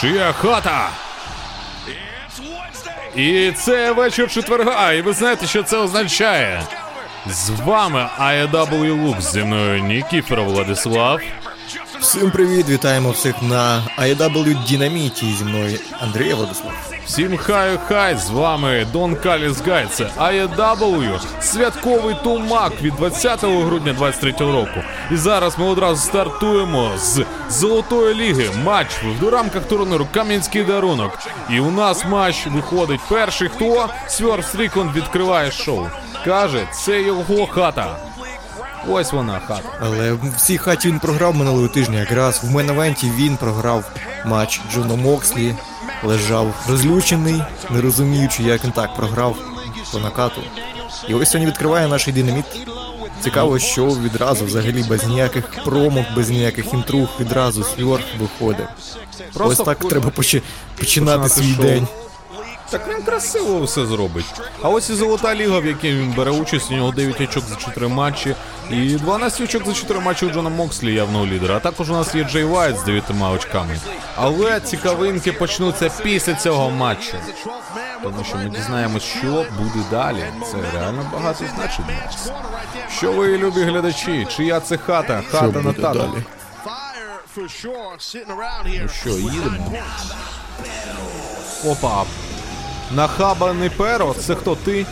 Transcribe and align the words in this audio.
Чия 0.00 0.32
хата? 0.32 0.88
І 3.16 3.52
це 3.52 3.92
вечір 3.92 4.30
четверга, 4.30 4.92
і 4.92 5.02
ви 5.02 5.12
знаєте, 5.12 5.46
що 5.46 5.62
це 5.62 5.76
означає. 5.76 6.62
З 7.26 7.50
вами 7.50 8.08
IW 8.20 9.02
Лук, 9.04 9.20
зі 9.20 9.44
мною 9.44 9.82
Нікіфер 9.82 10.42
Владислав. 10.42 11.20
Всім 12.04 12.30
привіт, 12.30 12.68
вітаємо 12.68 13.10
всіх 13.10 13.42
на 13.42 13.82
AEW 13.98 14.64
Дінаміті 14.64 15.34
зі 15.38 15.44
мною 15.44 15.78
Андрій 16.00 16.34
Владислав. 16.34 16.72
Всім 17.06 17.36
хай 17.36 17.78
хай 17.88 18.16
з 18.16 18.30
вами 18.30 18.86
Дон 18.92 19.16
Каліс 19.16 19.60
Гай. 19.66 19.86
Це 19.90 20.04
AEW, 20.18 21.20
святковий 21.40 22.16
тумак 22.24 22.72
від 22.82 22.94
20 22.94 23.44
грудня 23.44 23.92
23 23.92 24.32
року. 24.38 24.80
І 25.10 25.16
зараз 25.16 25.58
ми 25.58 25.64
одразу 25.64 26.02
стартуємо 26.02 26.90
з 26.96 27.24
Золотої 27.50 28.14
ліги. 28.14 28.50
Матч 28.64 28.88
в 29.20 29.28
рамках 29.28 29.64
турніру 29.64 30.06
Кам'янський 30.14 30.64
дарунок. 30.64 31.18
І 31.50 31.60
у 31.60 31.70
нас 31.70 32.04
матч 32.04 32.46
виходить 32.46 33.00
перший. 33.08 33.48
Хто 33.48 33.88
Сверф 34.08 34.54
відкриває 34.94 35.50
шоу. 35.50 35.86
Каже, 36.24 36.68
це 36.72 37.02
його 37.02 37.46
хата. 37.46 37.96
Ось 38.88 39.12
вона 39.12 39.40
хата. 39.48 39.62
Але 39.80 40.12
в 40.12 40.36
цій 40.36 40.58
хаті 40.58 40.88
він 40.88 40.98
програв 40.98 41.34
минулого 41.36 41.68
тижня. 41.68 41.98
Якраз 42.00 42.40
в 42.44 42.50
меневенті 42.50 43.10
він 43.16 43.36
програв 43.36 43.84
матч 44.24 44.60
Джона 44.72 44.94
Мокслі, 44.96 45.54
лежав 46.04 46.54
розлючений, 46.68 47.42
не 47.70 47.80
розуміючи, 47.80 48.42
як 48.42 48.64
він 48.64 48.72
так 48.72 48.94
програв 48.96 49.36
по 49.92 49.98
накату. 49.98 50.40
І 51.08 51.14
ось 51.14 51.30
сьогодні 51.30 51.50
відкриває 51.50 51.88
наш 51.88 52.06
динаміт. 52.06 52.44
Цікаво, 53.20 53.58
що 53.58 53.84
відразу, 53.86 54.44
взагалі, 54.44 54.84
без 54.88 55.04
ніяких 55.06 55.64
промок, 55.64 56.06
без 56.16 56.30
ніяких 56.30 56.72
інтруг, 56.74 57.08
відразу 57.20 57.64
Swerve 57.64 58.04
виходить. 58.20 58.66
Просто 59.34 59.62
ось 59.62 59.66
так 59.66 59.88
треба 59.88 60.10
почи- 60.10 60.42
починати 60.78 61.18
починати 61.18 61.28
свій 61.28 61.54
шоу. 61.54 61.64
день. 61.64 61.86
Так 62.70 62.88
він 62.88 63.02
красиво 63.02 63.60
все 63.60 63.86
зробить. 63.86 64.24
А 64.62 64.68
ось 64.68 64.90
і 64.90 64.94
золота 64.94 65.34
ліга, 65.34 65.58
в 65.58 65.66
якій 65.66 65.90
він 65.94 66.12
бере 66.12 66.30
участь. 66.30 66.70
У 66.70 66.74
нього 66.74 66.92
9 66.92 67.20
очок 67.20 67.44
за 67.44 67.56
4 67.56 67.88
матчі 67.88 68.34
і 68.70 68.94
12 68.94 69.40
очок 69.40 69.66
за 69.66 69.72
4 69.72 70.00
матчі 70.00 70.26
у 70.26 70.30
Джона 70.30 70.50
Мокслі, 70.50 70.94
явного 70.94 71.26
лідера. 71.26 71.56
А 71.56 71.60
також 71.60 71.90
у 71.90 71.92
нас 71.92 72.14
є 72.14 72.24
Джей 72.24 72.44
Вайт 72.44 72.78
з 72.78 72.82
9 72.82 73.04
очками. 73.34 73.78
Але 74.16 74.60
цікавинки 74.60 75.32
почнуться 75.32 75.90
після 76.02 76.34
цього 76.34 76.70
матчу. 76.70 77.16
Тому 78.02 78.24
що 78.24 78.36
ми 78.36 78.48
дізнаємося, 78.48 79.06
що 79.06 79.26
буде 79.58 79.84
далі. 79.90 80.24
Це 80.50 80.56
реально 80.78 81.10
багато 81.12 81.44
значить. 81.56 81.84
Що 82.96 83.12
ви, 83.12 83.38
любі 83.38 83.62
глядачі? 83.62 84.26
Чия 84.36 84.60
це 84.60 84.76
хата? 84.76 85.22
Хата 85.30 85.60
на 85.62 85.72
тата. 85.72 86.08
Ну 88.82 88.88
що, 88.88 89.08
їдемо? 89.10 89.72
Опа. 91.64 92.04
Нахабаний 92.94 93.70
перо, 93.70 94.14
це 94.20 94.34
хто 94.34 94.56
ти? 94.56 94.86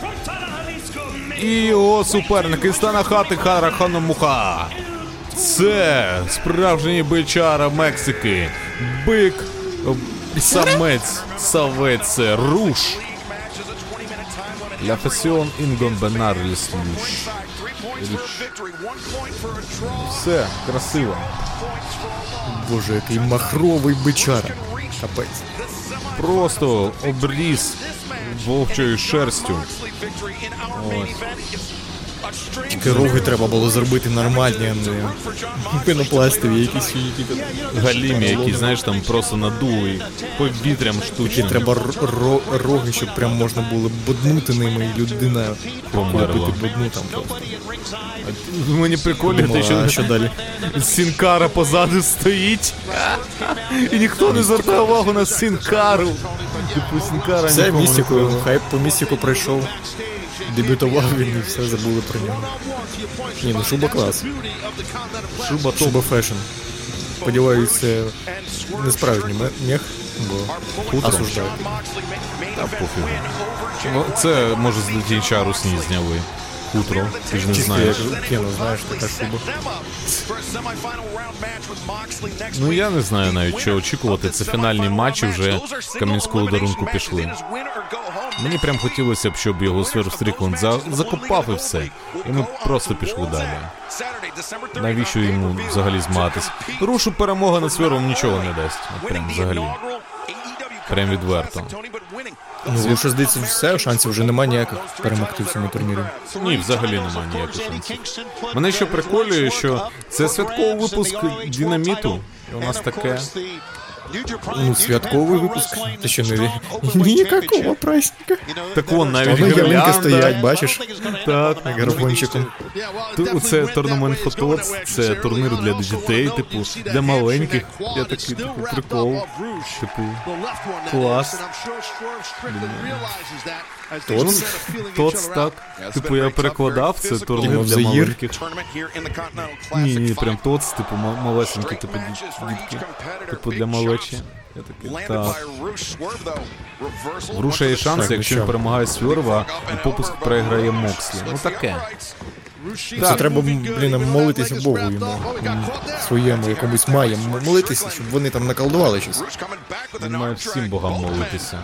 І 1.41 1.47
його 1.47 2.03
суперник 2.03 2.65
із 2.65 2.79
хати 3.03 3.35
Хара 3.35 3.71
Ханомуха. 3.71 4.67
Це 5.35 6.19
справжній 6.29 7.03
бичара 7.03 7.69
Мексики. 7.69 8.49
Бик, 9.07 9.33
самець, 10.39 11.19
савець, 11.37 12.19
руш. 12.19 12.79
La 14.87 14.97
Fashion 14.97 15.47
Ingon 15.59 15.95
Benares 15.99 16.69
Lush. 16.73 17.29
Все, 20.09 20.47
красиво. 20.65 21.17
Боже, 22.69 22.93
який 22.93 23.19
махровий 23.19 23.95
бичара. 24.05 24.49
Капець. 25.01 25.41
Просто 26.17 26.91
обріз 27.07 27.75
вовчою 28.45 28.97
шерстю. 28.97 29.57
Ось. 30.87 31.09
Тільки 32.69 32.91
роги 32.93 33.19
треба 33.19 33.47
було 33.47 33.69
зробити 33.69 34.09
нормальні, 34.09 34.71
а 34.71 34.75
не 34.75 35.09
пенопластові, 35.85 36.61
якісь 36.61 36.87
які 36.95 37.31
Галімі, 37.83 38.25
які, 38.25 38.53
знаєш, 38.53 38.81
там 38.81 39.01
просто 39.07 39.37
надули 39.37 40.01
повітрям 40.37 40.95
Які 40.95 41.07
штучним. 41.07 41.47
треба 41.47 41.73
ро- 41.73 42.19
ро- 42.21 42.57
роги, 42.67 42.91
щоб 42.91 43.15
прям 43.15 43.31
можна 43.31 43.61
було 43.71 43.91
боднути 44.07 44.53
ними, 44.53 44.91
і 44.97 44.99
людина 44.99 45.45
Померла. 45.91 46.27
вибити 46.27 46.51
бодну 46.61 46.89
там 46.89 47.03
просто. 47.11 47.35
Мені 48.67 48.97
прикольно, 48.97 49.41
те, 49.41 49.47
Думала, 49.47 49.63
що, 49.63 49.77
а 49.85 49.89
що 49.89 50.03
далі? 50.03 50.29
Сінкара 50.81 51.49
позаду 51.49 52.01
стоїть. 52.01 52.73
І 53.91 53.99
ніхто 53.99 54.33
не 54.33 54.43
звертає 54.43 54.79
увагу 54.79 55.13
на 55.13 55.25
Сінкару. 55.25 56.09
Типу 56.73 57.05
Сінкара 57.09 57.47
Все 57.47 57.61
нікому 57.61 57.77
не 57.83 57.87
містику, 57.89 58.29
хайп 58.43 58.61
по 58.71 58.77
містику 58.77 59.17
пройшов. 59.17 59.67
Дебютував 60.55 61.17
він 61.17 61.37
і 61.37 61.41
все 61.47 61.63
забули 61.63 62.01
про 62.01 62.19
нього. 62.19 62.43
Ні, 63.43 63.53
ну 63.53 63.63
шуба 63.63 63.87
клас. 63.87 64.23
Шуба 65.49 65.71
топ. 65.71 65.77
Шуба 65.77 66.01
fashion. 66.01 66.33
Сподіваюсь, 67.17 67.71
це 67.71 68.03
не 68.85 68.91
справжній 68.91 69.35
мех, 69.67 69.81
бо 70.29 70.35
осуждаю. 71.07 71.47
Та 72.55 72.61
пофігу. 72.61 73.07
Ну, 73.93 74.05
Це 74.17 74.55
може 74.57 74.79
з 74.81 74.87
дитяча 74.87 75.43
русні 75.43 75.79
зняли. 75.87 76.21
Хутро, 76.71 77.07
ти 77.31 77.39
ж 77.39 77.47
не 77.47 77.53
знаєш. 77.53 77.97
така 78.89 79.07
шуба. 79.07 79.39
Ну 82.59 82.73
я 82.73 82.89
не 82.89 83.01
знаю 83.01 83.33
навіть 83.33 83.59
що 83.59 83.75
очікувати. 83.75 84.29
Це 84.29 84.45
фінальні 84.45 84.89
матчі 84.89 85.25
вже 85.25 85.59
Кам'янського 85.99 86.51
дарунку 86.51 86.85
пішли. 86.93 87.31
Мені 88.41 88.57
прям 88.57 88.77
хотілося 88.77 89.29
б, 89.29 89.35
щоб 89.35 89.63
його 89.63 89.85
Стрікланд 89.85 90.57
за... 90.57 90.79
закопав 90.91 91.45
і 91.49 91.53
все. 91.53 91.89
І 92.29 92.31
ми 92.31 92.45
просто 92.65 92.95
пішли 92.95 93.27
далі. 93.31 93.57
Навіщо 94.75 95.19
йому 95.19 95.57
взагалі 95.69 96.01
змагатись? 96.01 96.49
Рушу 96.81 97.11
перемога 97.11 97.59
над 97.59 97.73
Свервом 97.73 98.07
нічого 98.07 98.43
не 98.43 98.53
дасть. 98.53 98.79
От 98.95 99.09
прям 99.09 99.29
взагалі. 99.29 99.61
Прям 100.89 101.09
відверто. 101.09 101.63
Ну, 102.67 102.97
що 102.97 103.09
здається, 103.09 103.39
все, 103.39 103.79
шансів 103.79 104.11
вже 104.11 104.23
немає 104.23 104.49
ніяких 104.49 104.79
перемогти 105.01 105.43
в 105.43 105.53
цьому 105.53 105.67
турнірі. 105.67 105.99
Ні, 106.43 106.57
взагалі 106.57 106.91
немає 106.91 107.27
ніяких 107.33 107.63
шансів. 107.63 107.97
Мене 108.55 108.71
ще 108.71 108.85
приколює, 108.85 109.51
що 109.51 109.89
це 110.09 110.29
святковий 110.29 110.73
випуск 110.75 111.15
динаміту. 111.47 112.19
І 112.53 112.55
у 112.55 112.59
нас 112.59 112.79
таке. 112.79 113.19
Ну, 114.57 114.75
святковый 114.75 115.39
выпуск. 115.39 115.77
Ты 116.03 116.07
що 116.07 116.23
не 116.23 116.49
Никакого 116.93 117.75
праздника. 117.75 118.37
Так 118.75 118.91
вон 118.91 119.11
навіть 119.11 119.39
гірлянда. 119.39 119.93
стоять, 119.93 120.39
бачиш? 120.41 120.79
Так, 121.25 121.65
на 121.65 121.71
Ту- 123.15 123.39
Це 123.39 123.65
турнамент 123.65 124.19
фотоц, 124.19 124.73
це 124.85 125.15
турнір 125.15 125.57
для 125.57 125.73
дітей, 125.73 126.29
типу, 126.35 126.63
для 126.85 127.01
маленьких. 127.01 127.63
Я 127.97 128.03
такий 128.03 128.35
типу, 128.35 128.61
прикол. 128.73 129.25
Типу, 129.79 130.01
клас. 130.91 131.35
Тоц? 134.07 134.43
Тоц, 134.95 135.25
так. 135.27 135.53
Типу, 135.93 136.15
я 136.15 136.29
перекладав, 136.29 136.99
це 136.99 137.17
турнір 137.19 137.59
для 137.65 137.77
маленьких. 137.77 138.31
Ні, 139.75 139.95
ні, 139.95 140.13
прям 140.13 140.37
тоц, 140.43 140.71
типу, 140.73 140.95
ма- 140.95 141.21
малесенькі, 141.23 141.75
типу, 141.75 141.97
дітки. 142.49 142.85
Типу, 143.29 143.51
для 143.51 143.65
малечі. 143.65 144.17
Я 144.55 144.61
такий, 144.61 145.07
так. 145.07 145.47
В 147.33 147.39
Руша 147.39 147.65
є 147.65 147.75
шанс, 147.75 148.09
якщо 148.11 148.35
він 148.35 148.45
перемагає 148.45 148.87
Сверва, 148.87 149.45
і 149.73 149.83
попуск 149.83 150.15
переграє 150.15 150.71
Мокслі. 150.71 151.19
Ну 151.31 151.37
таке. 151.43 151.75
Це 153.01 153.15
треба, 153.15 153.41
блін, 153.41 154.05
молитися 154.11 154.55
Богу 154.55 154.77
йому. 154.77 155.17
Своєму 156.07 156.49
якомусь 156.49 156.87
має 156.87 157.17
молитися, 157.45 157.89
щоб 157.89 158.09
вони 158.11 158.29
там 158.29 158.47
наколдували 158.47 159.01
щось. 159.01 159.23
Він 160.05 160.11
має 160.17 160.33
всім 160.33 160.69
богам 160.69 160.91
молитися. 160.93 161.59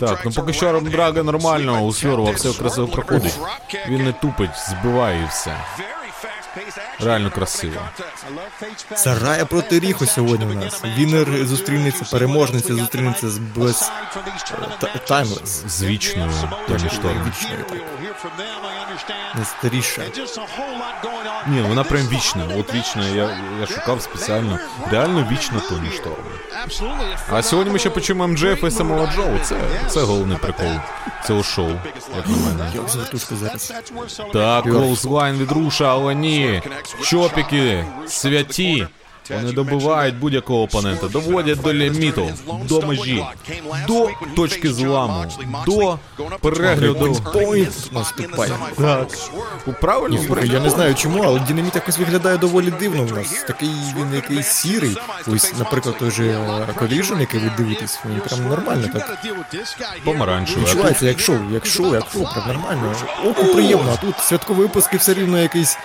Так, 0.00 0.24
ну 0.24 0.30
поки 0.30 0.52
що 0.52 0.80
Драга 0.80 1.22
нормально, 1.22 1.80
у 1.80 1.92
Сверва 1.92 2.30
все 2.30 2.52
красиво 2.52 2.88
проходить. 2.88 3.38
Він 3.88 4.04
не 4.04 4.12
тупить, 4.12 4.50
збиває 4.68 5.22
і 5.22 5.26
все. 5.26 5.56
Реально 7.00 7.30
красиво. 7.30 7.80
Сарая 8.94 9.44
проти 9.44 9.80
Ріхо 9.80 10.06
сьогодні 10.06 10.46
у 10.46 10.54
нас. 10.54 10.82
Winner 10.98 11.46
зустрінеться, 11.46 12.04
переможниця 12.12 12.74
зустрінеться 12.74 13.30
з 13.30 13.38
без... 13.38 13.90
Timeless. 15.08 15.64
З 15.66 15.82
вічною 15.82 16.30
Тоні 16.68 16.90
Так. 18.22 19.34
Найстаріша. 19.34 20.02
Ні, 21.46 21.60
вона 21.62 21.84
прям 21.84 22.08
вічна. 22.08 22.42
От 22.58 22.74
вічна, 22.74 23.06
я, 23.08 23.38
я 23.60 23.66
шукав 23.66 24.02
спеціально. 24.02 24.58
Реально 24.90 25.28
вічна 25.32 25.60
Тоні 25.60 25.90
Шторм. 25.90 26.14
А 27.32 27.42
сьогодні 27.42 27.72
ми 27.72 27.78
ще 27.78 27.90
почуємо 27.90 28.28
MJF 28.28 28.64
і 28.64 28.70
самого 28.70 29.06
Джоу. 29.06 29.38
Це, 29.42 29.56
це 29.88 30.00
головний 30.02 30.38
прикол 30.38 30.70
цього 31.26 31.42
шоу, 31.42 31.70
як 32.16 32.28
на 32.28 32.36
мене. 32.36 32.70
Зараз. 33.30 33.72
Так, 34.32 34.64
Колслайн 34.64 35.36
від 35.38 35.52
Руша, 35.52 35.90
але 35.92 36.14
ні. 36.14 36.62
Чопіки, 37.02 37.84
святі. 38.08 38.86
Вони 39.30 39.52
добивають 39.52 40.18
будь-якого 40.18 40.62
опонента, 40.62 41.08
доводять 41.08 41.60
до 41.60 41.72
ліміту, 41.72 42.30
до 42.68 42.80
межі, 42.80 43.24
до 43.88 44.10
точки 44.36 44.72
зламу, 44.72 45.24
до 45.66 45.98
перегляду. 46.40 47.16
Пойнт 47.32 47.90
наступає. 47.92 48.52
Так. 48.78 49.08
У 49.66 49.72
правильному 49.72 50.36
я 50.44 50.60
не 50.60 50.70
знаю 50.70 50.94
чому, 50.94 51.22
але 51.22 51.40
динаміт 51.40 51.74
якось 51.74 51.98
виглядає 51.98 52.38
доволі 52.38 52.72
дивно 52.80 53.04
в 53.04 53.12
нас. 53.12 53.44
Такий 53.46 53.70
він 53.96 54.14
якийсь 54.14 54.46
сірий. 54.46 54.96
Ось, 55.26 55.58
наприклад, 55.58 55.98
той 55.98 56.10
же 56.10 56.22
Collision, 56.80 57.20
який 57.20 57.40
ви 57.40 57.52
дивитесь, 57.56 57.98
він 58.04 58.20
прям 58.20 58.48
нормально 58.48 58.88
так. 58.92 59.18
Помаранчевий. 60.04 60.64
Відчувається, 60.64 61.06
як 61.06 61.20
шоу, 61.20 61.38
як 61.52 61.66
шоу, 61.66 61.94
як 61.94 62.04
шоу, 62.12 62.22
прям 62.34 62.46
нормально. 62.46 62.94
Оку 63.24 63.44
приємно, 63.44 63.92
а 63.92 63.96
тут 63.96 64.18
святковий 64.20 64.62
випуск 64.62 64.94
і 64.94 64.96
все 64.96 65.14
рівно 65.14 65.38
якийсь 65.38 65.78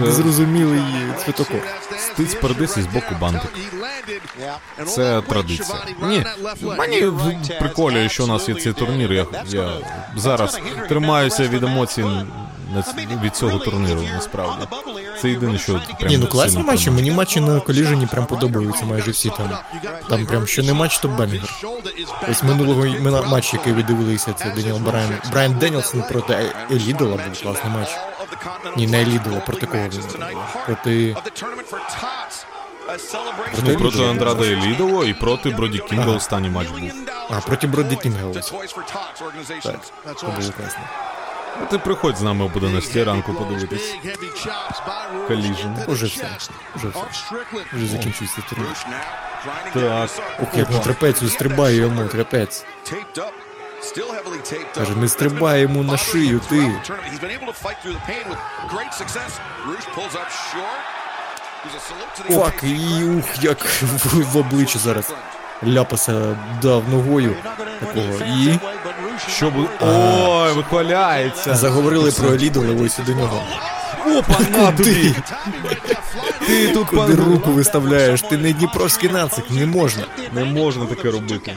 незрозумілий 0.00 0.82
цвітокор. 1.24 1.60
Стиць 1.98 2.34
пердись 2.34 2.76
із 2.76 2.86
боку 2.86 3.14
бантик. 3.20 3.52
Це 4.86 5.22
традиція. 5.28 5.78
Ні, 6.02 6.24
мені 6.78 7.12
приколює, 7.58 8.08
що 8.08 8.24
у 8.24 8.26
нас 8.26 8.48
є 8.48 8.54
цей 8.54 8.72
турнір. 8.72 9.12
Я, 9.12 9.26
я 9.48 9.70
зараз 10.16 10.60
тримаюся 10.88 11.48
від 11.48 11.62
емоцій 11.62 12.04
від 13.24 13.36
цього 13.36 13.58
турніру, 13.58 14.00
насправді. 14.14 14.66
Це 15.22 15.28
єдине, 15.30 15.58
що 15.58 15.72
прям 16.00 16.10
Ні, 16.10 16.18
ну 16.18 16.26
класні 16.26 16.62
матчі, 16.62 16.90
мені 16.90 17.10
матчі 17.10 17.40
на 17.40 17.60
коліжені 17.60 18.06
прям 18.06 18.26
подобаються 18.26 18.84
майже 18.84 19.10
всі 19.10 19.30
там. 19.30 19.50
Там 20.08 20.26
прям 20.26 20.46
що 20.46 20.62
не 20.62 20.72
матч, 20.72 20.98
то 20.98 21.08
banger. 21.08 21.40
Ось 22.30 22.42
минулого 22.42 22.82
мина- 23.00 23.22
матч, 23.22 23.52
який 23.52 23.72
ви 23.72 23.82
дивилися, 23.82 24.32
це 24.32 24.52
Деніел 24.56 24.76
Брайан. 24.76 25.10
Брайан 25.32 25.52
Денілсон 25.54 26.02
проти 26.02 26.32
Е- 26.32 26.52
Елідола 26.70 27.16
був 27.16 27.42
класний 27.42 27.72
матч. 27.72 27.88
Ні, 28.76 28.86
не 28.86 29.02
Елідола, 29.02 29.40
проти 29.40 29.66
кого 29.66 29.88
він? 29.88 30.02
Проти. 30.66 31.16
Ну, 33.64 33.76
проти 33.78 34.04
Андрада 34.04 34.44
Елідоло 34.44 35.04
і 35.04 35.14
проти 35.14 35.50
Броді 35.50 35.78
Кінга 35.78 36.12
останній 36.12 36.50
матч 36.50 36.68
був. 36.68 36.80
А, 37.30 37.40
проти 37.40 37.66
Броді 37.66 37.96
Кінга 37.96 38.26
ось. 38.26 38.50
Так, 39.62 39.80
це 40.20 40.26
було 40.26 40.52
класно. 40.56 40.82
А 41.62 41.64
ти 41.64 41.78
приходь 41.78 42.16
з 42.16 42.22
нами 42.22 42.48
буде 42.48 42.68
на 42.68 43.04
ранку 43.04 43.34
подивитись. 43.34 43.94
Коліжен. 45.28 45.76
Уже 45.88 46.06
все. 46.06 46.30
Уже 46.76 46.88
все. 46.88 47.36
Вже 47.72 47.86
закінчується 47.86 48.42
турнір. 48.48 48.68
Так. 49.74 50.70
На 50.70 50.78
трапецію 50.78 51.30
стрибає 51.30 51.76
йому, 51.76 52.08
трапець. 52.08 52.64
Каже, 54.74 54.96
не 54.96 55.08
стрибай 55.08 55.60
йому 55.60 55.82
на 55.82 55.96
шию, 55.98 56.40
ти. 56.48 56.72
Фак, 62.30 62.62
і 62.62 63.04
ух, 63.04 63.24
як 63.42 63.64
в, 63.82 64.32
в 64.32 64.36
обличчя 64.36 64.78
зараз. 64.78 65.12
Ляпаса 65.66 66.36
дав 66.62 66.88
ногою 66.88 67.36
такого. 67.80 68.14
І 68.26 68.58
Що 69.28 69.50
би. 69.50 69.68
Ой, 69.80 70.52
вихваляється. 70.52 71.54
заговорили 71.54 72.10
про 72.10 72.28
Елідола, 72.28 72.84
ось 72.84 72.98
до 73.06 73.12
нього. 73.12 73.42
Опа, 74.06 74.38
на 74.58 74.72
тобі! 74.72 75.14
Ти, 75.14 76.46
Ти 76.46 76.68
тут 76.68 76.88
куди 76.88 77.14
руку 77.14 77.50
виставляєш, 77.50 78.22
ти 78.22 78.36
не 78.36 78.52
дніпровський 78.52 79.10
нацик, 79.10 79.50
не 79.50 79.66
можна. 79.66 80.02
Не 80.32 80.44
можна 80.44 80.86
таке 80.86 81.10
робити. 81.10 81.56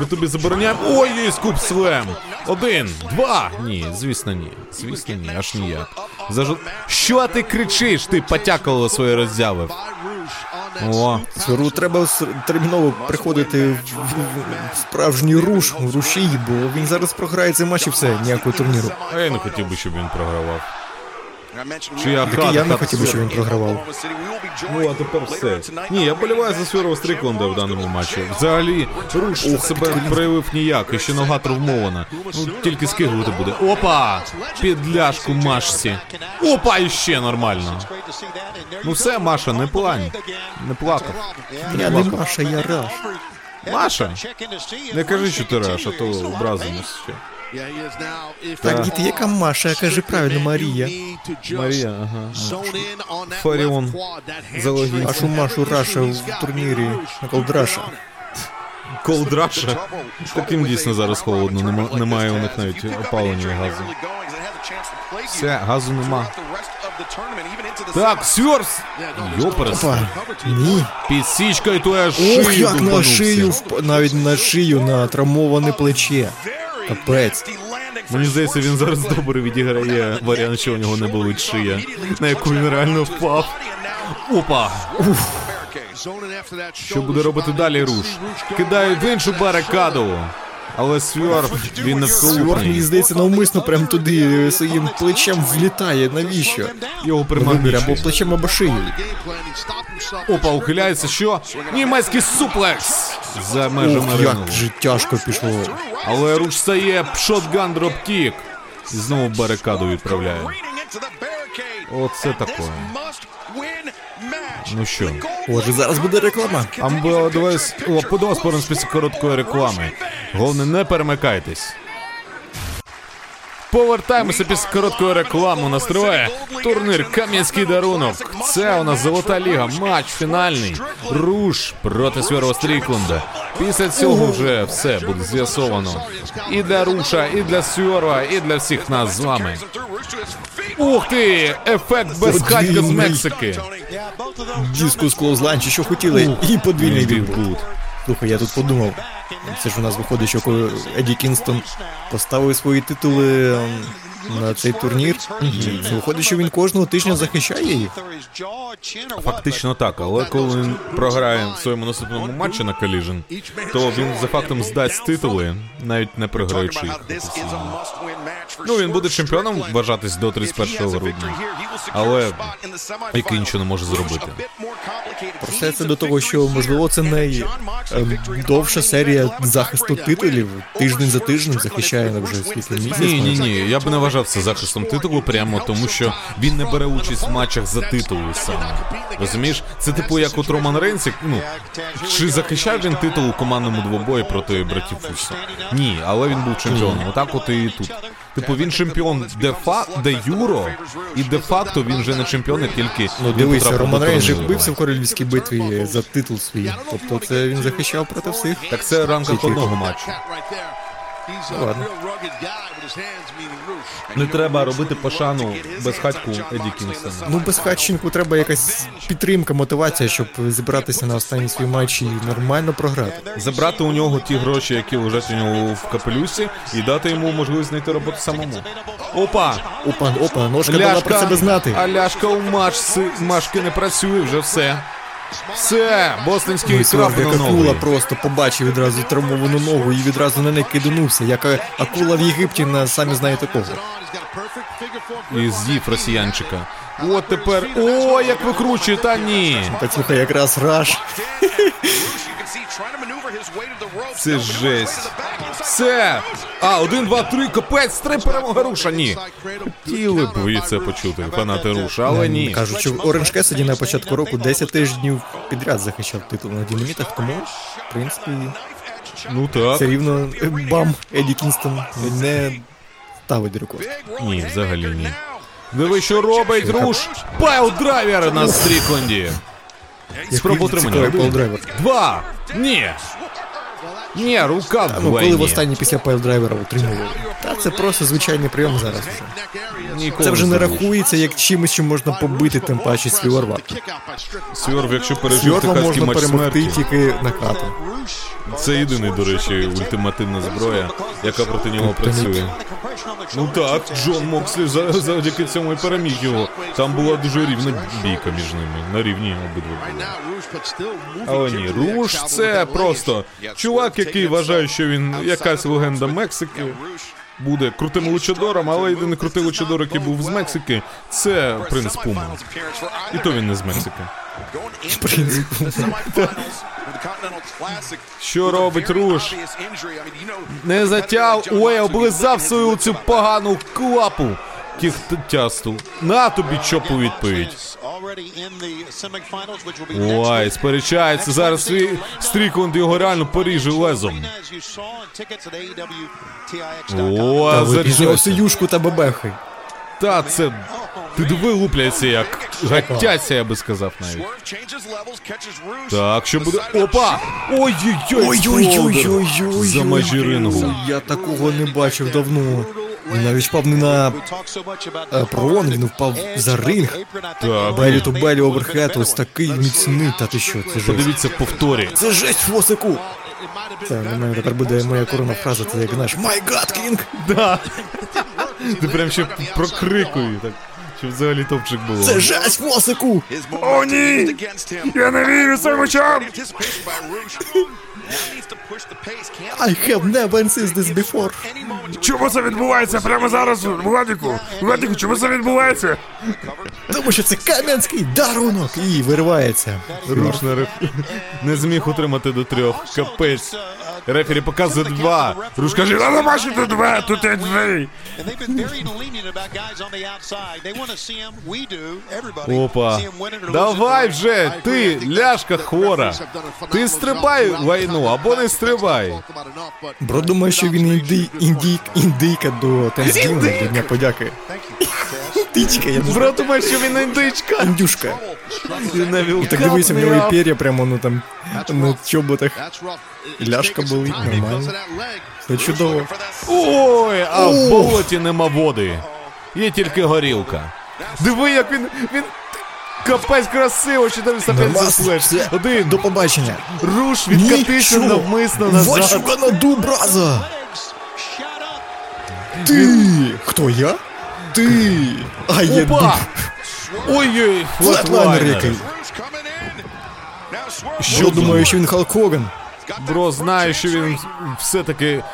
Ми 0.00 0.06
тобі 0.06 0.26
забороняємо. 0.26 0.78
Ой, 0.86 1.10
є 1.24 1.32
скуп 1.32 1.58
свем! 1.58 2.06
Один, 2.46 2.90
два. 3.14 3.50
Ні, 3.64 3.86
звісно, 3.94 4.32
ні. 4.32 4.52
Звісно, 4.72 5.14
ні, 5.14 5.30
аж 5.38 5.54
ніяк. 5.54 5.90
Зажу... 6.30 6.56
Що 6.86 7.28
ти 7.28 7.42
кричиш? 7.42 8.06
Ти 8.06 8.22
потякало 8.22 8.88
своє 8.88 9.16
роззявив. 9.16 9.70
О, 10.92 11.20
Сору 11.46 11.70
треба 11.70 12.06
терміново 12.46 12.92
приходити 13.08 13.68
в, 13.68 13.72
в- 13.72 14.72
в 14.74 14.76
справжній 14.76 15.36
руш, 15.36 15.72
в 15.80 15.94
рушій, 15.96 16.28
бо 16.48 16.54
він 16.76 16.86
зараз 16.86 17.12
програє 17.12 17.52
цей 17.52 17.66
матч 17.66 17.86
і 17.86 17.90
все, 17.90 18.18
ніякого 18.24 18.56
турніру. 18.56 18.90
а 19.14 19.20
я 19.20 19.30
не 19.30 19.38
хотів 19.38 19.68
би, 19.70 19.76
щоб 19.76 19.92
він 19.94 20.08
програвав. 20.16 20.60
Чия 22.02 22.24
Так 22.24 22.34
і 22.34 22.36
хата, 22.36 22.52
я 22.52 22.64
не 22.64 22.76
хотів 22.76 23.00
би, 23.00 23.06
щоб 23.06 23.20
він 23.20 23.28
програвав. 23.28 23.86
Ну, 24.74 24.90
а 24.90 24.94
тепер 24.94 25.22
все. 25.30 25.60
Ні, 25.90 26.04
я 26.04 26.14
боліваю 26.14 26.54
за 26.54 26.64
Свірова 26.64 26.96
Стрікланда 26.96 27.46
в 27.46 27.54
даному 27.54 27.86
матчі. 27.86 28.20
Взагалі, 28.36 28.88
руш 29.14 29.40
себе 29.40 29.88
проявив 30.08 30.44
ніяк, 30.52 30.86
і 30.92 30.98
ще 30.98 31.14
нога 31.14 31.38
травмована. 31.38 32.06
Ну, 32.12 32.46
тільки 32.64 32.86
скигувати 32.86 33.30
буде. 33.38 33.72
Опа! 33.72 34.22
Під 34.60 34.96
ляшку 34.96 35.32
Машці. 35.32 35.98
Опа, 36.42 36.78
і 36.78 36.90
ще 36.90 37.20
нормально. 37.20 37.80
Ну 38.84 38.92
все, 38.92 39.18
Маша, 39.18 39.52
не 39.52 39.66
плань. 39.66 40.12
Не 40.68 40.74
плакав. 40.74 41.34
Я 41.78 41.90
не 41.90 42.02
Маша, 42.04 42.42
я 42.42 42.62
Раш. 42.62 42.92
Маша? 43.72 44.14
Не 44.94 45.04
кажи, 45.04 45.30
що 45.30 45.44
ти 45.44 45.58
раш, 45.58 45.86
а 45.86 45.90
то 45.90 46.06
образимось 46.06 46.96
ще. 47.04 47.12
Так, 48.62 48.82
діти, 48.82 49.02
яка 49.02 49.26
Маша, 49.26 49.68
я 49.68 49.74
кажу 49.74 50.02
правильно, 50.02 50.40
Марія. 50.40 50.88
Марія, 51.52 51.94
ага. 52.02 52.30
Фаріон. 53.42 53.94
Залогінь. 54.62 55.06
Ашу 55.08 55.28
Машу 55.28 55.64
Раша 55.64 56.00
в 56.00 56.40
турнірі 56.40 56.90
на 57.22 57.28
Колдраша. 57.28 57.80
Колдраша. 59.04 59.76
Таким 60.34 60.64
дійсно 60.66 60.94
зараз 60.94 61.20
холодно, 61.20 61.60
нема- 61.60 61.98
немає 61.98 62.30
у 62.30 62.38
них 62.38 62.50
навіть 62.58 62.84
опалення 62.84 63.54
газу. 63.54 63.82
Все, 65.26 65.48
газу 65.66 65.92
нема. 65.92 66.26
Так, 67.94 68.24
сверс! 68.24 68.78
Йоперес. 69.38 69.84
Опа, 69.84 69.98
ні. 70.46 70.84
Підсічка 71.08 71.70
і 71.70 71.78
твоя 71.78 72.12
шию 72.12 72.40
Ох, 72.40 72.58
як 72.58 72.72
на 72.74 72.78
дупанувся. 72.80 73.10
шию, 73.12 73.48
вп- 73.50 73.82
навіть 73.82 74.14
на 74.14 74.36
шию, 74.36 74.80
на 74.80 75.06
травмоване 75.06 75.72
плече. 75.72 76.28
Капець. 76.88 77.44
Мені 78.10 78.24
здається, 78.26 78.60
він 78.60 78.76
зараз 78.76 78.98
добре 78.98 79.40
відіграє 79.40 80.18
варіант, 80.22 80.60
що 80.60 80.74
у 80.74 80.76
нього 80.76 80.96
не 80.96 81.06
болить 81.06 81.40
шия, 81.40 81.80
на 82.20 82.28
яку 82.28 82.50
він 82.50 82.68
реально 82.68 83.02
впав. 83.04 83.54
Опа! 84.32 84.70
Що 86.74 87.02
буде 87.02 87.22
робити 87.22 87.52
далі 87.52 87.82
руш? 87.82 88.06
Кидають 88.56 89.02
в 89.02 89.06
іншу 89.12 89.34
барикаду. 89.40 90.18
Але 90.76 91.00
Сверф, 91.00 91.52
він 91.78 91.98
не 91.98 92.08
Сьорк, 92.08 92.58
мені 92.58 92.82
здається, 92.82 93.14
навмисно 93.14 93.62
прям 93.62 93.86
туди 93.86 94.50
своїм 94.50 94.88
плечем 94.98 95.44
влітає. 95.44 96.10
Навіщо? 96.14 96.66
Його 97.04 97.26
Вибір 97.28 97.76
або 97.76 97.94
плечем, 97.94 98.34
або 98.34 98.48
шиєю. 98.48 98.84
Опа, 100.28 100.50
ухиляється, 100.50 101.08
що? 101.08 101.40
Німецький 101.74 102.20
суплекс! 102.20 103.12
За 103.52 103.68
межами 103.68 104.14
Ох, 104.14 104.20
як 104.20 104.52
же 104.52 104.70
тяжко 104.80 105.18
пішло. 105.26 105.60
Але 106.04 106.38
Руш 106.38 106.54
стає 106.54 107.04
shotgun 107.16 107.72
dropkick. 107.74 108.34
І 108.92 108.96
знову 108.96 109.28
барикаду 109.28 109.88
відправляє. 109.88 110.40
Оце 111.92 112.32
таке. 112.38 112.62
Ну 114.76 114.86
що? 114.86 115.10
Отже, 115.48 115.72
зараз 115.72 115.98
буде 115.98 116.20
реклама. 116.20 116.64
Амбо, 116.80 117.30
давай 117.32 117.54
с- 117.54 117.74
о, 117.88 118.00
подавай 118.10 118.34
спорим 118.36 118.60
після 118.68 118.88
короткої 118.88 119.36
реклами. 119.36 119.90
Головне, 120.34 120.66
не 120.66 120.84
перемикайтесь. 120.84 121.74
Повертаємося 123.72 124.44
після 124.44 124.70
короткої 124.70 125.12
реклами. 125.12 125.62
У 125.62 125.68
нас 125.68 125.84
триває 125.84 126.28
турнір 126.62 127.10
Кам'янський 127.10 127.66
дарунок. 127.66 128.14
Це 128.46 128.80
у 128.80 128.84
нас 128.84 129.02
золота 129.02 129.40
ліга, 129.40 129.66
матч 129.80 130.06
фінальний. 130.06 130.76
Руш 131.10 131.74
проти 131.82 132.22
Сверова 132.22 132.54
Стрікленда. 132.54 133.22
Після 133.58 133.88
цього 133.88 134.26
вже 134.26 134.64
все 134.64 135.00
буде 135.00 135.24
з'ясовано. 135.24 136.02
І 136.50 136.62
для 136.62 136.84
Руша, 136.84 137.26
і 137.26 137.42
для 137.42 137.62
Сверва, 137.62 138.22
і 138.22 138.40
для 138.40 138.56
всіх 138.56 138.90
нас 138.90 139.16
з 139.16 139.20
вами. 139.20 139.58
Ух 140.78 141.08
ти! 141.08 141.56
Ефект 141.66 142.18
безхатька 142.18 142.82
з. 142.82 142.90
Мексики. 142.90 143.58
Дискус 144.78 145.14
Клоузлайн, 145.14 145.60
чи 145.60 145.70
що 145.70 145.84
хотіли, 145.84 146.36
і 146.48 146.58
подвійний 146.58 147.06
Він 147.06 147.26
тут. 147.26 147.58
Слухай, 148.06 148.28
я 148.28 148.38
тут 148.38 148.54
подумав. 148.54 148.94
Це 149.62 149.70
ж 149.70 149.74
у 149.78 149.80
нас 149.80 149.96
виходить, 149.96 150.28
що 150.28 150.40
коли 150.40 150.70
Еді 150.96 151.14
Кінстон 151.14 151.62
поставив 152.10 152.56
свої 152.56 152.80
титули 152.80 153.54
ем, 153.54 153.84
на 154.40 154.54
цей 154.54 154.72
турнір. 154.72 155.16
Це 155.88 155.94
виходить, 155.94 156.24
що 156.24 156.36
він 156.36 156.48
кожного 156.48 156.86
тижня 156.86 157.16
захищає 157.16 157.74
їх. 157.74 157.90
Фактично 159.24 159.74
так, 159.74 160.00
але 160.00 160.24
коли 160.24 160.62
він 160.62 160.76
програє 160.96 161.46
в 161.56 161.58
своєму 161.58 161.86
наступному 161.86 162.32
матчі 162.32 162.64
на 162.64 162.72
Collision, 162.72 163.22
то 163.72 163.90
він 163.90 164.14
за 164.20 164.26
фактом 164.26 164.62
здасть 164.62 165.04
титули, 165.04 165.56
навіть 165.82 166.18
не 166.18 166.28
програючи 166.28 166.86
їх. 166.86 167.00
Ну, 168.66 168.76
він 168.76 168.90
буде 168.90 169.08
чемпіоном 169.08 169.64
вважатись 169.72 170.16
до 170.16 170.32
31 170.32 170.88
грудня. 170.88 171.34
Але 171.92 172.32
який 173.14 173.38
нічого 173.38 173.64
не 173.64 173.68
може 173.68 173.84
зробити. 173.84 174.26
Все 175.48 175.72
це 175.72 175.84
до 175.84 175.96
того, 175.96 176.20
що 176.20 176.48
можливо 176.48 176.88
це 176.88 177.02
найдовша 177.02 178.82
серія 178.82 179.21
після 179.28 179.50
захисту 179.50 179.96
титулів 179.96 180.48
тиждень 180.78 181.10
за 181.10 181.18
тижнем 181.18 181.58
захищає 181.58 182.10
на 182.10 182.20
вже 182.20 182.34
скільки 182.34 182.74
місяців. 182.74 183.06
Ні, 183.06 183.20
ні, 183.20 183.38
ні. 183.38 183.70
Я 183.70 183.80
б 183.80 183.90
не 183.90 183.96
вважав 183.96 184.26
це 184.26 184.40
захистом 184.40 184.84
титулу 184.84 185.22
прямо 185.22 185.60
тому, 185.60 185.88
що 185.88 186.12
він 186.40 186.56
не 186.56 186.64
бере 186.64 186.86
участь 186.86 187.28
в 187.28 187.30
матчах 187.30 187.66
за 187.66 187.80
титулу 187.80 188.34
саме. 188.34 188.78
Розумієш? 189.20 189.62
Це 189.78 189.92
типу 189.92 190.18
як 190.18 190.38
от 190.38 190.50
Роман 190.50 190.78
Рейнс, 190.78 191.08
ну 191.22 191.40
чи 192.08 192.28
захищав 192.28 192.80
він 192.84 192.94
титул 192.94 193.28
у 193.28 193.32
командному 193.32 193.82
двобої 193.82 194.24
проти 194.24 194.64
братів 194.64 194.98
Усо? 194.98 195.34
Ні, 195.72 195.98
але 196.06 196.28
він 196.28 196.42
був 196.42 196.56
чемпіоном. 196.56 197.08
Отак 197.08 197.34
от 197.34 197.48
і 197.48 197.72
тут. 197.78 197.92
Типу 198.34 198.56
він 198.56 198.70
чемпіон 198.70 199.26
де 199.40 199.52
фа 199.64 199.86
де 200.04 200.20
юре, 200.26 200.66
і 201.16 201.22
де 201.22 201.38
факто 201.38 201.82
він 201.82 202.00
вже 202.00 202.16
не 202.16 202.24
чемпіон, 202.24 202.62
як 202.62 202.72
тільки 202.74 203.08
Ну 203.24 203.32
дивися, 203.32 203.78
Роман 203.78 204.02
Рейнс 204.02 204.24
же 204.24 204.34
вбився 204.34 204.72
в 204.72 204.74
королівській 204.74 205.24
битві 205.24 205.86
за 205.86 206.02
титул 206.02 206.38
свій. 206.38 206.72
Тобто 206.90 207.26
це 207.26 207.48
він 207.48 207.62
захищав 207.62 208.06
проти 208.06 208.30
всіх. 208.30 208.56
Так 208.70 208.84
це 208.84 209.06
Тільки- 209.06 209.46
одного 209.46 209.76
матчу. 209.76 210.06
Ладно. 211.60 211.86
Не 214.16 214.26
треба 214.26 214.64
робити 214.64 214.94
пошану 214.94 215.54
безхатьку 215.84 216.30
Еді 216.30 216.72
Кінгсона. 216.78 217.12
Ну, 217.28 217.42
без 217.46 217.58
Хатченку 217.58 218.10
треба 218.10 218.36
якась 218.36 218.86
підтримка, 219.08 219.54
мотивація, 219.54 220.08
щоб 220.08 220.26
зібратися 220.48 221.06
на 221.06 221.14
останній 221.14 221.48
свій 221.48 221.66
матч 221.66 222.02
і 222.02 222.08
нормально 222.26 222.72
програти. 222.78 223.40
Забрати 223.40 223.84
у 223.84 223.92
нього 223.92 224.20
ті 224.20 224.36
гроші, 224.36 224.74
які 224.74 224.96
лежать 224.96 225.30
у 225.30 225.34
нього 225.34 225.74
в 225.74 225.88
капелюсі, 225.90 226.48
і 226.74 226.82
дати 226.82 227.10
йому 227.10 227.32
можливість 227.32 227.68
знайти 227.68 227.92
роботу 227.92 228.16
самому. 228.20 228.54
Опа! 229.14 229.56
Опа, 229.86 230.14
опа, 230.20 230.48
ножка 230.48 230.78
дала 230.78 231.00
про 231.00 231.18
себе 231.18 231.36
знати. 231.36 231.74
а 231.78 231.88
ляшка 231.88 232.26
у 232.26 232.40
машці, 232.40 233.00
машки 233.20 233.60
не 233.60 233.70
працює, 233.70 234.20
вже 234.20 234.38
все. 234.38 234.82
Все, 235.54 236.14
бостонський 236.26 236.76
Ой, 236.76 236.84
як 237.18 237.34
акула 237.34 237.74
просто 237.74 238.16
побачив 238.22 238.66
відразу 238.68 239.02
травмовану 239.02 239.60
ногу 239.60 239.92
і 239.92 239.96
відразу 239.96 240.42
на 240.42 240.52
неї 240.52 240.66
киднувся, 240.72 241.24
як 241.24 241.46
акула 241.78 242.16
в 242.16 242.20
Єгипті 242.20 242.64
на 242.64 242.86
самі 242.86 243.14
знаєте 243.14 243.46
кого. 243.52 243.64
І 245.36 245.50
з'їв 245.50 245.82
росіянчика. 245.86 246.66
От 247.08 247.28
тепер. 247.28 247.66
О, 247.76 248.20
як 248.20 248.44
викручує, 248.44 248.96
та 248.96 249.16
ні. 249.16 249.70
Та 249.80 249.88
слухай, 249.88 250.18
якраз 250.18 250.58
раш. 250.58 250.98
Це 254.16 254.38
жесть. 254.38 255.10
Все. 255.60 256.22
А, 256.60 256.80
один, 256.80 257.06
два, 257.06 257.22
три, 257.22 257.48
капець, 257.48 257.98
три 257.98 258.18
перемоги 258.18 258.62
руша. 258.62 258.90
Ні. 258.90 259.16
Хотіли 259.84 260.26
б 260.26 260.32
ви 260.34 260.60
це 260.66 260.78
почути, 260.78 261.26
фанати 261.36 261.72
руша, 261.72 262.06
але 262.06 262.28
ні. 262.28 262.50
Кажуть, 262.50 262.80
що 262.80 262.90
Оранж 262.94 263.30
Кесіді 263.30 263.64
на 263.64 263.76
початку 263.76 264.16
року 264.16 264.38
10 264.38 264.70
тижнів 264.72 265.20
підряд 265.50 265.80
захищав 265.80 266.28
титул 266.28 266.50
на 266.50 266.64
динамітах, 266.64 267.14
тому, 267.16 267.32
в 267.88 267.92
принципі, 267.92 268.30
Ну 269.30 269.48
так. 269.48 269.74
все 269.76 269.86
рівно 269.86 270.28
е, 270.42 270.46
бам 270.70 270.94
Еді 271.14 271.34
Кінгстон 271.34 271.82
не 272.20 272.52
ставить 273.26 273.56
рекорд. 273.56 273.88
Ні, 274.22 274.46
взагалі 274.52 274.86
ні. 274.86 275.08
Диви, 275.72 276.00
що 276.00 276.22
робить 276.22 276.68
руш. 276.68 277.08
Piledriver 277.40 278.34
на 278.34 278.48
Стрікленді. 278.48 279.30
Спробу 280.32 280.68
спробую 280.68 281.10
отримання. 281.10 281.58
Два. 281.78 282.22
Ні. 282.56 282.90
Ні, 284.16 284.42
рука 284.42 284.86
в 284.86 284.90
Ну, 284.94 285.10
коли 285.10 285.20
Дуені. 285.20 285.34
востаннє 285.36 285.76
після 285.76 285.96
пайл-драйвера 285.96 286.60
отримували. 286.62 287.06
Та 287.42 287.54
це 287.54 287.70
просто 287.70 288.04
звичайний 288.04 288.48
прийом 288.48 288.78
зараз 288.78 289.00
вже. 289.00 289.22
Ніколи 289.96 290.24
Це 290.24 290.30
вже 290.30 290.46
не 290.46 290.58
рахується 290.58 291.16
як 291.16 291.34
чимось, 291.34 291.70
що 291.72 291.82
можна 291.82 292.12
побити, 292.12 292.60
тим 292.60 292.78
паче 292.78 293.10
Свіорва. 293.10 293.58
Сьорв, 294.54 294.92
якщо 294.92 295.16
пережив 295.16 295.42
Свіорва 295.42 295.60
техаський 295.60 295.86
можна 295.86 296.06
матч 296.06 296.16
перемогти 296.16 296.60
смерті. 296.62 296.76
тільки 296.76 297.14
накатом. 297.22 297.68
Це 298.58 298.74
єдиний, 298.74 299.10
до 299.10 299.24
речі, 299.24 299.66
ультимативна 299.66 300.40
зброя, 300.42 300.90
яка 301.24 301.44
проти 301.44 301.68
нього 301.70 301.94
працює. 302.02 302.44
Ну 303.36 303.50
так, 303.54 303.82
Джон 304.04 304.26
Мокслі 304.26 304.66
за- 304.66 304.92
завдяки 304.92 305.44
цьому 305.44 305.72
і 305.72 305.76
переміг 305.76 306.14
його. 306.22 306.48
Там 306.76 306.92
була 306.92 307.16
дуже 307.16 307.40
рівна 307.40 307.72
бійка 308.02 308.30
між 308.36 308.52
ними. 308.52 308.84
На 308.92 309.02
рівні 309.02 309.36
обидва 309.52 309.70
були. 309.92 310.04
Але 311.26 311.50
ні, 311.50 311.68
Руш 311.76 312.24
це 312.24 312.66
просто 312.72 313.24
чувак, 313.56 313.98
який 314.06 314.26
вважає, 314.26 314.68
що 314.68 314.86
він 314.86 315.14
якась 315.22 315.64
легенда 315.64 316.06
Мексики. 316.06 316.66
Буде 317.38 317.72
крутим 317.78 318.08
лучадором, 318.08 318.70
але 318.70 318.90
єдиний 318.90 319.16
крутий 319.16 319.42
лучадор, 319.42 319.80
який 319.80 320.00
був 320.00 320.22
з 320.22 320.28
Мексики, 320.28 320.82
це 321.10 321.58
принц 321.70 321.96
Пума. 321.96 322.26
І 323.14 323.18
то 323.18 323.32
він 323.32 323.46
не 323.46 323.54
з 323.54 323.62
Мексики. 323.64 324.02
Принц 325.00 325.38
Що 328.20 328.50
робить 328.50 328.90
Руш? 328.90 329.34
Не 330.64 330.86
затяв, 330.86 331.46
ой, 331.50 331.80
облизав 331.80 332.40
свою 332.40 332.76
цю 332.76 332.94
погану 332.94 333.58
клапу 333.72 334.28
кіхтясту. 334.80 335.74
На 336.02 336.30
тобі 336.30 336.58
чопу 336.64 336.98
відповідь. 336.98 337.78
Ой, 340.00 340.50
сперечається 340.50 341.32
зараз 341.32 341.64
свій 341.64 341.90
Стрікланд 342.20 342.76
його 342.76 342.98
реально 342.98 343.26
поріже 343.26 343.70
лезом. 343.70 344.24
О, 346.98 347.64
заржався. 347.66 348.16
союшку 348.24 348.66
та 348.66 348.78
бебехи. 348.78 349.32
Та 350.00 350.22
це. 350.22 350.52
Ти 351.16 351.24
диви 351.24 351.52
лупляться 351.52 352.06
як 352.06 352.50
гаттяться, 352.62 353.34
я 353.34 353.44
би 353.44 353.56
сказав 353.56 353.92
навіть. 354.00 354.24
Так, 355.90 356.26
що 356.26 356.40
буде. 356.40 356.58
Опа! 356.74 357.20
Ой-ой-ой! 357.50 358.28
Ой-ой-ой-ой-ой. 358.28 359.68
За 359.68 359.84
межі 359.84 360.22
рингу. 360.22 360.74
Я 360.88 361.00
такого 361.00 361.50
не 361.52 361.66
бачив 361.66 362.10
давно. 362.12 362.64
Навіть 363.06 363.44
впав 363.48 363.66
не 363.66 363.76
на 363.76 364.12
apron, 365.12 365.70
він 365.70 365.84
впав 365.84 366.16
за 366.36 366.56
ринг. 366.56 366.96
Belly 367.76 368.00
to 368.00 368.10
belly 368.12 368.40
overhead, 368.40 368.92
ось 368.96 369.12
такий 369.12 369.52
міцний, 369.52 370.12
та 370.18 370.26
ти 370.26 370.38
що, 370.38 370.62
це 370.62 370.74
жесть. 370.74 370.86
Подивіться 370.86 371.28
в 371.28 371.38
повторі. 371.38 371.90
Це 371.94 372.12
жесть 372.12 372.38
фосику! 372.38 372.98
Це 373.88 373.94
на 373.94 374.16
мене 374.18 374.34
тепер 374.34 374.54
буде 374.54 374.84
моя 374.84 375.04
коронна 375.04 375.34
фраза, 375.34 375.64
це 375.64 375.78
як 375.78 375.94
знаєш, 375.94 376.16
My 376.16 376.42
God 376.44 376.78
King! 376.78 376.98
Да. 377.28 377.58
Ти 378.80 378.88
прям 378.88 379.10
ще 379.10 379.24
прокрикує 379.56 380.38
так. 380.42 380.52
Щоб 381.02 381.14
взагалі 381.14 381.44
топчик 381.48 381.80
було. 381.88 382.04
Це 382.04 382.20
жесть 382.20 382.60
фосику! 382.60 383.22
О, 383.60 383.84
ні! 383.84 384.36
Я 384.94 385.10
не 385.10 385.24
вірю 385.24 385.56
цим 385.58 385.80
очам! 385.80 386.22
I 389.58 389.74
have 389.88 390.04
never 390.04 390.44
seen 390.48 390.74
this 390.74 390.94
before. 390.94 391.30
Чому 392.00 392.30
це 392.30 392.42
відбувається 392.42 393.00
прямо 393.00 393.28
зараз, 393.28 393.64
Владіку? 393.64 394.38
Владіку, 394.60 394.94
чому 394.94 395.16
це 395.16 395.28
відбувається? 395.28 395.96
Тому 396.92 397.12
що 397.12 397.22
це 397.22 397.36
кам'янський 397.36 398.06
дарунок 398.16 398.70
і 398.76 399.02
виривається. 399.02 399.80
Руш 400.08 400.34
реф- 400.42 400.66
не 401.42 401.56
зміг 401.56 401.88
утримати 401.88 402.32
до 402.32 402.44
трьох. 402.44 402.84
Капець. 402.96 403.54
Рефері 404.06 404.40
показує 404.40 404.84
два. 404.86 405.36
Руш 405.56 405.74
каже, 405.74 406.22
бачу 406.22 406.52
тут 406.54 406.68
два, 406.68 407.00
тут 407.00 407.24
є 407.24 407.36
дві. 407.36 407.88
Опа. 412.48 413.00
Давай 413.52 414.08
вже, 414.08 414.52
ти, 414.62 415.00
ляшка 415.10 415.56
хвора. 415.56 416.14
Ти 416.70 416.88
стрибай 416.88 417.48
лайну 417.48 418.04
або 418.04 418.36
не 418.36 418.48
стрибай. 418.48 419.18
Bro 420.00 420.20
думає, 420.20 420.52
що 420.52 420.68
він 420.68 420.86
інди, 420.86 421.28
індійк, 421.40 421.80
індийка 421.94 422.50
до 422.60 422.90
Тенсгівна, 422.90 423.50
до 423.60 423.66
Дня 423.66 423.82
подяки. 423.82 424.32
Індичка, 425.36 425.88
я 425.88 426.00
знаю. 426.00 426.14
Bro 426.14 426.32
думає, 426.32 426.62
що 426.62 426.78
він 426.78 427.02
індичка. 427.02 427.62
Індюшка. 427.62 428.14
І 429.42 429.46
так 429.46 429.60
дивися, 429.60 429.94
в 429.94 429.98
нього 429.98 430.28
і 430.28 430.30
пер'я 430.30 430.54
прямо, 430.54 430.86
ну 430.86 430.98
там, 430.98 431.22
на 431.68 431.94
чоботах. 432.06 432.52
Ляшка 433.48 433.82
болить, 433.82 434.14
нормально. 434.24 434.72
Це 435.48 435.56
чудово. 435.56 436.06
Ой, 436.48 437.26
а 437.30 437.46
в 437.46 437.68
болоті 437.68 438.18
нема 438.18 438.46
води. 438.46 438.98
Є 439.54 439.70
тільки 439.70 440.02
горілка. 440.02 440.72
Диви, 441.20 441.50
як 441.50 441.72
він. 441.72 441.86
він. 442.14 442.22
Капець 443.06 443.46
красиво, 443.46 444.10
405 444.10 444.58
Нормас, 444.58 444.84
заслеш. 444.84 445.22
Один. 445.52 445.88
До 445.88 445.98
побачення. 445.98 446.56
Руш 446.82 447.28
відкатився 447.28 447.98
Нічого. 447.98 448.20
навмисно 448.22 448.68
назад. 448.68 449.02
you 449.02 449.22
gonna 449.26 449.60
do, 449.60 449.80
браза? 449.80 450.40
Ти! 452.66 452.88
Хто 453.44 453.70
я? 453.70 453.94
Ти! 454.54 455.08
А 455.56 455.62
я 455.62 455.84
Опа! 455.84 456.16
Ой-ой, 457.08 457.66
Флетлайнер 457.78 458.44
який. 458.46 458.72
Що 461.00 461.30
думаю, 461.30 461.64
що 461.64 461.76
він 461.76 461.86
Халк 461.86 462.12
Хоган? 462.12 462.48
Бро 463.08 463.32
знає, 463.32 463.74
що 463.74 463.88
він 463.88 464.18
все-таки 464.58 465.24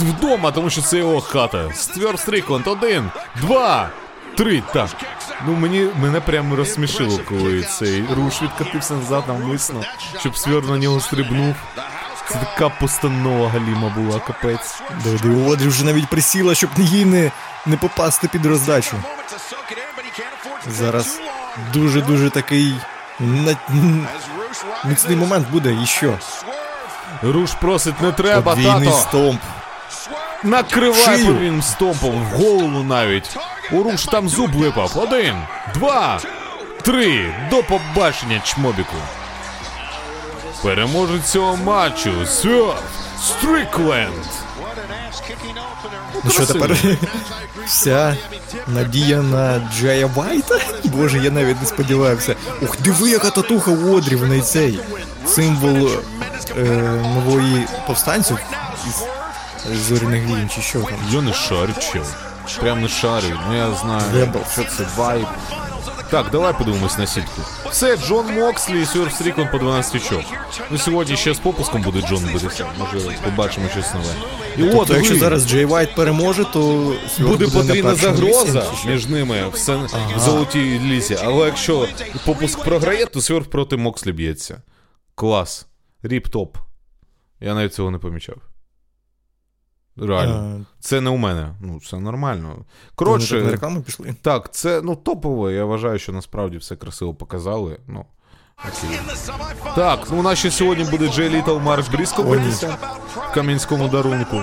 вдома, 0.00 0.50
тому 0.50 0.70
що 0.70 0.82
це 0.82 0.98
його 0.98 1.20
хата. 1.20 1.70
Стверд 1.74 2.20
Стрікланд, 2.20 2.66
один, 2.66 3.10
два, 3.40 3.88
три. 4.36 4.62
Так. 4.72 4.88
Ну 5.46 5.52
мені 5.54 5.88
мене 6.00 6.20
прямо 6.20 6.56
розсмішило, 6.56 7.20
коли 7.28 7.62
цей 7.62 8.04
руш 8.16 8.42
відкатився 8.42 8.94
назад 8.94 9.24
навмисно, 9.28 9.80
щоб 10.20 10.36
Стверд 10.36 10.68
на 10.70 10.78
нього 10.78 11.00
стрибнув. 11.00 11.54
Це 12.28 12.34
така 12.34 12.68
постанова 12.68 13.48
Галіма 13.48 13.88
була, 13.96 14.18
капець. 14.20 14.82
Де 15.04 15.30
Одрі 15.46 15.68
вже 15.68 15.84
навіть 15.84 16.06
присіла, 16.08 16.54
щоб 16.54 16.70
їй 16.76 17.04
не, 17.04 17.30
не 17.66 17.76
попасти 17.76 18.28
під 18.28 18.46
роздачу. 18.46 18.96
Зараз 20.66 21.20
дуже-дуже 21.72 22.30
такий 22.30 22.74
міцний 24.84 25.16
момент 25.16 25.48
буде, 25.50 25.76
і 25.82 25.86
що? 25.86 26.18
Руш 27.22 27.54
просить, 27.54 28.00
не 28.00 28.12
треба, 28.12 28.42
Подвійний 28.54 28.88
тато. 28.88 29.00
стомп. 29.00 29.40
Накривай 30.44 31.04
Шию. 31.04 31.26
подвійним 31.26 31.62
стомпом 31.62 32.22
в 32.22 32.36
голову 32.36 32.82
навіть. 32.82 33.36
У 33.72 33.82
Руш 33.82 34.04
там 34.04 34.28
зуб 34.28 34.52
випав. 34.52 34.92
Один, 34.96 35.34
два, 35.74 36.20
три. 36.82 37.34
До 37.50 37.62
побачення, 37.62 38.40
чмобіку. 38.44 38.96
Переможець 40.62 41.24
цього 41.30 41.56
матчу. 41.56 42.26
Сьорф 42.26 42.80
Стрікленд. 43.22 44.24
Ну 46.24 46.30
що 46.30 46.46
тепер? 46.46 46.76
Вся 47.66 48.16
надія 48.66 49.22
на 49.22 49.70
Джея 49.74 50.06
Вайта? 50.06 50.58
Боже, 50.84 51.18
я 51.18 51.30
навіть 51.30 51.60
не 51.60 51.66
сподівався. 51.66 52.36
Ух, 52.62 52.80
диви, 52.80 53.10
яка 53.10 53.30
татуха 53.30 53.70
у 53.70 53.96
Одрі, 53.96 54.16
в 54.16 54.28
неї 54.28 54.42
цей 54.42 54.80
символ 55.26 55.88
е, 56.58 56.62
нової 57.14 57.66
повстанців 57.86 58.38
зоряних 59.72 60.26
війн, 60.26 60.48
чи 60.54 60.60
що 60.60 60.80
там. 60.80 60.98
Я 61.10 61.20
не 61.20 61.32
шарю, 61.32 61.72
чел. 61.92 62.04
Прям 62.60 62.82
не 62.82 62.88
шарю. 62.88 63.26
Ну 63.48 63.56
я 63.56 63.72
знаю, 63.74 64.02
Rebels. 64.14 64.52
що 64.52 64.64
це 64.64 64.86
вайб. 64.96 65.26
Так, 66.10 66.26
давай 66.32 66.58
подивимось 66.58 66.98
на 66.98 67.06
сітку. 67.06 67.42
Все, 67.70 67.96
Джон 67.96 68.26
Мокслі 68.34 68.82
і 68.82 68.86
Свірв 68.86 69.12
Стрікленд 69.12 69.48
по 69.52 69.58
12 69.58 69.94
очок. 69.94 70.22
Ну 70.70 70.78
сьогодні 70.78 71.16
ще 71.16 71.34
з 71.34 71.38
попуском 71.38 71.82
буде 71.82 72.00
Джон 72.00 72.24
битися. 72.32 72.66
Може, 72.78 73.18
побачимо 73.24 73.68
щось 73.68 73.94
нове. 73.94 74.14
І 74.58 74.62
от, 74.62 74.72
Тобто, 74.72 74.94
якщо 74.94 75.14
ви, 75.14 75.20
зараз 75.20 75.48
Джей 75.48 75.64
Вайт 75.64 75.94
переможе, 75.94 76.44
то 76.44 76.92
Свірв 77.16 77.28
буде 77.30 77.44
на 77.46 77.50
потрібна 77.52 77.90
першому 77.90 78.16
загроза 78.16 78.58
місці, 78.60 78.70
чи 78.72 78.76
що? 78.80 78.88
між 78.88 79.06
ними 79.06 79.48
в 79.48 79.56
сен... 79.56 79.88
в 80.16 80.18
золотій 80.18 80.80
лізі. 80.84 81.18
Але 81.24 81.46
якщо 81.46 81.88
попуск 82.24 82.64
програє, 82.64 83.06
то 83.06 83.20
Сьорф 83.20 83.46
проти 83.46 83.76
Мокслі 83.76 84.12
б'ється. 84.12 84.62
Клас. 85.14 85.66
Ріп 86.02 86.28
топ. 86.28 86.56
Я 87.40 87.54
навіть 87.54 87.74
цього 87.74 87.90
не 87.90 87.98
помічав. 87.98 88.36
Реально. 89.96 90.64
Це 90.80 91.00
не 91.00 91.10
у 91.10 91.16
мене. 91.16 91.54
Ну, 91.60 91.80
це 91.80 91.96
нормально. 91.96 92.64
Коротше, 92.94 93.36
так 93.36 93.44
на 93.44 93.50
рекламу 93.50 93.82
пішли. 93.82 94.14
так, 94.22 94.54
це 94.54 94.82
ну 94.82 94.96
топово. 94.96 95.50
Я 95.50 95.64
вважаю, 95.64 95.98
що 95.98 96.12
насправді 96.12 96.56
все 96.56 96.76
красиво 96.76 97.14
показали. 97.14 97.78
Ну. 97.86 98.04
Так, 99.74 100.06
ну 100.10 100.18
у 100.18 100.22
нас 100.22 100.38
ще 100.38 100.50
сьогодні 100.50 100.84
буде 100.84 101.12
Джей 101.12 101.28
Літл 101.28 101.58
Марк 101.58 101.92
Бріско 101.92 102.22
в 102.22 103.34
кам'янському 103.34 103.88
дарунку. 103.88 104.40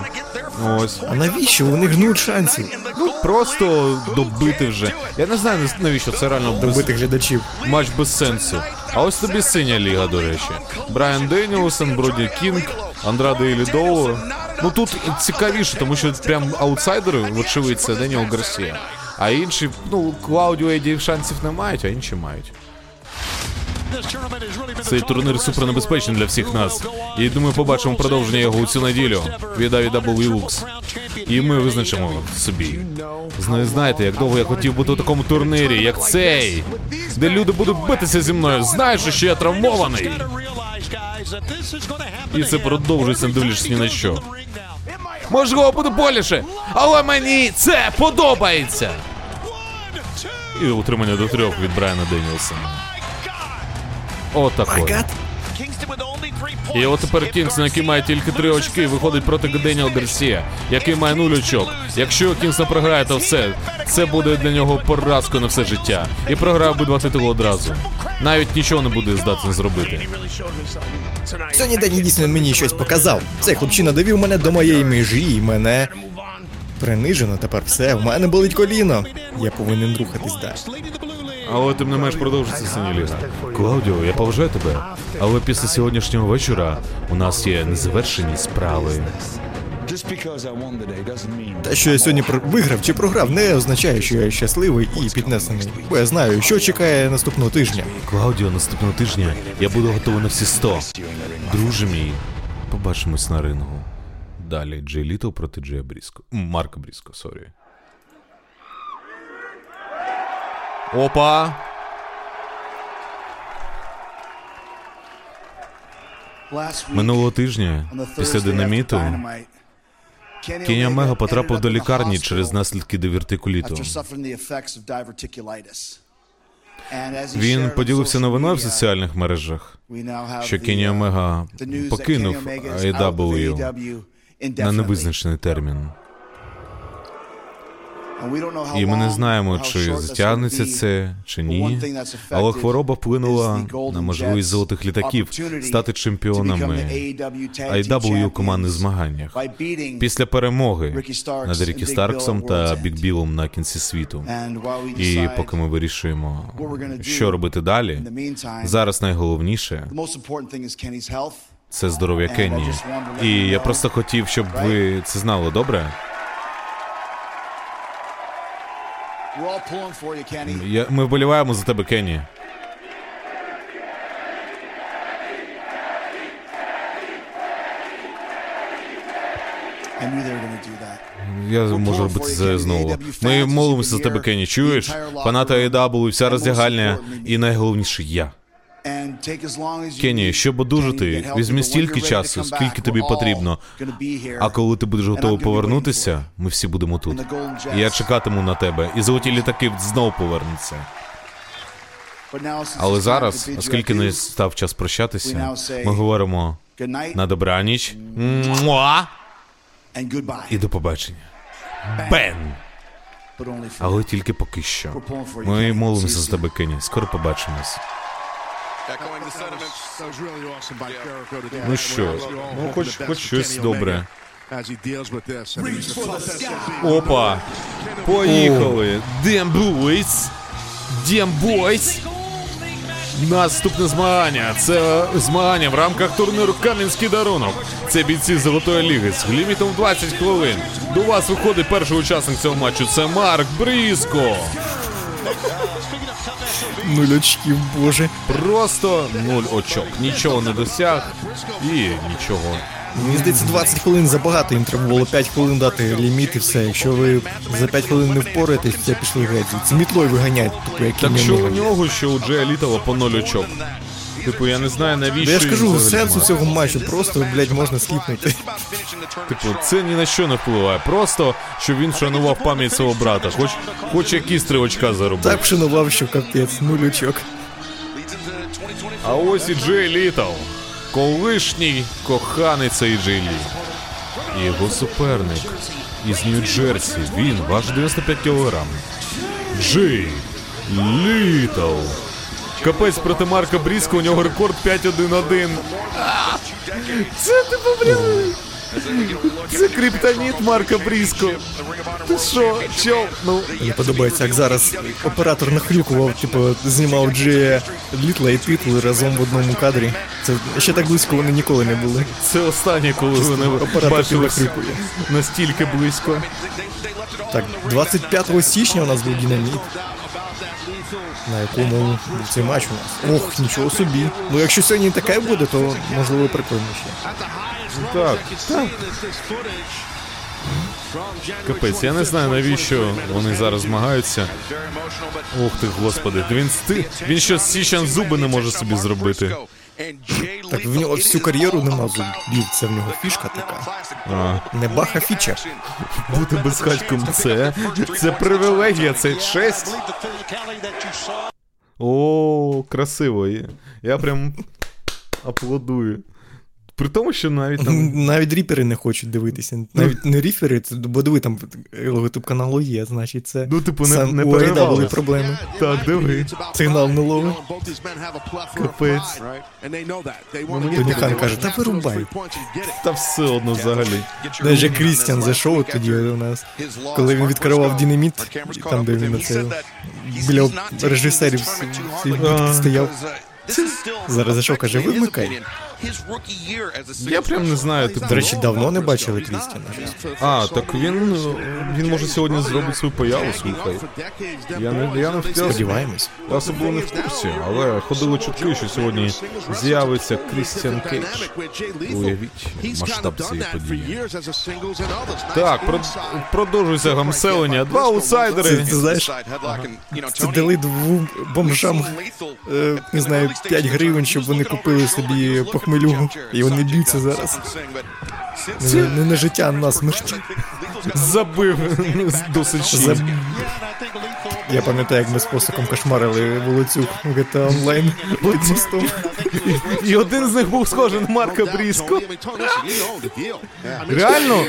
Ось. 0.64 1.00
А 1.10 1.16
навіщо? 1.16 1.66
У 1.66 1.78
них 1.78 1.98
нуль 1.98 2.14
шансів 2.14 2.66
Ну 2.98 3.14
просто 3.24 3.98
добити 4.16 4.68
вже. 4.68 4.94
Я 5.18 5.26
не 5.26 5.38
знаю 5.38 5.70
навіщо 5.80 6.12
це 6.12 6.30
реально 6.30 6.52
без... 6.52 6.62
добити 6.62 6.94
глядачів. 6.94 7.42
матч 7.68 7.88
без 7.98 8.18
сенсу. 8.18 8.62
А 8.94 9.02
ось 9.02 9.18
тобі 9.18 9.42
синя 9.42 9.80
ліга, 9.80 10.08
до 10.08 10.22
речі. 10.22 10.50
Брайан 10.90 11.28
Денілсон, 11.28 11.96
Броді 11.96 12.30
Кінг, 12.40 12.70
Андраде 13.06 13.52
Ілідоу. 13.52 14.18
Ну 14.64 14.72
тут 14.72 14.96
цікавіше, 15.20 15.78
тому 15.78 15.96
що 15.96 16.14
прям 16.14 16.54
аутсайдери, 16.60 17.20
вочевидь, 17.20 17.82
це 17.82 17.96
Деніел 17.96 18.26
Гарсія. 18.32 18.80
А 19.18 19.30
інші, 19.30 19.70
ну, 19.92 20.14
Клаудіо 20.26 20.70
Еді 20.70 21.00
шансів 21.00 21.38
не 21.44 21.52
мають, 21.52 21.86
а 21.86 21.88
інші 21.88 22.16
мають. 22.16 22.54
Цей 24.82 25.02
турнір 25.02 25.40
супернебезпечний 25.40 26.18
для 26.18 26.26
всіх 26.26 26.54
нас. 26.54 26.84
І 27.20 27.30
думаю, 27.30 27.54
побачимо 27.54 27.96
продовження 27.96 28.40
його 28.40 28.60
у 28.60 28.66
цю 28.66 28.82
неділю 28.82 29.24
від 29.58 29.74
AEW 29.74 30.16
Lux. 30.32 30.64
І 31.28 31.42
ми 31.42 31.60
визначимо 31.60 32.12
собі. 32.38 32.80
Зна- 33.40 33.66
Знаєте, 33.66 34.04
як 34.04 34.18
довго 34.18 34.38
я 34.38 34.44
хотів 34.44 34.74
бути 34.74 34.92
у 34.92 34.96
такому 34.96 35.24
турнірі, 35.24 35.84
як 35.84 36.04
цей, 36.10 36.64
де 37.18 37.30
люди 37.30 37.52
будуть 37.52 37.78
битися 37.88 38.22
зі 38.22 38.34
мною, 38.34 38.64
знаючи, 38.64 39.12
що 39.12 39.26
я 39.26 39.36
травмований. 39.36 40.12
І 42.36 42.44
це 42.44 42.58
продовжується, 42.60 43.28
не 43.28 43.34
дивлячись 43.34 43.70
ні 43.70 43.76
на 43.76 43.90
що. 43.90 44.22
Можливо, 45.30 45.72
буде 45.72 45.90
боліше, 45.90 46.44
але 46.74 47.04
мені 47.04 47.52
це 47.56 47.92
подобається. 47.98 48.90
І 50.62 50.66
утримання 50.66 51.16
до 51.16 51.28
трьох 51.28 51.60
від 51.60 51.76
Брайана 51.76 52.02
Денілсона. 52.12 52.81
Отакой. 54.34 54.92
Агат? 54.94 55.06
І 56.76 56.86
от 56.86 57.00
тепер 57.00 57.32
Кінгсон, 57.32 57.64
який 57.64 57.84
має 57.84 58.02
тільки 58.02 58.32
три 58.32 58.50
очки, 58.52 58.88
виходить 58.88 59.24
проти 59.24 59.48
Деніел 59.48 59.90
Гарсія, 59.96 60.44
який 60.72 60.96
має 60.96 61.16
нуль 61.16 61.32
очок. 61.32 61.74
Якщо 61.96 62.36
Кінгсон 62.36 62.66
програє, 62.66 63.06
то 63.06 63.18
все. 63.18 63.54
Це 63.88 64.06
буде 64.06 64.38
для 64.38 64.52
нього 64.52 64.82
поразкою 64.86 65.42
на 65.42 65.48
все 65.48 65.64
життя. 65.64 66.08
І 66.30 66.36
програє 66.36 66.72
обидва 66.72 67.00
титули 67.00 67.26
одразу. 67.26 67.74
Навіть 68.22 68.56
нічого 68.56 68.82
не 68.82 68.90
буде 68.90 69.16
здатний 69.18 69.54
зробити. 69.54 70.08
Сьогодні 71.54 71.78
Дені 71.78 72.02
дійсно 72.02 72.28
мені 72.28 72.54
щось 72.54 72.74
показав. 72.74 73.22
Цей 73.40 73.56
хлопчина 73.56 73.92
довів 73.92 74.18
мене 74.18 74.38
до 74.38 74.52
моєї 74.52 74.86
межі 74.86 75.36
і 75.36 75.42
мене 75.42 75.88
принижено. 76.80 77.38
Тепер 77.38 77.64
все. 77.66 77.96
В 77.96 78.06
мене 78.06 78.28
болить 78.28 78.54
коліно. 78.54 79.06
Я 79.42 79.52
повинен 79.52 79.98
рухатись 79.98 80.34
далі. 80.42 80.82
Але 81.54 81.74
тим 81.74 81.90
не 81.90 81.98
менш 81.98 82.16
продовжиться 82.16 82.66
синя 82.66 82.94
ліга. 82.94 83.18
Клаудіо, 83.58 84.06
я 84.06 84.14
поважаю 84.14 84.50
тебе. 84.50 84.84
Але 85.20 85.40
після 85.40 85.68
сьогоднішнього 85.68 86.28
вечора 86.28 86.78
у 87.10 87.16
нас 87.16 87.48
є 87.48 87.66
незавершені 87.66 88.38
справи. 88.38 88.92
Те, 91.64 91.76
що 91.76 91.92
я 91.92 92.00
сьогодні 92.00 92.24
виграв 92.46 92.82
чи 92.82 92.94
програв, 92.94 93.32
не 93.32 93.56
означає, 93.56 94.02
що 94.02 94.16
я 94.18 94.32
щасливий 94.32 94.90
і 94.98 95.10
піднесений. 95.10 95.68
Бо 95.90 95.98
я 95.98 96.06
знаю, 96.06 96.42
що 96.42 96.60
чекає 96.60 97.10
наступного 97.10 97.50
тижня. 97.50 97.84
Клаудіо, 98.10 98.52
наступного 98.52 98.94
тижня 98.94 99.34
я 99.60 99.70
буду 99.70 99.88
готовий 99.88 100.22
на 100.22 100.28
всі 100.28 100.46
100. 100.46 100.80
Друже 101.52 101.86
мій, 101.86 102.12
побачимось 102.70 103.30
на 103.30 103.42
рингу. 103.42 103.80
Далі 104.50 104.82
Джей 104.82 105.04
Літал 105.04 105.30
проти 105.30 105.62
Джея 105.62 105.84
Бріско. 105.84 106.24
М, 106.34 106.40
Марка 106.40 106.80
Бріско, 106.80 107.14
sorry. 107.14 107.48
Опа! 110.94 111.56
Минулого 116.90 117.32
тижня, 117.32 117.90
після 118.18 118.40
динаміту, 118.40 119.02
Кені 120.66 120.86
Омега 120.86 121.16
потрапив 121.16 121.60
до 121.60 121.70
лікарні 121.70 122.20
через 122.20 122.54
наслідки 122.54 122.98
дивертикуліту. 122.98 123.76
Він 127.36 127.72
поділився 127.76 128.20
новиною 128.20 128.56
в 128.56 128.62
соціальних 128.62 129.16
мережах, 129.16 129.78
що 130.44 130.60
Кені 130.60 130.90
Омега 130.90 131.48
покинув 131.90 132.36
AEW 132.46 134.02
на 134.58 134.72
невизначений 134.72 135.38
термін. 135.38 135.90
І 138.78 138.86
ми 138.86 138.98
не 138.98 139.10
знаємо, 139.10 139.60
чи 139.60 139.96
затягнеться 139.96 140.66
це 140.66 141.16
чи 141.26 141.44
ні. 141.44 141.80
Але 142.30 142.54
хвороба 142.54 142.94
вплинула 142.94 143.62
на 143.94 144.02
можливість 144.02 144.50
золотих 144.50 144.86
літаків 144.86 145.28
стати 145.62 145.94
чемпіонами 145.94 146.76
AEW 147.60 148.26
у 148.26 148.32
командних 148.32 148.72
змаганнях 148.72 149.38
після 150.00 150.26
перемоги 150.26 151.04
над 151.28 151.62
Рікі 151.62 151.86
Старксом 151.86 152.42
та 152.42 152.76
Бік 152.76 153.00
Білом 153.00 153.36
на 153.36 153.48
кінці 153.48 153.80
світу. 153.80 154.26
І 154.98 155.28
поки 155.38 155.56
ми 155.56 155.68
вирішуємо, 155.68 156.46
що 157.02 157.32
робити 157.32 157.62
далі, 157.62 158.02
зараз 158.64 159.02
найголовніше 159.02 159.88
це 161.70 161.90
здоров'я 161.90 162.28
Кенні. 162.28 162.74
І 163.24 163.30
я 163.48 163.60
просто 163.60 163.90
хотів, 163.90 164.28
щоб 164.28 164.46
ви 164.64 165.02
це 165.06 165.20
знали, 165.20 165.52
добре? 165.52 165.92
Я, 170.68 170.86
ми 170.90 171.06
вболіваємо 171.06 171.54
за 171.54 171.64
тебе, 171.64 171.84
Кенні. 171.84 172.22
Я 181.50 181.64
можу 181.66 182.04
робити 182.04 182.26
це 182.26 182.58
знову. 182.58 182.98
Ми 183.22 183.46
молимося 183.46 183.90
за 183.90 184.00
тебе, 184.04 184.20
Кенні. 184.20 184.48
Чуєш? 184.48 184.92
Фанати 185.24 185.54
AEW, 185.54 186.08
вся 186.10 186.30
роздягальня, 186.30 186.98
і 187.26 187.38
найголовніше 187.38 188.04
я. 188.04 188.32
Кенні, 190.02 190.34
щоб 190.34 190.60
одужати, 190.60 191.34
візьми 191.38 191.64
стільки 191.64 192.02
часу, 192.02 192.44
скільки 192.44 192.82
тобі 192.82 193.02
потрібно. 193.02 193.58
А 194.40 194.50
коли 194.50 194.78
ти 194.78 194.86
будеш 194.86 195.08
готовий 195.08 195.38
повернутися, 195.38 196.24
ми 196.38 196.50
всі 196.50 196.68
будемо 196.68 197.00
тут. 197.00 197.22
І 197.76 197.80
Я 197.80 197.90
чекатиму 197.90 198.42
на 198.42 198.56
тебе, 198.56 198.90
і 198.96 199.02
золоті 199.02 199.32
літаки 199.32 199.72
знову 199.80 200.14
повернуться. 200.18 200.76
Але 202.78 203.02
зараз, 203.02 203.50
оскільки 203.58 203.94
не 203.94 204.12
став 204.12 204.56
час 204.56 204.74
прощатися, 204.74 205.56
ми 205.86 205.92
говоримо 205.94 206.58
На 207.16 207.28
добраніч. 207.28 207.96
Муа! 208.64 209.08
І 210.50 210.58
до 210.58 210.70
побачення. 210.70 211.18
Бен! 212.12 212.54
Але 213.80 214.04
тільки 214.04 214.34
поки 214.34 214.62
що. 214.62 214.90
Ми 215.46 215.74
молимося 215.74 216.20
за 216.20 216.32
тебе, 216.32 216.50
Кені. 216.50 216.76
Скоро 216.80 217.08
побачимось. 217.08 217.78
Ну 221.70 221.78
що, 221.78 222.16
ну 222.58 222.72
хоч, 222.76 222.88
хоч 223.08 223.18
щось 223.20 223.58
добре. 223.58 224.06
Опа! 226.84 227.38
Поїхали! 228.06 229.02
Boys! 229.26 230.28
Damn 231.08 231.30
boys! 231.44 232.00
Наступне 233.30 233.88
змагання. 233.88 234.56
Це 234.60 235.06
змагання 235.16 235.70
в 235.70 235.76
рамках 235.76 236.16
турніру 236.16 236.54
Кам'янський 236.64 237.10
дарунок. 237.10 237.54
Це 237.90 238.04
бійці 238.04 238.38
Золотої 238.38 238.90
ліги 238.90 239.12
з 239.12 239.30
лімітом 239.30 239.70
20 239.78 240.14
хвилин. 240.14 240.56
До 240.96 241.02
вас 241.02 241.30
виходить 241.30 241.70
перший 241.70 241.98
учасник 241.98 242.38
цього 242.40 242.56
матчу. 242.56 242.86
Це 242.86 243.08
Марк 243.08 243.48
Бріско. 243.60 244.36
Нуль 246.86 247.18
очків, 247.18 247.58
боже. 247.78 248.10
Просто 248.28 249.08
нуль 249.28 249.44
очок. 249.54 249.86
Нічого 250.00 250.42
не 250.42 250.54
досяг 250.54 251.12
і 251.64 251.76
нічого. 252.10 252.58
Мені 252.96 253.18
здається, 253.18 253.46
20 253.46 253.80
хвилин 253.80 254.08
забагато, 254.08 254.56
їм 254.56 254.64
треба 254.64 254.84
було 254.88 255.06
5 255.06 255.28
хвилин 255.28 255.60
дати 255.60 255.96
ліміт 255.96 256.36
і 256.36 256.40
все. 256.40 256.66
Якщо 256.66 256.92
ви 256.92 257.22
за 257.60 257.68
5 257.68 257.86
хвилин 257.86 258.14
не 258.14 258.20
впораєтесь, 258.20 258.76
це 258.86 258.94
пішли 258.94 259.26
геть. 259.26 259.46
Це 259.66 259.76
мітлою 259.76 260.10
виганять, 260.10 260.52
тупо 260.66 260.84
як 260.84 260.98
Так 260.98 261.18
що 261.18 261.36
у 261.36 261.50
нього, 261.50 261.88
що 261.90 262.12
у 262.12 262.20
Джея 262.20 262.46
Літова 262.46 262.80
по 262.80 262.94
нуль 262.96 263.12
очок. 263.16 263.46
Типу, 264.26 264.48
я 264.48 264.60
не 264.60 264.70
знаю 264.70 264.98
навіщо. 264.98 265.32
Я 265.32 265.40
ж 265.40 265.50
кажу, 265.50 265.80
сенсу 265.80 266.20
цього 266.20 266.46
матчу 266.46 266.80
просто, 266.80 267.26
блядь, 267.34 267.52
можна 267.52 267.80
скіпнути. 267.80 268.36
Типу, 269.30 269.56
це 269.64 269.84
ні 269.84 269.96
на 269.96 270.06
що 270.06 270.28
не 270.28 270.36
впливає. 270.36 270.82
Просто 270.86 271.36
щоб 271.60 271.80
він 271.80 271.92
вшанував 271.92 272.38
пам'ять 272.44 272.74
свого 272.74 272.94
брата, 272.94 273.30
хоч 273.30 273.50
хоч 273.92 274.14
якісь 274.14 274.44
три 274.44 274.58
очка 274.58 274.94
заробив. 274.94 275.24
Так 275.24 275.42
вшанував, 275.44 275.92
що 275.92 276.08
капець, 276.08 276.62
нуль 276.62 276.88
очок. 276.88 277.16
А 279.06 279.14
ось 279.14 279.50
і 279.50 279.56
Джей 279.56 279.90
Літл. 279.90 280.22
Колишній 280.92 281.84
коханець 282.08 282.74
цей 282.74 282.98
Джей. 282.98 283.24
І 284.42 284.46
його 284.46 284.70
суперник 284.70 285.38
із 286.08 286.18
Нью-Джерсі. 286.18 286.98
Він 287.18 287.38
важить 287.50 287.76
95 287.76 288.18
кг. 288.24 288.54
Джей 289.62 290.08
Літл. 290.78 291.76
Капець 292.64 292.98
проти 292.98 293.26
Марка 293.26 293.58
Бріско, 293.58 293.98
у 293.98 294.02
нього 294.02 294.24
рекорд 294.24 294.56
5-1-1. 294.66 295.50
Це 297.18 297.44
типу, 297.44 297.70
блін. 297.82 297.96
Це 299.52 299.68
криптоніт 299.68 300.36
Марка 300.42 300.78
Бріско. 300.78 301.32
Ти 302.08 302.18
що, 302.18 302.60
чел? 302.84 303.06
Ну, 303.26 303.42
Мені 303.60 303.72
подобається, 303.72 304.24
як 304.24 304.34
зараз 304.34 304.76
оператор 305.04 305.52
нахрюкував, 305.52 306.14
типу, 306.22 306.56
знімав 306.66 307.12
Джея 307.12 307.62
Літла 308.04 308.32
і 308.32 308.38
титул 308.38 308.80
разом 308.80 309.16
в 309.18 309.22
одному 309.22 309.54
кадрі. 309.60 309.94
Це 310.24 310.34
ще 310.58 310.74
так 310.74 310.88
близько 310.88 311.16
вони 311.16 311.32
ніколи 311.32 311.66
не 311.66 311.76
були. 311.76 312.06
це 312.32 312.40
останнє, 312.40 312.94
коли 313.00 313.20
вони 313.20 313.46
Оператор 313.48 314.20
нахрюкує. 314.20 314.68
настільки 315.10 315.66
близько. 315.66 316.22
Так, 317.34 317.44
25 317.70 318.46
січня 318.46 318.82
у 318.82 318.86
нас 318.86 319.02
був 319.02 319.16
динаміт. 319.16 319.60
На 321.32 321.40
якому 321.42 322.00
цей 322.30 322.44
матч 322.44 322.68
у 322.72 322.74
нас. 323.10 323.16
Ох, 323.22 323.40
нічого 323.40 323.70
собі. 323.70 324.10
Ну 324.32 324.40
якщо 324.40 324.62
сьогодні 324.62 324.92
таке 324.92 325.20
буде, 325.20 325.46
то 325.46 325.76
можливо 325.98 326.28
прикольніше. 326.28 326.86
Так, 327.94 328.18
так. 328.48 328.68
Капець, 331.48 331.84
я 331.84 331.94
не 331.94 332.06
знаю 332.06 332.30
навіщо 332.30 332.94
вони 333.14 333.36
зараз 333.36 333.62
змагаються. 333.62 334.28
Ох 335.46 335.52
ти, 335.62 335.68
господи, 335.68 336.26
він 336.32 336.50
сти... 336.50 336.86
він 337.08 337.20
що 337.20 337.40
січан 337.40 337.88
зуби 337.88 338.18
не 338.18 338.28
може 338.28 338.52
собі 338.52 338.76
зробити. 338.76 339.36
Так 340.52 340.66
в 340.66 340.80
нього 340.80 340.96
всю 340.96 341.24
кар'єру 341.24 341.64
нема 341.64 341.88
зубів, 341.88 342.50
це 342.54 342.68
в 342.68 342.72
нього 342.72 342.92
фішка 343.02 343.28
така. 343.36 343.84
А, 344.14 344.40
Не 344.58 344.68
баха 344.68 345.00
фіча. 345.00 345.36
бути 346.18 346.36
безхатьком 346.36 347.08
це. 347.14 347.54
Це 348.00 348.12
привілегія, 348.12 348.94
це 348.94 349.16
честь. 349.16 349.76
О, 351.80 352.64
красиво. 352.70 353.28
Я 353.82 353.98
прям 353.98 354.34
аплодую. 355.26 356.04
При 356.76 356.90
тому, 356.90 357.14
що 357.14 357.30
навіть 357.30 357.66
там. 357.66 358.06
Навіть 358.06 358.34
ріпери 358.34 358.64
не 358.64 358.76
хочуть 358.76 359.10
дивитися. 359.10 359.66
Навіть 359.74 360.06
не 360.06 360.22
ріпери, 360.22 360.60
це, 360.60 360.76
бо 360.76 361.02
диви, 361.02 361.20
там 361.20 361.40
логотип 361.88 362.26
каналу 362.26 362.62
є, 362.62 362.86
значить 362.86 363.28
це. 363.28 363.48
Ну, 363.52 363.62
типу, 363.62 363.88
не, 363.88 364.06
не 364.06 364.26
були 364.26 364.86
проблеми. 364.86 365.38
Так, 365.60 365.86
диви. 365.86 366.26
Сигнал 366.56 366.90
не 366.90 367.02
ловить. 367.02 367.36
Капець. 368.58 369.22
Тоді 370.76 370.94
каже, 371.20 371.38
та 371.38 371.54
вирубай. 371.58 372.06
Та 372.84 372.92
все 372.92 373.24
одно 373.24 373.54
взагалі. 373.54 374.00
Навіть 374.44 374.64
як 374.64 374.74
Крістіан 374.74 375.22
зайшов 375.22 375.64
тоді 375.64 375.94
у 375.94 376.18
нас, 376.18 376.46
коли 376.96 377.16
він 377.16 377.28
відкривав 377.28 377.78
динаміт, 377.78 378.14
там 378.70 378.86
де 378.86 378.96
він 378.96 379.12
на 379.12 379.20
це 379.20 379.44
біля 380.28 380.50
режисерів 380.82 381.40
стояв. 382.54 382.90
Зараз 384.08 384.34
зайшов, 384.34 384.58
каже, 384.58 384.80
вимикай. 384.80 385.42
Я 387.00 387.22
прям 387.22 387.50
не 387.50 387.56
знаю, 387.56 387.90
типу. 387.90 388.06
До 388.10 388.16
речі, 388.16 388.36
давно 388.42 388.72
не 388.72 388.80
бачили 388.80 389.22
Крістіана. 389.22 389.66
А, 390.22 390.48
так 390.54 390.74
він. 390.74 391.16
е, 391.40 391.76
Він 391.78 391.90
може 391.90 392.08
сьогодні 392.08 392.42
зробить 392.42 392.78
свою 392.78 392.94
появу, 392.96 393.26
слухай. 393.42 393.74
Я 394.60 394.72
не 394.72 395.00
я 395.00 395.12
не 395.12 395.20
в 395.20 395.26
Сподіваємось. 395.36 396.10
Я 396.32 396.36
особливо 396.38 396.72
не 396.72 396.82
в 396.82 396.92
курсі, 396.92 397.30
але 397.48 397.80
ходили 397.80 398.18
чутки, 398.18 398.56
що 398.56 398.70
сьогодні 398.70 399.12
з'явиться 399.62 400.18
Крістіан 400.32 400.82
Кейдж. 400.90 401.06
Уявіть 401.94 402.30
масштаб 402.82 403.22
цієї 403.22 403.46
події. 403.54 404.00
Так, 405.36 405.66
про, 405.66 405.80
продовжується 406.32 406.96
гамселення. 406.96 407.66
Два 407.66 407.82
Це, 407.82 407.88
аутсайдери. 407.88 408.50
ти 408.58 408.66
знаєш, 408.76 409.12
це 410.14 410.28
дали 410.28 410.58
двом 410.58 411.08
бомжам, 411.36 411.86
е, 412.54 412.78
не 412.94 413.02
знаю, 413.02 413.30
5 413.44 413.66
гривень, 413.66 414.06
щоб 414.06 414.24
вони 414.24 414.44
купили 414.44 414.88
собі 414.88 415.44
похмелюгу, 415.54 416.10
і 416.34 416.44
вони 416.44 416.64
б'ються 416.64 417.00
зараз. 417.00 417.40
Не, 418.74 418.82
не 418.82 419.06
на 419.06 419.16
життя, 419.16 419.46
а 419.50 419.52
на 419.52 419.72
смерть. 419.72 420.16
Забив 420.94 421.58
досить 422.34 422.62
За... 422.62 422.96
щільно. 422.96 423.08
Я 424.52 424.62
пам'ятаю, 424.62 425.02
як 425.02 425.10
ми 425.10 425.20
з 425.20 425.26
постиком 425.26 425.66
кошмарили 425.66 426.40
вулицю 426.40 426.88
в 427.04 427.08
GTA 427.08 427.48
Online 427.48 427.92
під 428.22 428.50
мостом. 428.50 428.88
І 429.84 429.96
один 429.96 430.28
з 430.28 430.34
них 430.34 430.50
був 430.50 430.68
схожий 430.68 431.00
на 431.00 431.08
Марка 431.08 431.46
Бріско. 431.46 432.02
Реально? 433.88 434.46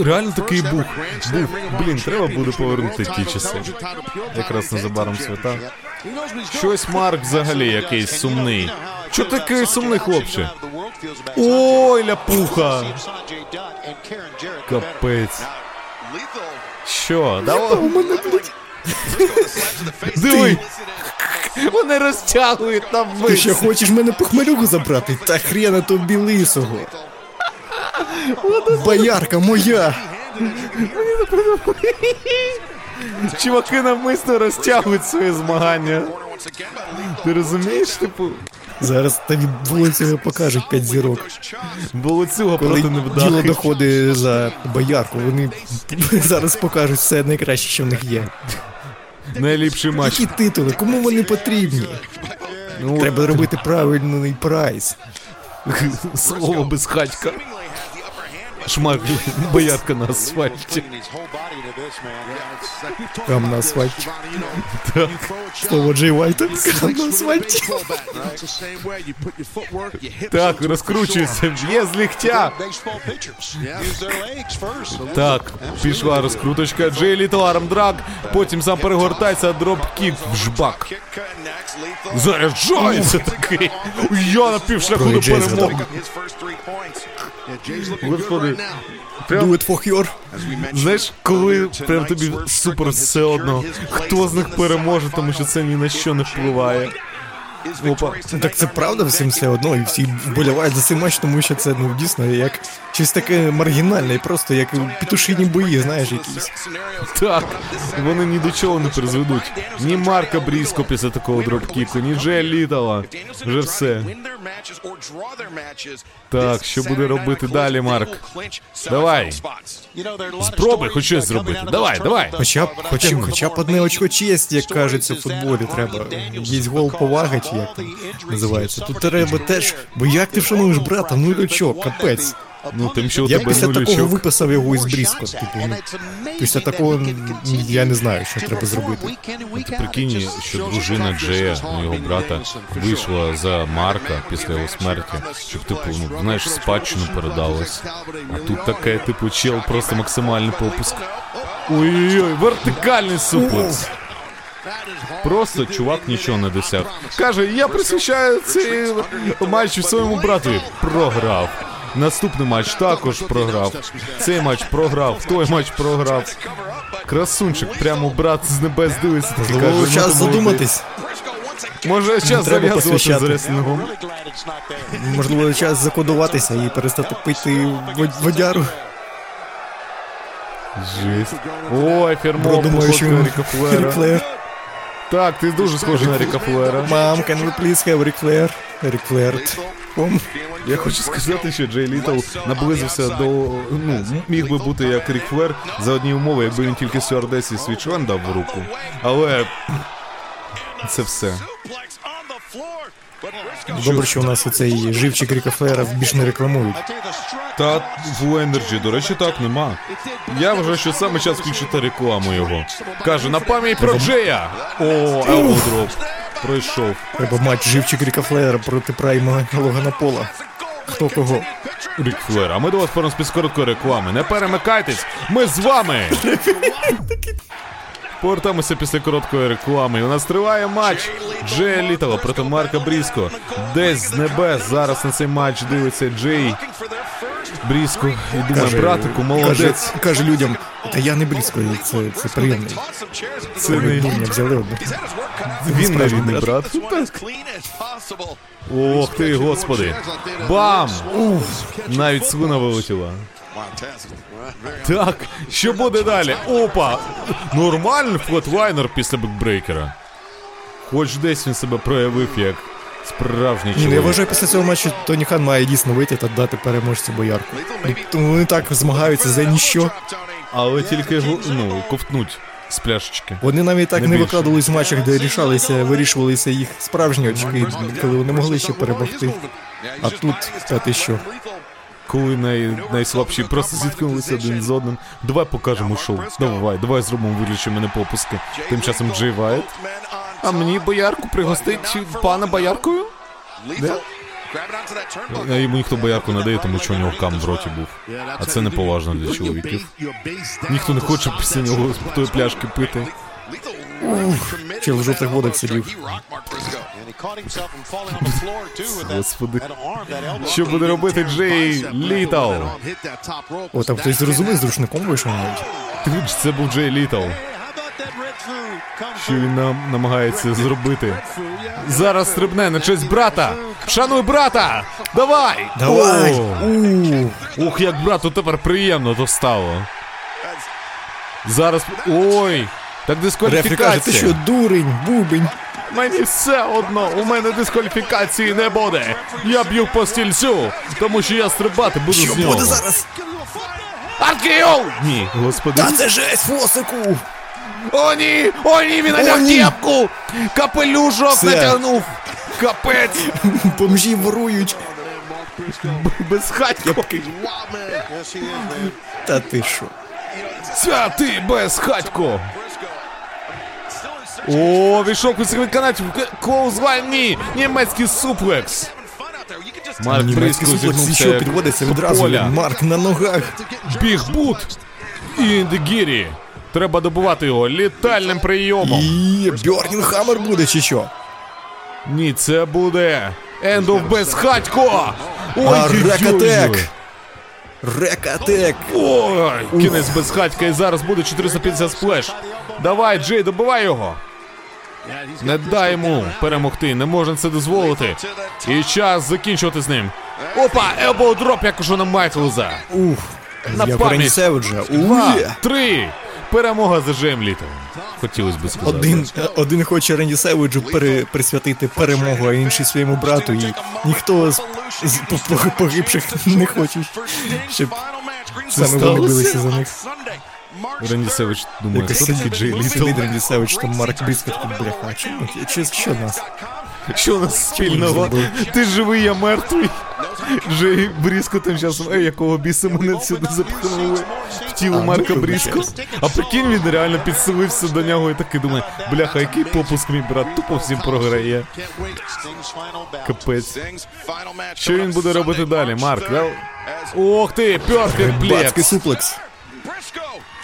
Реально 0.00 0.32
такий 0.36 0.62
був. 0.62 0.84
Був. 1.32 1.48
Блін, 1.80 1.96
треба 1.96 2.26
буде 2.26 2.50
повернути 2.50 3.04
ті 3.04 3.24
часи. 3.24 3.62
Якраз 4.36 4.72
незабаром 4.72 5.16
свята. 5.16 5.58
Щось 6.58 6.88
Марк 6.88 7.22
взагалі 7.22 7.72
якийсь 7.72 8.20
сумний. 8.20 8.70
Чо 9.10 9.24
такий 9.24 9.66
сумний 9.66 9.98
хлопче? 9.98 10.50
Ой, 11.36 12.04
ляпуха! 12.04 12.82
Капець. 14.68 15.42
Що? 16.86 17.42
Давай. 17.46 17.78
Диви! 20.16 20.58
Вони 21.72 21.98
розтягують 21.98 22.90
там 22.92 23.08
Ти 23.08 23.22
вис. 23.22 23.40
що 23.40 23.54
хочеш 23.54 23.90
мене 23.90 24.12
похмелюгу 24.12 24.66
забрати? 24.66 25.18
Та 25.26 25.38
хрена 25.38 25.80
тобі 25.80 26.16
лисого. 26.16 26.78
Боярка 28.84 29.38
моя! 29.38 29.94
Чуваки 33.38 33.82
навмисно 33.82 34.38
розтягують 34.38 35.06
свої 35.06 35.32
змагання. 35.32 36.02
Ти 37.24 37.32
розумієш, 37.32 37.88
типу? 37.88 38.28
Зараз 38.80 39.20
тобі 39.28 39.48
вулицю 39.70 40.20
покажуть 40.24 40.68
5 40.68 40.84
зірок. 40.84 41.20
Болоцюга 41.92 42.58
Коли 42.58 42.82
проти 42.82 43.20
діло 43.20 43.42
доходить 43.42 44.16
за 44.16 44.52
боярку, 44.74 45.18
вони 45.18 45.50
зараз 46.12 46.56
покажуть 46.56 46.98
все 46.98 47.22
найкраще, 47.22 47.68
що 47.68 47.84
в 47.84 47.86
них 47.86 48.04
є. 48.04 48.28
Найліпший 49.36 49.90
матч. 49.90 50.20
Які 50.20 50.32
титули? 50.36 50.72
Кому 50.72 51.02
вони 51.02 51.22
потрібні? 51.22 51.88
Ну, 52.80 52.98
Треба 52.98 53.26
робити 53.26 53.58
правильний 53.64 54.36
прайс. 54.40 54.96
слово 56.14 56.64
безхатька. 56.64 57.32
Шмак 58.66 59.00
боярка 59.52 59.94
на 59.94 60.04
асфальті. 60.04 60.82
Прямо 63.26 63.48
на 63.48 63.58
асфальті. 63.58 64.08
Слово 65.68 65.94
Джей. 65.94 66.10
Прямо 66.10 66.94
на 66.96 67.08
асфальті. 67.08 67.62
Так, 70.30 70.62
розкручується, 70.62 71.48
б'є 71.48 71.86
з 71.86 71.96
ліктя. 71.96 72.52
Так, 75.14 75.52
пішла 75.82 76.20
розкруточка. 76.20 76.90
Джей 76.90 77.16
Літал 77.16 77.42
arm 77.44 77.63
drag, 77.63 77.94
потім 78.32 78.62
сам 78.62 78.78
перегортається, 78.78 79.52
drop-kick 79.52 80.14
в 80.32 80.36
жбак. 80.36 80.92
Заряджається 82.16 83.18
такий. 83.18 83.70
Я 84.12 84.50
на 84.50 84.58
півшляху 84.58 85.04
до 85.04 85.20
перемоги. 85.20 85.76
Господи. 88.02 88.56
Прям, 89.28 89.50
Do 89.50 89.52
it 89.52 89.66
for 89.66 89.88
your. 89.88 90.08
знаєш, 90.72 91.12
коли 91.22 91.68
прям 91.86 92.04
тобі 92.06 92.32
супер 92.46 92.88
все 92.88 93.22
одно, 93.22 93.64
хто 93.90 94.28
з 94.28 94.34
них 94.34 94.48
переможе, 94.48 95.10
тому 95.16 95.32
що 95.32 95.44
це 95.44 95.62
ні 95.62 95.76
на 95.76 95.88
що 95.88 96.14
не 96.14 96.22
впливає. 96.22 96.90
Опа. 97.88 98.12
Так 98.40 98.54
це 98.54 98.66
правда 98.66 99.04
всім 99.04 99.28
все 99.28 99.48
одно, 99.48 99.76
і 99.76 99.82
всі 99.82 100.08
вболівають 100.26 100.74
за 100.74 100.80
цей 100.80 100.96
матч, 100.96 101.18
тому 101.18 101.42
що 101.42 101.54
це 101.54 101.74
ну 101.78 101.96
дійсно 101.98 102.26
як 102.26 102.60
щось 102.94 103.12
таке 103.12 103.50
маргінальне, 103.50 104.18
просто 104.18 104.54
як 104.54 104.98
петушині 105.00 105.44
бої, 105.44 105.80
знаєш, 105.80 106.12
якісь. 106.12 106.50
Так, 107.20 107.44
вони 108.04 108.26
ні 108.26 108.38
до 108.38 108.50
чого 108.50 108.80
не 108.80 108.88
призведуть. 108.88 109.52
Ні 109.80 109.96
Марка 109.96 110.40
Бріско 110.40 110.84
після 110.84 111.10
такого 111.10 111.42
дропкіку, 111.42 111.98
ні 111.98 112.14
Джея 112.14 112.42
Літала. 112.42 113.04
Вже 113.46 113.60
все. 113.60 114.04
Так, 116.28 116.64
що 116.64 116.82
буде 116.82 117.06
робити 117.06 117.48
далі, 117.48 117.80
Марк? 117.80 118.20
Давай. 118.90 119.32
Спробуй 120.42 120.88
хоч 120.88 121.04
щось 121.04 121.26
зробити. 121.26 121.60
Давай, 121.72 121.98
давай. 121.98 122.28
Хоча 122.32 122.66
б, 122.66 122.68
хоча, 122.82 123.16
хоча 123.20 123.48
б 123.48 123.52
одне 123.56 123.80
очко 123.80 124.08
честі, 124.08 124.56
як 124.56 124.66
кажеться 124.66 125.14
в 125.14 125.20
футболі, 125.20 125.68
треба. 125.74 126.06
Є 126.32 126.68
гол 126.68 126.92
поваги, 126.92 127.40
чи 127.50 127.56
як 127.56 127.74
там 127.74 127.94
називається. 128.30 128.80
Тут 128.80 129.00
треба 129.00 129.38
теж. 129.38 129.74
Бо 129.96 130.06
як 130.06 130.28
ти 130.28 130.40
вшануєш 130.40 130.78
брата, 130.78 131.16
ну 131.16 131.34
очок, 131.42 131.84
капець. 131.84 132.34
Ну, 132.72 132.88
тим, 132.88 133.10
що 133.10 133.24
у 133.24 133.28
Я 133.28 133.38
тебе 133.38 133.48
після 133.52 133.66
такого 133.66 133.80
нулючок. 133.84 134.10
виписав 134.10 134.52
його 134.52 134.74
із 134.74 134.84
Бріско. 134.84 135.26
Типу, 135.26 135.46
ну, 135.68 135.76
після 136.38 136.60
такого 136.60 136.94
м, 136.94 137.28
я 137.68 137.84
не 137.84 137.94
знаю, 137.94 138.24
що 138.24 138.40
треба 138.40 138.66
зробити. 138.66 139.16
Прикинь, 139.78 140.28
що 140.42 140.58
дружина 140.58 141.18
Джея, 141.20 141.56
ну, 141.64 141.82
його 141.82 141.96
брата, 142.06 142.40
вийшла 142.84 143.36
за 143.36 143.64
Марка 143.64 144.22
після 144.30 144.54
його 144.54 144.68
смерті, 144.68 145.12
щоб, 145.48 145.64
типу, 145.64 145.80
ну, 145.86 146.18
знаєш, 146.20 146.50
спадщину 146.50 147.06
передалось. 147.14 147.82
А 148.34 148.38
тут 148.38 148.64
таке, 148.66 148.98
типу, 148.98 149.30
чел 149.30 149.60
просто 149.68 149.96
максимальний 149.96 150.52
попуск. 150.58 150.94
Ой-ой-ой, 151.70 152.32
вертикальний 152.32 153.18
суплекс. 153.18 153.88
Просто 155.24 155.66
чувак 155.66 156.00
нічого 156.08 156.38
не 156.38 156.48
досяг. 156.48 156.84
Каже, 157.18 157.46
я 157.46 157.68
присвящаю 157.68 158.40
цей 158.40 158.86
матч 159.40 159.84
своєму 159.86 160.16
брату. 160.16 160.50
Програв. 160.80 161.48
Наступний 161.96 162.48
матч 162.48 162.74
також 162.74 163.20
програв. 163.22 163.72
Цей 164.20 164.40
матч 164.40 164.62
програв, 164.64 165.24
той 165.28 165.46
матч 165.50 165.70
програв. 165.70 166.24
Красунчик, 167.06 167.78
прямо 167.78 168.08
брат 168.08 168.40
з 168.44 168.60
небес 168.60 168.92
дивиться. 169.02 169.30
такий, 169.36 169.54
каже, 169.54 169.66
Можливо, 169.66 169.86
«Ну, 169.86 169.94
час 169.94 170.14
задуматись. 170.16 170.82
Може, 171.86 172.20
час 172.20 172.44
зав'язувати 172.44 173.18
з 173.18 173.22
реслінгом. 173.22 173.82
Можливо, 175.16 175.54
час 175.54 175.78
закодуватися 175.78 176.54
і 176.54 176.74
перестати 176.74 177.16
пити 177.24 177.68
водяру. 178.22 178.66
Жесть. 180.76 181.34
Ой, 181.72 182.14
Бро, 182.14 182.16
фірмо, 182.22 182.62
думаю, 182.62 182.92
що 182.92 183.06
походка 183.06 183.76
Ріка 183.76 183.90
Флера. 183.90 184.20
Так, 185.14 185.38
ти 185.38 185.52
дуже 185.52 185.78
схожий 185.78 186.08
на 186.08 186.18
Ріка 186.18 186.38
Флера. 186.38 186.86
Мам, 186.90 187.18
can 187.18 187.44
we 187.44 187.60
please 187.60 187.88
have 187.88 187.98
Ric 187.98 188.24
Flair? 188.24 188.50
Ric 188.82 189.00
Flair. 189.10 189.58
Я 190.66 190.76
хочу 190.76 191.02
сказати, 191.02 191.52
що 191.52 191.66
Джей 191.66 191.86
Літл 191.86 192.18
наблизився 192.46 193.08
до. 193.08 193.24
Ну, 193.70 194.06
міг 194.28 194.50
би 194.50 194.58
бути 194.58 194.84
як 194.84 195.10
Рік 195.10 195.24
Флер 195.24 195.54
за 195.80 195.92
одні 195.92 196.14
умови, 196.14 196.44
якби 196.44 196.66
він 196.66 196.74
тільки 196.74 197.00
стюардесі 197.00 197.58
свій 197.58 197.76
член 197.76 198.04
дав 198.04 198.20
в 198.20 198.32
руку. 198.32 198.64
Але. 199.02 199.46
Це 200.88 201.02
все. 201.02 201.34
Добре, 203.84 204.06
що 204.06 204.20
у 204.20 204.24
нас 204.24 204.46
оцей 204.46 204.92
живчик 204.92 205.32
Ріка 205.32 205.50
Флера 205.50 205.84
більш 205.94 206.14
не 206.14 206.24
рекламують. 206.24 206.76
Та 207.58 207.76
в 208.20 208.34
Energy, 208.34 208.82
до 208.82 208.90
речі, 208.90 209.16
так 209.18 209.40
нема. 209.40 209.78
Я 210.40 210.54
вважаю, 210.54 210.76
що 210.76 210.92
саме 210.92 211.20
час 211.20 211.38
включити 211.38 211.80
рекламу 211.80 212.32
його. 212.32 212.64
Каже, 213.04 213.28
на 213.28 213.40
пам'ять 213.40 213.78
про 213.78 213.98
Джея! 213.98 214.50
О, 214.80 214.84
елбодроп. 215.28 215.90
Пройшов. 216.42 216.96
Треба 217.16 217.38
матч 217.38 217.68
живчик 217.68 218.02
Ріка 218.02 218.22
Флера 218.22 218.58
проти 218.58 218.92
прайма 218.92 219.46
Логана 219.54 219.90
Пола. 219.90 220.28
Хто 220.86 221.08
кого? 221.08 221.42
Рік 221.98 222.16
Флер, 222.16 222.52
а 222.52 222.58
ми 222.58 222.70
до 222.70 222.78
вас 222.78 222.90
повернемось 222.90 223.28
з 223.28 223.30
короткої 223.30 223.66
реклами. 223.66 224.12
Не 224.12 224.22
перемикайтесь, 224.22 225.06
ми 225.30 225.46
з 225.46 225.58
вами! 225.58 226.10
Повертаємося 228.24 228.76
після 228.76 229.00
короткої 229.00 229.48
реклами. 229.48 230.00
І 230.00 230.02
у 230.02 230.08
нас 230.08 230.24
триває 230.24 230.66
матч 230.66 231.10
Джея 231.48 231.82
Літала 231.82 232.16
проти 232.16 232.42
Марка 232.42 232.80
Бріско. 232.80 233.30
Десь 233.74 233.98
з 233.98 234.12
небес 234.14 234.68
зараз 234.70 235.04
на 235.04 235.10
цей 235.10 235.26
матч 235.26 235.62
дивиться 235.62 236.10
Джей 236.10 236.54
Бріско. 237.68 238.08
І 238.08 238.52
думає, 238.52 238.80
братику, 238.80 239.22
молодець. 239.22 239.90
Каже, 239.90 239.98
каже 240.00 240.24
людям, 240.24 240.56
та 240.92 240.98
я 240.98 241.16
не 241.16 241.24
і 241.24 241.76
це, 241.84 242.10
це 242.14 242.28
приємний. 242.28 242.76
Це 243.56 243.72
не 243.72 244.00
Дурня 244.00 244.26
взяли 244.30 244.56
одну. 244.56 244.76
він 245.66 245.94
не 245.94 246.06
рідний 246.08 246.40
брат. 246.40 246.64
Ох 248.76 249.14
ти, 249.14 249.36
господи. 249.36 249.94
Бам! 250.48 250.90
Уф! 251.14 251.62
Навіть 251.88 252.26
свина 252.26 252.56
вилетіла. 252.56 253.12
Так, 254.86 255.16
що 255.50 255.72
буде 255.72 256.02
далі? 256.02 256.36
Опа! 256.48 256.98
Нормальний 257.54 258.18
flatliner 258.18 258.88
після 258.94 259.18
backbreaker 259.18 259.78
'а. 259.78 259.94
Хоч 260.90 261.16
десь 261.16 261.46
він 261.46 261.54
себе 261.54 261.78
проявив 261.78 262.28
як 262.36 262.54
справжній 263.04 263.70
Ні, 263.70 263.76
ну 263.76 263.82
я 263.82 263.86
чоловік. 263.88 264.04
вважаю, 264.04 264.28
після 264.28 264.46
цього 264.46 264.64
матчу 264.64 264.90
Тоні 265.06 265.24
Хан 265.24 265.44
має 265.44 265.64
дійсно 265.64 265.92
вийти 265.92 266.16
та 266.16 266.28
дати 266.28 266.56
переможцю 266.56 267.12
боярку. 267.12 267.56
Ну, 267.84 267.94
Тому 268.10 268.28
вони 268.28 268.44
так 268.44 268.64
змагаються 268.70 269.28
за 269.28 269.44
ніщо. 269.44 269.90
Але 270.52 270.82
тільки 270.82 271.22
ну, 271.46 271.82
ковтнуть 271.90 272.38
з 272.68 272.78
пляшечки. 272.78 273.38
Вони 273.42 273.62
навіть 273.62 273.88
так 273.88 274.02
Не 274.02 274.08
не 274.08 274.16
викладались 274.16 274.68
в 274.68 274.72
матчах, 274.72 275.02
де 275.02 275.18
рішалися, 275.18 275.84
вирішувалися 275.84 276.50
їх 276.50 276.68
справжні 276.78 277.28
очки, 277.28 277.66
коли 278.00 278.16
вони 278.16 278.32
могли 278.32 278.58
ще 278.58 278.72
перемогти. 278.72 279.30
А 280.02 280.10
тут, 280.10 280.52
та 280.68 280.78
ти 280.78 280.92
що? 280.92 281.18
Коли 282.06 282.36
най, 282.36 282.78
найслабші 282.92 283.44
просто 283.44 283.76
зіткнулися 283.76 284.34
один 284.34 284.62
з 284.62 284.70
одним. 284.70 284.98
Давай 285.22 285.44
покажемо 285.44 285.96
шоу. 285.96 286.18
Давай, 286.40 286.78
давай 286.78 287.02
зробимо 287.02 287.38
виключи 287.38 287.70
мене 287.70 287.90
попуски. 287.94 288.40
Тим 288.68 288.80
часом 288.80 289.12
Джей 289.14 289.30
Вайт. 289.30 289.64
А 290.42 290.52
мені 290.52 290.78
боярку 290.78 291.28
пригостить 291.32 291.96
пана 292.22 292.46
бояркою? 292.46 293.04
А 295.50 295.54
Йому 295.54 295.76
ніхто 295.76 295.96
боярку 295.96 296.32
не 296.32 296.42
дає, 296.42 296.58
тому 296.58 296.78
що 296.78 296.94
у 296.94 296.96
нього 296.96 297.12
cum 297.20 297.40
в 297.40 297.44
роті 297.44 297.70
був. 297.76 297.86
А 298.38 298.44
це 298.44 298.60
неповажно 298.60 299.14
для 299.14 299.34
чоловіків. 299.34 299.86
Ніхто 300.70 300.94
не 300.94 301.00
хоче 301.00 301.30
після 301.38 301.60
нього 301.60 301.92
з 301.92 302.14
тої 302.14 302.26
пляшки 302.26 302.66
пити. 302.76 303.06
Чел 304.82 304.96
в 304.96 305.02
жовтих 305.02 305.30
водах 305.30 305.56
сидів. 305.56 305.96
Господи. 309.16 309.60
Що 310.46 310.64
буде 310.64 310.86
робити 310.86 311.24
Джей 311.24 311.86
Літал? 311.92 312.52
О, 313.72 313.84
там 313.84 313.96
хтось 313.96 314.18
зрозумів 314.18 314.56
з 314.56 314.64
рушником 314.64 315.00
вийшов 315.00 315.32
навіть. 315.32 315.64
Ти 316.04 316.28
ж 316.28 316.38
це 316.38 316.52
був 316.52 316.70
Джей 316.72 316.90
Літл. 316.90 317.22
Що 319.24 319.32
він 319.32 319.54
нам 319.54 319.76
намагається 319.92 320.54
зробити? 320.54 321.16
Зараз 321.88 322.30
стрибне 322.30 322.70
на 322.70 322.80
честь 322.80 323.08
брата! 323.08 323.52
Шануй 323.86 324.22
брата! 324.22 324.82
Давай! 325.14 325.70
Давай! 325.78 326.40
Ух, 327.56 327.80
як 327.80 328.02
брату 328.02 328.30
тепер 328.30 328.58
приємно 328.58 329.14
то 329.14 329.26
стало. 329.26 329.82
Зараз. 331.46 331.86
Ой! 332.06 332.68
Так 333.06 333.18
Рефрі 333.22 333.76
каже, 333.76 333.98
ти 334.00 334.12
що, 334.12 334.26
дискваліфікація. 334.26 334.34
дурень, 334.46 334.94
бубень. 335.06 335.48
Мені 335.92 336.22
все 336.22 336.62
одно, 336.62 337.10
у 337.16 337.24
мене 337.24 337.52
дискваліфікації 337.52 338.54
не 338.54 338.68
буде. 338.68 339.14
Я 339.44 339.64
б'ю 339.64 339.88
по 339.92 340.06
стільцю, 340.06 340.72
тому 340.98 341.22
що 341.22 341.34
я 341.34 341.50
стрибати 341.50 342.00
буду 342.00 342.12
Що 342.12 342.32
з 342.34 342.38
нього. 342.38 342.52
буде 342.52 342.64
зараз? 342.64 343.06
Аркеол! 344.18 344.82
Ні, 345.04 345.28
господи. 345.34 345.82
Та 345.82 345.92
це 345.92 346.08
жесть, 346.08 346.46
Фосику! 346.46 347.16
О, 347.92 348.14
ні! 348.14 348.50
О, 348.64 348.82
ні, 348.82 349.02
він 349.02 349.12
надяг 349.12 349.40
ні! 349.40 349.58
кепку! 349.58 350.08
Капелюшок 350.56 351.30
Все. 351.32 351.46
натягнув! 351.46 352.02
Капець! 352.60 353.18
Бомжі 353.78 354.14
ворують. 354.14 354.76
Безхатько. 356.30 357.04
Та 359.26 359.40
ти 359.40 359.62
що? 359.62 359.84
Святий 360.74 361.40
безхатько. 361.48 362.40
О, 364.48 365.04
війшов 365.08 365.36
кусик 365.36 365.70
канатів. 365.70 366.06
Клоуз. 366.40 366.80
Німецький 367.56 368.06
суплекс. 368.06 368.90
Марк 370.00 370.24
Німецький 370.24 370.68
суплекс 370.68 371.14
що 371.14 371.38
підводиться 371.38 371.84
відразу. 371.84 372.28
Марк 372.50 372.82
на 372.82 372.96
ногах. 372.96 373.42
Біг 374.00 374.24
бут. 374.30 374.78
Індегірі. 375.38 376.26
Треба 376.72 377.00
добувати 377.00 377.46
його 377.46 377.68
літальним 377.68 378.40
прийомом. 378.40 379.00
І 379.00 379.52
Бьорнін 379.64 380.02
Хаммер 380.02 380.38
буде 380.40 380.66
чи 380.66 380.80
що? 380.80 381.04
Ні, 382.06 382.32
це 382.32 382.64
буде 382.64 383.30
Ендов 383.62 384.08
безхатько. 384.08 385.12
Ой, 385.56 385.78
Рекатек! 386.04 386.88
Рекатек! 388.00 388.76
Ой, 388.94 389.52
кінець 389.70 390.08
безхатька 390.08 390.64
і 390.66 390.72
зараз 390.72 391.02
буде 391.02 391.22
450 391.22 391.90
сплеш. 391.90 392.32
Давай, 392.82 393.18
Джей, 393.18 393.42
добивай 393.42 393.84
його. 393.84 394.14
Не 395.42 395.58
дай 395.58 395.92
йому 395.92 396.24
перемогти, 396.40 396.94
не 396.94 397.06
можна 397.06 397.36
це 397.36 397.50
дозволити. 397.50 398.16
І 398.68 398.82
час 398.84 399.28
закінчувати 399.28 399.80
з 399.82 399.88
ним. 399.88 400.10
Опа, 400.56 400.92
elbow 401.02 401.34
drop, 401.34 401.64
як 401.64 401.80
у 401.80 401.84
Шона 401.84 402.04
Майклза. 402.04 402.70
Ух, 402.90 403.18
На 403.76 403.84
як 403.84 403.98
пам'ять. 403.98 404.32
Два, 404.90 405.34
три. 405.62 406.08
Перемога 406.52 407.00
за 407.00 407.12
Джеєм 407.14 407.42
Літалом. 407.42 407.68
Хотілося 408.20 408.58
б 408.64 408.70
сказати. 408.70 408.96
Один, 408.98 409.26
один 409.56 409.84
хоче 409.84 410.16
Ренді 410.16 410.36
Севеджу 410.36 410.82
пере, 410.82 411.24
присвятити 411.32 411.88
перемогу, 411.88 412.46
а 412.48 412.52
інший 412.52 412.86
своєму 412.86 413.16
брату. 413.16 413.52
І 413.52 413.74
ніхто 414.04 414.52
з, 414.52 414.60
з 415.04 415.16
по- 415.30 415.54
по- 415.56 415.70
погибших 415.78 416.24
не 416.46 416.66
хоче, 416.66 417.00
щоб 417.70 417.94
саме 418.70 418.88
вони 418.96 419.20
билися 419.20 419.58
за 419.58 419.68
них. 419.68 419.88
Думає, 421.82 422.00
Якось 422.00 422.16
хто 422.16 422.26
такий 422.26 422.36
сидить, 422.36 422.58
Джей 422.58 422.74
Літо? 422.74 422.88
сидить 422.88 423.18
Ренді 423.18 423.40
там 423.82 423.90
Марк 423.90 424.14
такий, 424.14 424.36
бляха, 424.80 425.06
а 425.08 425.14
чому? 425.14 425.48
Чи, 425.68 425.84
що 425.84 426.14
нас? 426.14 426.42
Що 427.14 427.36
у 427.36 427.40
нас 427.40 427.68
спільного? 427.68 428.28
Ти 428.74 428.84
живий, 428.84 429.22
я 429.22 429.34
мертвий. 429.34 429.88
Джей 430.78 431.10
Бріско 431.18 431.60
тим 431.60 431.78
часом, 431.78 432.12
ей, 432.12 432.24
якого 432.24 432.58
біса 432.58 432.88
мене 432.88 433.20
сюди 433.20 433.48
запхнули 433.50 434.18
в 434.68 434.72
тіло 434.72 435.02
Марка 435.02 435.34
ну, 435.34 435.42
Бріско. 435.42 435.82
А 436.20 436.28
прикинь, 436.28 436.68
він 436.68 436.90
реально 436.90 437.18
підселився 437.24 437.88
до 437.88 438.02
нього 438.02 438.30
і 438.30 438.34
такий 438.34 438.60
думає, 438.60 438.82
бляха, 439.10 439.40
який 439.40 439.64
попуск 439.64 440.10
мій 440.10 440.24
брат, 440.30 440.56
тупо 440.56 440.76
всім 440.76 440.98
програє. 440.98 441.66
Капець. 443.26 443.78
Що 444.74 444.92
він 444.92 445.10
буде 445.10 445.32
робити 445.32 445.64
далі, 445.64 445.94
Марк? 445.94 446.30
Да? 446.30 446.44
Ох 447.16 447.52
ти, 447.52 447.78
перфект 447.78 448.44
Бацький 448.50 448.84
суплекс. 448.84 449.36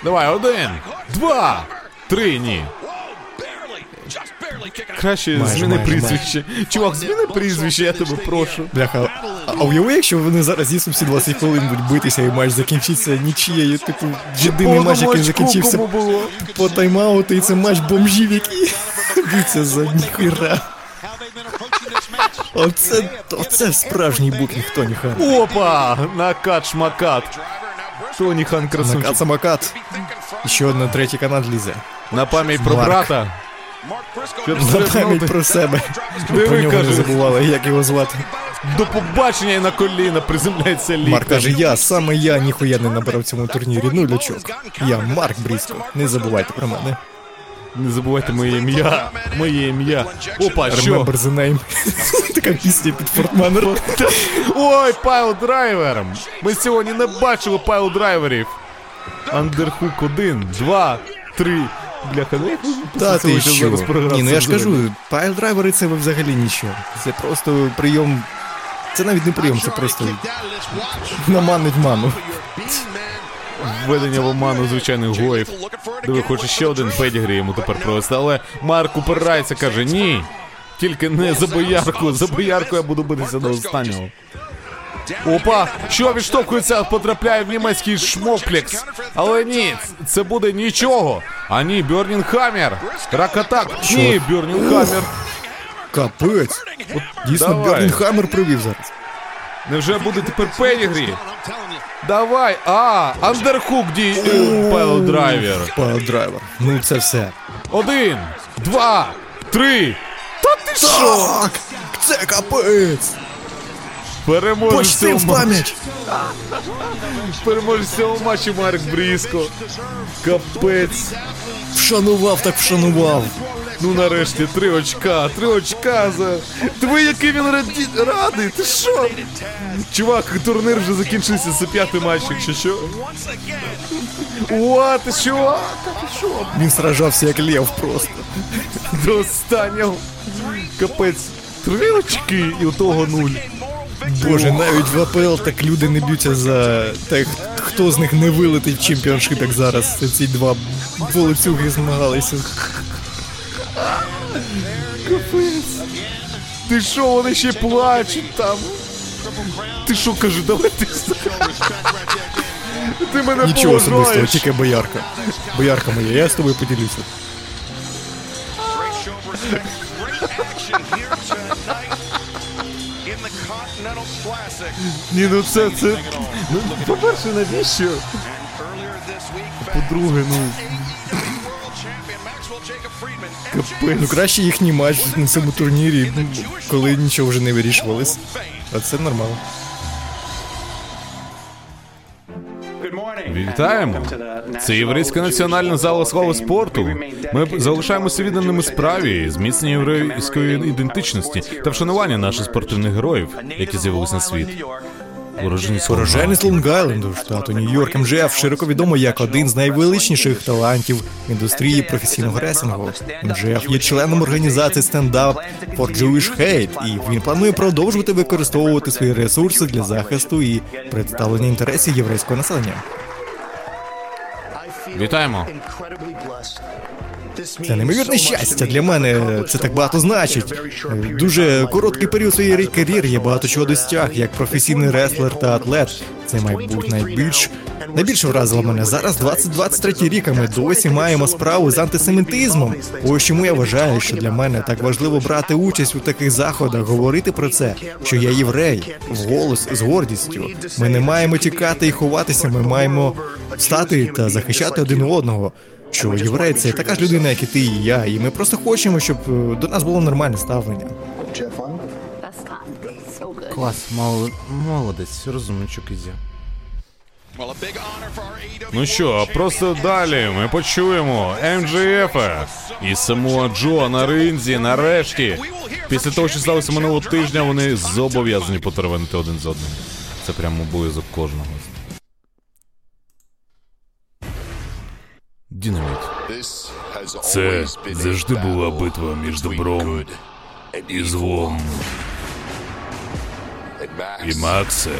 Давай, 0.04 0.28
один, 0.28 0.70
два, 1.14 1.64
три, 2.08 2.38
ні. 2.38 2.64
Краще 5.00 5.38
Майже, 5.38 5.54
зміни 5.54 5.76
майже, 5.76 5.90
прізвище. 5.92 6.44
Чувак, 6.68 6.94
зміни 6.94 7.26
прізвище, 7.34 7.84
я 7.84 7.92
тебе 7.92 8.16
прошу. 8.16 8.62
Бляха, 8.72 9.08
а, 9.46 9.52
а 9.58 9.64
уяви, 9.64 9.94
якщо 9.94 10.18
вони 10.18 10.42
зараз 10.42 10.66
з'їсом 10.66 10.92
всі 10.92 11.04
20 11.04 11.36
хвилин 11.36 11.68
будуть 11.68 11.84
битися 11.90 12.22
і 12.22 12.28
матч 12.28 12.50
закінчиться 12.50 13.10
нічією, 13.10 13.78
типу, 13.78 14.06
єдиний 14.38 14.80
матч, 14.80 15.00
який 15.02 15.22
закінчився 15.22 15.78
було. 15.78 16.22
по 16.56 16.64
тайм-ауту, 16.68 17.32
і 17.32 17.40
це 17.40 17.54
матч 17.54 17.78
бомжів, 17.78 18.32
які 18.32 18.50
б'ються 19.32 19.64
за 19.64 19.80
ніхуя. 19.80 20.60
Оце, 22.54 23.10
оце 23.30 23.72
справжній 23.72 24.30
booking 24.30 24.74
Тоні 24.74 24.94
Хан. 24.94 25.14
Опа! 25.34 25.98
Накат 26.16 26.66
шмакат. 26.66 27.38
Тоні 28.20 28.44
Хан 28.44 28.68
красунчик. 28.68 29.16
Самокат. 29.16 29.74
І 30.44 30.48
ще 30.48 30.66
одна 30.66 30.88
третій 30.88 31.16
канат 31.16 31.48
лізе. 31.48 31.74
На 32.12 32.26
пам'ять 32.26 32.60
про 32.64 32.76
Марк. 32.76 32.88
брата. 32.88 33.32
На 34.48 34.80
пам'ять 34.92 35.26
про 35.26 35.44
себе. 35.44 35.80
Диви, 36.30 36.46
Про 36.48 36.56
нього 36.58 36.72
не 36.72 36.78
каже. 36.78 36.92
забували, 36.92 37.44
як 37.44 37.66
його 37.66 37.82
звати. 37.82 38.18
До 38.78 38.86
побачення 38.86 39.52
і 39.52 39.60
на 39.60 39.70
коліна 39.70 40.20
приземляється 40.20 40.96
лікар. 40.96 41.10
Марк 41.12 41.28
каже, 41.28 41.50
я, 41.50 41.76
саме 41.76 42.14
я 42.14 42.38
ніхуя 42.38 42.78
не 42.78 42.90
набрав 42.90 43.20
в 43.20 43.24
цьому 43.24 43.46
турнірі. 43.46 43.90
нулячок. 43.92 44.38
Я 44.86 44.98
Марк 44.98 45.38
Бріско. 45.38 45.74
Не 45.94 46.08
забувайте 46.08 46.52
про 46.52 46.66
мене. 46.66 46.96
Не 47.76 47.90
забувайте 47.90 48.32
моє 48.32 48.58
ім'я. 48.58 49.10
Моє 49.36 49.68
ім'я. 49.68 50.04
Опа, 50.40 50.70
що? 50.70 50.92
Remember 50.92 51.16
the 51.16 51.34
name. 51.34 51.58
Така 52.34 52.52
пісня 52.52 52.92
під 52.92 53.08
Fort 53.08 53.31
Minor. 53.31 53.66
Ой, 54.56 54.92
piledriver! 55.04 56.04
Ми 56.42 56.54
сьогодні 56.54 56.92
не 56.92 57.06
бачили 57.06 57.58
piledriver 57.58 57.92
ів. 57.92 58.46
Underhook 59.32 60.02
один, 60.02 60.48
два, 60.58 60.98
три. 61.36 61.62
Бляха, 62.14 62.36
ну 62.40 62.50
як 62.50 62.64
ви 62.64 63.00
Та 63.00 63.18
ти 63.18 63.40
що 63.40 63.50
що? 63.50 63.64
зараз 63.64 63.80
програв 63.82 64.12
Ні, 64.12 64.22
ну 64.22 64.30
я 64.30 64.40
ж 64.40 64.50
кажу, 64.50 64.90
piledriver 65.10 65.67
и 65.67 65.72
це 65.72 65.86
взагалі 65.86 66.34
нічого. 66.34 66.72
Це 67.04 67.12
просто 67.12 67.70
прийом. 67.76 68.22
Це 68.94 69.04
навіть 69.04 69.26
не 69.26 69.32
прийом, 69.32 69.60
це 69.60 69.70
просто 69.70 70.08
наманить 71.28 71.74
ману. 71.82 72.12
Введення 73.86 74.20
в 74.20 74.26
оману 74.26 74.66
звичайних 74.66 75.20
гоїв. 75.20 75.48
Диви, 76.06 76.22
хоче 76.22 76.46
ще 76.46 76.66
один 76.66 76.92
педігрі 76.98 77.36
йому 77.36 77.52
тепер 77.52 77.76
провести, 77.76 78.14
але 78.14 78.40
Марк 78.62 78.96
упирається, 78.96 79.54
каже, 79.54 79.84
ні. 79.84 80.24
Тільки 80.80 81.08
не 81.08 81.34
за 81.34 81.46
боярку, 81.46 82.12
за 82.12 82.26
боярку 82.26 82.76
я 82.76 82.82
буду 82.82 83.02
битися 83.02 83.38
до 83.38 83.50
останнього. 83.50 84.08
Опа, 85.26 85.68
що 85.88 86.12
відштовхується, 86.12 86.84
потрапляє 86.84 87.42
в 87.44 87.48
німецький 87.48 87.98
шмоплекс. 87.98 88.84
Але 89.14 89.44
ні, 89.44 89.74
це 90.06 90.22
буде 90.22 90.52
нічого. 90.52 91.22
А 91.48 91.62
ні, 91.62 91.82
Бьорнін 91.82 92.22
Хаммер. 92.22 92.78
Ракатак. 93.12 93.68
Ні, 93.90 94.20
Бьорнін 94.28 94.68
Хаммер. 94.70 95.02
Капець. 95.90 96.64
От 96.94 97.02
дійсно 97.30 97.48
Давай. 97.48 97.64
Burning 97.64 97.90
Hammer 97.90 98.28
провів 98.28 98.60
зараз. 98.60 98.92
Невже 99.70 99.98
буде 99.98 100.20
тепер 100.22 100.46
Pedigree? 100.58 101.14
Давай, 102.08 102.56
а, 102.66 103.12
underhook 103.20 103.86
ді 103.94 104.14
Piledriver. 104.72 105.74
Piledriver. 105.78 106.40
Ну 106.60 106.78
це 106.84 106.94
все. 106.98 107.30
Один, 107.70 108.18
два, 108.58 109.12
три. 109.50 109.96
Та 110.42 110.56
ти 110.56 110.76
що? 110.76 111.26
Так! 111.42 111.50
Це 112.04 112.16
капець! 112.26 113.10
Переможець 114.26 114.76
Почти 114.78 115.06
цього 115.06 115.18
в 115.18 115.26
пам'ять! 115.26 115.74
Переможець 117.44 117.88
цього 117.96 118.16
матчу 118.24 118.54
Марк 118.58 118.80
Бріско. 118.92 119.46
Капець. 120.24 121.12
Вшанував 121.74 122.40
так 122.40 122.56
вшанував. 122.56 123.24
Ну 123.82 123.94
нарешті 123.94 124.48
три 124.54 124.70
очка, 124.70 125.28
три 125.28 125.46
очка 125.46 126.12
за. 126.18 126.36
Диви, 126.80 127.02
який 127.02 127.32
він 127.32 127.50
раді... 127.50 127.86
радий, 127.96 128.48
ти 128.48 128.64
що? 128.64 129.08
Чувак, 129.92 130.24
турнір 130.44 130.78
вже 130.80 130.94
закінчився, 130.94 131.52
це 131.60 131.66
п'ятий 131.66 132.00
матч, 132.00 132.22
якщо 132.30 132.52
що. 132.52 132.78
О, 134.50 134.98
ти 135.04 135.12
що? 135.12 135.58
Він 136.58 136.70
сражався 136.70 137.26
як 137.26 137.38
лев 137.38 137.68
просто. 137.80 138.10
До 139.04 139.18
останнього. 139.18 139.94
Капець. 140.80 141.26
Три 141.64 141.92
очки 141.92 142.52
і 142.60 142.64
у 142.64 142.72
того 142.72 143.06
нуль. 143.06 143.30
Боже, 144.28 144.52
навіть 144.52 144.88
в 144.94 145.00
АПЛ 145.02 145.42
так 145.44 145.62
люди 145.62 145.88
не 145.88 146.00
б'ються 146.00 146.34
за 146.34 146.84
те, 147.08 147.24
хто 147.60 147.90
з 147.90 147.98
них 147.98 148.12
не 148.12 148.30
вилетить 148.30 148.78
в 148.78 148.82
чемпіоншип, 148.82 149.40
як 149.40 149.52
зараз. 149.52 149.98
Ці 150.16 150.26
два 150.26 150.56
волоцюги 151.14 151.70
змагалися. 151.70 152.36
Ти 156.68 156.80
що, 156.80 157.06
вони 157.06 157.34
ще 157.34 157.52
плачуть 157.52 158.34
там? 158.34 158.58
Ти 159.86 159.94
що, 159.94 160.14
кажу, 160.14 160.42
давай 160.42 160.70
ти 160.70 160.86
Ти 163.12 163.22
мене 163.22 163.46
Нічого 163.46 163.74
особистого, 163.74 164.26
тільки 164.26 164.52
боярка. 164.52 165.04
Боярка 165.56 165.90
моя, 165.90 166.12
я 166.12 166.28
з 166.28 166.34
тобою 166.34 166.54
поділюся. 166.54 166.98
Ні, 175.12 175.28
ну 175.32 175.42
це, 175.42 175.70
це... 175.70 175.98
Ну, 176.50 176.60
по-перше, 176.86 177.26
навіщо? 177.28 177.84
По-друге, 179.64 180.24
ну... 180.28 180.50
Капець. 183.52 183.98
Ну 184.00 184.08
краще 184.08 184.42
їхній 184.42 184.72
матч 184.72 184.98
на 185.16 185.26
цьому 185.26 185.52
турнірі, 185.52 186.12
ну, 186.16 186.26
коли 186.70 186.96
нічого 186.96 187.30
вже 187.30 187.40
не 187.40 187.52
вирішувалось. 187.52 188.18
А 188.76 188.80
це 188.80 188.98
нормально. 188.98 189.36
Вітаємо! 193.32 194.02
Це 194.60 194.76
єврейська 194.76 195.22
національна 195.22 195.76
зала 195.76 196.06
слави 196.06 196.34
спорту. 196.34 196.90
Ми 197.32 197.46
залишаємося 197.56 198.22
відданими 198.22 198.62
справі, 198.62 199.30
зміцнення 199.30 199.74
єврейської 199.74 200.56
ідентичності 200.56 201.42
та 201.64 201.70
вшанування 201.70 202.18
наших 202.18 202.44
спортивних 202.44 202.92
героїв, 202.92 203.28
які 203.58 203.78
з'явились 203.78 204.12
на 204.12 204.20
світ. 204.20 204.48
Уроженець 205.44 205.90
Уроженець 205.90 206.44
Лонг-Айленду, 206.44 207.16
штату 207.20 207.52
Нью-Йорк 207.52 207.98
МЖФ, 207.98 208.36
широко 208.36 208.66
відомо 208.66 208.96
як 208.96 209.20
один 209.20 209.48
з 209.48 209.56
найвеличніших 209.56 210.42
талантів 210.42 210.96
в 210.96 211.30
індустрії 211.30 211.82
професійного 211.82 212.40
ресингу. 212.40 212.90
МЖФ 213.22 213.70
є 213.70 213.78
членом 213.78 214.22
організації 214.22 214.82
стендап 214.82 215.40
for 215.76 216.02
Jewish 216.02 216.40
Hate, 216.40 216.86
і 216.86 217.12
він 217.12 217.20
планує 217.20 217.52
продовжувати 217.52 218.12
використовувати 218.12 218.90
свої 218.90 219.12
ресурси 219.12 219.66
для 219.66 219.82
захисту 219.82 220.42
і 220.42 220.62
представлення 220.90 221.46
інтересів 221.46 221.96
єврейського 221.96 222.36
населення. 222.36 222.74
Вітаємо! 224.96 225.46
Це 227.44 227.76
неймовірне 227.76 228.18
щастя 228.18 228.66
для 228.66 228.82
мене. 228.82 229.42
Це 229.48 229.58
так 229.58 229.74
багато 229.74 230.00
значить. 230.00 230.54
Дуже 231.18 231.66
короткий 231.72 232.08
період 232.08 232.34
своєї 232.34 232.66
кар'єри 232.66 233.08
я 233.08 233.20
багато 233.20 233.48
чого 233.48 233.66
досяг, 233.66 234.10
як 234.14 234.32
професійний 234.32 234.90
реслер 234.90 235.38
та 235.38 235.56
атлет. 235.56 236.02
Це, 236.26 236.40
мабуть, 236.40 236.90
найбільш 236.90 237.50
найбільше 237.94 238.28
вразило 238.28 238.62
мене. 238.62 238.84
Зараз 238.84 239.16
2023 239.16 240.08
рік, 240.08 240.28
а 240.28 240.32
ми 240.32 240.48
досі 240.56 240.90
маємо 240.90 241.26
справу 241.26 241.70
з 241.70 241.78
антисемітизмом. 241.78 242.74
Ось 243.04 243.22
чому 243.22 243.46
я 243.46 243.52
вважаю, 243.52 244.00
що 244.00 244.16
для 244.16 244.32
мене 244.32 244.64
так 244.66 244.82
важливо 244.82 245.20
брати 245.20 245.54
участь 245.54 245.94
у 245.94 246.00
таких 246.00 246.30
заходах, 246.30 246.82
говорити 246.82 247.32
про 247.32 247.48
це, 247.48 247.74
що 248.04 248.16
я 248.16 248.30
єврей, 248.30 248.94
вголос 249.10 249.68
з 249.72 249.80
гордістю. 249.80 250.46
Ми 250.78 250.88
не 250.88 251.00
маємо 251.00 251.38
тікати 251.38 251.86
і 251.86 251.90
ховатися. 251.90 252.48
Ми 252.48 252.62
маємо 252.62 253.14
встати 253.56 254.06
та 254.06 254.28
захищати 254.28 254.82
один 254.82 255.02
одного. 255.02 255.52
Що 255.90 256.14
єврей 256.14 256.52
це 256.52 256.72
така 256.72 256.94
ж 256.94 257.00
людина, 257.00 257.28
як 257.28 257.42
і 257.42 257.46
ти 257.46 257.60
і 257.60 257.84
я, 257.84 258.04
і 258.04 258.18
ми 258.18 258.30
просто 258.30 258.56
хочемо, 258.56 259.00
щоб 259.00 259.16
е, 259.28 259.56
до 259.56 259.68
нас 259.68 259.82
було 259.82 260.00
нормальне 260.00 260.36
ставлення. 260.36 260.86
Клас, 263.54 263.90
мол... 263.90 264.30
молодець, 264.50 265.26
розумничок 265.26 265.84
ізя. 265.90 266.12
Ну 268.72 268.86
що, 268.86 269.26
просто 269.34 269.76
далі 269.82 270.28
ми 270.36 270.48
почуємо 270.48 271.36
МJF 271.44 272.44
і 272.90 272.94
Самуа 272.96 273.48
Джо 273.48 273.88
на 273.88 274.06
ринзі 274.06 274.58
нарешті. 274.58 275.38
Після 275.88 276.10
того, 276.10 276.28
що 276.28 276.38
сталося 276.38 276.72
минулого 276.72 277.00
тижня, 277.00 277.42
вони 277.42 277.76
зобов'язані 277.76 278.58
потервенити 278.58 279.16
один 279.16 279.38
з 279.38 279.46
одним. 279.46 279.70
Це 280.26 280.32
прямо 280.32 280.62
обов'язок 280.62 281.04
кожного. 281.14 281.46
Дінаміт. 285.60 285.98
Це 287.22 287.66
завжди 287.92 288.34
була 288.34 288.70
битва 288.70 289.14
між 289.14 289.40
добром 289.40 290.04
і 290.88 291.04
злом. 291.04 291.60
І 294.26 294.34
Максе, 294.34 294.90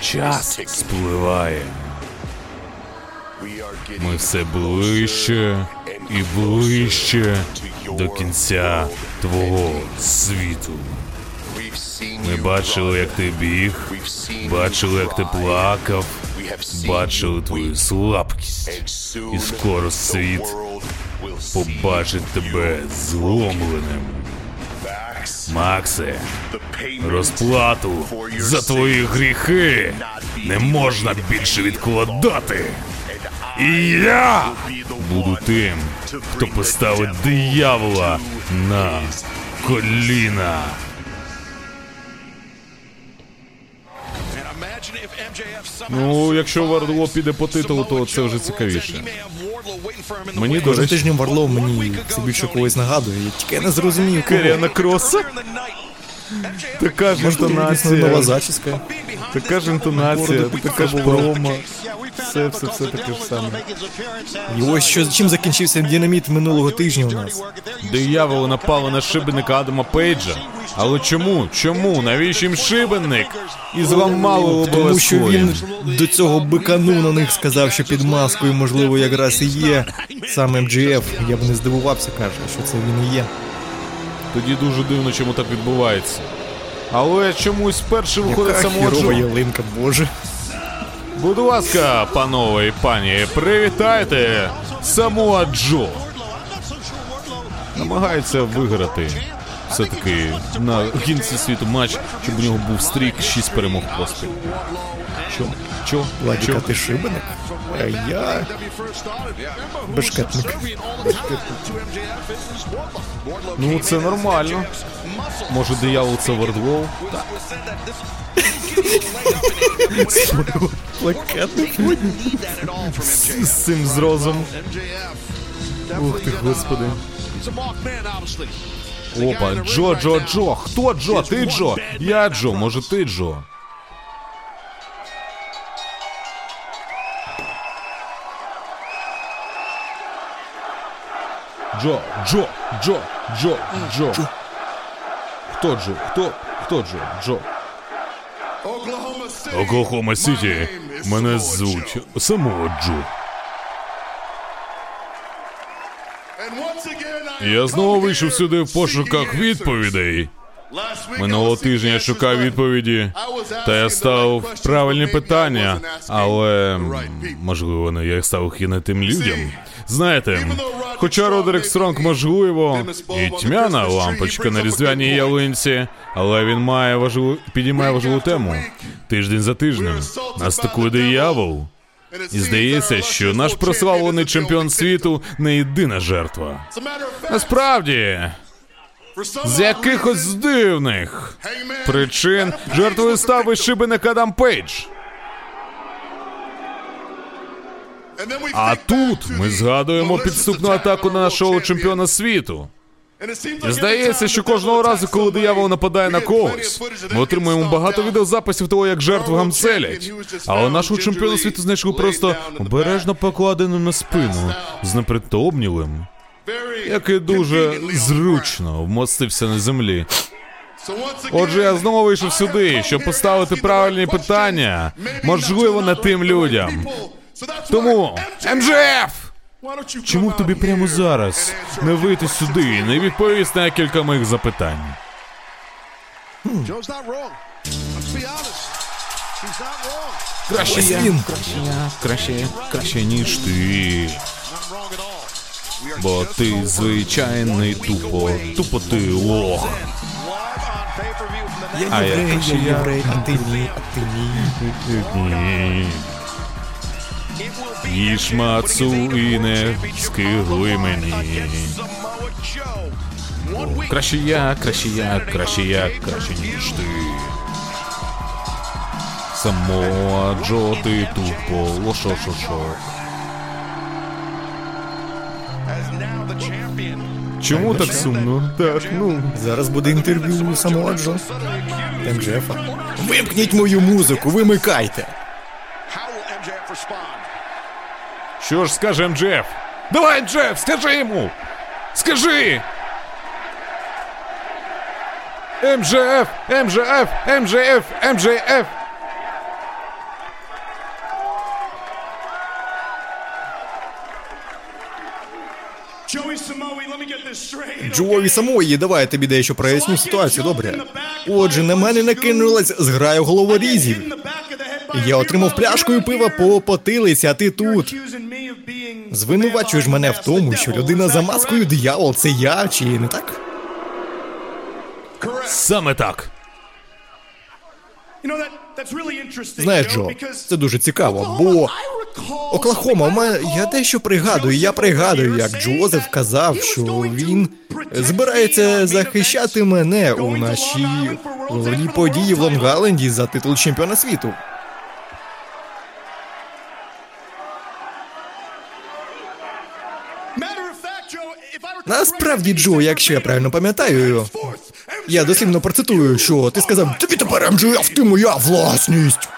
час 0.00 0.60
спливає. 0.66 1.62
Ми 3.98 4.16
все 4.16 4.44
ближче 4.44 5.66
і 6.10 6.22
ближче 6.36 7.36
до 7.86 8.08
кінця 8.08 8.86
твого 9.20 9.80
світу. 10.00 10.72
Ми 12.28 12.36
бачили, 12.36 12.98
як 12.98 13.10
ти 13.10 13.32
біг, 13.40 13.92
бачили, 14.50 15.00
як 15.00 15.16
ти 15.16 15.26
плакав, 15.32 16.04
бачили 16.88 17.42
твою 17.42 17.76
слабкість. 17.76 18.82
І 19.34 19.38
скоро 19.38 19.90
світ 19.90 20.42
побачить 21.54 22.24
тебе 22.24 22.78
зломленим. 23.10 24.00
Максе, 25.52 26.20
розплату 27.08 28.06
за 28.38 28.60
твої 28.60 29.04
гріхи 29.04 29.94
не 30.44 30.58
можна 30.58 31.14
більше 31.30 31.62
відкладати. 31.62 32.64
І 33.60 33.88
я 33.88 34.44
буду 35.10 35.38
тим, 35.46 35.74
хто 36.34 36.46
поставить 36.46 37.10
диявола 37.24 38.18
на 38.68 39.02
коліна. 39.66 40.62
Ну, 45.88 46.34
якщо 46.34 46.64
Вардло 46.66 47.08
піде 47.08 47.32
по 47.32 47.46
титулу, 47.46 47.84
то 47.84 48.06
це 48.06 48.22
вже 48.22 48.38
цікавіше. 48.38 49.04
Мені 50.34 50.58
до 50.60 50.64
Кожен 50.64 50.86
тиждень 50.86 51.16
Варлов 51.16 51.50
мені 51.50 51.92
все 52.08 52.20
більше 52.20 52.46
когось 52.46 52.76
нагадує. 52.76 53.24
Я 53.24 53.30
тільки 53.30 53.60
не 53.60 53.70
зрозумів. 53.70 54.24
Керіана 54.24 54.68
Кроса? 54.68 55.20
Така 56.80 57.14
ж 57.14 57.24
інтонація. 57.26 57.94
нова 57.94 58.22
зачіска. 58.22 58.80
Така 59.32 59.60
ж 59.60 59.70
інтонація, 59.70 60.42
така 60.62 60.86
ж 60.86 60.96
промо. 60.96 61.52
Все, 62.18 62.48
все, 62.48 62.66
все 62.66 62.86
таке 62.86 63.12
ж 63.12 63.18
саме. 63.28 63.48
І 64.58 64.62
ось 64.62 64.84
що 64.84 65.06
чим 65.06 65.28
закінчився 65.28 65.82
динаміт 65.82 66.28
минулого 66.28 66.70
тижня 66.70 67.06
у 67.06 67.10
нас. 67.10 67.42
Дияволи 67.92 68.48
напали 68.48 68.90
на 68.90 69.00
шибенника 69.00 69.60
Адама 69.60 69.82
Пейджа. 69.82 70.36
Але 70.76 70.98
чому? 70.98 71.48
Чому? 71.52 72.02
Навіщо 72.02 72.46
їм 72.46 72.56
шибенник? 72.56 73.26
І 73.78 73.84
зламали 73.84 74.44
лобове 74.44 74.70
Тому 74.70 74.98
що 74.98 75.16
він 75.16 75.56
до 75.84 76.06
цього 76.06 76.40
биканув 76.40 77.02
на 77.02 77.12
них, 77.12 77.32
сказав, 77.32 77.72
що 77.72 77.84
під 77.84 78.02
маскою, 78.02 78.54
можливо, 78.54 78.98
якраз 78.98 79.42
і 79.42 79.46
є 79.46 79.84
саме 80.28 80.60
МGF. 80.60 81.02
Я 81.28 81.36
б 81.36 81.42
не 81.42 81.54
здивувався, 81.54 82.10
каже, 82.18 82.30
що 82.54 82.62
це 82.62 82.74
він 82.76 83.12
і 83.12 83.14
є. 83.14 83.24
Тоді 84.40 84.54
дуже 84.54 84.82
дивно, 84.82 85.12
чому 85.12 85.32
так 85.32 85.46
відбувається. 85.50 86.20
Але 86.92 87.32
чомусь 87.32 87.80
перший 87.80 88.22
виходить 88.22 88.56
самого 88.60 88.90
Джо. 88.90 89.12
ялинка, 89.12 89.62
боже. 89.80 90.08
Будь 91.18 91.38
ласка, 91.38 92.06
панове 92.12 92.66
і 92.66 92.72
пані, 92.82 93.26
привітайте 93.34 94.50
Самуа 94.82 95.44
Джо. 95.44 95.88
Намагається 97.76 98.42
виграти 98.42 99.10
все-таки 99.70 100.32
на 100.58 100.86
кінці 101.04 101.36
світу 101.38 101.66
матч, 101.66 101.98
щоб 102.22 102.38
у 102.38 102.42
нього 102.42 102.60
був 102.68 102.80
streak 102.80 103.22
6 103.22 103.52
перемог 103.54 103.82
поспіль. 103.98 104.28
Чо? 105.38 105.44
Чо? 105.90 106.04
Владіка, 106.24 106.52
Чо? 106.52 106.60
ти 106.60 106.74
шибеник? 106.74 107.22
А 107.80 107.84
я 107.84 108.46
бешкетник. 109.88 110.56
Ну, 113.58 113.78
це 113.78 114.00
нормально. 114.00 114.64
Може, 115.50 115.74
диявол 115.74 116.16
це 116.16 116.32
Вардлоу? 116.32 116.84
Плакатник. 121.00 121.74
З 123.42 123.64
цим 123.64 123.86
зрозом. 123.86 124.44
Ух 126.00 126.20
ти, 126.20 126.30
господи. 126.30 126.84
Опа, 129.22 129.54
Джо, 129.54 129.94
Джо, 129.94 130.20
Джо. 130.20 130.54
Хто 130.54 130.94
Джо? 130.94 131.22
Ти 131.22 131.46
Джо? 131.46 131.76
Я 132.00 132.28
Джо, 132.28 132.52
може 132.54 132.88
ти 132.88 133.04
Джо? 133.04 133.36
Джо, 141.82 142.00
Джо, 142.26 142.46
Джо, 142.84 142.96
Джо, 143.40 143.56
Джо. 143.96 144.12
Хто 145.52 145.68
Джо? 145.68 145.92
Хто? 146.10 146.32
Хто 146.64 146.82
Джо? 146.82 146.98
Джо. 147.24 147.38
Оклахома 149.58 150.16
Сіті. 150.16 150.68
Мене 151.06 151.38
звуть 151.38 151.98
самого 152.18 152.70
Джо. 152.84 153.04
Я 157.40 157.66
знову 157.66 158.00
вийшов 158.00 158.32
сюди 158.32 158.60
в 158.60 158.72
пошуках 158.72 159.34
відповідей. 159.34 160.28
Минулого 161.18 161.56
тижня 161.56 161.90
я 161.90 162.00
шукав 162.00 162.38
відповіді, 162.38 163.12
та 163.66 163.76
я 163.76 163.90
ставив 163.90 164.54
правильні 164.62 165.06
питання, 165.06 165.80
але 166.08 166.78
можливо 167.42 167.92
не 167.92 168.06
я 168.06 168.22
ставив 168.22 168.52
їх 168.52 168.60
і 168.60 168.66
не 168.66 168.80
тим 168.80 169.02
людям. 169.02 169.52
Знаєте, 169.88 170.46
хоча 170.96 171.28
Родерик 171.28 171.64
Стронг 171.64 172.00
можливо 172.00 172.86
і 173.10 173.30
тьмяна 173.40 173.86
лампочка 173.86 174.50
на 174.50 174.62
різдвяній 174.62 175.14
ялинці, 175.14 175.86
але 176.14 176.44
він 176.44 176.58
має 176.58 176.96
важливу 176.96 177.36
підіймає 177.52 177.90
важливу 177.90 178.20
тему. 178.20 178.56
Тиждень 179.08 179.40
за 179.40 179.54
тижнем 179.54 180.00
нас 180.38 180.58
атакує 180.58 180.90
диявол. 180.90 181.66
І 182.32 182.38
здається, 182.38 183.02
що 183.02 183.34
наш 183.34 183.54
прославлений 183.54 184.24
чемпіон 184.24 184.70
світу 184.70 185.22
не 185.38 185.56
єдина 185.56 186.00
жертва. 186.00 186.66
Насправді, 187.30 188.20
з 189.44 189.60
якихось 189.60 190.34
дивних 190.34 191.38
причин 191.86 192.52
жертвою 192.76 193.16
став 193.16 193.52
і 193.52 193.56
шибеник 193.56 194.06
Адам 194.06 194.32
Пейдж. 194.32 194.72
А 198.54 198.74
тут 198.86 199.18
ми 199.38 199.50
згадуємо 199.50 200.18
підступну 200.18 200.68
атаку 200.70 201.10
на 201.10 201.20
нашого 201.20 201.60
чемпіона 201.60 202.06
світу. 202.06 202.68
І 203.68 203.72
здається, 203.72 204.28
що 204.28 204.42
кожного 204.42 204.82
разу, 204.82 205.08
коли 205.08 205.30
диявол 205.30 205.68
нападає 205.68 206.10
на 206.10 206.20
когось, 206.20 206.80
ми 207.14 207.20
отримуємо 207.20 207.70
багато 207.70 208.02
відеозаписів 208.02 208.68
того, 208.68 208.86
як 208.86 209.00
жертву 209.02 209.36
гамселять. 209.36 210.12
Але 210.46 210.70
нашого 210.70 211.00
чемпіона 211.00 211.38
світу 211.38 211.62
знайшли 211.62 211.92
просто 211.92 212.36
обережно 212.58 213.14
покладеним 213.14 213.84
на 213.84 213.92
спину, 213.92 214.54
з 214.82 214.94
непритомнілим, 214.94 216.06
який 216.88 217.18
дуже 217.18 217.80
зручно 217.92 218.82
вмостився 218.84 219.46
на 219.46 219.58
землі. 219.58 220.06
Отже, 221.32 221.62
я 221.62 221.74
знову 221.76 222.04
вийшов 222.04 222.32
сюди, 222.32 222.82
щоб 222.86 223.04
поставити 223.04 223.56
правильні 223.56 224.06
питання, 224.06 224.92
можливо, 225.24 225.82
не 225.82 225.94
тим 225.94 226.24
людям. 226.24 226.86
Тому, 227.70 228.18
МЖФ! 228.54 229.26
Чому 230.04 230.30
б 230.30 230.36
тобі 230.36 230.54
прямо 230.54 230.86
зараз 230.86 231.52
не 231.82 231.92
вийти 231.92 232.28
сюди 232.28 232.60
і 232.60 232.82
не 232.82 232.98
відповісти 233.00 233.60
на 233.60 233.70
кілька 233.70 234.02
моїх 234.02 234.24
запитань? 234.24 234.94
Краще 240.48 240.80
я, 240.80 240.98
краще 241.26 241.58
я, 241.64 241.90
краще, 242.02 242.46
краще 242.72 243.02
ніж 243.02 243.36
ти. 243.38 244.10
Бо 245.98 246.24
ти 246.24 246.66
звичайний 246.66 247.74
тупо, 247.74 248.30
тупо 248.56 248.80
ти 248.80 249.10
лох. 249.10 249.68
Я 251.80 252.02
єврей, 252.02 252.38
я. 252.46 252.54
єврей, 252.54 253.04
а 253.12 253.20
ти 253.20 253.32
ні, 253.32 253.70
а 253.76 253.94
ти 253.94 254.00
ні. 255.18 255.86
Ні. 257.38 257.44
It 257.44 257.52
will 257.58 258.34
be 258.34 258.34
мацу 258.34 258.94
і 259.18 259.38
не 259.38 259.76
скигли 259.98 260.78
мені. 260.78 261.14
Week 263.52 263.88
Краще 263.88 264.16
я, 264.16 264.56
краще 264.62 264.88
я, 264.88 265.20
краще 265.32 265.62
я, 265.62 265.90
краще 266.04 266.34
ніж 266.34 266.72
ти. 266.72 266.82
Самоа 269.34 270.34
Джо, 270.44 270.76
ти 270.84 271.08
тупо, 271.14 271.70
лошошошок. 271.84 272.76
Чому 277.42 277.74
так 277.74 277.92
сумно? 277.92 278.50
Так, 278.58 278.82
ну. 278.92 279.22
Зараз 279.36 279.68
буде 279.68 279.90
інтерв'ю 279.90 280.48
у 280.52 280.56
самого 280.56 280.94
Джо. 280.94 281.16
МЖФа. 282.14 282.54
Вимкніть 283.08 283.52
мою 283.52 283.80
музику, 283.80 284.30
вимикайте. 284.30 285.06
How 285.96 286.06
will 286.06 286.38
MJF 286.40 286.70
respond? 286.70 287.25
Що 288.46 288.64
ж 288.64 288.74
скаже 288.74 289.08
МДФ? 289.08 289.46
Давай, 289.92 290.22
МДФ, 290.22 290.58
скажи 290.60 290.98
йому! 290.98 291.30
Скажи! 291.94 292.62
МЖФ! 295.78 296.28
МЖФ! 296.48 297.08
МЖФ! 297.40 297.84
МЖФ! 298.14 298.66
Джові 307.94 308.28
самої, 308.28 308.76
давай 308.76 309.00
я 309.00 309.06
тобі 309.06 309.26
дещо 309.26 309.54
проясню 309.54 309.96
ситуацію, 309.96 310.44
добре? 310.44 310.74
Отже, 311.28 311.62
на 311.62 311.76
мене 311.76 312.02
накинулась 312.02 312.72
зграя 312.78 313.20
головорізів. 313.20 314.16
Я 315.06 315.16
отримав 315.16 315.54
пляшкою 315.56 316.02
пива 316.02 316.28
по 316.28 316.60
потилиці, 316.60 317.26
а 317.26 317.34
ти 317.34 317.50
тут. 317.50 317.94
Звинувачуєш 319.12 319.86
мене 319.86 320.10
в 320.10 320.18
тому, 320.18 320.56
що 320.56 320.72
людина 320.72 321.08
за 321.08 321.22
маскою 321.22 321.64
диявол 321.64 322.14
це 322.14 322.28
я, 322.28 322.68
чи 322.68 322.84
не 322.84 323.08
так? 323.08 323.40
Саме 325.46 325.94
так. 325.94 326.30
Знаєш, 329.58 329.86
Джо, 329.92 330.10
це 330.48 330.56
дуже 330.56 330.78
цікаво, 330.78 331.36
бо 331.40 331.68
Оклахома, 332.52 333.08
мене 333.10 333.40
я 333.56 333.66
дещо 333.66 334.00
пригадую. 334.00 334.56
Я 334.56 334.72
пригадую, 334.72 335.36
як 335.38 335.50
Джозеф 335.50 336.06
казав, 336.10 336.56
що 336.62 336.82
він 337.14 337.48
збирається 337.92 338.86
захищати 338.86 339.64
мене 339.64 340.12
у 340.12 340.36
нашій 340.36 340.86
головній 341.48 341.88
події 341.94 342.34
в 342.34 342.40
Лонг-Айленді 342.42 343.08
за 343.08 343.26
титул 343.26 343.56
чемпіона 343.56 343.96
світу. 343.96 344.32
Насправді, 351.86 352.52
Джо, 352.54 352.80
якщо 352.80 353.12
я 353.14 353.20
правильно 353.20 353.50
пам'ятаю, 353.50 354.26
я 355.08 355.24
дослівно 355.24 355.60
процитую, 355.60 356.18
що 356.18 356.50
ти 356.50 356.60
сказав, 356.60 356.98
тобі 356.98 357.16
тепер 357.16 357.52
МЖФ, 357.52 357.88
ти 357.88 358.02
моя 358.02 358.34
власність. 358.34 359.28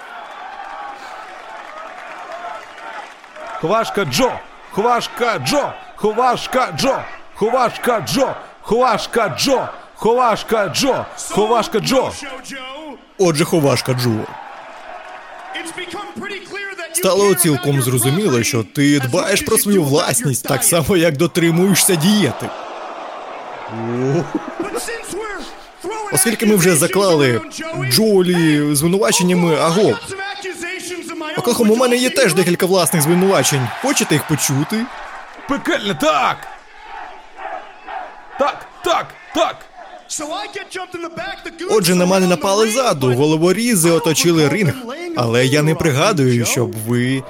Хвашка 3.61 4.05
Джо! 4.05 4.33
Хвашка 4.73 5.39
Джо! 5.39 5.73
Хвашка 5.97 6.73
Джо! 6.79 6.99
Хвашка 7.35 8.01
Джо! 8.09 8.35
Хвашка 8.63 9.37
Джо! 9.39 9.69
Хвашка 9.95 10.69
Джо! 10.69 11.05
Хвашка 11.31 11.81
Джо! 11.81 12.13
Отже, 13.19 13.45
ховашка 13.45 13.93
Джо. 13.95 14.11
Стало 16.93 17.35
цілком 17.35 17.83
зрозуміло, 17.83 18.43
що 18.43 18.63
ти 18.75 19.01
дбаєш 19.01 19.43
про 19.43 19.59
свою 19.59 19.83
власність 19.83 20.45
так 20.49 20.65
само, 20.65 20.97
як 20.97 21.17
дотримуєшся 21.17 21.95
дієти. 21.95 22.49
Оскільки 26.13 26.47
ми 26.47 26.57
вже 26.57 26.77
заклали 26.77 27.41
Джолі 27.91 28.75
звинуваченнями, 28.75 29.57
аго, 29.57 29.99
Оклахома, 31.39 31.73
у 31.73 31.77
мене 31.77 31.97
є 31.97 32.11
теж 32.11 32.35
декілька 32.35 32.67
власних 32.67 33.03
звинувачень. 33.03 33.69
Хочете 33.83 34.15
їх 34.15 34.27
почути? 34.27 34.85
Пекельне 35.49 35.95
так! 35.95 36.37
Так, 38.39 38.67
так, 38.85 39.07
так! 39.35 39.57
Отже, 41.71 41.95
на 41.95 42.07
мене 42.07 42.27
напали 42.27 42.71
ззаду, 42.71 43.15
головорізи 43.15 43.91
оточили 43.91 44.49
ринг, 44.49 44.75
але 45.17 45.47
я 45.47 45.63
не 45.63 45.75
пригадую, 45.75 46.45
щоб 46.47 46.73
ви 46.87 47.23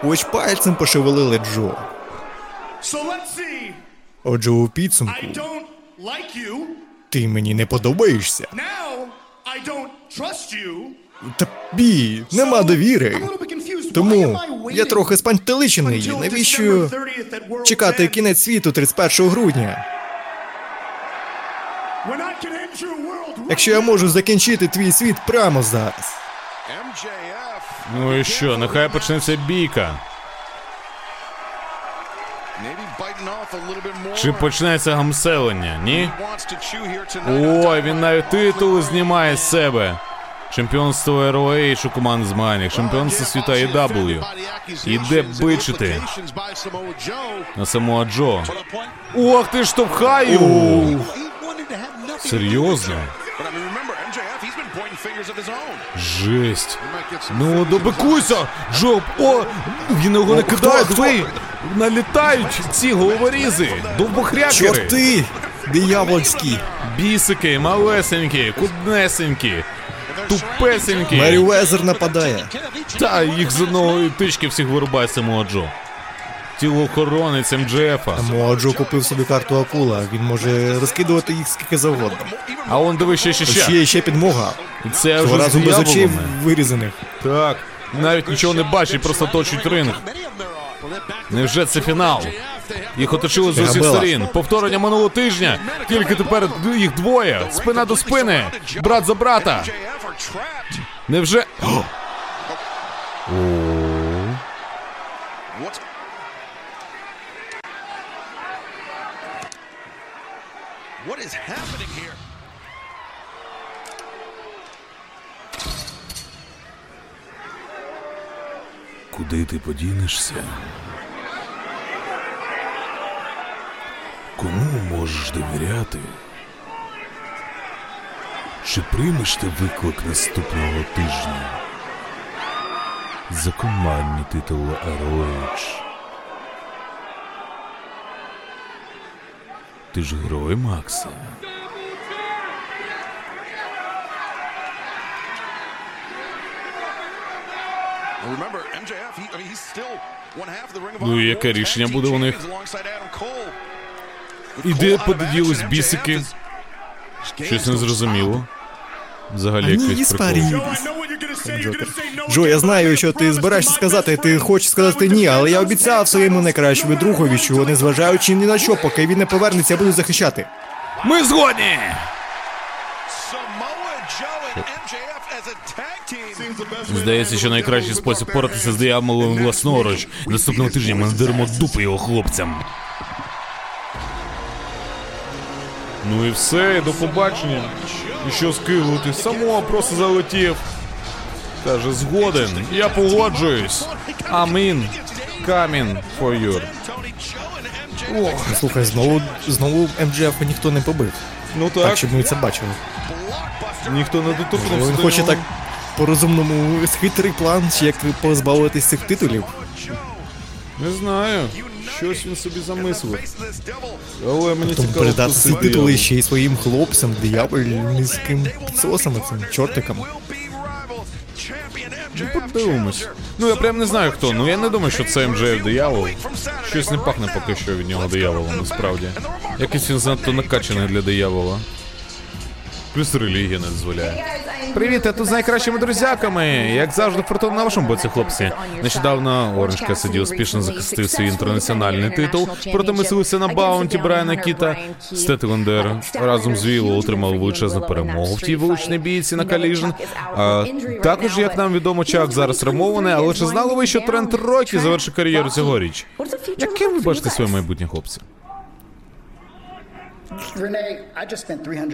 хоч 0.00 0.24
пальцем 0.24 0.74
пошевелили 0.74 1.40
Джо. 1.54 1.74
Отже, 4.24 4.50
у 4.50 4.68
підсумку 4.68 5.12
ти 7.10 7.28
мені 7.28 7.54
не 7.54 7.66
подобаєшся. 7.66 8.46
Тобі 11.36 12.22
нема 12.32 12.62
довіри. 12.62 13.16
Тому 13.94 14.40
я 14.72 14.84
трохи 14.84 15.16
спантеличений. 15.16 16.12
Навіщо 16.20 16.90
чекати 17.64 18.08
кінець 18.08 18.42
світу 18.42 18.72
31 18.72 19.28
грудня? 19.30 19.84
Якщо 23.48 23.70
я 23.70 23.80
можу 23.80 24.08
закінчити 24.08 24.68
твій 24.68 24.92
світ 24.92 25.16
прямо 25.26 25.62
зараз. 25.62 26.18
MJF 26.68 27.62
Ну 27.96 28.18
і 28.18 28.24
що, 28.24 28.58
нехай 28.58 28.88
почнеться 28.88 29.36
бійка. 29.36 29.94
maybe 32.62 32.84
biting 32.98 33.28
off 33.28 33.54
a 33.54 33.60
little 33.68 33.82
bit 33.82 33.94
more. 34.04 34.16
Чи 34.16 34.32
почнеться 34.32 34.96
гамселення, 34.96 35.80
ні? 35.84 36.10
Ой, 37.66 37.80
він 37.82 38.00
навіть 38.00 38.28
титул 38.30 38.82
знімає 38.82 39.36
з 39.36 39.50
себе. 39.50 39.98
Чемпіонство 40.50 41.22
ROH 41.32 41.86
у 41.86 41.90
команд 41.90 42.26
змаганнях, 42.26 42.72
чемпіонство 42.72 43.26
світа 43.26 43.52
AEW. 43.52 44.24
Іде 44.84 45.22
бичити 45.22 46.02
на 47.56 47.66
самого 47.66 48.04
Джо. 48.04 48.42
Ох, 49.16 49.48
ти 49.48 49.64
штовхаю! 49.64 50.40
Серйозно? 52.20 52.96
Жесть. 55.96 56.78
Ну, 57.38 57.64
добикуйся! 57.64 58.36
Джо, 58.74 59.00
о, 59.18 59.44
він 60.02 60.14
його 60.14 60.34
не 60.34 60.42
кидає, 60.42 60.84
диви! 60.84 61.24
Налітають 61.76 62.60
ці 62.70 62.92
головорізи, 62.92 63.68
довбохрякери. 63.98 64.52
Чорти! 64.52 65.24
Диявольські! 65.72 66.58
Бісики, 66.96 67.58
малесенькі, 67.58 68.52
куднесенькі, 68.58 69.64
тупесенькі. 70.28 71.16
Мері 71.16 71.38
Уезер 71.38 71.84
нападає. 71.84 72.46
Та 72.98 73.22
їх 73.22 73.50
з 73.50 73.60
одного 73.60 74.08
тички 74.18 74.48
всіх 74.48 74.68
вирубає 74.68 75.08
самого 75.08 75.44
Джо. 75.44 75.68
Тілоохоронець 76.60 77.52
МДФа. 77.52 78.16
Моджо 78.30 78.72
купив 78.72 79.04
собі 79.04 79.24
карту 79.24 79.58
акула. 79.58 80.02
Він 80.12 80.22
може 80.22 80.78
розкидувати 80.80 81.32
їх 81.32 81.48
скільки 81.48 81.78
завгодно. 81.78 82.18
А 82.68 82.78
он 82.78 82.96
диви 82.96 83.16
ще 83.16 83.32
ще 83.32 83.46
ще. 83.46 83.60
Ще 83.60 83.86
ще 83.86 84.00
підмога. 84.00 84.52
Це 84.92 85.22
вже 85.22 85.36
разу 85.36 85.58
без 85.58 85.78
очей 85.78 86.08
вирізаних. 86.42 86.92
Так. 87.22 87.56
Навіть 88.00 88.28
нічого 88.28 88.54
не 88.54 88.62
бачить, 88.62 89.02
просто 89.02 89.26
точить 89.26 89.66
ринг. 89.66 90.00
Невже 91.30 91.66
це 91.66 91.80
фінал? 91.80 92.22
Їх 92.96 93.12
оточили 93.12 93.52
з 93.52 93.58
усіх 93.58 93.84
сторін. 93.84 94.28
Повторення 94.32 94.78
минулого 94.78 95.08
тижня. 95.08 95.58
Тільки 95.88 96.14
тепер 96.14 96.48
їх 96.76 96.94
двоє. 96.94 97.40
Спина 97.52 97.84
до 97.84 97.96
спини. 97.96 98.44
Брат 98.82 99.06
за 99.06 99.14
брата. 99.14 99.64
Невже. 101.08 101.46
О! 101.62 101.66
О. 101.66 103.32
What? 105.62 105.80
What 111.06 111.17
is 111.28 111.34
happening 111.34 111.92
here? 111.98 112.16
Куди 119.10 119.44
ти 119.44 119.58
подінешся? 119.58 120.44
Кому 124.36 124.80
можеш 124.90 125.30
довіряти? 125.30 125.98
Чи 128.64 128.80
приймеш 128.80 129.36
ти 129.36 129.46
виклик 129.60 130.06
наступного 130.06 130.82
тижня? 130.94 131.60
За 133.30 133.50
командні 133.50 134.24
титули 134.32 134.76
ROH. 134.86 135.87
Ти 139.98 140.04
ж 140.04 140.16
герой 140.16 140.56
Макса. 140.56 141.08
Ну, 151.00 151.20
і 151.20 151.26
яке 151.26 151.52
рішення 151.52 151.88
буде 151.88 152.08
у 152.08 152.18
них? 152.18 152.40
І 154.64 154.74
де 154.74 154.98
поділись 154.98 155.62
бісики? 155.62 156.20
Щось 157.44 157.66
незрозуміло. 157.66 158.44
Взагалі 159.34 159.72
якийсь 159.72 160.12
прикол. 160.12 160.60
Джо, 162.30 162.46
я 162.46 162.58
знаю, 162.58 162.96
що 162.96 163.12
ти 163.12 163.32
збираєшся 163.32 163.72
сказати, 163.72 164.16
ти 164.16 164.38
хочеш 164.38 164.70
сказати 164.70 165.08
ні, 165.08 165.26
але 165.26 165.50
я 165.50 165.60
обіцяв 165.60 166.08
своєму 166.08 166.40
найкращому 166.40 166.94
другові, 166.96 167.38
що 167.38 167.54
незважаючи 167.54 168.34
ні 168.34 168.46
на 168.46 168.58
що, 168.58 168.76
поки 168.76 169.06
він 169.06 169.18
не 169.18 169.26
повернеться, 169.26 169.74
я 169.74 169.78
буду 169.78 169.92
захищати. 169.92 170.46
Ми 171.04 171.24
згодні! 171.24 171.78
Здається, 176.94 177.36
що 177.36 177.50
найкращий 177.50 177.94
спосіб 177.94 178.32
поратися 178.32 178.72
з 178.72 178.76
дияволом 178.76 179.38
власноруч. 179.38 180.08
Наступного 180.26 180.70
тижня 180.70 180.94
ми 180.94 181.06
надеремо 181.06 181.46
дупи 181.60 181.82
його 181.82 181.98
хлопцям. 181.98 182.62
Ну 186.10 186.26
і 186.26 186.30
все, 186.30 186.80
до 186.84 186.92
побачення. 186.92 187.62
І 188.28 188.30
що 188.30 188.52
скинути? 188.52 189.12
Само 189.12 189.62
просто 189.62 189.96
залетів. 189.96 190.56
Каже, 191.64 191.92
згоден. 191.92 192.50
Я 192.72 192.88
погоджуюсь. 192.88 193.84
Амін. 194.30 194.88
Камін 195.46 195.98
for 196.20 196.42
you. 196.44 196.60
Ну, 198.14 198.30
Слухай, 198.60 198.84
знову 198.84 199.22
знову 199.48 199.88
МДФ 200.00 200.40
ніхто 200.40 200.70
не 200.70 200.80
побив. 200.80 201.12
Ну 201.58 201.70
Так, 201.74 201.82
так, 201.84 201.96
щоб 201.96 202.12
ми 202.12 202.22
це 202.22 202.34
бачили. 202.34 202.68
ніхто 203.92 204.22
не 204.22 204.32
доторкнувся. 204.32 204.86
Він 204.88 204.96
до 204.96 205.02
хоче 205.02 205.18
нього. 205.18 205.28
так 205.28 205.38
по-розумному 205.96 206.78
хитрий 207.00 207.32
план, 207.32 207.70
як 207.82 207.94
позбавитись 208.22 208.84
цих 208.84 209.00
титулів. 209.00 209.44
Не 210.78 210.90
знаю. 210.90 211.48
Щось 211.96 212.26
він 212.26 212.36
собі 212.36 212.60
замислив. 212.66 213.18
Але 214.26 214.54
мені 214.54 214.74
цікаво, 214.74 215.30
хто 215.32 215.54
титули 215.54 215.96
ще 215.96 216.14
й 216.14 216.22
своїм 216.22 216.56
хлопцям, 216.56 217.16
диявольським 217.22 218.46
підсосами, 218.66 219.22
цим 219.28 219.44
чортикам. 219.50 219.96
Подивимось. 222.52 223.08
Ну 223.38 223.48
я 223.48 223.56
прям 223.56 223.78
не 223.78 223.86
знаю 223.86 224.12
хто. 224.12 224.32
Ну 224.32 224.48
я 224.48 224.56
не 224.56 224.68
думаю, 224.68 224.90
що 224.90 225.04
це 225.04 225.26
МJF 225.26 225.62
диявол. 225.62 226.08
Щось 226.68 226.90
не 226.90 226.98
пахне 226.98 227.26
поки 227.34 227.60
що 227.60 227.76
від 227.76 227.88
нього 227.88 228.08
дияволом, 228.08 228.56
насправді. 228.58 229.06
Якийсь 229.58 229.90
він 229.90 229.98
занадто 229.98 230.32
накачаний 230.32 230.88
для 230.88 231.02
диявола. 231.02 231.58
Плюс 232.94 233.14
релігія 233.14 233.58
не 233.58 233.66
дозволяє. 233.66 234.24
Привіт, 234.74 235.02
я 235.04 235.12
тут 235.12 235.26
з 235.26 235.30
найкращими 235.30 235.78
друзяками. 235.78 236.46
Як 236.74 236.92
завжди, 236.92 237.22
фортуна 237.22 237.56
на 237.56 237.64
вашому 237.64 237.88
боці, 237.88 238.08
хлопці. 238.08 238.50
Нещодавно 238.82 239.54
Orange 239.58 239.80
Cassidy 239.80 240.20
успішно 240.20 240.62
захистив 240.62 241.10
свій 241.10 241.26
інтернаціональний 241.26 242.10
титул, 242.10 242.48
проте 242.72 242.92
мислився 242.92 243.38
на 243.38 243.48
Bounty 243.48 243.98
Браяна 243.98 244.36
Кіта. 244.36 244.76
Стетлендер 245.00 245.96
разом 246.14 246.56
з 246.56 246.66
Віло 246.66 246.96
отримав 246.98 247.38
величезну 247.38 247.80
перемогу 247.80 248.34
в 248.34 248.40
тій 248.42 248.56
вуличній 248.56 248.98
бійці 248.98 249.36
на 249.36 249.44
Collision. 249.44 249.86
Також, 251.02 251.38
як 251.38 251.56
нам 251.58 251.72
відомо, 251.72 252.04
Чак 252.04 252.32
зараз 252.32 252.62
травмований, 252.62 253.12
але 253.12 253.34
чи 253.34 253.46
знали 253.46 253.74
ви, 253.74 253.86
що 253.86 254.00
Трент 254.00 254.28
і 254.28 254.34
Рокі 254.34 254.78
завершив 254.78 255.14
кар'єру 255.14 255.50
цьогоріч? 255.50 256.06
Яким 256.58 256.92
ви 256.92 257.00
бачите 257.00 257.30
своє 257.30 257.50
майбутнє, 257.50 257.86
хлопці? 257.86 258.20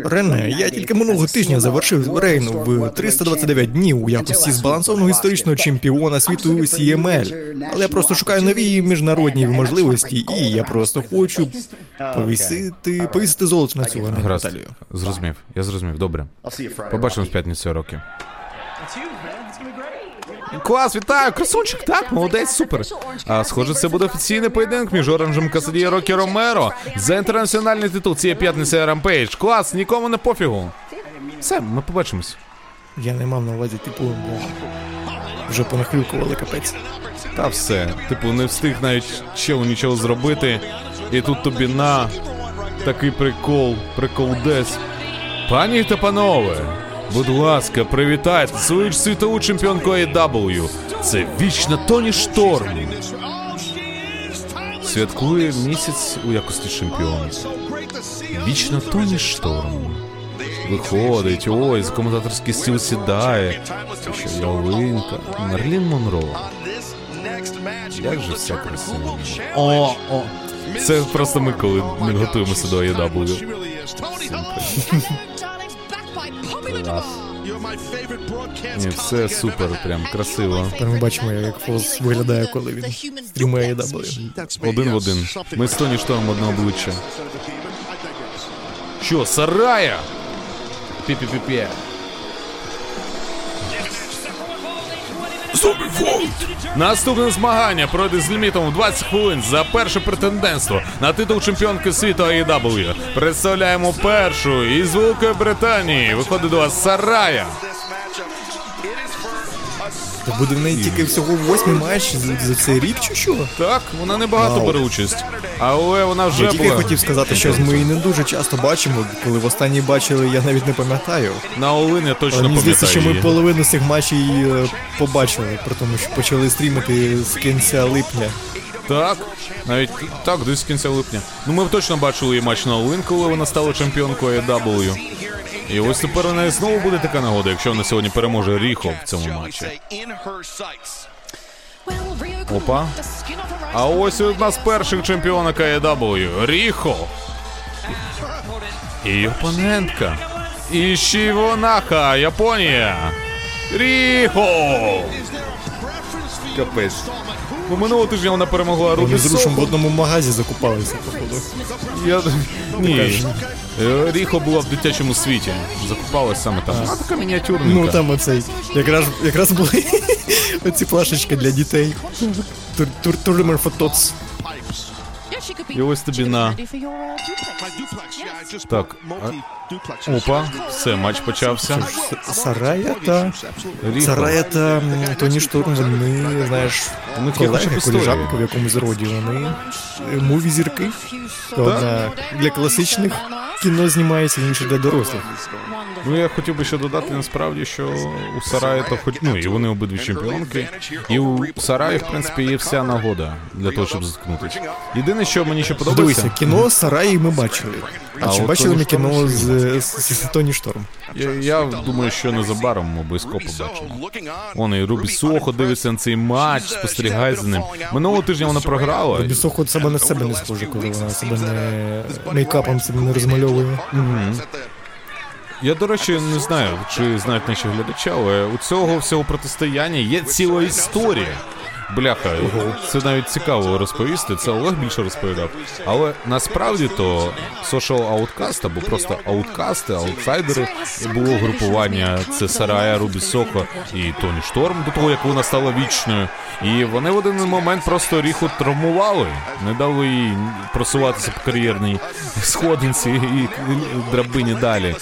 Рене, 0.04 0.50
я 0.50 0.70
тільки 0.70 0.94
минулого 0.94 1.26
тижня 1.26 1.60
завершив 1.60 2.18
рейну 2.18 2.52
в 2.52 2.90
329 2.90 3.72
днів 3.72 4.04
у 4.04 4.08
якості 4.10 4.52
збалансованого 4.52 5.10
історичного 5.10 5.56
чемпіона 5.56 6.20
світу 6.20 6.50
CML. 6.58 7.54
Але 7.72 7.82
я 7.82 7.88
просто 7.88 8.14
шукаю 8.14 8.42
нові 8.42 8.82
міжнародні 8.82 9.46
можливості, 9.46 10.26
і 10.38 10.50
я 10.50 10.64
просто 10.64 11.02
хочу 11.10 11.48
повісити, 12.14 13.08
повісити 13.12 13.46
золото 13.46 13.78
на 13.78 13.84
цю 13.84 14.02
Гаразд. 14.02 14.48
Зрозумів, 14.90 15.34
я 15.54 15.62
зрозумів, 15.62 15.98
добре. 15.98 16.26
Побачимо 16.90 17.26
в 17.26 17.28
п'ятницю 17.30 17.72
роки. 17.72 18.00
Клас, 20.62 20.96
вітаю, 20.96 21.32
красунчик, 21.32 21.82
так, 21.84 22.12
молодець, 22.12 22.50
супер. 22.50 22.80
А 23.26 23.44
схоже, 23.44 23.74
це 23.74 23.88
буде 23.88 24.04
офіційний 24.04 24.48
поєдинок 24.48 24.92
між 24.92 25.08
Оранжем 25.08 25.50
Кассіді 25.50 25.80
і 25.80 25.88
Рокі 25.88 26.14
Ромеро 26.14 26.72
за 26.96 27.14
інтернаціональний 27.14 27.88
титул 27.88 28.16
цієї 28.16 28.34
п'ятниці 28.40 28.84
Rampage. 28.84 29.34
Клас, 29.34 29.74
нікому 29.74 30.08
не 30.08 30.16
пофігу. 30.16 30.70
Все, 31.40 31.60
ми 31.60 31.82
побачимось. 31.82 32.36
Я 32.96 33.12
не 33.12 33.26
мав 33.26 33.42
на 33.42 33.52
увазі, 33.52 33.76
типу, 33.76 34.04
бо 34.04 34.38
вже 35.50 35.64
понаглюкували 35.64 36.34
капець. 36.34 36.74
Та 37.36 37.48
все. 37.48 37.88
Типу, 38.08 38.28
не 38.28 38.44
встиг 38.44 38.76
навіть 38.82 39.22
чел 39.34 39.60
нічого 39.64 39.96
зробити. 39.96 40.60
І 41.12 41.20
тут 41.20 41.42
тобі 41.42 41.68
на 41.68 42.08
такий 42.84 43.10
прикол, 43.10 43.74
прикол 43.96 44.34
десь. 44.44 44.78
Пані 45.50 45.84
та 45.84 45.96
панове, 45.96 46.56
будь 47.12 47.28
ласка, 47.28 47.84
привітайте 47.84 48.58
свою 48.58 48.92
ж 48.92 48.98
світову 48.98 49.40
чемпіонку 49.40 49.90
AEW. 49.90 50.68
Це 51.02 51.26
вічна 51.40 51.76
Тоні 51.76 52.12
Шторм. 52.12 52.68
Святкує 54.84 55.52
місяць 55.66 56.16
у 56.28 56.32
якості 56.32 56.68
чемпіона. 56.68 57.30
Вічна 58.46 58.80
Тоні 58.80 59.18
Шторм. 59.18 59.96
Виходить, 60.70 61.48
ой, 61.48 61.82
з 61.82 61.90
коментаторський 61.90 62.54
стіл 62.54 62.78
сідає. 62.78 63.60
Що 64.14 64.46
ялинка. 64.46 65.16
Мерлін 65.50 65.86
Монро. 65.86 66.22
Як 68.02 68.20
же 68.20 68.32
все 68.34 68.54
красиво. 68.54 69.18
О, 69.56 69.94
о. 70.10 70.22
Це 70.86 71.02
просто 71.12 71.40
ми, 71.40 71.52
коли 71.52 71.82
ми 72.00 72.12
готуємося 72.12 72.68
до 72.68 72.84
AEW. 76.74 77.02
Ні, 78.78 78.88
все 78.88 79.28
супер, 79.28 79.82
прям 79.84 80.06
красиво. 80.12 80.68
Тепер 80.72 80.88
ми 80.88 80.98
бачимо, 80.98 81.32
як 81.32 81.58
Фоз 81.58 81.98
виглядає, 82.00 82.46
коли 82.46 82.72
він 82.72 82.84
стрімає 83.26 83.74
W. 83.74 84.20
Один 84.68 84.90
в 84.90 84.96
один. 84.96 85.28
Ми 85.56 85.68
з 85.68 85.74
Тоні 85.74 85.98
Шторм 85.98 86.28
одне 86.28 86.48
обличчя. 86.48 86.92
Що, 89.02 89.26
сарая? 89.26 89.98
Пі-пі-пі-пі. 91.08 91.66
Наступне 96.76 97.30
змагання 97.30 97.86
пройде 97.86 98.20
з 98.20 98.30
лімітом 98.30 98.68
у 98.68 98.70
20 98.70 99.08
хвилин 99.08 99.42
за 99.42 99.64
перше 99.64 100.00
претендентство 100.00 100.82
на 101.00 101.12
титул 101.12 101.40
чемпіонки 101.40 101.92
світу 101.92 102.22
AEW. 102.22 102.94
Представляємо 103.14 103.92
першу 103.92 104.64
із 104.64 104.94
Великої 104.94 105.32
Британії. 105.32 106.14
Виходить 106.14 106.50
до 106.50 106.56
вас 106.56 106.82
Сарая. 106.82 107.46
То 110.26 110.32
буде 110.38 110.54
в 110.54 110.58
неї 110.58 110.84
тільки 110.84 111.04
всього 111.04 111.34
восьмий 111.46 111.76
матч 111.76 112.16
за, 112.16 112.36
за 112.46 112.54
цей 112.54 112.80
рік 112.80 112.96
чи 113.00 113.14
що? 113.14 113.36
Так, 113.58 113.82
вона 114.00 114.18
не 114.18 114.26
багато 114.26 114.54
Вау. 114.54 114.66
бере 114.66 114.78
участь, 114.78 115.24
але 115.58 116.04
вона 116.04 116.26
вже 116.26 116.42
Я 116.44 116.50
тільки 116.50 116.64
була. 116.64 116.76
хотів 116.76 116.98
сказати, 117.00 117.34
що 117.36 117.54
ми 117.58 117.72
її 117.72 117.84
не 117.84 117.94
дуже 117.94 118.24
часто 118.24 118.56
бачимо. 118.56 119.06
Коли 119.24 119.38
в 119.38 119.46
останній 119.46 119.80
бачили, 119.80 120.28
я 120.34 120.42
навіть 120.42 120.66
не 120.66 120.72
пам'ятаю. 120.72 121.32
На 121.58 121.74
Олин 121.74 122.06
я 122.06 122.14
точно 122.14 122.38
Але 122.38 122.48
мені 122.48 122.60
здається, 122.60 122.86
пам'ятаю 122.86 123.02
що 123.02 123.08
ми 123.08 123.10
її. 123.16 123.22
половину 123.22 123.64
цих 123.64 123.82
матчів 123.82 124.56
е, 124.56 124.68
побачили, 124.98 125.58
при 125.64 125.74
тому, 125.74 125.98
що 125.98 126.10
почали 126.10 126.50
стрімити 126.50 127.16
з 127.24 127.34
кінця 127.34 127.84
липня. 127.84 128.30
Так, 128.88 129.18
навіть 129.66 129.90
так, 130.24 130.40
з 130.46 130.62
кінця 130.62 130.88
липня. 130.88 131.20
Ну 131.46 131.52
ми 131.52 131.66
точно 131.66 131.96
бачили 131.96 132.34
її 132.34 132.46
матч 132.46 132.66
на 132.66 132.76
Олин, 132.76 133.02
коли 133.02 133.28
вона 133.28 133.46
стала 133.46 133.72
чемпіонкою 133.72 134.40
AEW. 134.40 134.96
І 135.70 135.80
ось 135.80 135.98
тепер 135.98 136.26
у 136.26 136.32
неї 136.32 136.50
знову 136.50 136.78
буде 136.78 136.98
така 136.98 137.20
нагода, 137.20 137.50
якщо 137.50 137.70
вона 137.70 137.84
сьогодні 137.84 138.10
переможе 138.10 138.58
Ріхо 138.58 138.92
в 139.04 139.08
цьому 139.08 139.28
матчі. 139.28 139.80
Опа. 142.56 142.86
А 143.72 143.86
ось 143.86 144.20
і 144.20 144.22
одна 144.22 144.50
з 144.50 144.58
перших 144.58 145.02
чемпіонок 145.02 145.60
AEW. 145.60 146.46
Ріхо. 146.46 146.96
І 149.04 149.28
опонентка. 149.28 150.18
Ішівонаха, 150.72 152.16
Японія. 152.16 153.12
Ріхо! 153.72 155.02
Капець. 156.56 156.94
Ну, 157.70 157.76
минулого 157.76 158.06
тижня 158.06 158.30
вона 158.30 158.46
перемогла 158.46 158.94
Вони 158.94 159.18
з 159.18 159.32
Рушем 159.32 159.54
в 159.54 159.60
одному 159.60 159.88
магазі 159.88 160.30
закупалися, 160.30 160.94
походу. 161.04 161.42
Я... 162.06 162.22
Ні. 162.80 163.22
Е, 163.82 164.12
Ріхо 164.12 164.40
була 164.40 164.58
в 164.60 164.64
дитячому 164.64 165.14
світі. 165.14 165.50
Закупалась 165.88 166.42
саме 166.42 166.62
там. 166.66 166.76
А 166.88 166.96
така 166.96 167.16
мініатюрненька. 167.16 167.74
Ну 167.80 167.88
там 167.88 168.10
оцей. 168.10 168.42
Якраз, 168.74 169.04
якраз 169.24 169.52
були 169.52 169.84
оці 170.66 170.84
плашечки 170.84 171.36
для 171.36 171.50
дітей. 171.50 171.94
Тур- 172.78 172.86
тур- 173.04 173.16
Турмер 173.24 173.58
фотоц. 173.58 174.12
І 175.76 175.82
ось 175.82 176.02
тобі 176.02 176.24
на. 176.24 176.54
Так. 178.68 178.96
а- 179.10 180.10
Опа, 180.16 180.48
все, 180.68 180.96
матч 180.96 181.20
почався. 181.20 181.78
Сарая 182.22 182.94
та. 183.06 183.32
Сарая 184.00 184.42
та 184.42 184.82
Тоні 185.18 185.40
Шторм, 185.40 185.74
вони, 185.74 186.46
знаєш, 186.46 186.86
У 187.18 187.22
них 187.22 187.40
є 187.40 187.48
хоча 187.48 187.64
б 187.64 187.68
колеги, 187.68 187.80
коліжанки 187.84 188.36
в 188.36 188.40
якомусь 188.40 188.74
роді. 188.74 189.04
Вони 189.04 189.52
е, 190.12 190.16
муві 190.16 190.50
зірки. 190.50 190.90
Одна 191.52 192.10
для 192.40 192.50
класичних 192.50 193.12
кіно 193.62 193.88
знімається, 193.88 194.40
інша 194.40 194.64
для 194.64 194.78
дорослих. 194.78 195.22
Ну 196.06 196.16
я 196.16 196.28
хотів 196.28 196.56
би 196.56 196.64
ще 196.64 196.78
додати 196.78 197.14
насправді, 197.14 197.64
що 197.64 197.94
у 198.38 198.40
Сараї 198.40 198.82
то 198.88 198.98
хоч 199.04 199.14
ну 199.22 199.38
і 199.38 199.48
вони 199.48 199.68
обидві 199.68 199.98
чемпіонки, 199.98 200.68
і 201.08 201.18
у 201.18 201.46
Сараї, 201.56 201.98
в 201.98 202.02
принципі, 202.10 202.42
є 202.42 202.56
вся 202.56 202.82
нагода 202.82 203.36
для 203.54 203.70
того, 203.70 203.86
щоб 203.86 204.04
заткнутися. 204.04 204.72
Єдине, 204.96 205.24
що 205.24 205.44
мені 205.44 205.63
ще 205.64 205.74
Дивися, 205.74 205.90
подобається, 205.90 206.28
кіно 206.38 206.70
Сараї 206.70 207.18
ми 207.18 207.30
бачили. 207.30 207.72
А, 208.20 208.26
А 208.28 208.32
чи 208.32 208.42
бачили 208.42 208.76
ми 208.76 208.84
кіно 208.84 209.28
ще 209.28 209.28
з, 209.28 209.80
з, 209.80 210.12
з 210.12 210.28
Тоні 210.32 210.52
Шторм? 210.52 210.84
я, 211.14 211.30
я 211.30 211.64
думаю, 211.64 212.10
що 212.10 212.32
незабаром 212.32 212.86
ми 212.86 213.00
обов'язково 213.00 213.38
побачимо. 213.38 214.10
Вон 214.54 214.74
і 214.74 214.84
Рубі 214.84 215.08
Сохо 215.08 215.52
дивиться 215.52 215.92
на 215.92 215.98
цей 215.98 216.16
матч, 216.16 216.64
спостерігає 216.64 217.36
за 217.36 217.46
ним. 217.48 217.62
Минулого 217.92 218.22
тижня 218.22 218.46
вона 218.46 218.60
програла. 218.60 219.20
Бісохо 219.20 219.66
себе 219.66 219.90
на 219.90 219.98
себе 219.98 220.24
не 220.26 220.34
схоже, 220.34 220.66
коли 220.66 220.90
вона 220.90 221.10
себе 221.10 221.38
не 221.38 222.02
мейкапом 222.32 222.80
себе 222.80 223.00
не 223.00 223.12
розмальовує. 223.12 223.78
Я, 225.62 225.74
до 225.74 225.86
речі, 225.86 226.12
не 226.32 226.38
знаю, 226.40 226.78
чи 226.90 227.18
знають 227.18 227.48
наші 227.48 227.68
глядачі, 227.68 228.10
але 228.10 228.44
у 228.44 228.58
цього 228.58 228.98
всього 228.98 229.24
протистояння 229.24 229.98
є 229.98 230.20
ціла 230.20 230.62
історія. 230.62 231.36
Бляха, 231.96 232.30
це 232.88 232.98
навіть 233.04 233.30
цікаво 233.30 233.78
розповісти. 233.78 234.36
Це 234.36 234.50
Олег 234.50 234.74
більше 234.74 235.02
розповідав. 235.02 235.50
Але 235.86 236.12
насправді 236.26 236.88
то 236.88 237.32
Social 237.72 238.18
Outcast 238.18 238.66
або 238.66 238.80
просто 238.80 239.18
ауткасти, 239.26 239.92
аутсайдери 239.92 240.68
було 241.14 241.36
групування. 241.36 242.18
Це 242.38 242.48
Сарая, 242.48 242.98
Рубі 242.98 243.20
Сохо 243.20 243.66
і 243.94 244.12
Тоні 244.20 244.42
Шторм 244.44 244.84
до 244.86 244.90
того, 244.90 245.10
як 245.10 245.24
вона 245.24 245.42
стала 245.42 245.74
вічною. 245.78 246.28
І 246.62 246.84
вони 246.84 247.10
в 247.10 247.16
один 247.16 247.36
момент 247.36 247.84
просто 247.84 248.22
ріху 248.22 248.50
травмували, 248.58 249.26
не 249.66 249.74
дали 249.74 250.06
їй 250.08 250.38
просуватися 250.72 251.30
по 251.30 251.40
кар'єрній 251.50 251.98
сходинці 252.42 253.10
і 253.10 253.48
драбині 254.10 254.54
далі. 254.54 254.96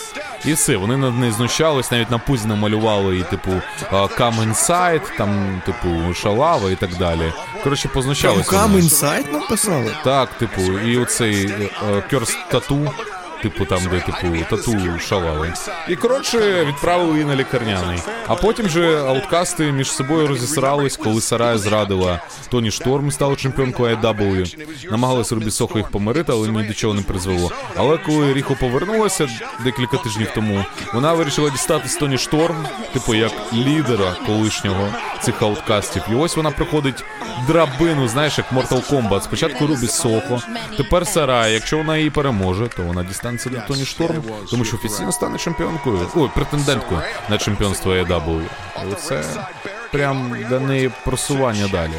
І 0.44 0.52
все, 0.52 0.76
вони 0.76 0.96
над 0.96 1.18
нею 1.18 1.32
знущались, 1.32 1.90
навіть 1.90 2.10
на 2.10 2.18
пузі 2.18 2.48
намалювали 2.48 3.18
і, 3.18 3.22
типу, 3.22 3.50
Come 3.92 4.48
Inside, 4.48 5.16
там, 5.18 5.62
типу, 5.66 6.14
шалава 6.14 6.70
і 6.70 6.74
так 6.74 6.96
далі. 6.96 7.32
Коротше, 7.64 7.88
познущалися. 7.88 8.50
Come 8.50 8.82
Inside 8.82 9.32
написали? 9.32 9.94
Так, 10.04 10.28
типу, 10.38 10.62
і 10.62 10.98
оцей 10.98 11.54
Кьорс 12.10 12.36
тату, 12.50 12.92
типу 13.42 13.64
там, 13.64 13.78
де 13.90 14.00
типу 14.00 14.44
тату 14.50 14.98
шалали. 14.98 15.52
І 15.88 15.96
коротше 15.96 16.64
відправили 16.64 17.12
її 17.12 17.24
на 17.24 17.36
лікарняний. 17.36 17.98
А 18.26 18.34
потім 18.34 18.68
же 18.68 18.98
ауткасти 18.98 19.72
між 19.72 19.92
собою 19.92 20.26
розісрались, 20.26 20.96
коли 20.96 21.20
Сарая 21.20 21.58
зрадила 21.58 22.20
Тоні 22.48 22.70
Шторм 22.70 23.10
стала 23.10 23.36
чемпіонкою 23.36 23.96
AEW. 23.96 24.56
Намагалися 24.90 25.34
Рубі 25.34 25.50
Сохо 25.50 25.78
їх 25.78 25.88
помирити, 25.88 26.32
але 26.32 26.48
ні 26.48 26.62
до 26.62 26.74
чого 26.74 26.94
не 26.94 27.02
призвело. 27.02 27.52
Але 27.76 27.98
коли 27.98 28.32
Ріхо 28.32 28.56
повернулася 28.60 29.28
декілька 29.64 29.96
тижнів 29.96 30.28
тому, 30.34 30.64
вона 30.94 31.12
вирішила 31.12 31.50
дістатись 31.50 31.96
Тоні 31.96 32.18
Шторм, 32.18 32.66
типу 32.92 33.14
як 33.14 33.32
лідера 33.54 34.16
колишнього 34.26 34.88
цих 35.22 35.42
ауткастів. 35.42 36.02
І 36.12 36.14
ось 36.14 36.36
вона 36.36 36.50
приходить 36.50 37.04
драбину, 37.46 38.08
знаєш, 38.08 38.38
як 38.38 38.52
Mortal 38.52 38.90
Kombat. 38.90 39.20
Спочатку 39.20 39.66
Рубі 39.66 39.86
Сохо, 39.86 40.42
тепер 40.76 41.06
Сарай. 41.06 41.52
Якщо 41.52 41.78
вона 41.78 41.96
її 41.96 42.10
переможе, 42.10 42.68
то 42.76 42.82
вона 42.82 43.04
дістанеться 43.04 43.31
до 43.44 43.60
Тоні 43.68 43.84
Шторм, 43.84 44.22
тому 44.50 44.64
що 44.64 44.76
офіційно 44.76 45.12
стане 45.12 45.38
чемпіонкою. 45.38 46.08
Ой, 46.16 46.30
претенденткою 46.34 47.00
на 47.30 47.38
чемпіонство 47.38 47.92
AEW. 47.92 48.42
І 48.90 48.94
це 48.94 49.24
прям 49.92 50.36
для 50.48 50.60
неї 50.60 50.90
просування 51.04 51.68
далі. 51.68 51.94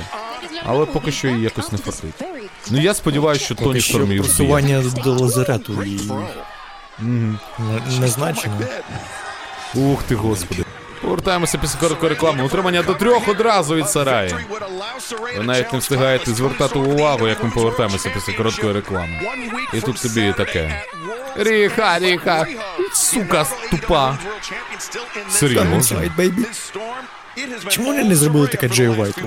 Але 0.65 0.85
поки 0.85 1.11
що 1.11 1.27
їй 1.27 1.41
якось 1.41 1.71
не 1.71 1.77
фартить. 1.77 2.23
Ну 2.71 2.81
я 2.81 2.93
сподіваюся, 2.93 3.45
що 3.45 3.55
Тоні 3.55 3.81
Шторм 3.81 4.07
її 4.07 4.19
просування 4.19 4.83
до 5.03 5.13
лазарету 5.13 5.83
і 5.83 6.11
не, 6.99 7.37
не 7.99 8.07
значено. 8.07 8.55
Ух 9.75 10.03
ти, 10.03 10.15
господи. 10.15 10.65
Повертаємося 11.03 11.57
після 11.57 11.79
короткої 11.79 12.09
реклами. 12.09 12.43
Утримання 12.43 12.83
до 12.83 12.93
трьох 12.93 13.27
одразу 13.27 13.75
від 13.75 13.89
Сараї. 13.89 14.35
Ви 15.37 15.43
навіть 15.43 15.73
не 15.73 15.79
встигаєте 15.79 16.31
звертати 16.31 16.79
увагу, 16.79 17.27
як 17.27 17.43
ми 17.43 17.49
повертаємося 17.49 18.09
після 18.13 18.33
короткої 18.33 18.73
реклами. 18.73 19.21
І 19.73 19.81
тут 19.81 20.01
тобі 20.01 20.33
таке. 20.37 20.83
Ріха, 21.35 21.99
ріха. 21.99 22.45
Сука 22.93 23.45
тупа. 23.71 24.17
Серйозно. 25.29 26.01
Чому 27.69 27.87
вони 27.87 28.03
не 28.03 28.15
зробили 28.15 28.47
таке 28.47 28.69
Джей 28.69 28.87
Вайту? 28.87 29.21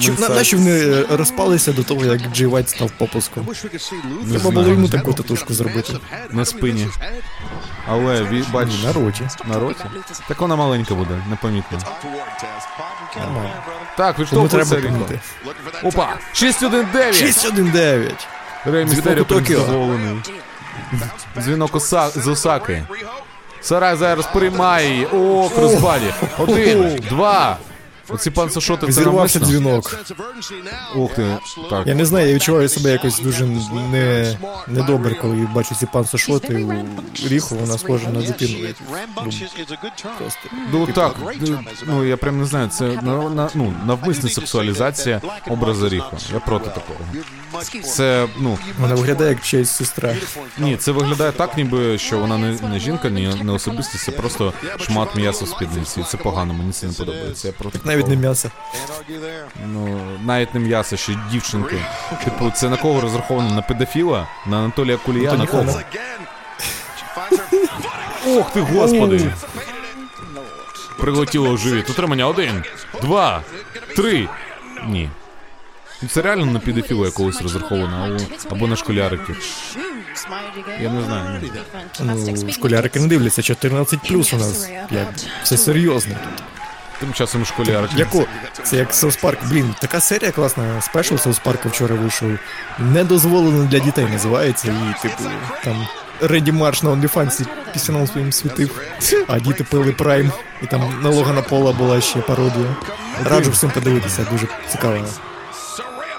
Чому 0.00 0.18
на, 0.18 0.28
inside. 0.28 0.56
вони 0.56 0.80
е, 0.80 1.16
розпалися 1.16 1.72
до 1.72 1.82
того, 1.82 2.04
як 2.04 2.20
Джей 2.20 2.46
Вайт 2.46 2.68
став 2.68 2.90
попуском? 2.90 3.46
Треба 4.30 4.50
було 4.50 4.68
йому 4.68 4.88
таку 4.88 5.12
татушку 5.12 5.54
зробити. 5.54 5.92
На 6.30 6.44
спині. 6.44 6.88
Але 7.88 8.22
ві, 8.22 8.44
бач, 8.52 8.68
Ні, 8.68 8.84
на 8.86 8.92
роті. 8.92 9.28
на 9.46 9.58
роті. 9.58 9.84
Так 10.28 10.40
вона 10.40 10.56
маленька 10.56 10.94
буде, 10.94 11.22
непомітно. 11.30 11.78
Нормально. 13.18 13.50
Так, 13.96 14.16
Тому 14.16 14.24
відштовхується 14.24 14.76
треба 14.76 14.88
помити. 14.92 15.20
Опа! 15.82 16.18
6-1-9! 16.34 16.94
6-1-9. 16.94 18.12
Рей 18.64 18.84
Дзвінок 18.84 18.88
Містеріо 18.90 19.24
Токіо. 19.24 19.60
задоволений. 19.60 20.16
Дзвінок 21.38 21.74
Оса- 21.74 22.10
з 22.20 22.26
Осаки. 22.28 22.84
Сарай 23.62 23.96
зараз 23.96 24.26
приймає. 24.34 25.06
О, 25.06 25.48
кросбаді. 25.54 26.06
Один, 26.38 26.98
два. 27.08 27.56
Оці 28.12 28.30
пан 28.30 28.50
Сашоти 28.50 28.86
це 28.86 28.92
Зірвався 28.92 29.38
навмисно. 29.38 29.60
дзвінок. 29.60 29.96
Ух 30.96 31.14
ти. 31.14 31.36
Так. 31.70 31.86
Я 31.86 31.94
не 31.94 32.04
знаю, 32.04 32.28
я 32.28 32.34
відчуваю 32.34 32.68
себе 32.68 32.90
якось 32.92 33.20
дуже 33.20 33.46
не, 33.92 34.36
недобре, 34.68 35.14
коли 35.14 35.48
бачу 35.54 35.74
ці 35.74 35.86
пан 35.86 36.04
Сашоти 36.04 36.54
у 36.64 37.28
Ріху, 37.28 37.54
вона 37.54 37.78
схожа 37.78 38.08
на 38.10 38.20
дитину. 38.20 38.68
Ну 40.72 40.86
так, 40.86 41.14
ну, 41.40 41.58
ну 41.86 42.04
я 42.04 42.16
прям 42.16 42.38
не 42.38 42.44
знаю, 42.44 42.68
це 42.68 42.84
на, 42.84 43.30
на, 43.30 43.50
ну, 43.54 43.74
навмисна 43.86 44.28
сексуалізація 44.30 45.20
образу 45.48 45.88
Ріхо. 45.88 46.16
Я 46.32 46.40
проти 46.40 46.64
такого. 46.70 46.98
Це, 47.84 48.28
ну, 48.38 48.58
Вона 48.80 48.94
виглядає 48.94 49.30
як 49.30 49.42
чиясь 49.42 49.70
сестра. 49.70 50.14
ні, 50.58 50.76
це 50.76 50.92
виглядає 50.92 51.32
так, 51.32 51.56
ніби 51.56 51.98
що 51.98 52.18
вона 52.18 52.38
не, 52.38 52.58
не 52.68 52.78
жінка, 52.78 53.10
ні, 53.10 53.34
не 53.42 53.52
особистість, 53.52 54.04
це 54.04 54.10
просто 54.12 54.52
шмат 54.80 55.16
м'яса 55.16 55.44
в 55.44 55.48
спідниці. 55.48 56.00
І 56.00 56.02
це 56.02 56.16
погано, 56.16 56.54
мені 56.54 56.72
це 56.72 56.86
не 56.86 56.92
подобається. 56.92 57.48
Я 57.48 57.54
проти 57.58 57.78
Навіть 58.00 58.10
не 58.20 58.28
м'ясо. 58.28 58.50
Ну, 59.66 60.00
навіть 60.24 60.54
не 60.54 60.60
м'ясо, 60.60 60.96
ще 60.96 61.12
дівчинки. 61.30 61.76
Типу, 62.24 62.50
це 62.56 62.68
на 62.68 62.76
кого 62.76 63.00
розраховано? 63.00 63.54
На 63.54 63.62
педофіла? 63.62 64.26
На 64.46 64.58
Анатолія 64.58 64.96
Кулія? 64.96 65.32
На 65.32 65.46
кого? 65.46 65.80
Ох 68.26 68.50
ти, 68.52 68.60
господи! 68.60 69.32
Прилетіло 70.98 71.54
в 71.54 71.58
живіт. 71.58 71.90
Утримання 71.90 72.26
один, 72.26 72.64
два, 73.02 73.42
три. 73.96 74.28
Ні. 74.86 75.10
Ну, 76.02 76.08
Це 76.08 76.22
реально 76.22 76.46
на 76.46 76.58
педофіла 76.58 77.06
якогось 77.06 77.42
розраховано, 77.42 78.04
або, 78.04 78.24
або 78.50 78.66
на 78.66 78.76
школяриків. 78.76 79.38
Я 80.80 80.90
не 80.90 81.02
знаю. 81.02 81.40
Ну, 82.00 82.52
школярики 82.52 83.00
не 83.00 83.06
дивляться, 83.06 83.42
14 83.42 84.00
плюс 84.08 84.32
у 84.32 84.36
нас. 84.36 84.68
Як, 84.90 85.08
все 85.42 85.56
серйозно. 85.56 86.14
Тим 87.00 87.12
часом 87.12 87.44
школярки. 87.44 87.94
Яку? 87.96 88.26
Це 88.62 88.76
як 88.76 88.94
Соус 88.94 89.16
Парк. 89.16 89.38
Блін, 89.50 89.74
така 89.80 90.00
серія 90.00 90.30
класна. 90.32 90.80
Спешл 90.80 91.16
Соус 91.16 91.38
Парка 91.38 91.68
вчора 91.68 91.94
вийшов. 91.94 92.30
Недозволено 92.78 93.64
для 93.64 93.78
дітей 93.78 94.06
називається. 94.12 94.68
І, 94.68 95.02
типу, 95.02 95.30
там 95.64 95.86
Реді 96.20 96.52
Марш 96.52 96.82
на 96.82 96.90
OnlyFans 96.90 97.46
пісняном 97.72 98.06
своїм 98.06 98.32
світив, 98.32 98.80
а 99.28 99.40
діти 99.40 99.64
пили 99.64 99.92
Прайм. 99.92 100.32
І 100.62 100.66
там 100.66 101.00
на 101.02 101.10
Логана 101.10 101.42
Пола 101.42 101.72
була 101.72 102.00
ще 102.00 102.18
пародія. 102.18 102.76
Раджу 103.24 103.50
всім 103.50 103.70
подивитися, 103.70 104.26
дуже 104.32 104.46
цікаво. 104.68 105.06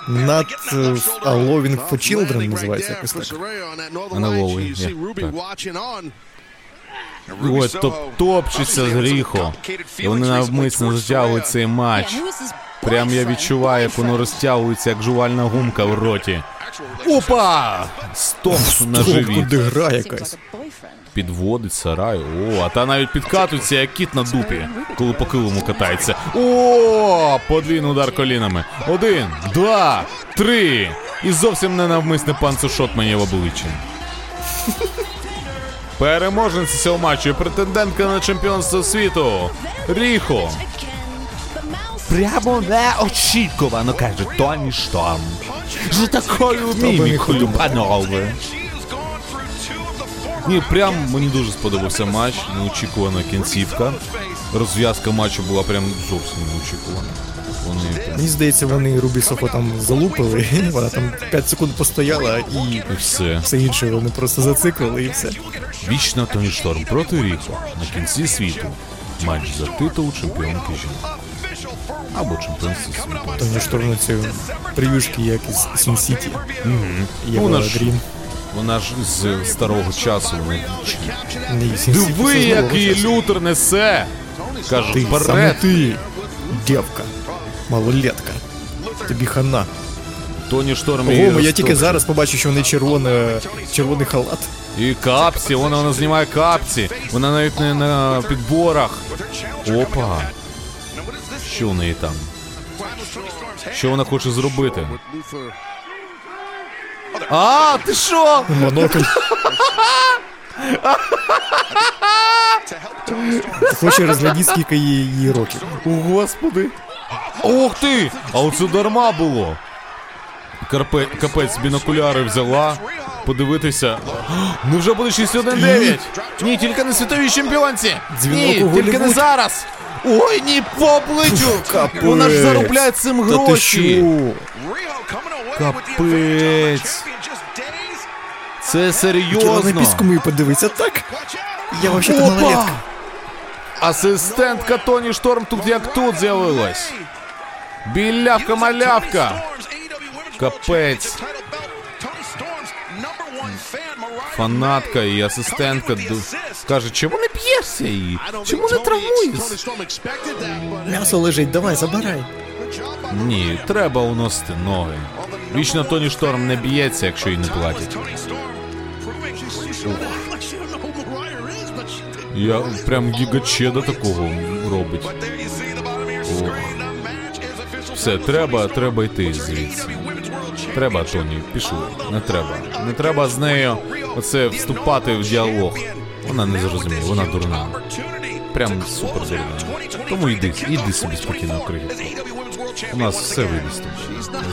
Not 0.09 0.47
uh, 0.73 0.97
a 1.21 1.33
Loving 1.35 1.89
for 1.89 1.97
Children 1.97 2.49
називається 2.49 2.91
якось 2.91 3.13
так. 3.13 3.39
Аналогий, 4.15 4.73
є, 4.73 4.89
Ой, 7.43 7.67
топ 7.67 8.17
топчеться 8.17 8.85
з 8.85 8.89
гріху. 8.91 9.53
І 9.97 10.07
вони 10.07 10.27
навмисно 10.27 10.97
затягують 10.97 11.47
цей 11.47 11.67
матч. 11.67 12.15
Прям 12.83 13.09
я 13.09 13.25
відчуваю, 13.25 13.83
як 13.83 13.97
воно 13.97 14.17
розтягується, 14.17 14.89
як 14.89 15.03
жувальна 15.03 15.43
гумка 15.43 15.85
в 15.85 15.93
роті. 15.93 16.43
Опа! 17.07 17.85
Стоп 18.13 18.59
на 18.87 19.03
живіт. 19.03 19.35
Куди 19.35 19.57
гра 19.57 19.91
якась. 19.91 20.37
Підводить 21.13 21.73
сарай. 21.73 22.17
О, 22.19 22.61
а 22.65 22.69
та 22.69 22.85
навіть 22.85 23.11
підкатується, 23.11 23.75
як 23.75 23.93
кіт 23.93 24.13
на 24.15 24.23
дупі, 24.23 24.67
коли 24.97 25.13
по 25.13 25.25
килиму 25.25 25.61
катається. 25.61 26.15
О, 26.35 27.39
подвійний 27.47 27.91
удар 27.91 28.11
колінами. 28.15 28.65
Один, 28.87 29.27
два, 29.53 30.03
три. 30.37 30.91
І 31.23 31.31
зовсім 31.31 31.75
ненавмисний 31.77 32.35
панцушот 32.41 32.95
мені 32.95 33.15
в 33.15 33.21
обличчя. 33.21 33.65
Переможниця 36.01 36.77
цього 36.77 36.97
матчу, 36.97 37.29
і 37.29 37.33
претендентка 37.33 38.03
на 38.05 38.19
чемпіонство 38.19 38.83
світу. 38.83 39.49
Ріхо. 39.87 40.49
Прямо 42.09 42.61
неочікувано, 42.61 43.93
каже 43.93 44.25
Тоні 44.37 44.71
Шторм. 44.71 45.21
З 45.91 46.07
такою 46.07 46.73
мімікою, 46.81 47.47
панове. 47.47 48.33
Ні, 50.47 50.63
прям 50.69 50.95
мені 51.09 51.27
дуже 51.27 51.51
сподобався 51.51 52.05
матч, 52.05 52.35
неочікувана 52.57 53.23
кінцівка. 53.23 53.93
Розв'язка 54.53 55.11
матчу 55.11 55.43
була 55.43 55.63
прям 55.63 55.83
зовсім 56.09 56.37
неочікувана. 56.53 57.09
Вони 57.67 57.81
Мені 58.15 58.27
здається, 58.27 58.65
вони 58.65 58.99
Рубі 58.99 59.21
Сохо 59.21 59.47
там 59.47 59.73
залупили, 59.79 60.45
вона 60.71 60.89
там 60.89 61.11
5 61.31 61.49
секунд 61.49 61.71
постояла 61.71 62.37
і 62.37 62.73
і 62.73 62.83
все. 62.97 63.39
все 63.43 63.57
інше 63.61 63.91
вони 63.91 64.09
просто 64.09 64.41
зациклили 64.41 65.03
і 65.03 65.09
все. 65.09 65.29
Вічно 65.89 66.27
Тоні 66.33 66.51
Шторм 66.51 66.83
проти 66.83 67.23
Ріхо 67.23 67.57
на 67.79 67.85
кінці 67.95 68.27
світу. 68.27 68.67
Матч 69.25 69.51
за 69.59 69.65
титул 69.65 70.13
чемпіонки 70.21 70.73
жінок. 70.81 71.19
Або 72.15 72.35
чемпіонство 72.35 72.93
світу. 72.93 73.19
Тоні 73.39 73.59
Шторм 73.59 73.89
на 73.89 73.95
ці 73.95 74.15
прев'юшки, 74.75 75.21
як 75.21 75.41
із 75.49 75.81
Sin 75.81 75.97
City. 75.97 76.29
Ну, 76.65 77.41
вона 77.41 77.61
ж-. 77.61 77.79
Вона 78.55 78.79
ж 78.79 78.85
з 79.05 79.49
старого 79.51 79.93
часу 79.93 80.35
вона 80.45 80.59
вічна. 80.83 81.55
Ні, 81.55 81.77
Сіті. 81.77 81.91
Диви, 81.99 82.33
це 82.33 82.39
який 82.39 83.03
лютер 83.03 83.41
несе! 83.41 84.05
Каже, 84.69 84.93
Ти, 84.93 85.01
саме 85.01 85.19
вперед! 85.19 85.59
ти, 85.61 85.95
дівка, 86.67 87.03
малолетка. 87.71 88.33
Тобі 89.07 89.25
хана. 89.25 89.65
Тоні 90.49 90.75
Шторм 90.75 91.07
Ого, 91.07 91.11
її 91.11 91.43
я 91.43 91.51
тільки 91.51 91.75
зараз 91.75 92.03
побачив, 92.03 92.39
що 92.39 92.49
вони 92.49 92.63
червоне, 92.63 93.39
червоний 93.73 94.05
халат. 94.05 94.39
І 94.77 94.93
капці, 94.93 95.55
вона, 95.55 95.77
вона 95.77 95.93
знімає 95.93 96.25
капці. 96.25 96.89
Вона 97.11 97.31
навіть 97.31 97.59
не 97.59 97.73
на 97.73 98.21
підборах. 98.29 98.89
Опа. 99.67 100.21
Що 101.47 101.69
в 101.69 101.75
неї 101.75 101.93
там? 101.93 102.11
Що 103.73 103.89
вона 103.89 104.03
хоче 104.03 104.31
зробити? 104.31 104.87
А, 107.29 107.77
ти 107.85 107.93
що? 107.93 108.43
Монокль. 108.61 109.03
Хоче 113.79 114.05
розглядіти, 114.05 114.51
скільки 114.51 114.75
їй 114.75 115.31
років. 115.31 115.61
О, 115.85 115.89
господи. 115.89 116.69
Ох 117.43 117.79
ти! 117.79 118.11
А 118.33 118.39
оце 118.39 118.67
дарма 118.67 119.11
було. 119.11 119.57
Карпе, 120.71 121.05
капець, 121.21 121.57
бінокуляри 121.57 122.23
взяла. 122.23 122.77
Подивитися. 123.25 123.97
Ну 124.71 124.77
вже 124.79 124.93
буде 124.93 125.09
6-1-9. 125.09 125.99
Ні, 126.41 126.57
тільки 126.57 126.83
не 126.83 126.93
світовій 126.93 127.29
чемпіонці. 127.29 127.95
Дзвінок 128.21 128.39
Ні, 128.55 128.63
у 128.63 128.73
тільки 128.73 128.91
не 128.91 128.97
Голлівуд. 128.97 129.15
зараз. 129.15 129.65
Ой, 130.05 130.41
ні, 130.45 130.63
по 130.79 130.85
обличчю. 130.87 131.47
Капець. 131.71 132.03
Вона 132.03 132.29
ж 132.29 132.41
заробляє 132.41 132.91
цим 132.91 133.19
Та 133.29 133.37
ти 133.37 133.43
гроші. 133.43 133.95
що? 133.97 135.57
Капець. 135.57 137.03
Це 138.63 138.93
серйозно. 138.93 139.79
піску 139.79 140.03
мою 140.03 140.21
подивитися, 140.21 140.69
так? 140.69 141.01
Я 141.83 141.89
вообще 141.89 142.13
то 142.13 142.23
Опа! 142.23 142.33
малолетка. 142.35 142.71
Асистентка 143.79 144.77
Тоні 144.77 145.13
Шторм 145.13 145.45
тут 145.49 145.67
як 145.67 145.93
тут 145.93 146.19
з'явилась. 146.19 146.93
Білявка 147.94 148.54
малявка. 148.54 149.42
Капець. 150.40 151.16
Фанатка 154.36 155.02
і 155.02 155.22
асистентка 155.22 155.92
ду- 155.92 156.34
каже, 156.68 156.90
чому 156.90 157.16
не 157.18 157.28
б'єшся 157.40 157.84
її? 157.84 158.18
Чому 158.46 158.68
не 158.68 158.78
травмуєшся? 158.78 159.72
М'ясо 160.86 161.18
лежить, 161.18 161.50
давай, 161.50 161.76
забирай. 161.76 162.24
Ні, 163.12 163.58
треба 163.66 164.00
уносити 164.02 164.52
ноги. 164.64 164.98
Вічно 165.54 165.84
Тоні 165.84 166.10
Шторм 166.10 166.46
не 166.46 166.56
б'ється, 166.56 167.06
якщо 167.06 167.30
їй 167.30 167.36
не 167.36 167.48
платять. 167.48 167.96
Я 172.34 172.60
прям 172.86 173.10
гігачеда 173.12 173.80
такого 173.82 174.30
робить. 174.70 175.04
Ох. 176.42 176.50
Все, 178.01 178.17
треба, 178.17 178.67
треба 178.67 179.03
йти 179.03 179.33
звідси. 179.33 179.87
Треба, 180.75 181.03
Тоні, 181.03 181.41
пішли. 181.53 181.77
Не 182.11 182.19
треба. 182.19 182.57
Не 182.85 182.93
треба 182.93 183.27
з 183.27 183.37
нею 183.37 183.77
оце 184.17 184.47
вступати 184.47 185.13
в 185.13 185.21
діалог. 185.23 185.77
Вона 186.27 186.45
не 186.45 186.59
зрозуміє, 186.59 187.01
вона 187.01 187.25
дурна. 187.25 187.67
Прям 188.53 188.83
супер 188.87 189.21
дурна. 189.29 189.45
Тому 190.09 190.29
йди, 190.29 190.53
іди 190.69 190.93
собі 190.93 191.15
спокійно 191.15 191.59
крихітко. 191.67 192.25
У 192.93 192.97
нас 192.97 193.19
все 193.21 193.41
вийде 193.41 193.69
з 193.71 193.77
тобою. 193.77 194.17
Не 194.17 194.23
знаю. 194.23 194.45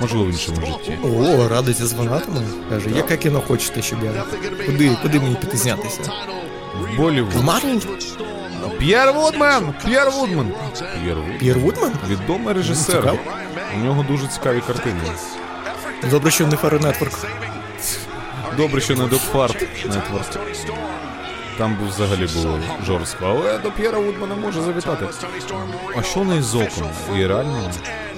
Можливо, 0.00 0.24
в 0.24 0.28
іншому 0.28 0.56
житті. 0.66 0.98
О, 1.04 1.48
радиться 1.48 1.86
з 1.86 1.92
фанатами. 1.92 2.40
Каже, 2.70 2.90
яке 2.96 3.16
кіно 3.16 3.42
хочете, 3.48 3.82
щоб 3.82 3.98
я. 4.04 4.24
Куди, 4.66 4.96
куди 5.02 5.20
мені 5.20 5.34
піти 5.34 5.56
знятися? 5.56 6.00
В 6.82 6.96
Болівуд. 6.96 7.32
В 7.32 7.44
Марвел? 7.44 7.80
П'єр 8.82 9.12
Вудман! 9.12 9.74
П'єр 9.84 10.10
Вудман! 10.10 10.52
П'єр 11.02 11.16
Вудман. 11.16 11.38
П'єр 11.38 11.58
Вудман? 11.58 11.92
Відомий 12.08 12.54
режисер. 12.54 12.96
Цікаво. 12.96 13.18
У 13.76 13.84
нього 13.84 14.04
дуже 14.08 14.26
цікаві 14.26 14.60
картини. 14.66 15.00
Добре, 16.10 16.30
що 16.30 16.46
не 16.46 16.56
Фаро 16.56 16.78
Network. 16.78 17.18
Добре, 18.56 18.80
що 18.80 18.94
не 18.94 19.06
Dogfart 19.06 19.62
Network. 19.86 20.38
Там 21.58 21.76
би 21.76 21.86
взагалі 21.88 22.28
було 22.34 22.58
жорстко. 22.86 23.26
Але 23.26 23.58
до 23.58 23.70
П'єра 23.70 23.98
Вудмана 23.98 24.34
може 24.34 24.60
завітати. 24.62 25.06
А 25.96 26.02
що 26.02 26.24
в 26.24 26.28
неї 26.28 26.42
з 26.42 26.54
оком? 26.54 26.90
І 27.18 27.26
реально 27.26 27.70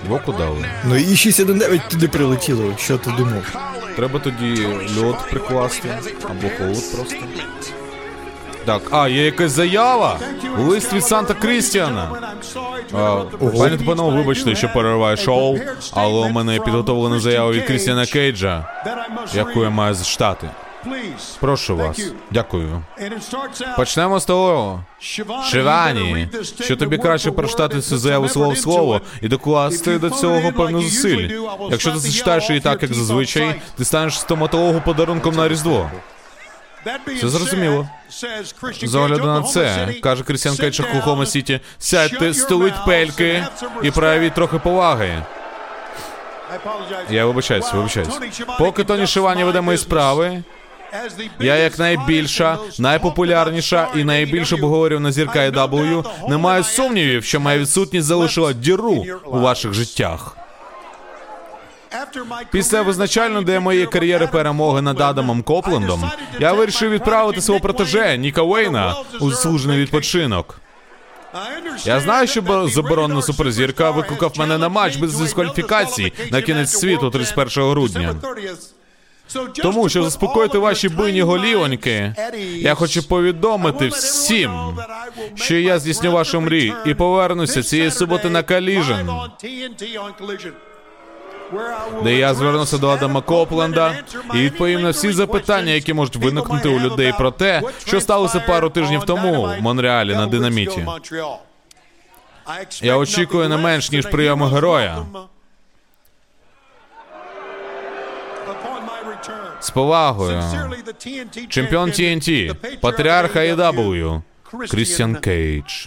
в 0.09 0.13
око 0.13 0.33
дали. 0.33 0.65
Ну 0.85 0.97
і 0.97 1.17
619 1.17 1.89
туди 1.89 2.09
прилетіло, 2.09 2.73
що 2.79 2.99
ти 2.99 3.11
думав? 3.11 3.57
Треба 3.97 4.19
тоді 4.19 4.67
льод 4.99 5.31
прикласти 5.31 5.89
або 6.25 6.49
холод 6.59 6.93
просто. 6.95 7.17
Так, 8.65 8.83
а, 8.91 9.09
є 9.09 9.25
якась 9.25 9.53
заява. 9.53 10.19
Лист 10.59 10.93
від 10.93 11.05
Санта 11.05 11.35
Крістіана. 11.35 12.11
Пані 13.59 13.77
панове, 13.87 14.17
вибачте, 14.17 14.55
що 14.55 14.69
перериваю 14.73 15.17
шоу, 15.17 15.59
але 15.93 16.27
у 16.27 16.29
мене 16.29 16.61
підготовлена 16.61 17.21
заява 17.21 17.51
від 17.51 17.65
Крістіана 17.67 18.07
Кейджа, 18.07 18.67
яку 19.35 19.63
я 19.63 19.71
маю 19.71 19.95
зачитати. 19.95 20.49
Прошу 21.41 21.77
вас. 21.77 22.13
Дякую. 22.31 22.83
Почнемо 23.77 24.21
з 24.21 24.25
того, 24.25 24.85
Шивані, 25.51 26.29
що 26.61 26.77
тобі 26.77 26.99
краще 26.99 27.31
прочитати 27.31 27.81
цю 27.81 27.99
заяву 27.99 28.29
слово 28.29 28.51
в 28.53 28.59
слово 28.59 29.01
і 29.23 29.29
докласти 29.29 29.99
до 29.99 30.11
цього 30.11 30.53
певну 30.53 30.83
зусиль. 30.83 31.29
Якщо 31.71 31.93
ти 31.93 31.99
зачитаєш 31.99 32.49
її 32.49 32.61
так, 32.61 32.83
як 32.83 32.95
зазвичай, 32.95 33.55
ти 33.77 33.85
станеш 33.85 34.19
стоматологу 34.21 34.83
подарунком 34.85 35.35
на 35.35 35.49
Різдво. 35.49 35.91
Все 37.17 37.29
зрозуміло. 37.29 37.89
З 38.83 38.95
огляду 38.95 39.27
на 39.27 39.43
це, 39.43 39.95
каже 40.03 40.23
Крістіан 40.23 40.57
Кейдж 40.57 40.81
в 40.81 40.85
Оклахома 40.85 41.27
Сіті, 41.27 41.61
сядьте, 41.79 42.35
стуліть 42.35 42.85
пельки 42.87 43.47
і 43.83 43.91
проявіть 43.91 44.35
трохи 44.35 44.59
поваги. 44.59 45.23
Я 47.11 47.27
вибачаюсь, 47.27 47.73
вибачаюсь. 47.73 48.09
Поки 48.59 48.85
Тоні 48.85 49.07
Шивані 49.07 49.45
веде 49.45 49.61
мої 49.61 49.79
справи, 49.79 50.43
Я 51.41 51.57
як 51.57 51.79
найбільша, 51.79 52.59
найпопулярніша 52.79 53.89
і 53.97 54.05
найбільш 54.05 54.53
обговорювана 54.53 55.13
зірка 55.13 55.39
AEW 55.51 56.05
не 56.29 56.37
маю 56.37 56.65
сумнівів, 56.65 57.25
що 57.25 57.41
моя 57.41 57.59
відсутність 57.59 58.07
залишила 58.07 58.53
діру 58.53 59.05
у 59.27 59.39
ваших 59.41 59.73
життях. 59.75 60.37
Після 62.51 62.83
визначальної 62.83 63.45
де 63.45 63.61
моєї 63.61 63.87
кар'єри 63.87 64.27
перемоги 64.27 64.83
над 64.83 65.01
Адамом 65.01 65.43
Коплендом 65.43 66.11
я 66.41 66.53
вирішив 66.53 66.91
відправити 66.91 67.41
свого 67.41 67.61
протеже 67.61 68.19
Ніка 68.19 68.43
Уейна 68.43 68.95
у 69.21 69.31
заслужений 69.31 69.79
відпочинок. 69.79 70.61
Я 71.85 72.01
знаю, 72.01 72.27
що 72.27 72.43
бо- 72.43 72.69
заборонена 72.69 73.23
суперзірка 73.23 73.91
викликав 73.91 74.33
мене 74.39 74.59
на 74.59 74.69
матч 74.69 74.97
без 74.97 75.15
дискваліфікацій 75.21 76.13
на 76.31 76.43
кінець 76.43 76.71
світу 76.79 77.11
31 77.11 77.71
грудня. 77.71 78.15
Тому, 79.63 79.89
щоб 79.89 80.05
заспокоїти 80.05 80.59
ваші 80.59 80.89
буйні 80.89 81.23
голівоньки, 81.23 82.15
я 82.55 82.75
хочу 82.75 83.09
повідомити 83.09 83.89
всім, 83.89 84.51
що 85.35 85.55
я 85.57 85.79
здійсню 85.79 86.13
вашу 86.13 86.41
мрію 86.41 86.75
і 86.87 86.95
повернуся 86.95 87.63
цієї 87.63 87.91
суботи 87.91 88.31
на 88.31 88.43
Каліжен, 88.43 89.11
де 92.05 92.15
я 92.15 92.35
звернуся 92.35 92.79
до 92.79 92.89
Адама 92.89 93.21
Копленда 93.21 93.95
і 94.35 94.39
відповім 94.39 94.83
на 94.83 94.91
всі 94.91 95.13
запитання, 95.13 95.73
які 95.73 95.95
можуть 95.95 96.17
виникнути 96.17 96.69
у 96.69 96.81
людей 96.81 97.13
про 97.19 97.31
те, 97.31 97.63
що 97.87 98.01
сталося 98.01 98.41
пару 98.41 98.71
тижнів 98.71 99.05
тому 99.05 99.43
в 99.43 99.63
Монреалі 99.63 100.15
на 100.15 100.27
динаміті. 100.27 100.87
Я 102.83 102.97
очікую 102.97 103.49
не 103.49 103.57
менш 103.57 103.91
ніж 103.93 104.07
прийому 104.07 104.45
героя. 104.45 105.07
З 109.61 109.71
повагою. 109.71 110.43
Чемпіон 111.49 111.91
TNT, 111.91 112.55
патріарх 112.81 113.37
AEW, 113.37 114.23
Крістіан 114.71 115.15
Кейдж. 115.15 115.87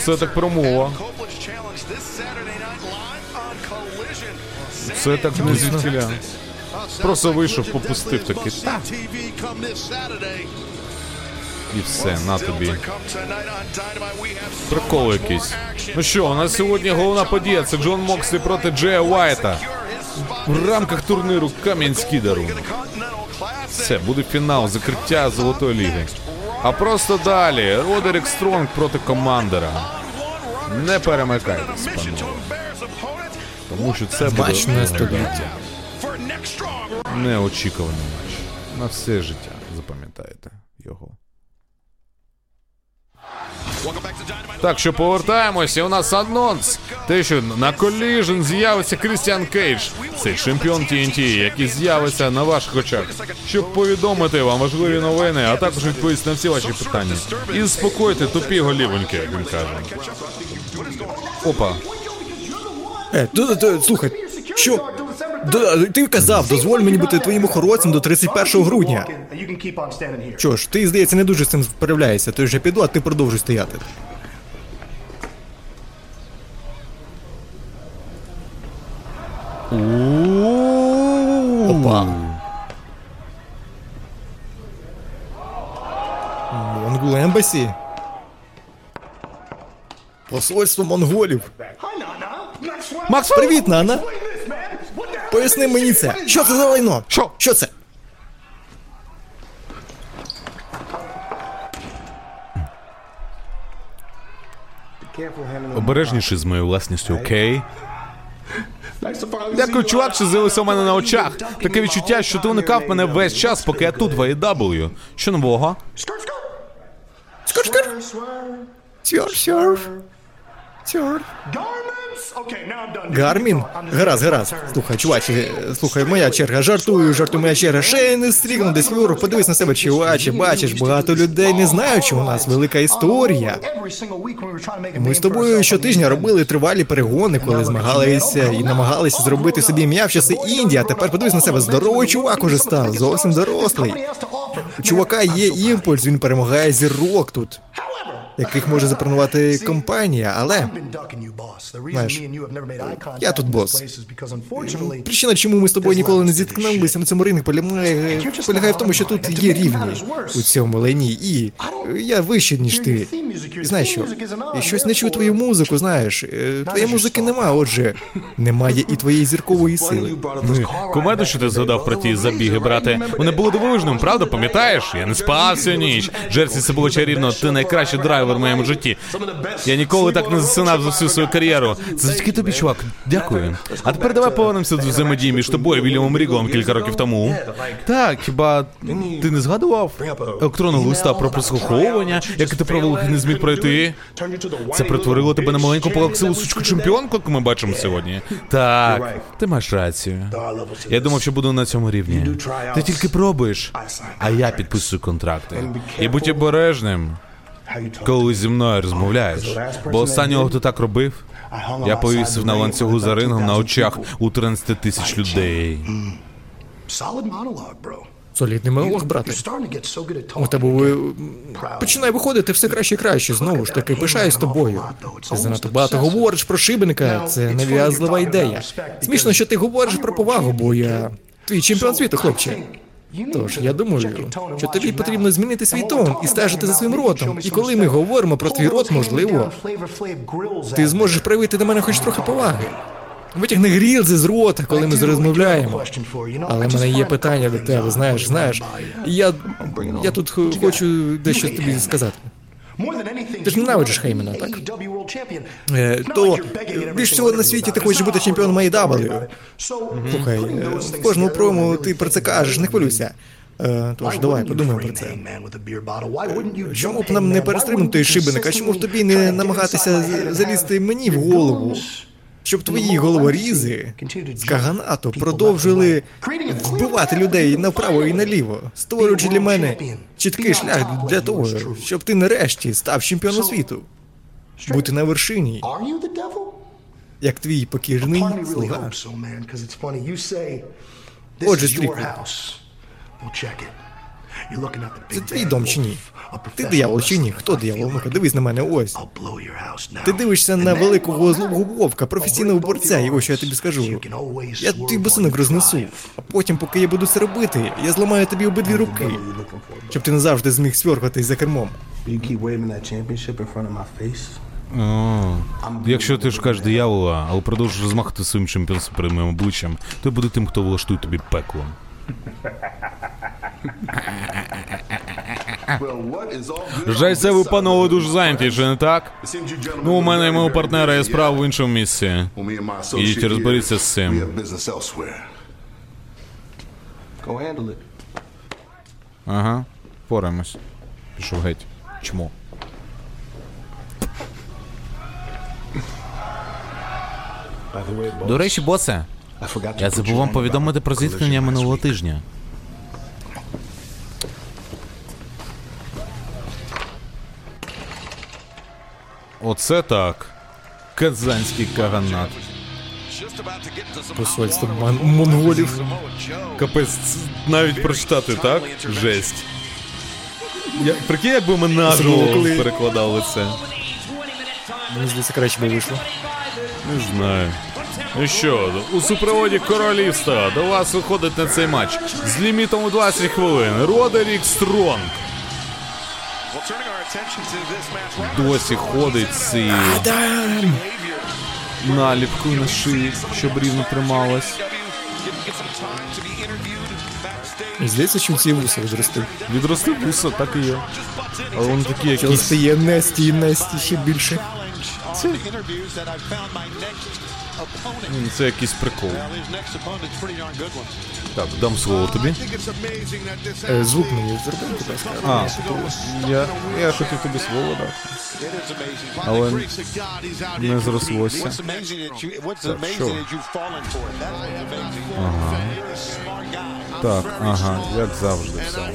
Це 0.00 0.16
так 0.16 0.34
промова. 0.34 0.92
Це 4.94 5.16
так 5.16 5.32
не 5.38 5.54
звідкиля. 5.54 6.10
Просто 7.02 7.32
вийшов, 7.32 7.72
попустив 7.72 8.24
такий. 8.24 8.52
Та, 8.52 8.80
і 11.76 11.80
все, 11.86 12.18
на 12.26 12.38
тобі. 12.38 12.74
Прикол 14.70 15.12
якийсь. 15.12 15.54
Ну 15.96 16.02
що, 16.02 16.26
у 16.26 16.34
нас 16.34 16.54
сьогодні 16.54 16.90
головна 16.90 17.24
подія. 17.24 17.62
Це 17.62 17.76
Джон 17.76 18.00
Мокслі 18.00 18.38
проти 18.38 18.70
Джея 18.70 19.00
Уайта. 19.00 19.58
В 20.46 20.68
рамках 20.68 21.02
турніру 21.02 21.50
Кам'янський 21.64 22.06
Скідеру. 22.08 22.46
Все, 23.70 23.98
буде 23.98 24.22
фінал, 24.32 24.68
закриття 24.68 25.30
Золотої 25.30 25.74
ліги. 25.74 26.06
А 26.62 26.72
просто 26.72 27.18
далі 27.24 27.76
Родерік 27.76 28.26
Стронг 28.26 28.68
проти 28.74 28.98
Командера. 28.98 29.72
Не 30.84 30.98
перемикайтесь, 30.98 31.86
панове. 31.86 32.36
Тому 33.68 33.94
що 33.94 34.06
це 34.06 34.30
буде 34.30 34.52
не 34.66 34.86
століття. 34.86 35.50
неочікуваний 37.16 37.96
матч. 38.00 38.38
На 38.78 38.86
все 38.86 39.22
життя. 39.22 39.50
Запам'ятаєте 39.76 40.50
його. 40.78 41.08
Так 44.60 44.78
що 44.78 44.92
повертаємося, 44.92 45.82
у 45.82 45.88
нас 45.88 46.12
анонс. 46.12 46.78
Те, 47.08 47.22
що 47.24 47.42
на 47.56 47.72
Collision 47.72 48.44
з'явиться 48.44 48.96
Крістіан 48.96 49.46
Кейдж, 49.46 49.82
цей 50.22 50.34
чемпіон 50.34 50.82
TNT, 50.82 51.20
який 51.20 51.68
з'явиться 51.68 52.30
на 52.30 52.42
ваших 52.42 52.76
очах, 52.76 53.04
щоб 53.48 53.72
повідомити 53.72 54.42
вам 54.42 54.58
важливі 54.60 55.00
новини, 55.00 55.44
а 55.44 55.56
також 55.56 55.86
відповісти 55.86 56.30
на 56.30 56.36
всі 56.36 56.48
ваші 56.48 56.68
питання. 56.68 57.14
І 57.54 57.60
заспокоїти 57.60 58.26
тупі 58.26 58.60
голівоньки, 58.60 59.16
як 59.16 59.30
він 59.32 59.44
каже. 59.44 59.66
Опа, 61.44 61.72
Е, 63.14 63.28
слухай, 63.82 64.10
що? 64.54 64.88
Д- 65.46 65.86
ти 65.94 66.06
казав, 66.06 66.48
дозволь 66.48 66.80
мені 66.80 66.98
бути 66.98 67.18
твоїм 67.18 67.44
охоронцем 67.44 67.92
до 67.92 68.00
31 68.00 68.62
грудня. 68.64 69.06
Що 70.36 70.56
ж, 70.56 70.70
ти, 70.70 70.88
здається, 70.88 71.16
не 71.16 71.24
дуже 71.24 71.44
з 71.44 71.48
цим 71.48 71.64
справляєшся, 71.64 72.32
тож 72.32 72.54
я 72.54 72.60
піду, 72.60 72.82
а 72.82 72.86
ти 72.86 73.00
продовжуй 73.00 73.38
стояти. 73.38 73.78
Опа. 81.70 82.06
Монгол 86.82 87.16
Ембасі. 87.16 87.70
Посольство 90.30 90.84
монголів. 90.84 91.50
Макс, 93.10 93.28
привіт, 93.28 93.68
Нана. 93.68 93.98
Поясни 95.32 95.68
мені 95.68 95.92
це. 95.92 96.14
Що 96.26 96.44
це 96.44 96.56
за 96.56 96.64
лайно? 96.64 97.04
Що? 97.08 97.30
Що 97.38 97.54
це? 97.54 97.68
обережніше 105.76 106.36
з 106.36 106.44
моєю 106.44 106.66
власністю, 106.66 107.14
окей? 107.14 107.62
Дякую, 109.54 109.84
чувак, 109.84 110.14
що 110.14 110.26
з'явився 110.26 110.60
у 110.60 110.64
мене 110.64 110.84
на 110.84 110.94
очах. 110.94 111.36
Таке 111.36 111.80
відчуття, 111.80 112.22
що 112.22 112.38
ти 112.38 112.48
уникав 112.48 112.88
мене 112.88 113.04
весь 113.04 113.34
час, 113.36 113.62
поки 113.62 113.84
я 113.84 113.92
тут 113.92 114.14
в 114.14 114.20
AEW. 114.20 114.90
Що 115.16 115.32
нового? 115.32 115.76
Скор-скор. 115.96 116.34
Сьор, 119.02 119.30
сьор. 119.36 119.36
Сьор. 119.36 119.78
Гармін? 123.10 123.62
Гаразд, 123.92 124.22
гаразд. 124.24 124.54
Слухай, 124.72 124.96
чуваче, 124.96 125.50
слухай, 125.80 126.04
моя 126.04 126.30
черга. 126.30 126.62
Жартую, 126.62 127.14
жартую, 127.14 127.40
моя 127.42 127.54
черга. 127.54 127.82
Ще 127.82 128.16
не 128.16 128.32
стрігну 128.32 128.72
десь 128.72 128.90
вюру. 128.90 129.16
Подивись 129.16 129.48
на 129.48 129.54
себе, 129.54 129.74
чуваче. 129.74 130.32
Бачиш, 130.32 130.72
багато 130.72 131.14
людей 131.14 131.54
не 131.54 131.66
знають, 131.66 132.04
що 132.04 132.16
у 132.16 132.22
нас 132.24 132.46
велика 132.48 132.78
історія. 132.78 133.56
Ми 134.98 135.14
з 135.14 135.18
тобою 135.18 135.62
щотижня 135.62 136.08
робили 136.08 136.44
тривалі 136.44 136.84
перегони, 136.84 137.40
коли 137.46 137.64
змагалися 137.64 138.44
і 138.52 138.64
намагалися 138.64 139.22
зробити 139.22 139.62
собі 139.62 139.82
ім'я 139.82 140.06
в 140.06 140.10
часи 140.10 140.34
Індії. 140.48 140.78
А 140.80 140.84
тепер 140.84 141.10
подивись 141.10 141.34
на 141.34 141.40
себе. 141.40 141.60
Здоровий 141.60 142.08
чувак 142.08 142.44
уже 142.44 142.58
став, 142.58 142.92
зовсім 142.92 143.32
дорослий. 143.32 143.94
У 144.78 144.82
чувака 144.82 145.22
є 145.22 145.46
імпульс, 145.46 146.06
він 146.06 146.18
перемагає 146.18 146.72
зірок 146.72 147.30
тут, 147.30 147.60
яких 148.38 148.68
може 148.68 148.86
запропонувати 148.86 149.58
компанія, 149.66 150.34
але 150.36 150.68
Знаєш, 151.90 152.22
я 153.20 153.32
тут 153.32 153.46
бос. 153.46 153.82
Причина, 155.04 155.34
чому 155.34 155.60
ми 155.60 155.68
з 155.68 155.72
тобою 155.72 155.96
ніколи 155.96 156.24
не 156.24 156.32
зіткнулися 156.32 156.98
на 156.98 157.04
цьому 157.04 157.24
ринку, 157.24 157.42
полягає, 157.44 158.22
полягає 158.46 158.72
в 158.72 158.76
тому, 158.78 158.92
що 158.92 159.04
тут 159.04 159.42
є 159.42 159.52
рівні 159.52 160.02
у 160.36 160.42
цьому 160.42 160.78
лайні, 160.78 161.12
і 161.22 161.52
я 161.96 162.20
вищий, 162.20 162.58
ніж 162.58 162.78
ти. 162.78 163.06
Знаєш 163.62 163.88
що? 163.90 164.06
Я 164.54 164.60
щось 164.60 164.86
не 164.86 164.94
чую 164.94 165.12
твою 165.12 165.34
музику, 165.34 165.78
знаєш. 165.78 166.24
Е, 166.24 166.64
Твоєї 166.66 166.90
музики 166.92 167.22
нема, 167.22 167.52
отже, 167.52 167.94
немає 168.36 168.84
і 168.88 168.96
твоєї 168.96 169.24
зіркової 169.24 169.78
сили. 169.78 170.10
Кумедно, 170.92 171.24
що 171.24 171.38
ти 171.38 171.50
згадав 171.50 171.84
про 171.84 171.96
ті 171.96 172.16
забіги, 172.16 172.58
брате. 172.58 173.00
Вони 173.18 173.30
були 173.30 173.50
дивовижними, 173.50 173.98
правда? 173.98 174.26
Пам'ятаєш? 174.26 174.92
Я 174.94 175.06
не 175.06 175.14
спав 175.14 175.54
всю 175.54 175.76
ніч. 175.76 176.10
Джерсі, 176.32 176.60
це 176.60 176.72
було 176.72 176.90
чарівно. 176.90 177.32
Ти 177.32 177.50
найкращий 177.50 177.98
драйвер 178.00 178.21
в 178.24 178.38
моєму 178.38 178.64
житті. 178.64 178.96
Я 179.66 179.76
ніколи 179.76 180.12
так 180.12 180.30
не 180.30 180.40
засинав 180.40 180.82
за 180.82 180.88
всю 180.88 181.08
свою 181.08 181.28
кар'єру. 181.28 181.76
Це 181.96 182.06
завдяки 182.06 182.32
тобі, 182.32 182.52
чувак. 182.52 182.76
Дякую. 183.06 183.56
А 183.82 183.92
тепер 183.92 184.14
давай 184.14 184.36
повернемося 184.36 184.76
до 184.76 184.88
взаємодії 184.88 185.32
між 185.32 185.48
тобою 185.48 185.82
і 185.82 185.84
Вільямом 185.84 186.18
Ріглом 186.18 186.48
кілька 186.48 186.72
років 186.72 186.94
тому. 186.96 187.36
Так, 187.86 188.18
хіба 188.22 188.66
ти 189.22 189.30
не 189.30 189.40
згадував 189.40 189.92
електронного 190.40 190.88
листа 190.88 191.14
про 191.14 191.30
прослуховування, 191.30 192.20
яке 192.38 192.56
ти 192.56 192.64
провел 192.64 192.98
і 193.06 193.08
не 193.08 193.18
зміг 193.18 193.40
пройти? 193.40 193.94
Це 194.74 194.84
перетворило 194.84 195.34
тебе 195.34 195.52
на 195.52 195.58
маленьку 195.58 195.90
плаксиву 195.90 196.34
сучку 196.34 196.62
чемпіонку, 196.62 197.16
яку 197.16 197.30
ми 197.30 197.40
бачимо 197.40 197.74
сьогодні. 197.74 198.20
Так, 198.48 199.14
ти 199.38 199.46
маєш 199.46 199.72
рацію. 199.72 200.30
Я 200.88 201.00
думав, 201.00 201.22
що 201.22 201.32
буду 201.32 201.52
на 201.52 201.66
цьому 201.66 201.90
рівні. 201.90 202.26
Ти 202.74 202.82
тільки 202.82 203.08
пробуєш, 203.08 203.72
а 204.18 204.30
я 204.30 204.50
підписую 204.50 205.00
контракти. 205.00 205.56
І 206.00 206.08
будь 206.08 206.28
обережним, 206.28 207.16
коли 208.06 208.34
зі 208.34 208.48
мною 208.48 208.82
розмовляєш. 208.82 209.56
Бо 209.92 209.98
останнього, 209.98 210.48
хто 210.48 210.60
так 210.60 210.80
робив, 210.80 211.12
я 211.86 211.96
повісив 211.96 212.46
на 212.46 212.54
ланцюгу 212.54 213.00
за 213.00 213.14
рингом 213.14 213.46
на 213.46 213.56
очах 213.56 213.98
у 214.18 214.30
13 214.30 214.80
тисяч 214.80 215.18
людей. 215.18 215.78
Солідний 218.34 218.74
монолог, 218.74 219.04
брате. 219.04 219.32
У 220.34 220.46
тебе 220.46 220.68
ви... 220.68 220.96
починає 221.80 222.12
виходити 222.12 222.52
все 222.52 222.68
краще 222.68 222.94
і 222.94 222.98
краще. 222.98 223.34
Знову 223.34 223.66
ж 223.66 223.74
таки, 223.74 223.96
пишаюсь 223.96 224.36
тобою. 224.36 224.82
Ти 225.30 225.36
занадто 225.36 225.68
багато 225.68 225.98
говориш 225.98 226.44
про 226.44 226.58
шибеника. 226.58 227.26
Це 227.26 227.50
нав'язлива 227.50 228.20
ідея. 228.20 228.62
Смішно, 229.02 229.32
що 229.32 229.46
ти 229.46 229.56
говориш 229.56 229.94
про 229.94 230.14
повагу, 230.14 230.52
бо 230.52 230.74
я 230.74 231.10
твій 231.44 231.60
чемпіон 231.60 231.94
світу, 231.94 232.16
хлопче. 232.16 232.56
Тож 233.32 233.58
я 233.62 233.72
думаю, 233.72 234.00
що 234.58 234.66
тобі 234.68 234.92
потрібно 234.92 235.30
змінити 235.30 235.66
свій 235.66 235.82
тон 235.82 236.14
і 236.24 236.26
стежити 236.26 236.66
за 236.66 236.74
своїм 236.74 236.94
ротом. 236.94 237.38
І 237.42 237.50
коли 237.50 237.76
ми 237.76 237.86
говоримо 237.86 238.36
про 238.36 238.50
твій 238.50 238.68
рот, 238.68 238.90
можливо, 238.90 239.50
ти 240.76 240.88
зможеш 240.88 241.20
проявити 241.20 241.58
до 241.58 241.64
мене 241.64 241.80
хоч 241.80 242.00
трохи 242.00 242.22
поваги. 242.22 242.64
Витягни 243.36 243.68
грілзи 243.68 244.18
з 244.18 244.24
рота, 244.24 244.64
коли 244.64 244.86
ми 244.86 244.96
розмовляємо. 244.96 245.82
Але 246.48 246.66
в 246.66 246.74
мене 246.74 246.88
є 246.88 247.04
питання 247.04 247.50
до 247.50 247.58
тебе, 247.58 247.90
знаєш, 247.90 248.26
знаєш. 248.26 248.62
Я, 249.06 249.34
я 250.04 250.10
тут 250.10 250.30
хочу 250.60 251.16
дещо 251.16 251.48
тобі 251.48 251.78
сказати. 251.78 252.18
Ти 253.44 253.50
ж 253.50 253.58
ненавидиш 253.58 253.98
Хеймена, 253.98 254.32
так? 254.34 254.50
Е, 255.74 256.02
то 256.14 256.38
більш 256.96 257.12
всього 257.12 257.32
на 257.32 257.42
світі 257.42 257.70
ти 257.70 257.80
хочеш 257.80 258.00
бути 258.02 258.20
чемпіоном 258.20 258.58
AEW. 258.58 259.26
Слухай, 260.10 260.38
е, 260.38 260.68
в 260.98 261.02
кожному 261.02 261.30
прому 261.30 261.76
ти 261.76 261.94
про 261.94 262.08
це 262.10 262.20
кажеш, 262.20 262.58
не 262.58 262.66
хвилюйся. 262.66 263.14
Е, 263.60 263.94
Тож 263.98 264.18
давай 264.18 264.44
подумаємо 264.44 264.78
про 264.86 264.92
це. 264.92 265.06
Чому 266.74 267.02
б 267.02 267.10
нам 267.10 267.28
не 267.28 267.42
перестрибнути 267.42 268.04
шибеника? 268.04 268.52
Чому 268.52 268.72
ж 268.72 268.80
тобі 268.80 269.04
не 269.04 269.32
намагатися 269.32 270.04
залізти 270.30 270.80
мені 270.80 271.10
в 271.10 271.14
голову? 271.14 271.76
Щоб 272.42 272.62
твої 272.62 272.96
головорізи 272.96 273.92
з 274.34 274.44
Каганату 274.44 275.10
продовжили 275.10 276.02
вбивати 276.64 277.16
людей 277.16 277.56
направо 277.56 278.02
і 278.06 278.12
наліво, 278.12 278.60
створюючи 278.74 279.28
для 279.28 279.40
мене 279.40 279.76
чіткий 280.16 280.54
шлях 280.54 281.06
для 281.08 281.20
того, 281.20 281.46
щоб 281.84 282.04
ти 282.04 282.14
нарешті 282.14 282.74
став 282.74 283.02
чемпіоном 283.02 283.42
світу. 283.42 283.82
Бути 284.68 284.92
на 284.92 285.04
вершині, 285.04 285.62
як 287.20 287.40
твій 287.40 287.66
покірний 287.66 288.24
слуга. 288.52 288.90
Отже, 291.46 291.68
Стріклі, 291.68 292.06
це 295.12 295.20
твій 295.20 295.44
дом 295.44 295.64
чи 295.66 295.80
ні? 295.80 295.96
Ти 296.54 296.64
диявол 296.64 297.00
чи 297.00 297.18
ні? 297.18 297.32
Хто 297.32 297.56
диявол? 297.56 297.90
Ну-ка, 297.94 298.08
дивись 298.08 298.34
на 298.34 298.40
мене, 298.40 298.62
ось. 298.62 298.96
Ти 300.04 300.12
дивишся 300.12 300.56
на 300.56 300.74
великого 300.74 301.32
злого 301.34 301.54
вовка, 301.64 302.06
професійного 302.06 302.58
борця, 302.58 302.98
і 302.98 303.10
ось 303.10 303.24
що 303.24 303.32
я 303.32 303.36
тобі 303.36 303.54
скажу. 303.54 303.82
Я 304.62 304.72
твій 304.72 304.98
босинок 304.98 305.36
рознесу, 305.36 305.78
а 306.16 306.20
потім, 306.22 306.56
поки 306.56 306.80
я 306.80 306.88
буду 306.88 307.06
це 307.06 307.20
робити, 307.20 307.72
я 307.84 307.92
зламаю 307.92 308.26
тобі 308.26 308.46
обидві 308.46 308.74
руки, 308.76 309.04
щоб 309.90 310.02
ти 310.02 310.12
назавжди 310.12 310.50
зміг 310.50 310.74
сверхатись 310.76 311.26
за 311.26 311.36
кермом. 311.36 311.68
О, 314.78 315.36
якщо 315.86 316.18
ти 316.18 316.30
шукаєш 316.30 316.60
диявола, 316.60 317.26
але 317.30 317.40
продовжиш 317.40 317.82
розмахати 317.82 318.24
своїм 318.24 318.46
чемпіонством 318.48 318.96
перед 318.96 319.12
моїм 319.12 319.28
обличчям, 319.28 319.76
то 320.02 320.08
я 320.08 320.10
буду 320.10 320.28
тим, 320.28 320.46
хто 320.46 320.62
влаштує 320.62 321.00
тобі 321.00 321.20
пекло. 321.30 321.64
Жаль, 326.86 327.14
це 327.14 327.30
ви, 327.30 327.44
панове, 327.44 327.88
дуже 327.88 328.08
зайняті, 328.08 328.52
чи 328.52 328.60
не 328.66 328.76
так? 328.76 329.12
Ну, 329.84 329.92
у 329.94 330.00
мене 330.00 330.28
і 330.28 330.30
мого 330.30 330.50
партнера 330.50 330.94
є 330.94 331.04
справа 331.04 331.40
в 331.40 331.44
іншому 331.46 331.74
місці. 331.74 332.24
Ідіть 332.98 333.14
розберіться 333.28 333.78
з 333.78 333.82
цим. 333.82 334.14
Ага, 339.26 339.64
пораємось. 340.08 340.56
Пішов 341.16 341.40
геть. 341.40 341.66
Чмо. 342.02 342.30
До 348.28 348.38
речі, 348.38 348.60
босе, 348.60 349.04
я 349.78 349.90
забув 349.90 350.14
вам 350.16 350.28
повідомити 350.28 350.80
про 350.80 350.94
зіткнення 350.94 351.40
минулого 351.40 351.76
тижня. 351.76 352.20
Оце 359.42 359.82
так. 359.82 360.26
Казанський 360.94 361.66
каганат. 361.76 362.28
Посольство 364.16 364.68
мон- 364.80 365.02
монголів. 365.02 365.80
Капець, 366.58 367.16
навіть 367.48 367.82
прочитати, 367.82 368.34
так? 368.34 368.62
Жесть. 368.88 369.34
Я, 370.84 370.94
прикинь, 371.06 371.32
якби 371.32 371.56
ми 371.56 371.68
коли- 372.32 372.56
перекладали 372.56 373.22
це. 373.34 373.46
Мені 374.96 375.06
здається, 375.08 375.32
краще 375.32 375.60
би 375.60 375.68
вийшло. 375.68 375.98
Не 376.94 377.00
знаю. 377.16 377.52
Ну 378.16 378.26
що, 378.26 378.82
у 378.92 379.00
супроводі 379.00 379.58
королівства 379.58 380.50
до 380.54 380.64
вас 380.66 380.94
виходить 380.94 381.38
на 381.38 381.46
цей 381.46 381.66
матч 381.66 381.98
з 382.26 382.40
лімітом 382.40 382.84
у 382.84 382.90
20 382.90 383.30
хвилин. 383.30 383.84
Родерік 383.84 384.44
Стронг. 384.44 385.00
Досі 388.36 388.76
ходить 388.76 389.34
з 389.34 389.50
цією 389.50 389.74
наліпкою 391.86 392.60
на 392.60 392.68
шиї, 392.68 393.12
щоб 393.38 393.58
рівно 393.58 393.86
трималась. 393.90 394.54
Здається, 397.80 398.18
що 398.18 398.32
ці 398.36 398.52
вуса 398.52 398.80
відростив. 398.80 399.24
Відрости 399.54 399.92
вуса, 399.92 400.30
так 400.30 400.48
і 400.56 400.58
є. 400.66 400.78
Але 401.56 401.66
вони 401.66 401.84
такі 401.84 402.08
якісь. 402.08 402.42
стає 402.46 402.76
Несті 402.76 403.26
і 403.26 403.32
Несті 403.32 403.78
ще 403.78 403.96
більше. 403.96 404.38
М, 405.24 405.36
Це 408.36 408.44
якийсь 408.44 408.72
прикол. 408.72 409.10
Так, 411.34 411.46
дам 411.60 411.76
слово 411.76 412.06
тобі. 412.06 412.34
Е, 413.70 413.84
Звук 413.84 414.12
мені 414.12 414.38
зробив, 414.44 414.68
будь 414.78 414.88
ласка. 414.88 415.10
А, 415.26 416.28
я, 416.30 416.46
я 416.80 416.92
хотів 416.92 417.18
тобі 417.22 417.38
слово 417.38 417.68
дати. 417.78 417.92
Але 419.16 419.50
не 420.58 420.80
зрослося. 420.80 421.50
що? 422.94 423.04
Ага. 425.18 425.56
Так, 427.02 427.24
ага, 427.40 427.80
як 427.96 428.14
завжди 428.14 428.62
все. 428.68 428.92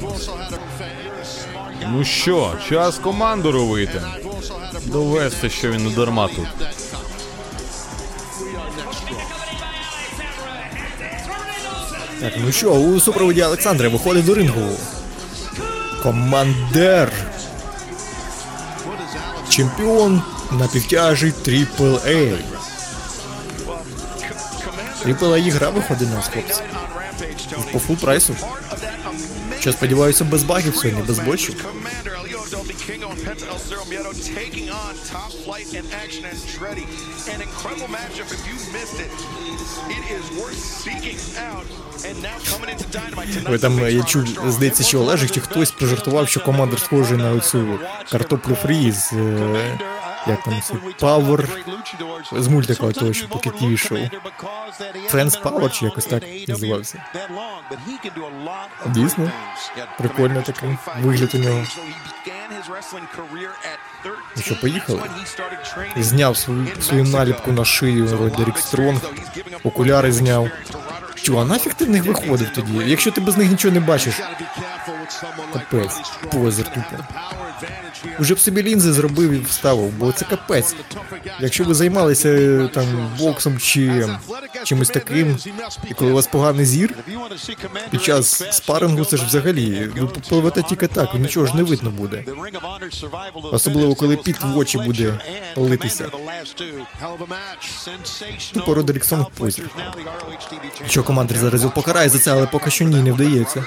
Ну 1.86 2.04
що, 2.04 2.54
час 2.68 2.98
командору 2.98 3.66
вийти. 3.66 4.02
Довести, 4.86 5.50
що 5.50 5.70
він 5.70 5.84
не 5.84 5.90
дарма 5.90 6.28
тут. 6.28 6.46
Так, 12.20 12.32
ну 12.36 12.52
що, 12.52 12.70
у 12.70 13.00
супроводі 13.00 13.42
Олександра 13.42 13.88
виходить 13.88 14.24
до 14.24 14.34
рингу. 14.34 14.70
Командер. 16.02 17.12
Чемпіон 19.48 20.22
на 20.52 20.68
півтяжі 20.68 21.32
Трипл 21.44 21.84
A. 21.84 22.38
Triple 25.02 25.24
A 25.24 25.46
ігра 25.46 25.70
виходить 25.70 26.10
нас, 26.14 26.28
хлопці. 26.28 26.62
По 27.72 27.78
full 27.78 27.96
price 27.96 28.25
у. 28.25 28.36
Що, 29.60 29.72
сподіваюся, 29.72 30.24
без 30.24 30.42
багів 30.42 30.76
сьогодні, 30.76 31.02
без 31.02 31.18
бочів. 31.18 31.66
Ви 43.50 43.58
там, 43.58 43.78
я 43.88 44.02
чув, 44.02 44.24
здається, 44.46 44.82
що 44.84 45.00
Олежик 45.00 45.30
чи 45.30 45.40
хтось 45.40 45.70
пожартував, 45.70 46.28
що 46.28 46.40
Командер 46.40 46.80
схожий 46.80 47.18
на 47.18 47.32
оцю 47.32 47.78
картоплю 48.10 48.54
фрі 48.54 48.92
з... 48.92 49.12
е, 49.12 49.78
Як 50.26 50.42
там 50.44 50.62
це? 50.64 50.74
Power 51.06 51.48
з 52.32 52.48
мультика 52.48 52.92
того, 52.92 53.12
що 53.12 53.28
по 53.28 53.38
КТВ 53.38 53.78
шоу. 53.78 53.98
Friends 55.12 55.42
Power 55.42 55.70
чи 55.78 55.84
якось 55.84 56.04
так 56.06 56.22
називався. 56.48 57.04
Дійсно? 58.86 59.30
Прикольно 59.98 60.42
такий 60.42 60.76
вигляд 61.02 61.34
у 61.34 61.38
нього. 61.38 61.64
Ну 64.36 64.42
що, 64.42 64.60
поїхали? 64.60 65.00
Зняв 65.96 66.36
свою, 66.36 66.66
свою 66.80 67.04
наліпку 67.04 67.52
на 67.52 67.64
шию 67.64 68.16
Родерік 68.16 68.58
Стронг, 68.58 69.00
окуляри 69.64 70.12
зняв. 70.12 70.50
Чого, 71.14 71.42
а 71.42 71.44
нафіг 71.44 71.74
ти 71.74 71.84
в 71.84 71.90
них 71.90 72.04
виходив 72.04 72.50
тоді? 72.54 72.72
Якщо 72.86 73.10
ти 73.10 73.20
без 73.20 73.36
них 73.36 73.50
нічого 73.50 73.74
не 73.74 73.80
бачиш, 73.80 74.14
Капець, 75.52 76.00
позір 76.32 76.64
тупо. 76.68 77.04
Уже 78.20 78.34
б 78.34 78.38
собі 78.38 78.62
лінзи 78.62 78.92
зробив 78.92 79.30
і 79.30 79.38
вставив, 79.38 79.92
бо 79.98 80.12
це 80.12 80.24
капець. 80.24 80.74
Якщо 81.40 81.64
ви 81.64 81.74
займалися 81.74 82.70
там 82.74 83.10
боксом 83.18 83.58
чи 83.58 84.08
чимось 84.64 84.88
таким, 84.88 85.38
і 85.90 85.94
коли 85.94 86.10
у 86.10 86.14
вас 86.14 86.26
поганий 86.26 86.66
зір, 86.66 86.94
під 87.90 88.02
час 88.02 88.56
спарингу 88.56 89.04
це 89.04 89.16
ж 89.16 89.26
взагалі 89.26 89.90
ви 89.96 90.06
попливете 90.06 90.62
тільки 90.62 90.86
так, 90.86 91.14
нічого 91.14 91.46
ж 91.46 91.56
не 91.56 91.62
видно 91.62 91.90
буде. 91.90 92.24
Особливо 93.52 93.94
коли 93.94 94.16
під 94.16 94.36
в 94.42 94.58
очі 94.58 94.78
буде 94.78 95.20
литися. 95.56 96.10
Тупо 98.52 98.74
Родерік 98.74 99.04
Сонг 99.04 99.30
позір. 99.30 99.70
Що 100.88 101.02
командир 101.04 101.38
зараз 101.38 101.62
його 101.62 101.74
покарає 101.74 102.08
за 102.08 102.18
це, 102.18 102.32
але 102.32 102.46
поки 102.46 102.70
що 102.70 102.84
ні, 102.84 103.02
не 103.02 103.12
вдається. 103.12 103.64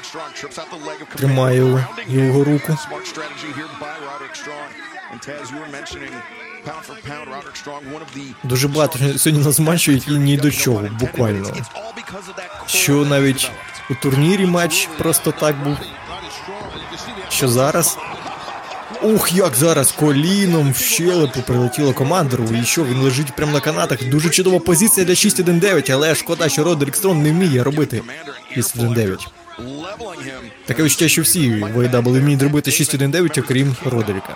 Тримаю 1.15 1.85
його 2.07 2.43
руку. 2.43 2.77
Дуже 8.43 8.67
багато 8.67 8.99
сьогодні 9.17 9.45
нас 9.45 9.59
матчів, 9.59 9.93
які 9.93 10.11
ні 10.11 10.37
до 10.37 10.51
чого, 10.51 10.87
буквально. 10.99 11.53
Що 12.65 12.93
навіть 12.93 13.51
у 13.89 13.95
турнірі 13.95 14.45
матч 14.45 14.89
просто 14.97 15.31
так 15.31 15.63
був. 15.63 15.77
Що 17.29 17.47
зараз. 17.47 17.97
Ух, 19.03 19.33
як 19.33 19.55
зараз 19.55 19.91
коліном 19.91 20.71
в 20.71 20.77
щелепу 20.77 21.41
прилетіло 21.41 21.93
командору, 21.93 22.45
і 22.61 22.65
що 22.65 22.83
він 22.85 22.97
лежить 22.97 23.35
прямо 23.35 23.51
на 23.51 23.59
канатах. 23.59 24.03
Дуже 24.03 24.29
чудова 24.29 24.59
позиція 24.59 25.05
для 25.05 25.13
6-1-9, 25.13 25.91
але 25.91 26.15
шкода, 26.15 26.49
що 26.49 26.63
Родерік 26.63 26.95
Строн 26.95 27.21
не 27.21 27.31
вміє 27.31 27.63
робити 27.63 28.01
6-1-9. 28.57 29.17
Таке 30.65 30.83
відчуття, 30.83 31.07
що 31.07 31.21
всі 31.21 31.49
в 31.49 31.77
AW 31.77 32.19
вміють 32.19 32.41
робити 32.41 32.71
6-1-9, 32.71 33.39
окрім 33.39 33.75
Родеріка. 33.85 34.35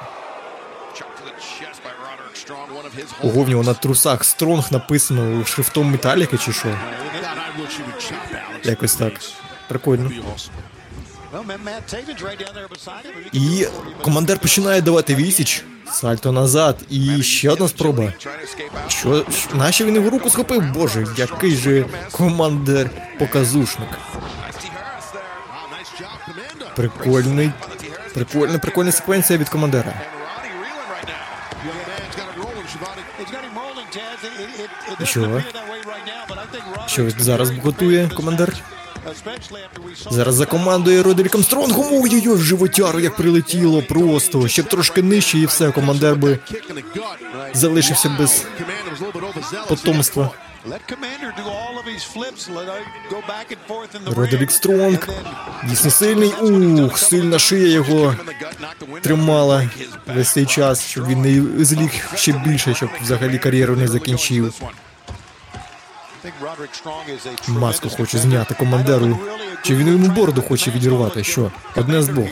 Ого, 3.24 3.44
в 3.44 3.66
на 3.66 3.74
трусах 3.74 4.26
Стронг 4.26 4.72
написано 4.72 5.46
шрифтом 5.46 5.92
Металіки 5.92 6.38
чи 6.38 6.54
що? 6.54 6.78
Якось 8.64 8.96
так. 8.96 9.14
Прикольно. 9.68 10.12
І 13.34 13.68
командир 14.02 14.40
починає 14.40 14.82
давати 14.82 15.16
відсіч. 15.16 15.64
Сальто 15.92 16.32
назад. 16.32 16.78
І 16.90 17.24
ще 17.24 17.50
одна 17.50 17.68
спроба. 17.68 18.14
Що? 18.88 19.26
Нащо 19.54 19.86
він 19.86 19.96
його 19.96 20.10
руку 20.10 20.30
схопив? 20.30 20.64
Боже, 20.74 21.08
який 21.18 21.56
же 21.56 21.86
командир 22.12 22.90
показушник. 23.20 23.90
Прикольний. 26.76 27.52
Прикольна, 28.14 28.60
прикольна 28.60 28.92
секвенція 28.92 29.40
від 29.40 29.50
командира. 29.50 29.94
Що? 35.04 35.42
Що 36.88 37.10
зараз 37.10 37.52
готує 37.64 38.10
командир? 38.10 38.54
Зараз 40.12 40.36
закомандує 40.36 41.04
Родеріком 41.04 41.44
Стронгом. 41.44 41.86
Ой-ой-ой, 41.92 42.38
животяру 42.38 43.00
як 43.00 43.16
прилетіло 43.16 43.82
просто. 43.82 44.48
Ще 44.48 44.62
б 44.64 44.66
трошки 44.66 45.02
нижче 45.02 45.38
і 45.38 45.46
все, 45.46 45.72
командир 45.72 46.16
би 46.16 46.40
залишився 47.54 48.10
без 48.20 48.46
потомства. 49.68 50.30
Родерік 54.16 54.52
Стронг. 54.52 55.08
Дійсно 55.70 55.92
сильний. 55.92 56.30
Ух, 56.84 56.98
сильна 56.98 57.40
шия 57.40 57.68
його 57.68 58.16
тримала 59.02 59.70
весь 60.08 60.30
цей 60.30 60.46
час, 60.46 60.86
щоб 60.86 61.08
він 61.08 61.22
не 61.22 61.66
зліг 61.66 61.92
ще 62.16 62.32
більше, 62.32 62.74
щоб 62.74 62.90
взагалі 63.02 63.38
кар'єру 63.40 63.76
не 63.76 63.88
закінчив. 63.88 64.54
Маску 67.48 67.90
хоче 67.90 68.18
зняти 68.18 68.54
командиру. 68.54 69.20
Чи 69.64 69.76
він 69.76 69.88
йому 69.88 70.08
бороду 70.08 70.42
хоче 70.42 70.72
відірвати? 70.72 71.24
Що? 71.24 71.52
Одне 71.76 72.02
з 72.02 72.08
двох. 72.08 72.28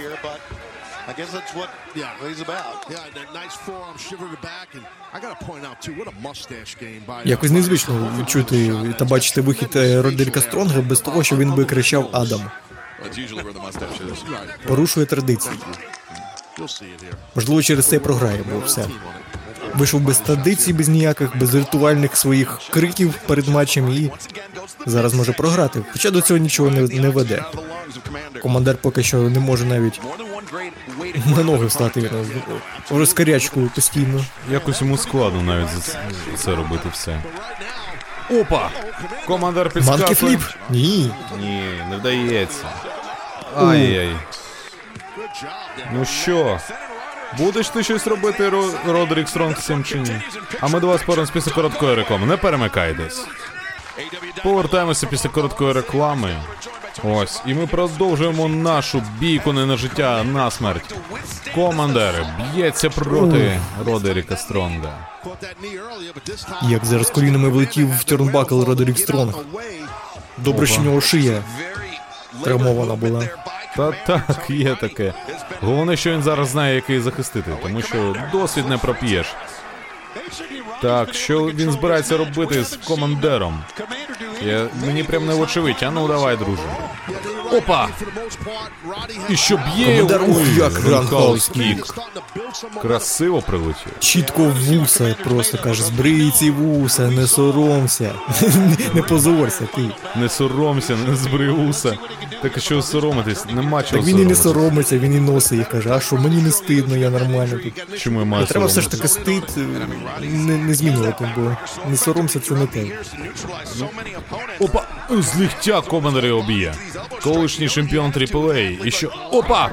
Якось 7.25 7.51
незвично 7.51 8.25
чути 8.27 8.73
та 8.99 9.05
бачити 9.05 9.41
вихід 9.41 9.75
е, 9.75 10.01
Родеріка 10.01 10.41
Стронга 10.41 10.81
без 10.81 10.99
того, 10.99 11.23
що 11.23 11.35
він 11.35 11.53
би 11.53 11.65
кричав 11.65 12.09
Адам. 12.11 12.41
Порушує 14.67 15.05
традиції. 15.05 15.55
Можливо, 17.35 17.61
через 17.61 17.85
це 17.85 17.95
і 17.95 17.99
програє, 17.99 18.43
бо 18.51 18.59
все. 18.59 18.85
Вийшов 19.75 20.01
без 20.01 20.17
традицій, 20.17 20.73
без 20.73 20.89
ніяких, 20.89 21.37
без 21.37 21.55
ритуальних 21.55 22.17
своїх 22.17 22.59
криків 22.69 23.13
перед 23.27 23.47
матчем 23.47 23.89
і 23.89 24.11
зараз 24.85 25.13
може 25.13 25.33
програти. 25.33 25.85
Хоча 25.91 26.11
до 26.11 26.21
цього 26.21 26.37
нічого 26.37 26.69
не, 26.69 26.81
не 26.81 27.09
веде. 27.09 27.43
Командир 28.41 28.77
поки 28.81 29.03
що 29.03 29.17
не 29.17 29.39
може 29.39 29.65
навіть 29.65 30.01
на 31.25 31.43
ноги 31.43 31.65
встати. 31.65 32.11
В 32.89 32.97
розкарячку 32.97 33.61
постійно. 33.75 34.23
Якось 34.49 34.81
йому 34.81 34.97
складно 34.97 35.41
навіть 35.41 35.69
за 35.69 35.97
це, 36.37 36.55
робити 36.55 36.89
все. 36.91 37.21
Опа! 38.31 38.69
Командир 39.27 39.63
Манки 39.63 39.79
підскакує. 39.79 40.15
фліп? 40.15 40.41
Ні. 40.69 41.11
Ні, 41.39 41.63
не 41.89 41.97
вдається. 41.97 42.63
Ай-яй. 43.57 44.15
Ну 45.93 46.05
що? 46.05 46.59
Будеш 47.37 47.69
ти 47.69 47.83
щось 47.83 48.07
робити, 48.07 48.49
Ро- 48.49 48.91
Родерік 48.91 49.29
Стронг 49.29 49.59
з 49.59 49.65
цим 49.65 49.83
чи 49.83 49.97
ні? 49.99 50.21
А 50.61 50.67
ми 50.67 50.79
до 50.79 50.87
вас 50.87 51.01
повернемось 51.01 51.31
після 51.31 51.51
короткої 51.51 51.95
реклами. 51.95 52.25
Не 52.27 52.37
перемикайтесь. 52.37 53.25
Повертаємося 54.43 55.07
після 55.07 55.29
короткої 55.29 55.73
реклами. 55.73 56.35
Ось, 57.03 57.41
і 57.45 57.53
ми 57.53 57.67
продовжуємо 57.67 58.47
нашу 58.47 59.03
бійку 59.19 59.53
не 59.53 59.65
на 59.65 59.77
життя, 59.77 60.17
а 60.21 60.23
на 60.23 60.51
смерть. 60.51 60.95
Командир 61.55 62.25
б'ється 62.53 62.89
проти 62.89 63.59
Родеріка 63.85 64.35
Стронга. 64.37 65.07
Як 66.69 66.85
зараз 66.85 67.09
колінами 67.09 67.49
влетів 67.49 67.97
в 67.97 68.03
тернбакл 68.03 68.63
Родерік 68.63 68.99
Стронг. 68.99 69.33
Добре, 70.37 70.67
що 70.67 70.81
в 70.81 70.85
нього 70.85 71.01
шия 71.01 71.43
травмована 72.43 72.95
була. 72.95 73.23
Та 73.77 73.91
так, 73.91 74.49
є 74.49 74.75
таке. 74.75 75.13
Головне, 75.61 75.97
що 75.97 76.11
він 76.11 76.23
зараз 76.23 76.49
знає, 76.49 76.75
який 76.75 76.99
захистити, 76.99 77.51
тому 77.63 77.81
що 77.81 78.15
досвід 78.31 78.69
не 78.69 78.77
проп'єш. 78.77 79.27
Так, 80.81 81.13
що 81.13 81.45
він 81.45 81.71
збирається 81.71 82.17
робити 82.17 82.63
з 82.63 82.75
командиром? 82.75 83.63
Я, 84.45 84.67
мені 84.85 85.03
прям 85.03 85.25
не 85.25 85.33
очевидь. 85.33 85.83
А 85.83 85.91
ну 85.91 86.07
давай, 86.07 86.37
друже. 86.37 86.61
Опа! 87.53 87.89
І 89.29 89.35
що 89.35 89.57
б'є 89.57 89.95
його? 89.95 90.19
Ой, 90.27 90.55
як 90.57 90.85
roundhouse 90.89 91.49
kick. 91.49 91.95
Красиво 92.81 93.41
прилетів. 93.41 93.91
Чітко 93.99 94.43
в 94.43 94.53
вуса, 94.53 95.15
просто 95.23 95.57
каже, 95.57 95.83
збрий 95.83 96.31
ці 96.31 96.51
вуса, 96.51 97.07
не 97.07 97.27
соромся. 97.27 98.11
Не 98.93 99.01
позорся 99.01 99.67
ти. 99.75 99.81
Не 100.15 100.29
соромся, 100.29 100.95
не 101.07 101.15
збрив 101.15 101.56
вуса. 101.56 101.97
Так 102.41 102.59
що 102.59 102.81
соромитись, 102.81 103.45
нема 103.45 103.83
чого 103.83 104.01
Так 104.01 104.07
він 104.13 104.19
і 104.19 104.25
не 104.25 104.35
соромиться, 104.35 104.99
він 104.99 105.13
і 105.13 105.19
носить 105.19 105.57
їх 105.57 105.69
каже, 105.69 105.89
а 105.91 105.99
що 105.99 106.15
мені 106.15 106.41
не 106.41 106.51
стидно, 106.51 106.97
я 106.97 107.09
нормально 107.09 107.59
тут. 107.63 107.99
Чому 107.99 108.19
я 108.19 108.25
маю 108.25 108.45
треба 108.45 108.65
все 108.65 108.81
ж 108.81 108.91
таки 108.91 109.07
стид 109.07 109.43
е, 109.57 109.61
не, 110.21 110.57
не 110.57 110.73
змінювати, 110.73 111.29
бо 111.35 111.57
не 111.89 111.97
соромся 111.97 112.39
це 112.39 112.53
не 112.53 112.65
те. 112.67 112.85
Опа! 114.59 114.83
З 115.09 115.39
ліктя 115.39 115.81
командир 115.81 116.25
його 116.25 116.41
б'є. 116.41 116.73
Колишній 117.43 117.69
чемпіон 117.69 118.11
AAA. 118.11 118.85
І 118.85 118.91
що. 118.91 119.11
Опа! 119.31 119.71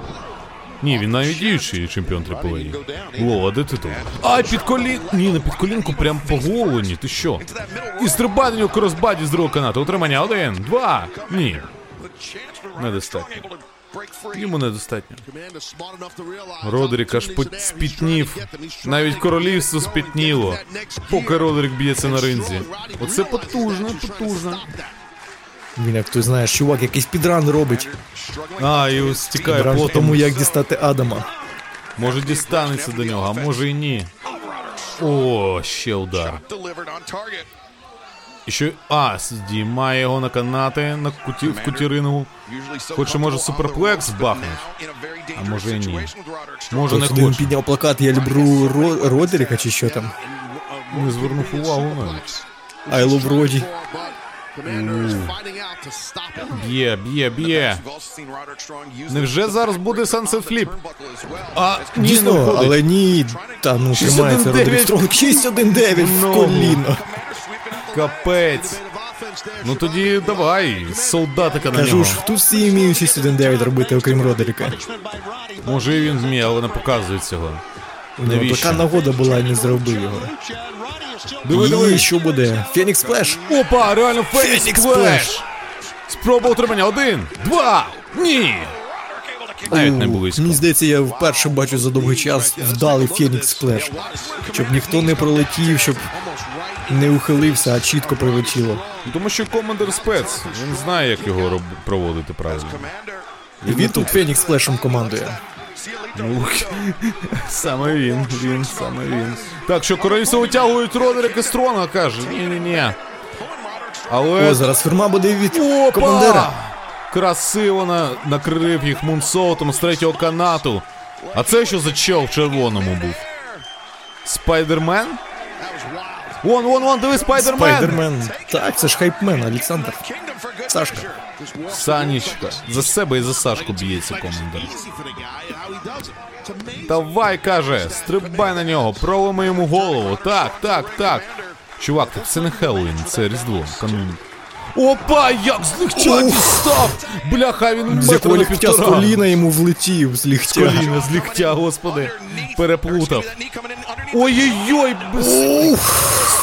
Ні, 0.83 0.99
він 0.99 1.11
навіть 1.11 1.39
діючий 1.39 1.89
чемпіон 1.89 2.23
AAA. 2.23 2.75
Лова, 3.21 3.51
де 3.51 3.65
ти 3.65 3.77
тут? 3.77 3.91
Ай, 4.23 4.43
під 4.43 4.63
колін... 4.63 5.01
Ні, 5.13 5.33
не 5.33 5.41
під 5.41 5.55
колінку, 5.55 5.93
прям 5.93 6.21
по 6.29 6.37
голені. 6.37 6.97
Ти 6.97 7.09
що? 7.09 7.41
І 8.03 8.09
стрибає 8.09 8.51
на 8.51 8.57
нього 8.57 8.69
кросбаді 8.69 9.27
з 9.27 9.31
другого 9.31 9.55
канату. 9.55 9.83
Утримання 9.83 10.23
один, 10.23 10.55
два. 10.55 11.07
Ні. 11.31 11.59
Недостатньо. 12.83 13.37
Йому 14.35 14.59
недостатньо. 14.59 15.17
Родерік 16.65 17.15
аж 17.15 17.31
спітнів. 17.59 18.37
Навіть 18.85 19.17
королівство 19.17 19.81
спітніло. 19.81 20.57
Поки 21.11 21.37
Родерік 21.37 21.73
б'ється 21.73 22.09
на 22.09 22.21
ринзі. 22.21 22.61
Оце 23.01 23.25
потужно, 23.25 23.91
потужно. 24.01 24.59
Він, 25.79 25.95
як 25.95 26.09
ти 26.09 26.23
знаєш, 26.23 26.59
чувак 26.59 26.83
якийсь 26.83 27.07
підран 27.07 27.51
робить. 27.51 27.89
А, 28.63 28.89
і 28.89 29.15
стікає 29.15 29.57
Підран 29.57 29.77
в 29.77 29.79
потом. 29.79 29.95
тому, 30.03 30.15
як 30.15 30.35
дістати 30.35 30.79
Адама. 30.83 31.25
Може 31.99 32.21
дістанеться 32.21 32.93
до 32.93 33.05
нього, 33.05 33.35
а 33.37 33.41
може 33.45 33.69
і 33.69 33.75
ні. 33.75 34.07
О, 35.03 35.61
ще 35.63 35.95
удар. 35.95 36.41
І 38.47 38.51
що. 38.51 38.69
А, 38.89 39.19
здіймає 39.19 40.01
його 40.01 40.21
на 40.21 40.29
канати 40.29 40.97
на 40.97 41.11
куті, 41.27 41.47
в 41.47 41.65
куті 41.65 41.87
рингу. 41.87 42.27
Хоче, 42.91 43.19
може, 43.19 43.39
суперплекс 43.39 44.11
бахнуть? 44.11 44.45
А 45.41 45.49
може 45.51 45.77
і 45.77 45.79
ні. 45.79 46.01
Може 46.73 46.97
не 46.99 47.05
один 47.07 47.27
хоче. 47.27 47.39
підняв 47.39 47.63
плакат 47.65 48.01
«Я 48.01 48.13
люблю 48.13 48.69
Ро- 48.69 49.09
Родеріка» 49.09 49.57
чи 49.57 49.71
що 49.71 49.91
там. 49.91 50.11
Не 50.97 51.11
звернув 51.11 51.45
увагу 51.53 51.97
навіть. 51.99 52.43
I 52.93 53.09
love 53.11 53.29
Роді. 53.29 53.63
Б'є, 56.67 56.97
б'є, 56.97 57.31
б'є. 57.31 57.79
Невже 59.11 59.49
зараз 59.49 59.77
буде 59.77 60.03
Sunset 60.03 60.49
Flip? 60.53 60.69
А, 61.55 61.79
ні, 61.97 62.03
не 62.03 62.09
Дійсно, 62.09 62.33
виходить. 62.33 62.63
але 62.65 62.83
ні. 62.83 63.27
Та 63.61 63.75
ну 63.75 63.91
6-1-9. 63.91 64.15
тримається 64.15 64.53
Родрік 64.53 64.81
Стронг. 64.81 65.03
6-1-9 65.05 66.05
в 66.05 66.35
коліно. 66.35 66.97
Капець. 67.95 68.81
Ну 69.65 69.75
тоді 69.75 70.23
давай, 70.27 70.87
солдатика 70.95 71.71
на 71.71 71.77
Кажу 71.77 71.97
нього. 71.97 72.05
ж, 72.05 72.11
тут 72.27 72.37
всі 72.39 72.71
вміють 72.71 73.03
6-1-9 73.03 73.65
робити, 73.65 73.97
окрім 73.97 74.23
Родеріка. 74.23 74.73
Може 75.67 75.97
і 75.97 76.01
він 76.01 76.19
вміє, 76.19 76.45
але 76.47 76.61
не 76.63 76.69
показує 76.69 77.19
цього. 77.19 77.51
Ну, 78.19 78.33
Навіщо? 78.35 78.63
така 78.63 78.77
нагода 78.77 79.13
була 79.13 79.39
і 79.39 79.43
не 79.43 79.55
зробив 79.55 80.03
його. 80.03 80.21
Диви, 81.45 81.69
диви. 81.69 81.99
що 81.99 82.19
буде? 82.19 82.65
Фенікс 82.75 83.01
Сплеш? 83.01 83.39
Опа, 83.51 83.95
реально 83.95 84.23
Фенікс 84.23 84.65
Фенікс 84.65 84.81
Сплеш! 84.81 85.43
Спроба 86.09 86.51
утримання. 86.51 86.85
Один, 86.85 87.27
два, 87.45 87.87
ні! 88.17 88.55
Навіть 89.71 89.95
не 89.95 90.07
У, 90.07 90.11
близько. 90.11 90.43
Мені 90.43 90.55
здається, 90.55 90.87
я 90.87 91.01
вперше 91.01 91.49
бачу 91.49 91.79
за 91.79 91.91
довгий 91.91 92.17
час 92.17 92.59
вдалий 92.59 93.07
Фенікс 93.07 93.49
Сплеш. 93.49 93.91
Щоб 94.53 94.73
ніхто 94.73 95.03
не 95.03 95.15
пролетів, 95.15 95.81
щоб 95.81 95.97
не 96.91 97.11
ухилився, 97.11 97.75
а 97.75 97.81
чітко 97.81 98.17
прилетіло. 98.17 98.79
Тому 99.13 99.29
що 99.29 99.47
командир 99.47 99.93
спец, 99.93 100.43
він 100.67 100.77
знає, 100.85 101.11
як 101.11 101.27
його 101.27 101.51
роб... 101.51 101.63
проводити 101.85 102.33
правильно. 102.33 102.71
І 103.67 103.71
він 103.71 103.89
тут 103.89 104.09
Фенікс 104.09 104.41
Сплешем 104.41 104.79
командує. 104.79 105.39
Ну, 106.16 106.47
саме 107.48 107.94
він, 107.94 108.27
він, 108.43 108.65
саме 108.65 109.05
він. 109.05 109.36
Так, 109.69 109.85
що 109.85 109.97
королівство 109.97 110.40
витягують 110.40 110.97
Родерика 110.97 111.43
Стронга, 111.43 111.86
каже. 111.86 112.20
Ні-ні-ні. 112.31 112.85
Але. 114.11 114.51
О, 114.51 114.55
зараз 114.55 114.82
фірма 114.82 115.09
буде 115.09 115.35
від 115.35 115.57
Опа! 115.57 115.90
командира. 115.90 116.52
Красиво 117.12 117.85
на... 117.85 118.11
накрив 118.27 118.85
їх 118.85 119.02
мунсоутом 119.02 119.73
з 119.73 119.78
третього 119.78 120.12
канату. 120.12 120.82
А 121.35 121.43
це 121.43 121.66
що 121.66 121.78
за 121.78 121.93
чел 121.93 122.24
в 122.24 122.31
червоному 122.31 122.94
був? 122.94 123.15
Спайдермен? 124.24 125.07
Вон, 126.43 126.65
вон, 126.65 126.82
вон, 126.82 127.01
диви, 127.01 127.19
спайдермен! 127.19 127.59
Спайдермен. 127.59 128.31
Так, 128.52 128.78
це 128.78 128.89
ж 128.89 128.98
hype 128.99 129.21
man, 129.21 129.43
Олександр. 129.43 129.93
Сашка. 130.69 130.98
Санічка. 131.73 132.51
За 132.69 132.83
себе 132.83 133.19
і 133.19 133.23
за 133.23 133.35
Сашку 133.35 133.73
б'ється 133.73 134.15
командир. 134.15 134.62
Давай, 136.89 137.39
каже, 137.39 137.87
стрибай 137.91 138.55
на 138.55 138.65
нього, 138.65 138.93
проломи 138.93 139.47
йому 139.47 139.67
голову. 139.67 140.19
Так, 140.25 140.53
так, 140.61 140.91
так. 140.99 141.23
Чувак, 141.81 142.09
так 142.15 142.27
це 142.29 142.41
не 142.41 142.51
Хеллоуін, 142.51 142.99
це 143.07 143.29
Різдво. 143.29 143.65
Канун. 143.81 144.15
Опа, 144.77 145.31
як 145.31 145.61
з 145.65 145.81
легтя 145.81 146.23
дістав! 146.23 146.91
Бляха, 147.33 147.75
він 147.75 148.03
З 148.03 148.07
метр 148.09 148.12
якого 148.12 148.37
на 148.37 148.43
ліктя 148.43 148.57
з 148.73 148.77
півтора. 148.77 148.97
коліна 148.97 149.27
йому 149.27 149.51
влетів, 149.51 150.17
з 150.17 150.21
З 150.21 150.27
ліктя. 150.27 150.61
коліна, 150.61 151.01
з 151.01 151.15
ліктя, 151.15 151.53
господи. 151.53 152.11
Переплутав. 152.57 153.25
Ой-ой-ой, 154.15 154.97
без... 155.15 155.27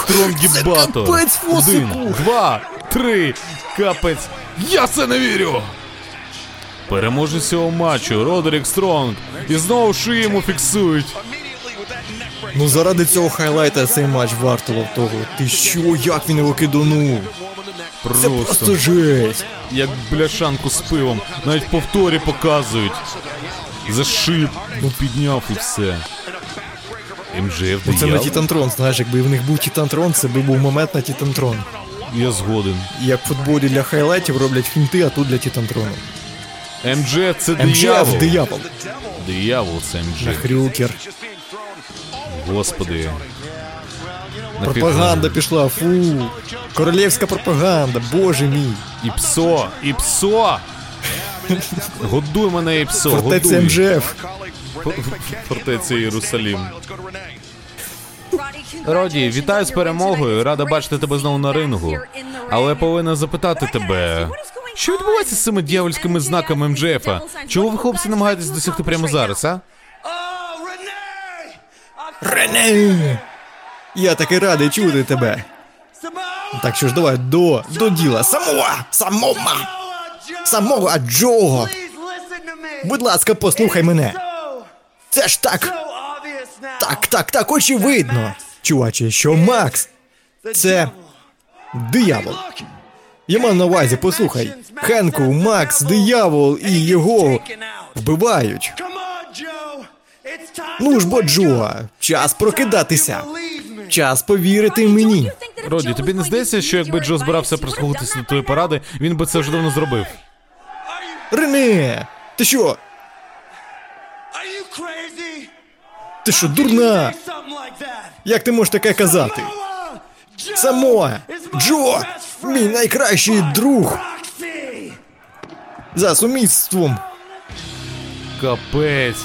Стронгібатор. 0.03 1.05
капець 1.05 1.39
Один, 1.47 1.87
фосику. 1.89 2.13
два, 2.23 2.61
три, 2.91 3.33
капець. 3.77 4.27
Я 4.69 4.87
це 4.87 5.07
не 5.07 5.19
вірю. 5.19 5.61
Переможець 6.89 7.47
цього 7.49 7.71
матчу, 7.71 8.23
Родерік 8.23 8.67
Стронг. 8.67 9.13
І 9.49 9.55
знову 9.55 9.93
шиї 9.93 10.21
йому 10.23 10.41
фіксують. 10.41 11.15
Ну 12.55 12.67
заради 12.67 13.05
цього 13.05 13.29
хайлайта 13.29 13.85
цей 13.87 14.05
матч 14.05 14.31
вартував 14.41 14.87
того. 14.95 15.11
Ти 15.37 15.47
що, 15.47 15.79
як 16.03 16.29
він 16.29 16.37
його 16.37 16.53
киданув? 16.53 17.19
Це 17.23 18.09
Просто 18.09 18.29
просто 18.29 18.75
жесть. 18.75 19.45
як 19.71 19.89
бляшанку 20.11 20.69
з 20.69 20.81
пивом. 20.81 21.21
Навіть 21.45 21.63
в 21.63 21.71
повторі 21.71 22.19
показують. 22.25 22.91
Зашиб, 23.89 24.49
ну 24.81 24.91
підняв 24.99 25.43
і 25.49 25.53
все. 25.53 25.97
МЖФ 27.41 27.61
Ну, 27.61 27.79
Це 27.85 27.91
на 27.91 27.95
диявол? 27.95 28.23
Титантрон, 28.23 28.69
знаєш, 28.69 28.99
якби 28.99 29.21
в 29.21 29.29
них 29.29 29.43
був 29.43 29.57
Титантрон, 29.59 30.13
це 30.13 30.27
би 30.27 30.39
був 30.39 30.57
момент 30.57 30.95
на 30.95 31.01
Титантрон. 31.01 31.57
Я 32.15 32.31
згоден. 32.31 32.75
Як 33.01 33.25
в 33.25 33.27
футболі 33.27 33.69
для 33.69 33.83
хайлайтів 33.83 34.37
роблять 34.37 34.65
фінти, 34.65 35.01
а 35.03 35.09
тут 35.09 35.27
для 35.27 35.37
Титантрону. 35.37 35.91
МЖФ 36.85 37.35
це 37.39 37.55
диявол. 37.55 38.17
диявол. 38.17 38.59
Диявол 39.27 39.81
це 39.81 39.97
МЖФ. 40.01 40.37
Хрюкер. 40.41 40.89
Господи. 42.47 43.09
Пропаганда 44.63 45.29
пішла, 45.29 45.67
фу. 45.67 46.25
Королівська 46.73 47.27
пропаганда, 47.27 48.01
боже 48.11 48.45
мій. 48.45 48.73
І 49.03 49.09
псо, 49.17 49.67
і 49.83 49.93
псо. 49.93 50.57
Годуй 52.01 52.51
мене, 52.51 52.79
і 52.81 52.85
псо, 52.85 53.09
Фортеця 53.09 53.55
годуй. 53.55 53.65
МЖФ. 53.65 54.13
Фортеця 55.47 55.95
Єрусалім. 55.95 56.59
Роді, 58.85 59.29
вітаю 59.29 59.65
з 59.65 59.71
перемогою. 59.71 60.43
Рада 60.43 60.65
бачити 60.65 60.97
тебе 60.97 61.19
знову 61.19 61.37
на 61.37 61.53
рингу. 61.53 61.97
Але 62.49 62.75
повинна 62.75 63.15
запитати 63.15 63.69
тебе. 63.73 64.27
Що 64.75 64.93
відбувається 64.93 65.35
з 65.35 65.43
цими 65.43 65.61
дьявольськими 65.61 66.19
знаками 66.19 66.67
МЖФа? 66.69 67.21
Чого 67.47 67.69
ви, 67.69 67.77
хлопці, 67.77 68.09
намагаєтесь 68.09 68.49
досягти 68.49 68.83
прямо 68.83 69.07
зараз, 69.07 69.45
а? 69.45 69.59
Рене! 72.21 73.19
Я 73.95 74.15
таки 74.15 74.39
радий 74.39 74.69
чути 74.69 75.03
тебе. 75.03 75.43
Так 76.63 76.75
що 76.75 76.87
ж 76.87 76.93
давай 76.93 77.17
до, 77.17 77.63
до 77.69 77.89
діла. 77.89 78.23
Самоа! 78.23 78.75
Самома! 78.91 79.67
Самого 80.45 80.97
Джого! 80.97 81.67
Будь 82.83 83.01
ласка, 83.01 83.35
послухай 83.35 83.83
мене. 83.83 84.13
Це 85.09 85.27
ж 85.27 85.41
так. 85.41 85.73
Так, 86.79 87.07
так, 87.07 87.31
так, 87.31 87.51
очевидно. 87.51 88.35
Чуваче, 88.67 89.11
що 89.11 89.33
Макс 89.33 89.89
це 90.53 90.89
диявол. 91.73 92.35
Я 93.27 93.39
мав 93.39 93.55
на 93.55 93.65
увазі, 93.65 93.97
послухай. 94.01 94.53
Хенку, 94.75 95.21
Макс, 95.21 95.81
диявол 95.81 96.59
і 96.61 96.85
його 96.85 97.39
вбивають. 97.95 98.73
Ну 100.79 100.99
ж 100.99 101.07
бо, 101.07 101.21
Джо, 101.21 101.71
час 101.99 102.33
прокидатися. 102.33 103.21
Час 103.89 104.21
повірити 104.21 104.87
мені. 104.87 105.31
Роді, 105.67 105.93
тобі 105.93 106.13
не 106.13 106.23
здається, 106.23 106.61
що 106.61 106.77
якби 106.77 106.99
Джо 106.99 107.17
збирався 107.17 107.57
прислухатися 107.57 108.15
до 108.19 108.23
твоєї 108.23 108.45
поради, 108.47 108.81
він 109.01 109.17
би 109.17 109.25
це 109.25 109.39
вже 109.39 109.51
давно 109.51 109.71
зробив. 109.71 110.05
Рене, 111.31 112.07
ти 112.35 112.45
що? 112.45 112.77
Ти 116.25 116.31
що, 116.31 116.47
дурна? 116.47 117.13
Як 118.27 118.43
ти 118.43 118.51
можеш 118.51 118.71
таке 118.71 118.93
казати? 118.93 119.41
Самоа, 120.55 121.11
Джо, 121.55 122.01
мій 122.43 122.61
найкращий 122.65 123.43
друг. 123.55 123.97
За 125.95 126.15
сумісством. 126.15 126.97
Капець. 128.41 129.23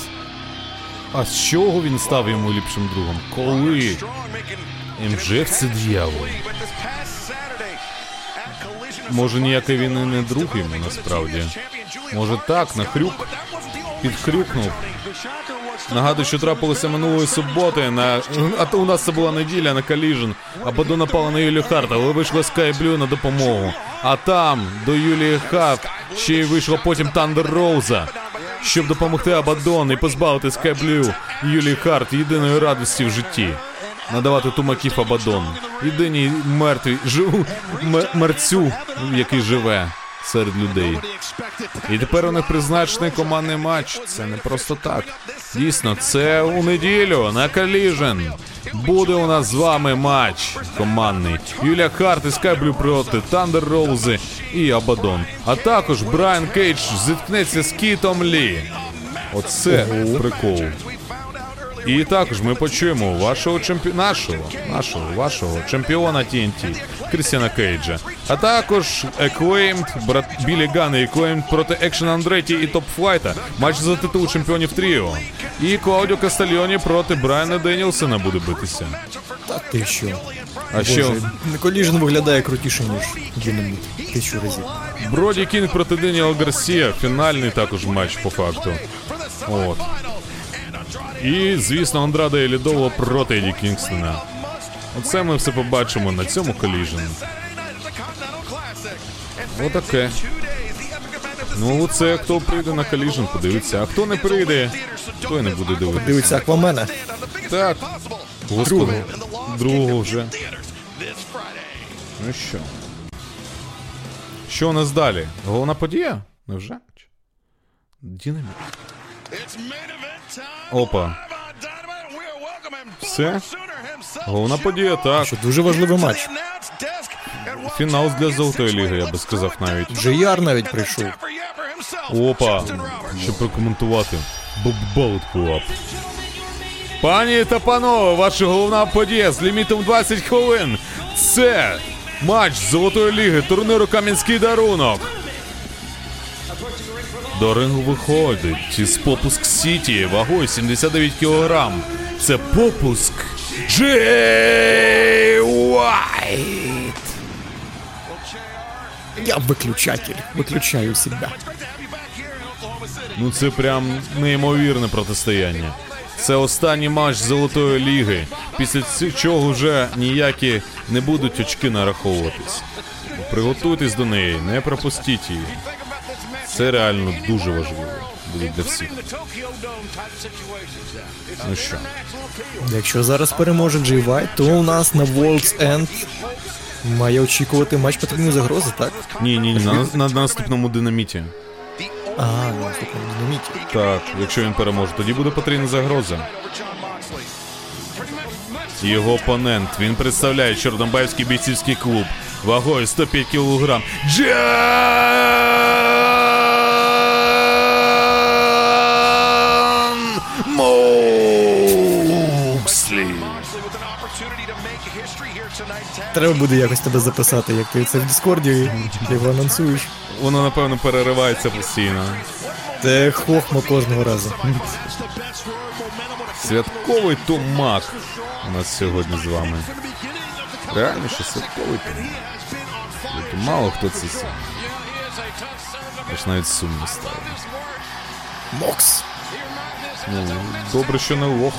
А 1.12 1.24
з 1.24 1.48
чого 1.48 1.82
він 1.82 1.98
став 1.98 2.28
йому 2.28 2.52
ліпшим 2.52 2.90
другом? 2.94 3.20
Коли? 3.34 3.96
МЖФ 5.10 5.50
це 5.50 5.66
дьявол. 5.66 6.26
Може 9.10 9.40
ніякий 9.40 9.78
він 9.78 9.98
і 9.98 10.06
не 10.06 10.22
друг 10.22 10.58
йому 10.58 10.76
насправді. 10.84 11.44
Може 12.14 12.38
так, 12.48 12.76
нахрюк. 12.76 13.28
Підхрюкнув. 14.02 14.72
Нагадую, 15.94 16.26
що 16.26 16.38
трапилося 16.38 16.88
минулої 16.88 17.26
суботи 17.26 17.90
на. 17.90 18.20
А 18.58 18.64
то 18.64 18.78
у 18.78 18.84
нас 18.84 19.02
це 19.02 19.12
була 19.12 19.32
неділя 19.32 19.74
на 19.74 19.80
Collision. 19.80 20.34
Абадо 20.64 20.96
напала 20.96 21.30
на 21.30 21.38
Юлію 21.40 21.64
Харт, 21.68 21.88
але 21.92 22.12
вийшла 22.12 22.42
Скай 22.42 22.72
Блю 22.72 22.98
на 22.98 23.06
допомогу. 23.06 23.72
А 24.02 24.16
там 24.16 24.66
до 24.86 24.92
Юлії 24.94 25.40
Харт 25.50 25.88
ще 26.16 26.34
й 26.34 26.44
вийшла 26.44 26.78
потім 26.84 27.08
Тандер 27.08 27.46
Роуза. 27.46 28.08
Щоб 28.62 28.86
допомогти 28.86 29.30
Абадон 29.32 29.92
і 29.92 29.96
позбавити 29.96 30.50
Скай 30.50 30.74
Блю 30.74 31.14
Юлії 31.44 31.74
Харт 31.76 32.12
єдиної 32.12 32.58
радості 32.58 33.04
в 33.04 33.10
житті. 33.10 33.48
Надавати 34.12 34.50
тумаків 34.50 34.92
Абадон. 35.00 35.46
Єдиній 35.84 36.32
мертвій 36.46 36.96
живу 37.06 37.44
м- 37.82 38.02
мерцю, 38.14 38.72
який 39.14 39.40
живе 39.40 39.92
серед 40.24 40.56
людей. 40.56 40.98
І 41.90 41.98
тепер 41.98 42.26
у 42.26 42.32
них 42.32 42.46
призначений 42.46 43.10
командний 43.10 43.56
матч. 43.56 44.00
Це 44.06 44.26
не 44.26 44.36
просто 44.36 44.78
так. 44.82 45.04
Дійсно, 45.54 45.96
це 46.00 46.42
у 46.42 46.62
неділю 46.62 47.32
на 47.32 47.48
Collision. 47.48 48.32
Буде 48.74 49.12
у 49.14 49.26
нас 49.26 49.46
з 49.46 49.54
вами 49.54 49.94
матч 49.94 50.56
командний. 50.78 51.36
Юлія 51.62 51.88
Харт 51.88 52.24
і 52.24 52.30
Скай 52.30 52.52
Блю 52.52 52.74
проти 52.74 53.20
Тандер 53.30 53.64
Рози 53.64 54.18
і 54.54 54.70
Абадон. 54.70 55.24
А 55.46 55.56
також 55.56 56.02
Брайан 56.02 56.46
Кейдж 56.46 56.80
зіткнеться 57.06 57.62
з 57.62 57.72
Кітом 57.72 58.24
Лі. 58.24 58.70
Оце 59.32 59.86
прикол. 60.18 60.62
І 61.86 62.04
також 62.04 62.40
ми 62.40 62.54
почуємо 62.54 63.18
вашого 63.18 63.60
чемпі... 63.60 63.92
нашого, 63.92 64.38
нашого, 64.70 65.12
вашого 65.14 65.58
чемпіона 65.70 66.18
TNT 66.18 66.76
Крістіана 67.10 67.48
Кейджа. 67.48 67.98
А 68.28 68.36
також 68.36 69.04
Acclaimed, 69.20 70.06
брат 70.06 70.24
Білі 70.46 70.70
Ган 70.74 70.94
і 70.94 71.06
Acclaimed 71.06 71.50
проти 71.50 71.76
Екшен 71.80 72.08
Андреті 72.08 72.54
і 72.54 72.66
Топ 72.66 72.84
Флайта. 72.96 73.34
Матч 73.58 73.76
за 73.76 73.96
титул 73.96 74.28
чемпіонів 74.28 74.72
Тріо. 74.72 75.16
І 75.62 75.76
Клаудіо 75.78 76.16
Кастальйоні 76.16 76.78
проти 76.78 77.14
Брайана 77.14 77.58
Денілсона 77.58 78.18
буде 78.18 78.38
битися. 78.48 78.86
Та 79.48 79.58
ти 79.58 79.84
що? 79.84 80.06
А 80.74 80.84
ще 80.84 81.02
Боже, 81.02 81.20
Коліжн 81.60 81.96
виглядає 81.96 82.42
крутіше, 82.42 82.82
ніж 82.82 83.24
Дінаміт. 83.36 83.96
Тисячу 84.12 84.40
разів. 84.44 84.64
Броді 85.10 85.46
Кінг 85.46 85.72
проти 85.72 85.96
Деніела 85.96 86.34
Гарсія. 86.34 86.92
Фінальний 87.00 87.50
також 87.50 87.86
матч 87.86 88.16
по 88.16 88.30
факту. 88.30 88.72
От. 89.48 89.78
І, 91.22 91.56
звісно, 91.56 92.02
Андрада 92.04 92.36
Елідово 92.38 92.92
проти 92.96 93.38
Еді 93.38 93.54
Кінгстона. 93.60 94.22
Оце 94.98 95.22
ми 95.22 95.36
все 95.36 95.52
побачимо 95.52 96.12
на 96.12 96.24
цьому 96.24 96.54
коліжені. 96.54 97.02
Отаке. 99.64 100.10
Ну, 101.56 101.88
це 101.88 102.18
хто 102.18 102.40
прийде 102.40 102.74
на 102.74 102.84
коліжен, 102.84 103.26
подивиться. 103.32 103.82
А 103.82 103.86
хто 103.86 104.06
не 104.06 104.16
прийде, 104.16 104.70
той 105.20 105.42
не 105.42 105.50
буде 105.50 105.76
дивитися. 105.76 106.06
Дивиться 106.06 106.36
Аквамена. 106.36 106.86
Так. 107.50 107.76
Господи. 108.50 109.04
Другого 109.58 110.00
вже. 110.00 110.26
Ну 112.26 112.32
що? 112.32 112.58
Що 114.50 114.70
у 114.70 114.72
нас 114.72 114.90
далі? 114.90 115.28
Головна 115.46 115.74
подія? 115.74 116.22
Невже? 116.46 116.76
Дінаміт. 118.02 118.46
Опа. 120.72 121.16
Все? 123.02 123.40
Головна 124.26 124.56
подія, 124.58 124.96
так. 124.96 125.26
Що 125.26 125.36
дуже 125.42 125.62
важливий 125.62 125.98
матч. 125.98 126.28
Фінал 127.76 128.10
для 128.18 128.30
Золотої 128.30 128.72
Ліги, 128.72 128.96
я 128.96 129.06
би 129.06 129.18
сказав 129.18 129.56
навіть. 129.60 129.92
Джеяр 129.92 130.40
навіть 130.40 130.70
прийшов. 130.70 131.04
Опа. 132.10 132.64
Щоб 133.22 133.38
прокоментувати. 133.38 134.16
Bullet 134.64 135.22
Club. 135.32 135.62
Пані 137.02 137.44
та 137.44 137.58
панове, 137.58 138.14
ваша 138.14 138.46
головна 138.46 138.86
подія 138.86 139.32
з 139.32 139.42
лімітом 139.42 139.82
20 139.82 140.20
хвилин. 140.20 140.78
Це 141.16 141.78
матч 142.22 142.54
Золотої 142.54 143.12
Ліги, 143.12 143.42
турниру 143.42 143.86
Кам'янський 143.86 144.38
дарунок. 144.38 145.00
До 147.42 147.54
рингу 147.54 147.80
виходить 147.80 148.78
із 148.78 148.98
Попуск-Сіті 148.98 150.04
вагою 150.06 150.48
79 150.48 151.12
кг. 151.20 151.72
Це 152.20 152.38
Попуск 152.38 153.12
Джей 153.68 155.40
Уайт. 155.40 156.94
Я 159.26 159.36
виключатель. 159.36 160.14
Виключаю 160.34 160.94
себе. 160.94 161.28
Ну 163.18 163.30
це 163.30 163.50
прям 163.50 164.00
неймовірне 164.20 164.88
протистояння. 164.88 165.74
Це 166.16 166.34
останній 166.34 166.88
матч 166.88 167.16
Золотої 167.16 167.84
Ліги. 167.84 168.26
Після 168.58 168.82
чого 169.10 169.50
вже 169.50 169.88
ніякі 169.96 170.62
не 170.88 171.00
будуть 171.00 171.40
очки 171.40 171.70
нараховуватись. 171.70 172.62
Приготуйтесь 173.30 173.94
до 173.94 174.04
неї, 174.04 174.36
не 174.46 174.60
пропустіть 174.60 175.30
її. 175.30 175.46
Це 176.56 176.70
реально 176.70 177.14
дуже 177.28 177.50
важливо 177.50 177.92
буде 178.32 178.52
для 178.56 178.62
всіх. 178.62 178.88
Ну 181.48 181.56
що, 181.56 181.76
Якщо 182.74 183.02
зараз 183.02 183.32
переможе 183.32 183.78
Джей 183.78 184.00
Вайт, 184.00 184.28
то 184.36 184.44
у 184.44 184.62
нас 184.62 184.94
на 184.94 185.04
World's 185.04 185.58
End 185.58 185.88
має 186.98 187.20
очікувати 187.20 187.76
матч 187.76 187.96
потрібної 187.96 188.32
загрози, 188.32 188.72
так? 188.78 188.92
ні, 189.20 189.38
ні, 189.38 189.54
ні, 189.54 189.64
на, 189.94 190.08
на 190.08 190.08
наступному 190.08 190.68
динаміті. 190.68 191.22
А, 192.18 192.22
на 192.26 192.68
наступному 192.68 193.06
динаміті. 193.18 193.50
Так, 193.72 194.02
якщо 194.20 194.42
він 194.42 194.52
переможе, 194.54 194.92
тоді 194.96 195.12
буде 195.12 195.30
потрібна 195.30 195.66
загроза. 195.66 196.26
Його 198.82 199.12
опонент. 199.12 199.68
Він 199.80 199.94
представляє 199.94 200.54
Чорнобаївський 200.54 201.24
бійцівський 201.24 201.74
клуб 201.74 202.04
вагою 202.44 202.86
105 202.86 203.26
кг. 203.26 203.80
Джан 204.08 205.41
Треба 216.14 216.34
буде 216.34 216.56
якось 216.56 216.80
тебе 216.80 217.00
записати, 217.00 217.54
як 217.54 217.66
ти 217.66 217.84
це 217.84 217.98
в 217.98 218.06
Діскорді 218.06 218.70
його 219.10 219.30
анонсуєш. 219.30 219.80
Воно, 220.20 220.42
напевно, 220.42 220.78
переривається 220.78 221.50
постійно. 221.50 222.04
Це 222.82 223.10
хохма 223.10 223.60
кожного 223.60 224.04
разу. 224.04 224.32
Святковий 226.40 227.16
тумак 227.26 227.94
у 228.48 228.50
нас 228.50 228.76
сьогодні 228.76 229.18
з 229.18 229.26
вами. 229.26 229.58
Реально, 230.74 231.08
що 231.08 231.24
святковий 231.24 231.78
тумак. 231.78 232.10
Мало 233.34 233.70
хто 233.70 233.88
це 233.88 234.08
сам. 234.08 234.30
Аж 236.14 236.26
навіть 236.26 236.46
сумно 236.48 236.86
стало. 236.86 237.16
Мокс. 238.60 239.04
Ну, 240.12 240.26
добре, 240.72 240.98
що 240.98 241.16
не 241.16 241.26
лох. 241.26 241.54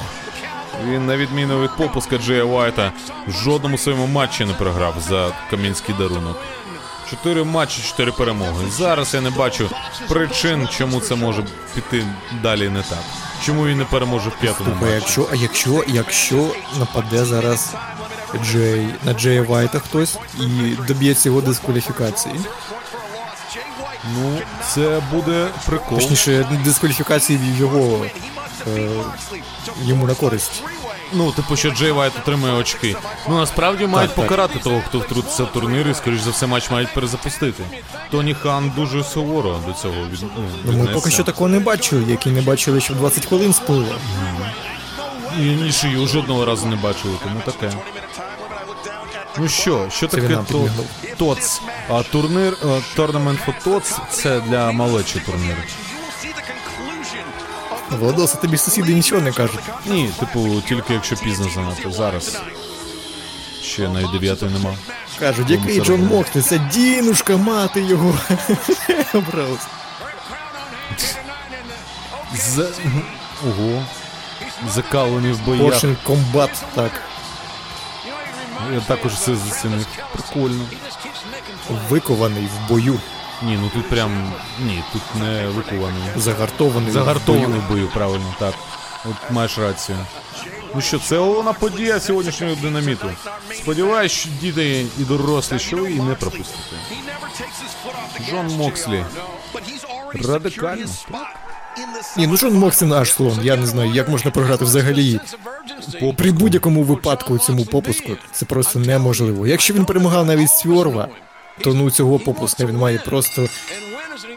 Він, 0.85 1.05
на 1.05 1.17
відміну 1.17 1.61
від 1.61 1.77
попуска 1.77 2.17
Джея 2.17 2.43
Уайта, 2.43 2.91
в 3.27 3.31
жодному 3.31 3.77
своєму 3.77 4.07
матчі 4.07 4.45
не 4.45 4.53
програв 4.53 4.95
за 5.09 5.31
кам'янський 5.49 5.95
дарунок. 5.95 6.37
Чотири 7.09 7.43
матчі, 7.43 7.81
чотири 7.81 8.11
перемоги. 8.11 8.65
Зараз 8.69 9.13
я 9.13 9.21
не 9.21 9.29
бачу 9.29 9.69
причин, 10.07 10.67
чому 10.77 10.99
це 10.99 11.15
може 11.15 11.45
піти 11.75 12.05
далі 12.41 12.69
не 12.69 12.81
так. 12.81 13.03
Чому 13.45 13.65
він 13.65 13.77
не 13.77 13.85
переможе 13.85 14.29
в 14.29 14.39
п'ятому 14.39 14.75
матчі. 14.81 14.93
якщо, 14.93 15.27
а 15.31 15.35
якщо, 15.35 15.83
якщо 15.87 16.47
нападе 16.79 17.25
зараз 17.25 17.73
Джей 18.43 18.87
на 19.03 19.13
Джея 19.13 19.43
Вайта 19.43 19.79
хтось 19.79 20.17
і 20.39 20.75
доб'ється 20.87 21.29
його 21.29 21.41
дискваліфікації. 21.41 22.35
Ну, 24.13 24.37
це 24.73 25.01
буде 25.11 25.47
прикол. 25.65 25.99
Точніше, 25.99 26.59
дискваліфікації 26.63 27.39
його 27.57 28.05
е, 28.67 28.89
йому 29.85 30.07
на 30.07 30.13
користь. 30.13 30.63
Ну, 31.13 31.31
типу, 31.31 31.55
що 31.55 31.71
Джей 31.71 31.91
Вайт 31.91 32.13
отримує 32.21 32.53
очки. 32.53 32.95
Ну 33.29 33.37
насправді 33.37 33.87
мають 33.87 34.15
так. 34.15 34.23
покарати 34.23 34.59
того, 34.59 34.81
хто 34.87 34.99
втрутиться 34.99 35.43
в 35.43 35.51
турнір, 35.51 35.87
і 35.87 35.93
скоріш 35.93 36.21
за 36.21 36.29
все 36.29 36.47
матч 36.47 36.71
мають 36.71 36.93
перезапустити. 36.93 37.63
Тоні 38.11 38.33
Хан 38.33 38.71
дуже 38.75 39.03
суворо 39.03 39.59
до 39.67 39.73
цього 39.73 39.95
від, 40.11 40.19
ну, 40.21 40.43
Ну, 40.65 40.77
ми 40.77 40.87
поки 40.87 41.11
що 41.11 41.23
такого 41.23 41.49
не 41.49 41.59
бачили, 41.59 42.03
як 42.11 42.27
і 42.27 42.29
не 42.29 42.41
бачили, 42.41 42.81
що 42.81 42.93
20 42.93 43.25
хвилин 43.25 43.53
сплило. 43.53 43.95
І 45.39 45.87
його 45.87 46.07
жодного 46.07 46.45
разу 46.45 46.67
не 46.67 46.75
бачили, 46.75 47.13
тому 47.23 47.41
таке. 47.45 47.75
Ну 49.37 49.47
що, 49.47 49.87
що 49.89 50.07
Це 50.07 50.17
таке 50.17 50.37
то. 50.51 50.69
ТОЦ? 51.17 51.61
А 51.89 52.03
турнир 52.03 52.57
а, 52.61 52.65
Tournament 52.99 53.37
for 53.45 53.63
ТОЦ 53.63 53.93
це 54.11 54.41
для 54.41 54.71
малечі 54.71 55.19
турнір. 55.25 55.55
Владоса, 57.95 58.37
тобі 58.37 58.57
сусіди 58.57 58.93
нічого 58.93 59.21
не 59.21 59.31
кажуть. 59.31 59.59
Ні, 59.85 60.09
типу, 60.19 60.61
тільки 60.67 60.93
якщо 60.93 61.15
пізно 61.15 61.49
занадто. 61.55 61.91
Зараз. 61.91 62.41
Ще 63.61 63.89
навіть 63.89 64.11
дев'ятої 64.11 64.51
нема. 64.51 64.75
Кажуть, 65.19 65.49
який 65.49 65.79
це 65.79 65.85
Джон 65.85 65.95
робимо. 66.01 66.15
Моксли, 66.15 66.41
це 66.41 66.59
дінушка, 66.59 67.37
мати 67.37 67.81
його. 67.81 68.17
За... 72.35 72.67
Ого. 73.47 73.85
Закалені 74.73 75.31
в 75.31 75.45
боях. 75.45 75.61
Поршень 75.61 75.97
комбат, 76.03 76.63
так. 76.75 76.91
Я 78.73 78.79
також 78.79 79.19
це 79.19 79.35
зацінив. 79.35 79.85
Прикольно. 80.13 80.65
Викований 81.89 82.45
в 82.45 82.69
бою, 82.69 82.99
Ні, 83.45 83.59
ну 83.61 83.69
тут 83.73 83.89
прям. 83.89 84.33
Ні, 84.65 84.83
тут 84.93 85.01
не 85.21 85.47
викований. 85.47 86.01
загартований. 86.15 86.91
Загартований 86.91 87.47
бою. 87.47 87.61
в 87.61 87.69
бою, 87.69 87.89
правильно, 87.93 88.35
так. 88.39 88.53
От 89.05 89.31
маєш 89.31 89.57
рацію. 89.57 89.97
Ну 90.75 90.81
що, 90.81 90.99
це 90.99 91.17
головна 91.17 91.53
подія 91.53 91.99
сьогоднішнього 91.99 92.55
динаміту. 92.61 93.09
Сподіваюсь, 93.53 94.11
що 94.11 94.29
діти 94.41 94.85
і 94.99 95.03
дорослі, 95.03 95.59
що 95.59 95.77
ви 95.77 95.89
її 95.89 96.01
не 96.01 96.13
пропустите. 96.13 96.75
Джон 98.29 98.47
Мокслі. 98.47 99.05
Радикально. 100.27 100.85
Ні, 102.17 102.27
ну 102.27 102.37
Джон 102.37 102.53
Мокслі 102.53 102.85
наш 102.85 103.13
слон. 103.13 103.39
Я 103.43 103.55
не 103.55 103.65
знаю, 103.65 103.91
як 103.91 104.09
можна 104.09 104.31
програти 104.31 104.65
взагалі. 104.65 105.19
При 106.17 106.31
будь-якому 106.31 106.83
випадку 106.83 107.33
у 107.33 107.37
цьому 107.37 107.65
попуску 107.65 108.11
це 108.31 108.45
просто 108.45 108.79
неможливо. 108.79 109.47
Якщо 109.47 109.73
він 109.73 109.85
перемагав 109.85 110.25
навіть 110.25 110.49
Сьорва, 110.49 111.07
то 111.61 111.73
ну 111.73 111.91
цього 111.91 112.19
попуска 112.19 112.65
він 112.65 112.77
має 112.77 112.99
просто 112.99 113.47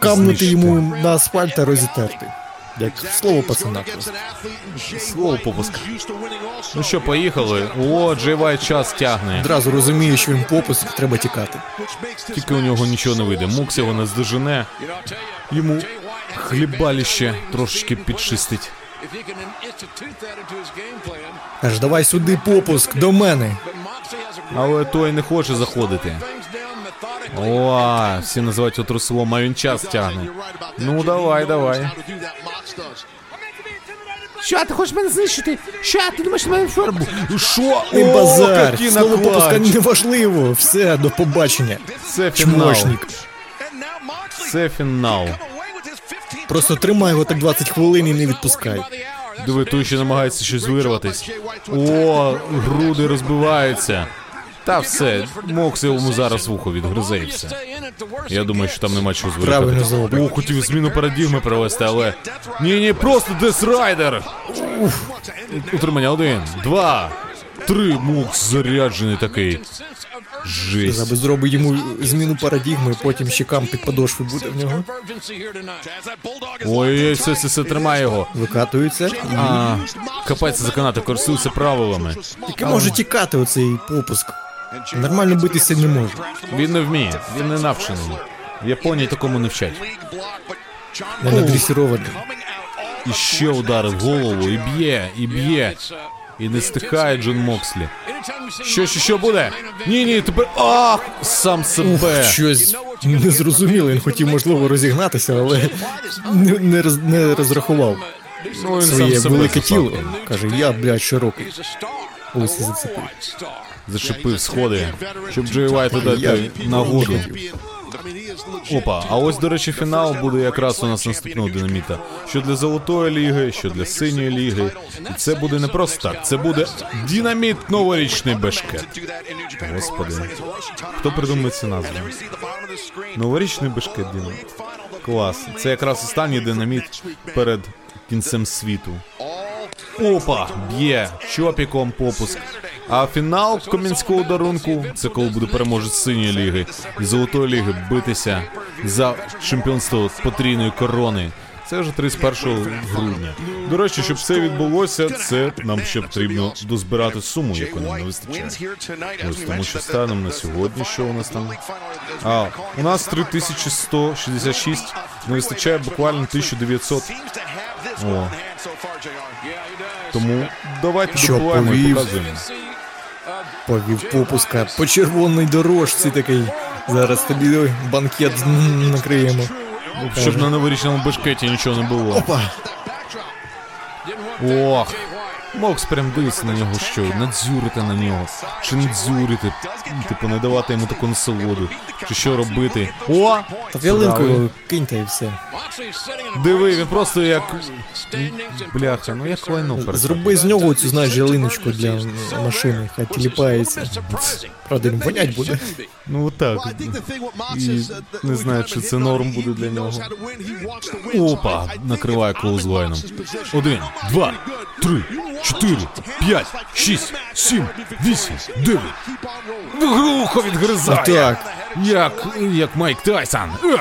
кампнути 0.00 0.46
йому 0.46 0.96
на 1.02 1.14
асфальт 1.14 1.54
та 1.54 1.64
розітерти. 1.64 2.32
Як 2.80 2.92
слово 2.98 3.42
пацана 3.42 3.82
просто. 3.92 4.12
Слово 4.98 5.38
попуска. 5.44 5.80
Ну 6.74 6.82
що, 6.82 7.00
поїхали? 7.00 7.68
О, 7.80 8.14
Джей 8.14 8.34
Вайт 8.34 8.62
час 8.62 8.92
тягне. 8.92 9.40
Одразу 9.40 9.70
розумію, 9.70 10.16
що 10.16 10.32
він 10.32 10.44
попуск, 10.50 10.92
треба 10.92 11.16
тікати. 11.16 11.60
Тільки 12.34 12.54
у 12.54 12.60
нього 12.60 12.86
нічого 12.86 13.16
не 13.16 13.22
вийде. 13.22 13.46
Мокс 13.46 13.78
його 13.78 13.92
не 13.92 14.06
здожене. 14.06 14.66
Йому 15.52 15.82
хлєбаліще 16.34 17.34
трошечки 17.52 17.96
підчистить. 17.96 18.70
Аж 21.62 21.80
давай 21.80 22.04
сюди 22.04 22.38
попуск, 22.44 22.96
до 22.96 23.12
мене. 23.12 23.56
Але 24.56 24.84
той 24.84 25.12
не 25.12 25.22
хоче 25.22 25.54
заходити. 25.54 26.16
О, 27.36 28.18
всі 28.22 28.40
називають 28.40 28.78
його 28.78 28.88
трусилом, 28.88 29.34
а 29.34 29.42
він 29.42 29.54
час 29.54 29.82
тягне. 29.82 30.26
Ну 30.78 31.02
давай, 31.02 31.46
давай. 31.46 31.90
Що, 34.42 34.64
ти 34.64 34.74
хочеш 34.74 34.94
мене 34.94 35.08
знищити? 35.08 35.58
Що, 35.80 35.98
ти 36.16 36.22
думаєш, 36.22 36.46
мене 36.46 36.68
фарбу? 36.68 37.06
Що? 37.36 37.82
Не 37.92 38.10
О, 38.10 38.14
базар, 38.14 38.70
який 38.72 38.90
слово 38.90 39.16
наклач. 39.16 39.74
неважливо. 39.74 40.52
Все, 40.52 40.96
до 40.96 41.10
побачення. 41.10 41.78
Це 42.10 42.30
фінал. 42.30 42.54
Чмошник. 42.74 43.06
Це 44.52 44.68
фінал. 44.68 45.26
Просто 46.48 46.76
тримай 46.76 47.10
його 47.12 47.24
так 47.24 47.38
20 47.38 47.70
хвилин 47.70 48.06
і 48.06 48.14
не 48.14 48.26
відпускай. 48.26 48.82
Диви, 49.46 49.64
той 49.64 49.84
ще 49.84 49.96
намагається 49.96 50.44
щось 50.44 50.68
вирватись. 50.68 51.30
О, 51.72 52.34
груди 52.50 53.06
розбиваються. 53.06 54.06
Та 54.66 54.78
все, 54.78 55.28
Мокс 55.44 55.84
йому 55.84 56.12
зараз 56.12 56.46
вухо 56.48 56.72
відгризе 56.72 57.18
і 57.18 57.26
все. 57.26 57.48
Я 58.28 58.44
думаю, 58.44 58.68
що 58.68 58.80
там 58.80 58.94
нема 58.94 59.14
чого 59.14 59.32
Правильно 59.40 59.84
звикати. 59.84 59.88
зробив. 59.88 60.24
О, 60.24 60.28
хотів 60.28 60.60
зміну 60.60 60.90
парадігми 60.90 61.40
провести, 61.40 61.84
але. 61.84 62.14
Ні, 62.60 62.80
ні, 62.80 62.92
просто 62.92 63.36
Death 63.40 63.79
Rider! 63.79 64.24
Утримання 65.72 66.10
один, 66.10 66.42
два, 66.62 67.10
три, 67.66 67.98
Мокс 68.00 68.44
заряджений 68.50 69.16
такий. 69.16 69.60
Жесть. 70.46 70.96
Треба 70.96 71.16
зробити 71.16 71.56
йому 71.56 71.78
зміну 72.00 72.36
парадігми, 72.40 72.96
потім 73.02 73.28
ще 73.28 73.44
кам 73.44 73.66
під 73.66 73.84
подошви 73.84 74.26
буде 74.32 74.48
в 74.48 74.56
нього. 74.56 74.84
Ой, 76.66 77.06
ой, 77.06 77.12
все, 77.12 77.32
все, 77.32 77.48
все, 77.48 77.64
тримай 77.64 78.00
його. 78.00 78.26
Викатується. 78.34 79.10
А, 79.36 79.76
капець 80.26 80.58
за 80.60 80.70
канати, 80.70 81.00
користується 81.00 81.50
правилами. 81.50 82.14
Який 82.48 82.66
може 82.66 82.90
тікати 82.90 83.38
оцей 83.38 83.76
попуск. 83.88 84.26
Нормально 84.94 85.36
битися 85.36 85.76
не 85.76 85.86
може. 85.86 86.14
Він 86.56 86.72
не 86.72 86.80
вміє, 86.80 87.20
він 87.38 87.48
не 87.48 87.58
навчений. 87.58 88.02
В 88.62 88.68
Японії 88.68 89.08
такому 89.08 89.38
не 89.38 89.48
вчать. 89.48 89.72
Не 91.22 91.32
надресірований. 91.32 92.08
І 93.06 93.12
ще 93.12 93.48
удари 93.48 93.88
в 93.88 93.94
голову, 94.00 94.48
і 94.48 94.58
б'є, 94.58 95.08
і 95.16 95.26
б'є. 95.26 95.72
І 96.38 96.48
не 96.48 96.60
стихає 96.60 97.16
Джон 97.22 97.36
Мокслі. 97.36 97.88
Що, 98.64 98.86
що, 98.86 99.00
що 99.00 99.18
буде? 99.18 99.50
Ні, 99.86 100.04
ні, 100.04 100.20
тепер. 100.20 100.48
Ах! 100.56 101.00
Сам 101.22 101.64
себе. 101.64 102.22
Щось 102.24 102.76
незрозуміло. 103.04 103.90
Він 103.90 104.00
хотів, 104.00 104.28
можливо, 104.28 104.68
розігнатися, 104.68 105.34
але 105.34 105.68
не, 106.32 106.58
не, 106.58 106.82
роз- 106.82 107.04
не 107.08 107.34
розрахував 107.34 107.96
Ну, 108.64 108.76
він 108.78 108.82
своє 108.86 109.12
сам 109.14 109.22
себе 109.22 109.36
велике 109.36 109.60
тіло. 109.60 109.92
Каже, 110.28 110.48
я, 110.56 110.72
блядь, 110.72 111.02
широкий. 111.02 111.46
Ось 112.34 112.60
і 112.60 112.62
зацепив. 112.62 113.04
Зачепив 113.88 114.40
сходи, 114.40 114.88
щоб 115.30 115.46
Джей 115.46 115.66
Вайту 115.66 116.00
дати 116.00 116.50
нагоду. 116.66 117.20
Опа, 118.72 119.04
а 119.10 119.16
ось, 119.16 119.38
до 119.38 119.48
речі, 119.48 119.72
фінал 119.72 120.14
буде 120.20 120.38
якраз 120.38 120.82
у 120.82 120.86
нас 120.86 121.06
наступного 121.06 121.48
динаміта. 121.48 121.98
Що 122.28 122.40
для 122.40 122.56
Золотої 122.56 123.10
ліги, 123.10 123.52
що 123.52 123.70
для 123.70 123.84
синьої 123.84 124.30
ліги. 124.30 124.70
І 125.10 125.14
це 125.16 125.34
буде 125.34 125.58
не 125.58 125.68
просто 125.68 126.08
так, 126.12 126.26
це 126.26 126.36
буде 126.36 126.66
динаміт 127.08 127.70
новорічний 127.70 128.34
бешкет. 128.34 128.84
Господи. 129.74 130.14
Хто 130.98 131.12
придумає 131.12 131.50
ці 131.50 131.66
назви? 131.66 132.00
Новорічний 133.16 133.70
бешкет 133.70 134.06
динаміт. 134.14 134.46
Клас. 135.04 135.46
Це 135.58 135.70
якраз 135.70 136.04
останній 136.04 136.40
динаміт 136.40 137.02
перед 137.34 137.60
кінцем 138.08 138.46
світу. 138.46 138.90
Опа, 140.00 140.48
б'є 140.70 141.08
чопіком 141.30 141.92
попуск. 141.98 142.38
А 142.88 143.06
фінал 143.06 143.60
комінського 143.60 144.22
дарунку 144.22 144.84
це 144.94 145.08
коли 145.08 145.28
буде 145.28 145.46
переможець 145.46 145.94
синьої 145.94 146.32
ліги 146.32 146.66
і 147.00 147.04
золотої 147.04 147.48
ліги 147.48 147.86
битися 147.90 148.42
за 148.84 149.14
чемпіонство 149.42 150.10
потрійної 150.22 150.70
корони. 150.78 151.30
Це 151.68 151.80
вже 151.80 151.90
31 151.90 152.80
грудня. 152.92 153.34
До 153.70 153.76
речі, 153.76 154.02
щоб 154.02 154.18
це 154.18 154.40
відбулося, 154.40 155.10
це 155.10 155.52
нам 155.64 155.80
ще 155.80 156.00
потрібно 156.02 156.52
дозбирати 156.68 157.22
суму, 157.22 157.56
яку 157.56 157.80
нам 157.80 157.98
не 157.98 158.04
вистачає. 158.04 158.48
Ось 159.30 159.36
тому 159.36 159.64
що 159.64 159.78
станом 159.78 160.24
на 160.24 160.32
сьогодні, 160.32 160.84
що 160.84 161.04
у 161.04 161.12
нас 161.12 161.28
там? 161.28 161.50
А, 162.24 162.46
у 162.78 162.82
нас 162.82 163.04
3166, 163.04 164.94
не 165.28 165.34
вистачає 165.34 165.78
буквально 165.78 166.18
1900. 166.18 167.02
О. 168.04 168.28
Тому 170.16 170.46
давайте 170.82 171.18
Що, 171.18 171.32
добуваємо 171.32 171.74
і 171.74 171.82
повів? 171.82 171.94
показуємо. 171.96 172.28
Повів 173.66 174.10
попуска 174.10 174.66
по 174.76 174.86
червоній 174.86 175.46
дорожці 175.46 176.10
такий. 176.10 176.42
Зараз 176.88 177.24
тобі 177.24 177.70
банкет 177.90 178.32
накриємо. 178.92 179.42
Щоб 180.20 180.38
на 180.38 180.50
новорічному 180.50 181.02
бешкеті 181.04 181.50
нічого 181.50 181.82
не 181.82 181.88
було. 181.88 182.16
Опа! 182.16 182.40
Ох. 184.58 184.94
Мокс 185.54 185.84
прям 185.84 186.12
дивиться 186.16 186.46
на 186.46 186.52
нього, 186.52 186.74
що 186.78 187.02
надзюрити 187.02 187.82
на 187.82 187.94
нього. 187.94 188.26
Чи 188.62 188.76
не 188.76 188.94
дзюрити, 188.94 189.52
типу, 190.08 190.28
не 190.28 190.38
давати 190.38 190.72
йому 190.72 190.86
таку 190.86 191.06
насолоду. 191.06 191.68
Чи 192.08 192.14
що 192.14 192.36
робити. 192.36 192.88
О! 193.08 193.38
Ялинку 193.82 194.50
киньте 194.68 194.96
і 194.96 195.04
все. 195.04 195.32
Диви, 196.44 196.76
він 196.76 196.86
просто 196.86 197.22
як. 197.22 197.42
Бляха, 198.74 199.14
ну 199.14 199.26
як 199.26 199.50
лайно 199.50 199.76
перед. 199.78 200.00
Зроби 200.00 200.36
з 200.36 200.44
нього 200.44 200.74
цю, 200.74 200.88
знаєш, 200.88 201.16
ялиночку 201.16 201.70
для 201.70 202.00
машини, 202.44 202.90
хай 202.96 203.06
тіліпається. 203.06 203.90
Правда, 204.68 204.88
він 204.88 204.98
вонять 205.04 205.36
буде. 205.36 205.58
Ну 206.06 206.30
так. 206.30 206.58
І 207.56 207.80
не 208.22 208.36
знаю, 208.36 208.64
чи 208.64 208.80
це 208.80 208.98
норм 208.98 209.32
буде 209.32 209.50
для 209.50 209.70
нього. 209.70 209.92
Опа, 211.14 211.68
накриває 211.84 212.34
клоузлайном. 212.34 212.98
Один, 213.54 213.78
два, 214.10 214.32
три, 214.82 215.04
чотири, 215.45 215.77
п'ять, 216.19 216.45
шість, 216.73 217.13
сім, 217.33 217.67
вісім, 218.05 218.35
дев'ять. 218.57 218.81
Глухо 219.81 220.41
відгризає. 220.41 221.03
Так. 221.05 221.45
Як, 221.83 222.27
як 222.51 222.75
Майк 222.75 223.01
Тайсон. 223.01 223.49
Ах! 223.63 223.79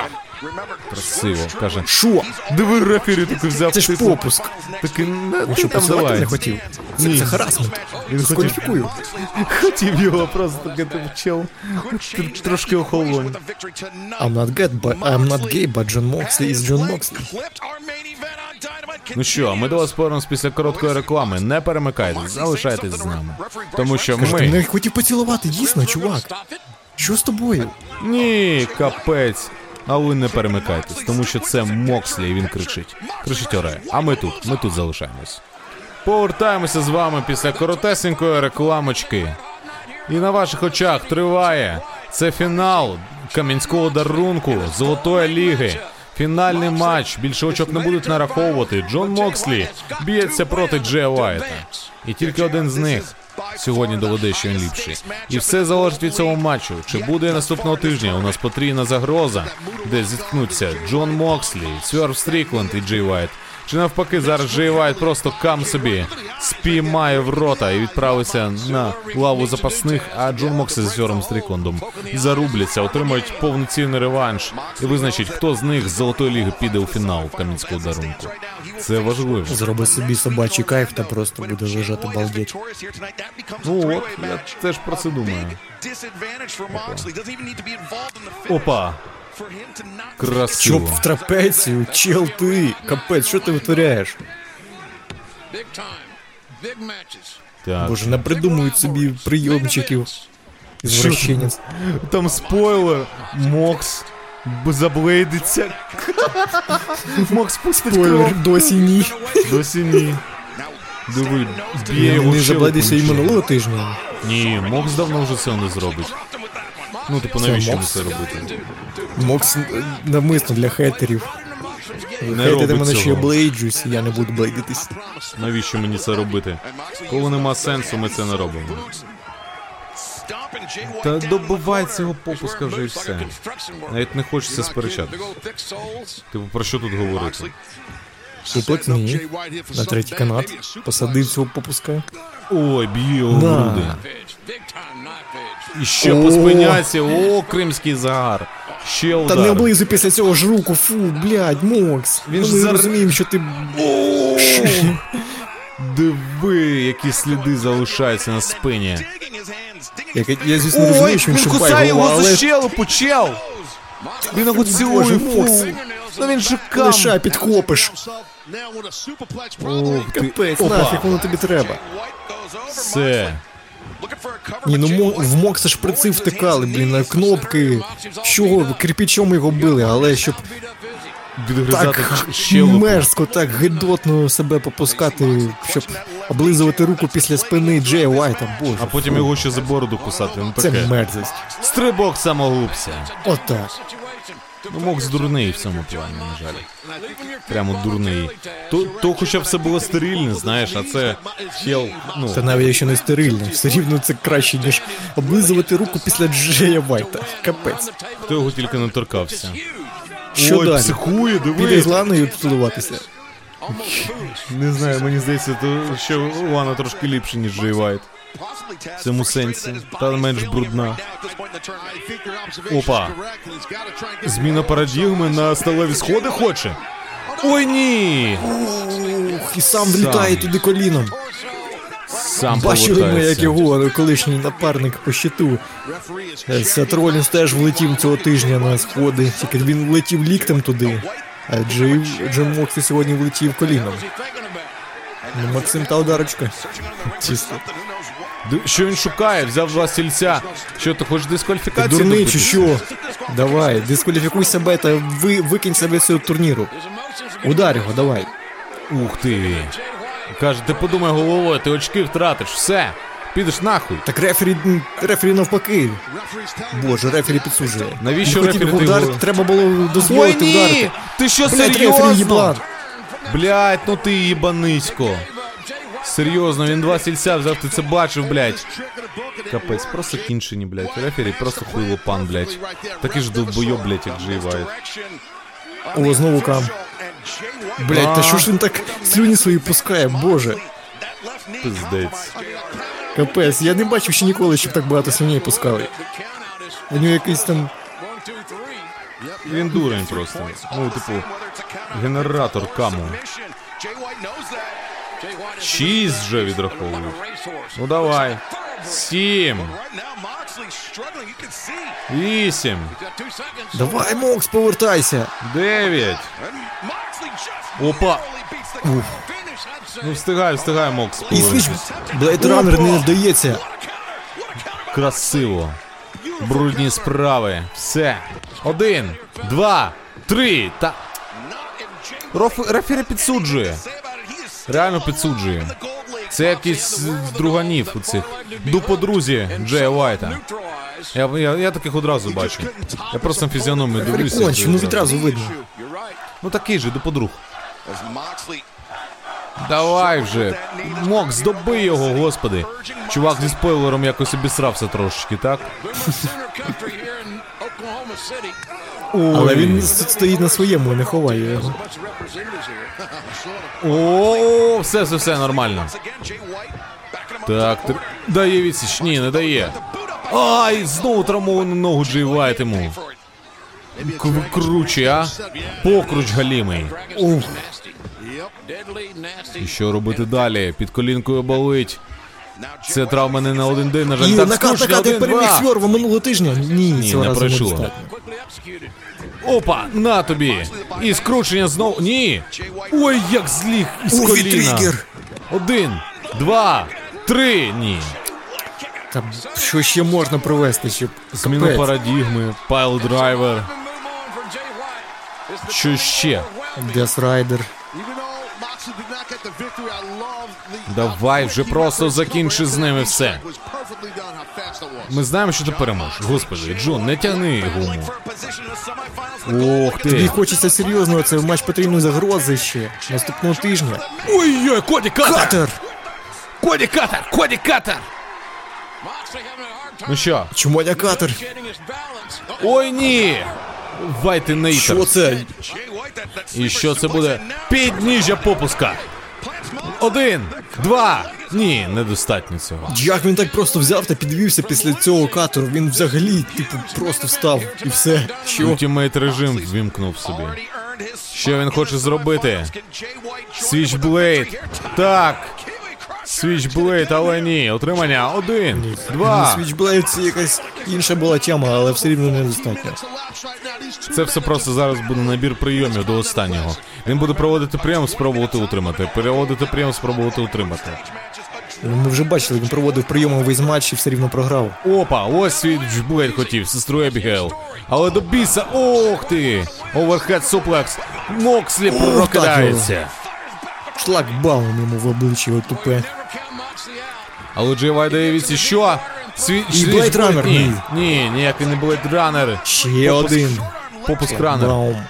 Красиво, 0.90 1.46
каже. 1.60 1.82
Шо? 1.86 2.22
Диви 2.52 2.80
рефері 2.80 3.26
таки 3.26 3.48
взяв. 3.48 3.72
Це 3.72 3.80
ж 3.80 3.86
титул. 3.86 4.08
попуск. 4.08 4.42
Такий, 4.82 5.06
не, 5.06 5.38
Він 5.38 5.46
ти 5.46 5.54
що, 5.60 5.68
там 5.68 5.80
посилати 5.80 6.02
давай. 6.04 6.20
не 6.20 6.26
хотів? 6.26 6.60
Це, 6.96 7.08
Ні. 7.08 7.18
це 7.18 7.24
харасмент. 7.26 7.80
Він 8.10 8.18
хотів, 8.24 8.26
Скваліфікую. 8.26 8.90
хотів 9.60 10.00
його 10.00 10.26
просто 10.28 10.70
таки 10.70 10.86
чел. 11.14 11.44
Тр- 11.92 12.40
Трошки 12.40 12.76
охолонь. 12.76 13.34
I'm 14.20 14.32
not 14.34 14.54
gay, 14.54 14.80
but 14.80 14.98
I'm 14.98 15.28
not 15.28 15.40
gay, 15.54 15.72
but 15.72 15.84
John 15.94 16.10
Moxley 16.14 16.50
is 16.54 16.56
John 16.70 16.90
Moxley. 16.90 17.40
Ну 19.15 19.23
що, 19.23 19.55
ми 19.55 19.67
до 19.67 19.77
вас 19.77 19.91
повернемось 19.91 20.25
після 20.25 20.51
короткої 20.51 20.93
реклами. 20.93 21.39
Не 21.39 21.61
перемикайтесь, 21.61 22.31
залишайтесь 22.31 22.91
з 22.93 23.05
нами. 23.05 23.35
Тому 23.77 23.97
що 23.97 24.17
Каже, 24.17 24.31
ти 24.35 24.43
ми. 24.43 24.49
мене 24.49 24.63
хотів 24.63 24.91
поцілувати, 24.91 25.49
дійсно, 25.49 25.85
чувак. 25.85 26.21
Що 26.95 27.15
з 27.17 27.23
тобою? 27.23 27.69
Ні, 28.03 28.67
капець. 28.77 29.49
А 29.87 29.97
ви 29.97 30.15
не 30.15 30.27
перемикайтесь, 30.27 30.97
тому 31.07 31.23
що 31.23 31.39
це 31.39 31.63
Мокслі, 31.63 32.29
і 32.29 32.33
він 32.33 32.47
кричить. 32.47 32.95
Кричить 33.23 33.53
оре. 33.53 33.79
А 33.91 34.01
ми 34.01 34.15
тут, 34.15 34.45
ми 34.45 34.57
тут 34.61 34.73
залишаємось. 34.73 35.41
Повертаємося 36.05 36.81
з 36.81 36.89
вами 36.89 37.23
після 37.27 37.51
коротесенької 37.51 38.39
рекламочки. 38.39 39.35
І 40.09 40.13
на 40.13 40.31
ваших 40.31 40.63
очах 40.63 41.03
триває. 41.03 41.81
Це 42.11 42.31
фінал 42.31 42.97
Кам'янського 43.35 43.89
дарунку, 43.89 44.55
Золотої 44.77 45.27
ліги. 45.27 45.79
Фінальний 46.17 46.69
матч. 46.69 47.17
Більше 47.17 47.45
очок 47.45 47.73
не 47.73 47.79
будуть 47.79 48.07
нараховувати. 48.07 48.85
Джон 48.91 49.09
Мокслі 49.11 49.67
б'ється 50.01 50.45
проти 50.45 50.79
Джея 50.79 51.07
Уайта. 51.07 51.45
І 52.05 52.13
тільки 52.13 52.43
один 52.43 52.69
з 52.69 52.75
них 52.77 53.03
сьогодні 53.57 53.97
доведе, 53.97 54.33
що 54.33 54.49
він 54.49 54.57
ліпший. 54.57 54.97
І 55.29 55.37
все 55.37 55.65
залежить 55.65 56.03
від 56.03 56.15
цього 56.15 56.35
матчу. 56.35 56.75
Чи 56.85 56.97
буде 56.97 57.33
наступного 57.33 57.77
тижня 57.77 58.15
у 58.15 58.21
нас 58.21 58.37
потрійна 58.37 58.85
загроза, 58.85 59.45
де 59.85 60.03
зіткнуться 60.03 60.73
Джон 60.89 61.11
Мокслі, 61.11 61.67
Свірв 61.83 62.17
Стрікленд 62.17 62.69
і 62.73 62.81
Джей 62.81 63.01
Уайт. 63.01 63.29
Чи 63.65 63.77
навпаки, 63.77 64.21
зараз 64.21 64.51
Джей 64.51 64.69
Вайт 64.69 64.99
просто 64.99 65.33
кам 65.41 65.65
собі 65.65 66.05
спіймає 66.39 67.19
в 67.19 67.29
рота 67.29 67.71
і 67.71 67.79
відправиться 67.79 68.53
на 68.69 68.93
лаву 69.15 69.47
запасних, 69.47 70.01
а 70.17 70.31
Джон 70.31 70.53
Мокс 70.53 70.79
з 70.79 70.95
Сьором 70.95 71.21
Стрікландом 71.21 71.81
зарубляться, 72.13 72.81
отримають 72.81 73.39
повноцінний 73.39 73.99
реванш 73.99 74.53
і 74.81 74.85
визначить, 74.85 75.29
хто 75.29 75.55
з 75.55 75.63
них 75.63 75.89
з 75.89 75.91
Золотої 75.91 76.31
ліги 76.31 76.53
піде 76.59 76.79
у 76.79 76.85
фінал 76.85 77.29
Кам'янського 77.29 77.81
дарунку. 77.81 78.27
Це 78.79 78.99
важливо. 78.99 79.45
Зроби 79.45 79.85
собі 79.85 80.15
собачий 80.15 80.65
кайф 80.65 80.93
та 80.93 81.03
просто 81.03 81.43
буде 81.43 81.65
лежати 81.65 82.07
балдеть. 82.15 82.55
Ну 83.65 83.97
от, 83.97 84.03
я 84.23 84.39
теж 84.61 84.77
про 84.77 84.95
це 84.95 85.09
думаю. 85.09 85.51
Опа, 88.49 88.93
Щоб 88.93 89.14
красиво. 90.17 90.79
в 90.79 91.01
трапецію, 91.01 91.85
чел 91.91 92.27
ти, 92.27 92.73
капець, 92.85 93.27
що 93.27 93.39
ти 93.39 93.51
витворяєш? 93.51 94.17
Так. 97.65 97.87
Боже, 97.89 98.09
напридумують 98.09 98.77
собі 98.77 99.13
прийомчиків. 99.25 100.07
Извращенець. 100.83 101.59
Там 102.09 102.29
спойлер. 102.29 103.05
Мокс 103.33 104.05
заблейдиться. 104.67 105.73
Мокс 107.29 107.57
пустить 107.57 107.93
кров. 107.93 108.05
Спойлер, 108.05 108.35
досі 108.35 108.73
ні. 108.75 109.05
Досі 109.51 109.77
ні. 109.79 110.15
Диви, 111.15 111.47
б'є 111.89 112.13
його 112.13 112.31
Не 112.31 112.39
в 112.39 112.41
забледився 112.41 112.95
і 112.95 113.03
минулого 113.03 113.41
тижня. 113.41 113.97
Ні, 114.27 114.61
Мокс 114.69 114.93
давно 114.93 115.23
вже 115.23 115.35
це 115.35 115.55
не 115.55 115.69
зробить. 115.69 116.13
Ну, 117.09 117.19
типу, 117.19 117.39
навіщо 117.39 117.71
Мокс? 117.71 117.91
це 117.91 118.03
робити? 118.03 118.59
Мокс 119.17 119.55
е, 119.55 119.83
навмисно 120.05 120.55
для 120.55 120.69
хейтерів. 120.69 121.27
Не 122.21 122.43
Хейтите 122.43 122.73
мене, 122.73 122.95
що 122.95 123.09
я 123.09 123.15
блейджусь, 123.15 123.85
я 123.85 124.01
не 124.01 124.09
буду 124.09 124.33
блейдитись. 124.33 124.89
Навіщо 125.37 125.77
мені 125.77 125.97
це 125.97 126.15
робити? 126.15 126.57
Коли 127.09 127.29
нема 127.29 127.55
сенсу, 127.55 127.97
ми 127.97 128.09
це 128.09 128.25
не 128.25 128.37
робимо. 128.37 128.67
Та 131.03 131.17
добивай 131.17 131.85
цього 131.85 132.15
попуска 132.23 132.65
вже 132.65 132.83
і 132.83 132.85
все. 132.85 133.19
Навіть 133.91 134.15
не 134.15 134.23
хочеться 134.23 134.63
сперечатись. 134.63 135.19
Типу, 136.31 136.45
про 136.51 136.63
що 136.63 136.79
тут 136.79 136.93
говорити? 136.93 137.51
Суплекс 138.45 138.87
ні. 138.87 139.19
На 139.75 139.85
третій 139.85 140.15
канат. 140.15 140.53
Посадив 140.85 141.27
цього 141.27 141.47
попуска. 141.55 142.03
Ой, 142.51 142.87
б'є 142.87 143.17
його 143.17 143.31
в 143.39 143.43
На. 143.43 143.49
груди. 143.59 143.81
І 145.81 145.85
ще 145.85 146.13
О. 146.13 146.23
по 146.23 146.31
спиняці, 146.31 146.99
о, 146.99 147.41
кримський 147.41 147.95
загар. 147.95 148.47
Ще 148.87 149.25
Та 149.27 149.35
не 149.35 149.49
облизуй 149.49 149.87
після 149.87 150.11
цього 150.11 150.33
ж 150.33 150.47
руку, 150.47 150.75
фу, 150.75 150.93
блядь, 150.95 151.63
Мокс. 151.63 152.21
Він 152.31 152.41
Ми 152.41 152.47
ж 152.47 152.55
зар- 152.55 152.71
розуміємо, 152.71 153.11
що 153.11 153.23
ти. 153.23 153.41
Диви, 155.97 156.57
які 156.67 157.11
сліди 157.11 157.57
залишаються 157.57 158.31
на 158.31 158.41
спині. 158.41 158.99
Я, 160.15 160.25
я 160.45 160.59
звісно 160.59 160.87
розумію, 160.87 161.19
що 161.19 161.31
він 161.31 161.37
шипає 161.37 161.91
голова, 161.91 162.13
але 162.13 162.35
щелепу, 162.35 162.85
чел! 162.85 163.29
Він 164.37 164.45
його 164.47 164.63
цілує, 164.63 165.17
Мокс. 165.17 165.61
фу. 165.61 165.67
Ну 166.19 166.27
він 166.27 166.39
же 166.39 166.57
кам. 166.69 166.85
лиша 166.85 167.19
підхопиш. 167.19 167.91
Ох 169.63 170.11
ти. 170.11 170.21
Капець, 170.21 170.59
нафіг 170.59 170.99
воно 171.03 171.17
тобі 171.17 171.37
треба. 171.37 171.75
Все. 172.69 173.33
Ні, 174.67 174.77
ну 174.77 175.13
в 175.17 175.35
Мокса 175.35 175.69
шприци 175.69 176.09
втикали, 176.09 176.65
блін, 176.65 176.91
на 176.91 177.03
кнопки. 177.03 177.81
Що, 178.23 178.75
кирпичом 178.79 179.33
його 179.33 179.51
били, 179.51 179.83
але 179.83 180.15
щоб 180.15 180.35
Відгризати 181.49 181.85
так 181.85 182.27
щелепу. 182.31 182.77
мерзко, 182.79 183.25
так 183.25 183.49
гидотно 183.49 184.29
себе 184.29 184.59
попускати, 184.59 185.53
щоб 185.69 185.83
облизувати 186.29 186.85
руку 186.85 187.07
після 187.07 187.37
спини 187.37 187.81
Джея 187.81 188.07
Уайта, 188.07 188.57
боже. 188.61 188.77
А 188.81 188.85
потім 188.85 189.13
фу. 189.13 189.17
його 189.19 189.35
ще 189.35 189.51
за 189.51 189.61
бороду 189.61 189.97
кусати. 189.97 190.33
Ну 190.37 190.53
Це 190.57 190.71
таке. 190.71 190.87
мерзость. 190.87 191.33
Стрибок 191.61 192.17
самогубця. 192.17 192.91
Отак. 193.25 193.69
Ну, 194.73 194.79
Мокс 194.79 195.07
дурний 195.07 195.51
в 195.51 195.57
цьому 195.57 195.85
плані, 195.91 196.13
на 196.19 196.45
жаль. 196.45 196.53
Прямо 197.49 197.81
дурний. 197.83 198.29
То, 198.71 198.83
то 199.01 199.13
хоча 199.13 199.39
б 199.39 199.43
все 199.43 199.57
було 199.57 199.79
стерильне, 199.79 200.33
знаєш, 200.33 200.75
а 200.75 200.83
це 200.83 201.15
чел, 201.63 201.87
ну, 202.17 202.29
Та 202.29 202.41
навіть 202.41 202.67
якщо 202.67 202.85
не 202.85 202.95
стерильно, 202.95 203.47
все 203.51 203.69
рівно 203.69 203.99
це 203.99 204.13
краще, 204.21 204.57
ніж 204.57 204.81
облизувати 205.15 205.75
руку 205.77 205.99
після 206.05 206.27
Джея 206.27 206.79
Вайта. 206.79 207.19
Капець. 207.45 207.91
хто 208.23 208.33
його 208.33 208.51
тільки 208.51 208.77
не 208.77 208.89
торкався. 208.89 209.49
Що 210.33 210.59
Ой, 210.59 210.67
далі? 210.67 210.79
психує, 210.79 211.39
Піде 211.39 211.81
з 211.81 211.85
Ланою 211.85 212.29
цілуватися. 212.41 212.99
Не 214.49 214.71
знаю, 214.73 215.01
мені 215.01 215.19
здається, 215.19 215.57
то 215.61 215.97
що 215.97 216.31
Лана 216.53 216.75
трошки 216.75 217.07
ліпше, 217.07 217.37
ніж 217.37 217.55
Джей 217.59 217.71
Вайт. 217.71 218.01
В 218.99 219.03
цьому 219.03 219.25
сенсі, 219.25 219.75
та 219.99 220.11
менш 220.11 220.43
брудна. 220.43 220.97
Опа. 222.71 223.09
Зміна 224.25 224.63
парадігми 224.63 225.29
на 225.29 225.55
сталеві 225.55 225.95
сходи 225.95 226.29
хоче. 226.29 226.75
Ой 227.43 227.65
ні! 227.65 228.39
Ух, 229.33 229.57
і 229.57 229.61
сам 229.61 229.87
влітає 229.87 230.35
туди 230.35 230.59
коліном. 230.59 231.05
Сам 232.07 232.59
Бачили 232.59 233.05
ми, 233.13 233.23
як 233.23 233.39
його 233.39 233.89
колишній 233.89 234.37
напарник 234.37 234.97
по 234.97 235.11
щиту. 235.11 235.57
Е, 236.49 236.63
Сет 236.63 236.93
Ролінс 236.93 237.27
теж 237.27 237.53
влетів 237.53 237.95
цього 237.97 238.17
тижня 238.17 238.59
на 238.59 238.77
сходи, 238.77 239.31
тільки 239.41 239.57
він 239.57 239.87
влетів 239.89 240.23
ліктем 240.23 240.61
туди. 240.61 241.01
А 241.49 241.57
Джей, 241.71 242.01
Джон 242.33 242.53
Моксі 242.53 242.81
сьогодні 242.81 243.13
влетів 243.13 243.53
коліном. 243.59 243.93
Ну, 245.41 245.53
Максим 245.53 245.85
та 245.85 245.95
ударочка. 245.97 246.51
Чисто. 247.27 247.55
Що 248.65 248.85
він 248.85 248.95
шукає? 248.95 249.45
Взяв 249.45 249.71
два 249.71 249.87
стільця. 249.87 250.41
Що 250.79 250.93
ти 250.93 251.05
хочеш 251.05 251.25
Ти 251.27 251.31
дискваліфікацію? 251.33 251.99
дурний 251.99 252.25
чи 252.25 252.39
що? 252.39 252.79
Давай, 253.35 253.81
дискваліфікуй 253.81 254.45
себе 254.45 254.77
та 254.77 255.01
ви, 255.21 255.41
викинь 255.41 255.75
себе 255.75 255.99
з 255.99 256.05
цього 256.05 256.19
турніру. 256.19 256.67
Удар 257.45 257.75
його, 257.77 257.93
давай. 257.93 258.25
Ух 258.91 259.17
ти. 259.17 259.57
Каже, 260.39 260.59
ти 260.67 260.73
подумай 260.73 261.11
головою, 261.11 261.59
ти 261.63 261.69
очки 261.69 262.03
втратиш, 262.03 262.47
все. 262.47 262.91
Підеш 263.33 263.61
нахуй. 263.61 263.97
Так 264.05 264.19
рефері, 264.19 264.55
рефері 265.01 265.33
навпаки. 265.33 265.89
Боже, 266.83 267.09
рефері 267.09 267.39
підсуджує. 267.39 267.85
Навіщо 268.01 268.41
Не 268.41 268.47
рефері 268.47 268.65
його 268.65 268.79
ти 268.79 268.85
його- 268.85 269.05
треба 269.19 269.43
було 269.43 269.63
Ой, 269.63 269.89
дозволити 269.93 270.45
ні! 270.45 270.51
вдарити. 270.51 270.91
Ти 271.19 271.29
що, 271.29 271.43
рефері 271.43 271.73
серйозно? 271.73 272.55
Блять, 273.33 273.79
ну 273.87 273.95
ти 273.95 274.13
їбанисько. 274.13 275.09
Серйозно, 276.15 276.65
він 276.65 276.81
два 276.81 276.99
стільця 276.99 277.35
взяв, 277.35 277.55
ти 277.55 277.69
це 277.69 277.81
бачив, 277.81 278.27
блять. 278.27 278.67
Капець, 279.51 279.85
просто 279.85 280.17
кінчені, 280.17 280.65
блять. 280.65 280.97
Рефері 280.97 281.35
просто 281.39 281.65
хуйло 281.71 281.99
пан, 282.05 282.25
блять. 282.25 282.59
Такий 283.01 283.21
ж 283.21 283.31
довбойоб, 283.31 283.83
блять, 283.83 284.07
як 284.07 284.17
Джей 284.21 284.37
Вайт. 284.37 284.67
О, 285.95 286.13
знову 286.13 286.41
кам. 286.41 286.67
Блять, 287.79 288.15
та 288.15 288.23
що 288.23 288.37
ж 288.37 288.49
він 288.51 288.57
так 288.57 288.81
слюні 289.03 289.35
свої 289.35 289.59
пускає, 289.59 290.07
боже. 290.07 290.55
Пиздець. 291.63 292.33
Капець, 293.15 293.61
я 293.61 293.73
не 293.73 293.83
бачив 293.83 294.15
ще 294.15 294.25
ніколи, 294.25 294.57
щоб 294.57 294.73
так 294.73 294.87
багато 294.87 295.11
слюней 295.11 295.39
пускали. 295.39 295.87
У 296.91 296.95
нього 296.95 297.13
якийсь 297.13 297.43
там. 297.43 297.69
Він 299.45 299.69
дурень 299.69 300.05
просто. 300.05 300.49
Ну, 300.75 300.89
типу, 300.89 301.11
генератор 302.01 302.73
каму. 302.73 303.09
Шість 305.65 306.23
вже 306.27 306.43
відраховують. 306.43 307.15
Ну 307.77 307.87
давай. 307.87 308.37
Сім. 308.85 309.69
Вісім. 312.11 312.77
Давай, 313.73 314.15
Мокс, 314.15 314.47
повертайся! 314.47 315.27
Дев'ять. 315.53 316.19
Опа. 317.81 318.19
Ну 320.03 320.11
встигай, 320.13 320.55
встигай, 320.55 320.91
Мокс. 320.91 321.23
І 321.31 321.41
слиш, 321.41 321.63
Блейд 322.13 322.45
Раннер 322.45 322.79
не 322.79 322.97
вдається. 322.97 323.57
Красиво. 324.95 325.73
Брудні 326.41 326.89
справи. 326.89 327.63
Все. 327.73 328.17
Один, 328.63 329.15
два, 329.49 329.91
три. 330.25 330.71
Та. 330.79 330.93
Роф... 332.33 332.71
Рефері 332.71 333.03
підсуджує. 333.03 333.77
Реально 334.67 335.01
підсуджує. 335.01 335.67
Це 336.29 336.43
якийсь 336.45 336.97
з 336.97 337.31
друганів 337.37 337.91
у 337.95 337.99
цих. 337.99 338.23
Дуподрузі 338.65 339.49
Джея 339.65 339.89
Вайта. 339.89 340.37
Я, 341.13 341.29
я, 341.37 341.57
я 341.57 341.71
таких 341.71 341.95
одразу 341.95 342.29
бачу. 342.29 342.63
Я 343.13 343.19
просто 343.19 343.45
на 343.45 343.51
фізіономію 343.51 344.05
дивлюся. 344.05 344.35
Приконч, 344.35 344.65
ну 344.67 344.77
відразу 344.77 345.17
видно. 345.17 345.41
Ну 346.41 346.49
такий 346.49 346.79
же, 346.79 346.91
дуподруг. 346.91 347.29
Давай 349.69 350.21
вже. 350.21 350.59
Мокс, 351.03 351.39
доби 351.41 351.81
його, 351.81 352.07
господи. 352.09 352.65
Чувак 353.09 353.37
зі 353.41 353.49
спойлером 353.49 354.03
якось 354.03 354.33
обісрався 354.33 354.87
трошечки, 354.87 355.37
так? 355.37 355.59
Але 359.35 359.55
він 359.55 359.81
стоїть 359.81 360.39
на 360.39 360.49
своєму 360.49 360.93
і 360.93 360.95
не 360.95 361.03
ховає 361.03 361.51
його. 361.51 361.73
О, 363.83 364.79
все, 364.79 365.03
все, 365.03 365.15
все 365.15 365.37
нормально. 365.37 365.85
Так, 367.47 367.85
тр... 367.85 367.95
дає 368.27 368.61
відсіч. 368.61 369.01
Ні, 369.01 369.19
не 369.19 369.31
дає. 369.31 369.73
Ай, 370.33 370.85
знову 370.85 371.23
травмовану 371.23 371.75
ногу 371.75 372.05
Джей 372.05 372.23
Вайт 372.23 372.59
йому. 372.59 372.93
Круче, 374.53 375.05
а? 375.07 375.27
Покруч 375.83 376.31
галімий. 376.31 376.85
Ух, 377.17 377.43
І 379.55 379.67
що 379.67 379.91
робити 379.91 380.25
далі? 380.25 380.73
Під 380.77 380.89
колінкою 380.89 381.43
болить. 381.43 381.99
Це 382.89 383.05
травма 383.05 383.41
не 383.41 383.53
на 383.53 383.67
один 383.67 383.89
день, 383.89 384.07
на 384.09 384.17
жаль. 384.17 384.29
так 384.29 384.47
накат, 384.47 384.77
скручення 384.77 384.97
накат, 384.97 385.19
переміг. 385.19 385.49
Сьорва 385.61 385.87
минулого 385.87 386.19
тижня. 386.19 386.53
Ні, 386.53 386.91
Ні, 386.91 387.11
цього 387.11 387.23
не 387.23 387.29
разу 387.29 387.39
пройшло. 387.39 387.69
недостатньо. 387.69 388.17
Опа, 389.47 389.85
на 389.93 390.23
тобі. 390.23 390.67
І 391.01 391.13
скручення 391.13 391.67
знову. 391.67 392.01
Ні. 392.01 392.43
Ой, 392.91 393.21
як 393.31 393.47
зліг 393.47 393.85
із 394.05 394.19
коліна. 394.19 394.93
Один, 395.51 395.99
два, 396.39 396.85
три. 397.27 397.71
Ні. 397.71 397.99
Та 399.13 399.23
що 399.57 399.81
ще 399.81 400.03
можна 400.03 400.39
провести, 400.39 400.89
щоб 400.89 401.09
Зміну 401.33 401.77
парадігми, 401.77 402.55
пайл 402.69 402.99
драйвер. 402.99 403.63
Що 405.69 405.97
ще? 405.97 406.41
Death 406.93 407.19
Rider. 407.19 407.59
Давай 410.95 411.45
вже 411.45 411.63
просто 411.63 412.09
закінчи 412.09 412.65
з 412.65 412.77
ними 412.77 413.03
все. 413.03 413.39
Ми 415.09 415.23
знаємо, 415.23 415.51
що 415.51 415.65
ти 415.65 415.71
переможеш. 415.71 416.21
Господи, 416.21 416.77
Джон, 416.81 417.05
не 417.05 417.17
тягни 417.17 417.63
гуму. 417.75 418.07
Ох 419.47 419.97
Тобі 419.97 420.21
ти. 420.21 420.27
хочеться 420.27 420.69
серйозно, 420.69 421.21
це 421.21 421.37
матч 421.37 421.61
потрібної 421.61 422.01
загрози 422.01 422.57
ще. 422.57 422.91
Наступного 423.11 423.55
тижня. 423.55 423.99
Ой-ой, 424.29 424.81
Коді 424.81 425.09
Катер! 425.09 425.33
Катер! 425.35 425.69
Коді 426.61 426.87
Катер! 426.87 427.29
Коді 427.31 427.59
Катер! 427.67 427.97
Ну 430.09 430.15
що? 430.15 430.45
Чумоня 430.55 430.95
Катер! 430.95 431.31
Ой 432.63 432.91
ні! 432.91 433.37
Вайте 434.23 434.55
Нейтер. 434.55 434.83
Що 434.83 435.05
це? 435.05 435.37
І 436.55 436.69
що 436.69 436.95
це 436.95 437.07
буде? 437.07 437.39
Підніжжя 437.69 438.35
попуска. 438.35 438.93
Один, 439.99 440.41
два. 440.83 441.31
Ні, 441.51 441.87
недостатньо 441.93 442.59
цього. 442.59 442.93
Як 442.95 443.25
він 443.25 443.35
так 443.35 443.51
просто 443.51 443.79
взяв 443.79 444.05
та 444.05 444.15
підвівся 444.15 444.61
після 444.61 444.93
цього 444.93 445.27
катера? 445.27 445.67
Він 445.67 445.89
взагалі, 445.89 446.45
типу, 446.57 446.77
просто 446.99 447.27
встав 447.27 447.61
і 447.85 447.89
все. 447.89 448.27
Що? 448.47 448.67
Ultimate 448.67 449.15
режим 449.15 449.57
ввімкнув 449.57 450.17
собі. 450.17 450.43
Що 451.33 451.59
він 451.59 451.71
хоче 451.71 451.97
зробити? 451.97 452.65
Switchblade. 453.53 454.61
Так. 454.95 455.35
Switchblade, 456.25 457.11
але 457.11 457.41
ні. 457.41 457.71
Утримання. 457.71 458.29
Один, 458.29 458.97
два. 459.13 459.51
Switchblade 459.55 460.09
це 460.09 460.21
якась 460.21 460.61
інша 460.87 461.15
була 461.15 461.37
тема, 461.37 461.67
але 461.71 461.91
все 461.91 462.09
рівно 462.09 462.31
недостатньо. 462.31 462.91
Це 464.15 464.23
все 464.23 464.41
просто 464.41 464.73
зараз 464.73 464.97
буде 465.07 465.21
набір 465.21 465.55
прийомів 465.55 466.05
до 466.05 466.17
останнього. 466.17 466.75
Він 467.07 467.17
буде 467.17 467.33
проводити 467.33 467.77
прийом, 467.77 468.07
спробувати 468.07 468.57
утримати. 468.57 469.09
Проводити 469.15 469.65
прийом, 469.65 469.93
спробувати 469.93 470.41
утримати. 470.41 470.89
Ну, 471.83 471.95
Ми 471.95 472.09
вже 472.09 472.23
бачили, 472.23 472.59
він 472.59 472.67
проводив 472.67 473.03
прийоми 473.03 473.43
весь 473.43 473.59
матч 473.59 473.93
і 473.93 473.95
все 473.95 474.09
рівно 474.09 474.29
програв. 474.29 474.71
Опа, 474.85 475.23
ось 475.25 475.53
Switchblade 475.53 476.35
хотів, 476.35 476.67
сестру 476.67 477.01
Ебігейл. 477.01 477.51
Але 477.89 478.09
до 478.09 478.21
біса, 478.21 478.65
ох 478.73 479.23
ти! 479.23 479.67
Overhead 479.95 480.45
suplex. 480.45 480.97
Мокслі 481.29 481.91
прокидається. 481.91 483.07
Шлагбаум 483.97 484.79
йому 484.79 484.97
в 484.97 485.07
обличчя 485.07 485.51
от 485.51 485.67
тупе. 485.67 486.03
Але 487.55 487.75
Джей 487.75 488.09
дає 488.09 488.31
відсі, 488.31 488.57
що? 488.57 488.99
Сві... 489.35 489.65
І 489.73 489.73
Blade 489.73 489.93
Blade- 489.93 490.17
Runner, 490.17 490.45
Ні, 490.45 490.59
ні. 490.59 490.73
ні, 490.93 491.29
ніякий 491.33 491.67
не 491.67 491.75
Blade 491.75 492.11
Runner. 492.11 492.57
Ще 492.63 492.89
Попуск- 492.89 493.25
один. 493.25 493.59
Попуск 494.07 494.39
ранер. 494.39 494.67
Баум. 494.67 495.03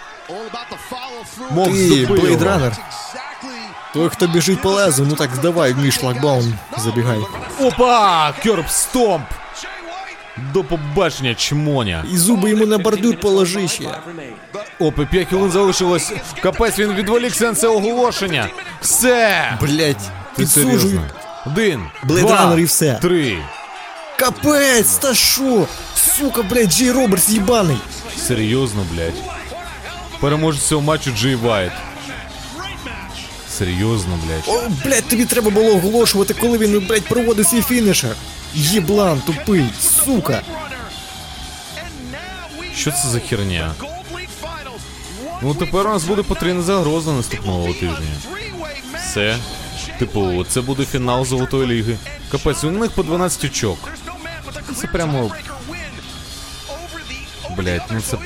Мокс 1.51 1.71
Ти, 1.71 2.05
Блейд 2.05 2.41
його. 2.41 2.71
Той, 3.93 4.09
хто 4.09 4.27
біжить 4.27 4.61
по 4.61 4.69
лезу, 4.69 5.05
ну 5.09 5.15
так 5.15 5.29
здавай 5.35 5.73
в 5.73 5.77
мій 5.77 5.91
шлагбаум, 5.91 6.53
забігай. 6.77 7.19
Опа! 7.61 8.33
Кьорб 8.43 8.69
стомп! 8.69 9.25
До 10.53 10.63
побачення, 10.63 11.35
чмоня. 11.35 12.05
І 12.13 12.17
зуби 12.17 12.49
йому 12.49 12.65
на 12.65 12.77
бордюр 12.77 13.19
положи 13.19 13.67
ще. 13.67 13.83
Опа, 14.79 15.05
5 15.05 15.27
хвилин 15.27 15.51
залишилось. 15.51 16.13
Капець, 16.41 16.79
він 16.79 16.93
відволікся 16.93 17.45
на 17.45 17.53
це 17.55 17.67
оголошення. 17.67 18.47
Все! 18.81 19.57
Блять, 19.61 20.09
Ти 20.35 20.47
серйозно? 20.47 21.01
Один, 21.45 21.83
Blade 22.03 22.19
два, 22.19 22.55
і 22.59 22.63
все. 22.63 22.93
три. 23.01 23.37
Капець, 24.19 24.95
та 24.95 25.13
шо? 25.13 25.67
Сука, 25.95 26.43
блять, 26.43 26.71
Джей 26.77 26.91
Робертс 26.91 27.29
їбаний. 27.29 27.77
Серйозно, 28.17 28.85
блядь. 28.93 29.23
Переможець 30.19 30.63
цього 30.63 30.81
матчу 30.81 31.11
Джей 31.11 31.35
Вайт. 31.35 31.71
Серйозно, 33.57 34.19
блядь. 34.25 34.43
О, 34.47 34.69
блять, 34.85 35.07
тобі 35.07 35.25
треба 35.25 35.49
було 35.49 35.75
оголошувати, 35.75 36.33
коли 36.33 36.57
він, 36.57 36.85
блять, 36.87 37.05
проводить 37.07 37.47
свій 37.47 37.61
фінішер. 37.61 38.15
Єблан, 38.53 39.21
тупий, 39.25 39.65
сука. 40.05 40.41
Що 42.75 42.91
це 42.91 43.07
за 43.07 43.19
херня? 43.19 43.73
Ну 45.41 45.53
тепер 45.53 45.87
у 45.87 45.89
нас 45.89 46.03
буде 46.03 46.23
потрібна 46.23 46.61
загроза 46.61 47.11
наступного 47.11 47.73
тижня. 47.73 48.15
Все. 48.95 49.37
Типу, 49.99 50.45
це 50.49 50.61
буде 50.61 50.85
фінал 50.85 51.25
Золотої 51.25 51.67
ліги. 51.67 51.97
Капець, 52.31 52.63
у 52.63 52.71
них 52.71 52.91
по 52.91 53.03
12 53.03 53.45
очок. 53.45 53.89
Це 54.75 54.87
прямо. 54.87 55.31
Блять, 57.57 57.81
ну 57.91 58.01
це. 58.01 58.17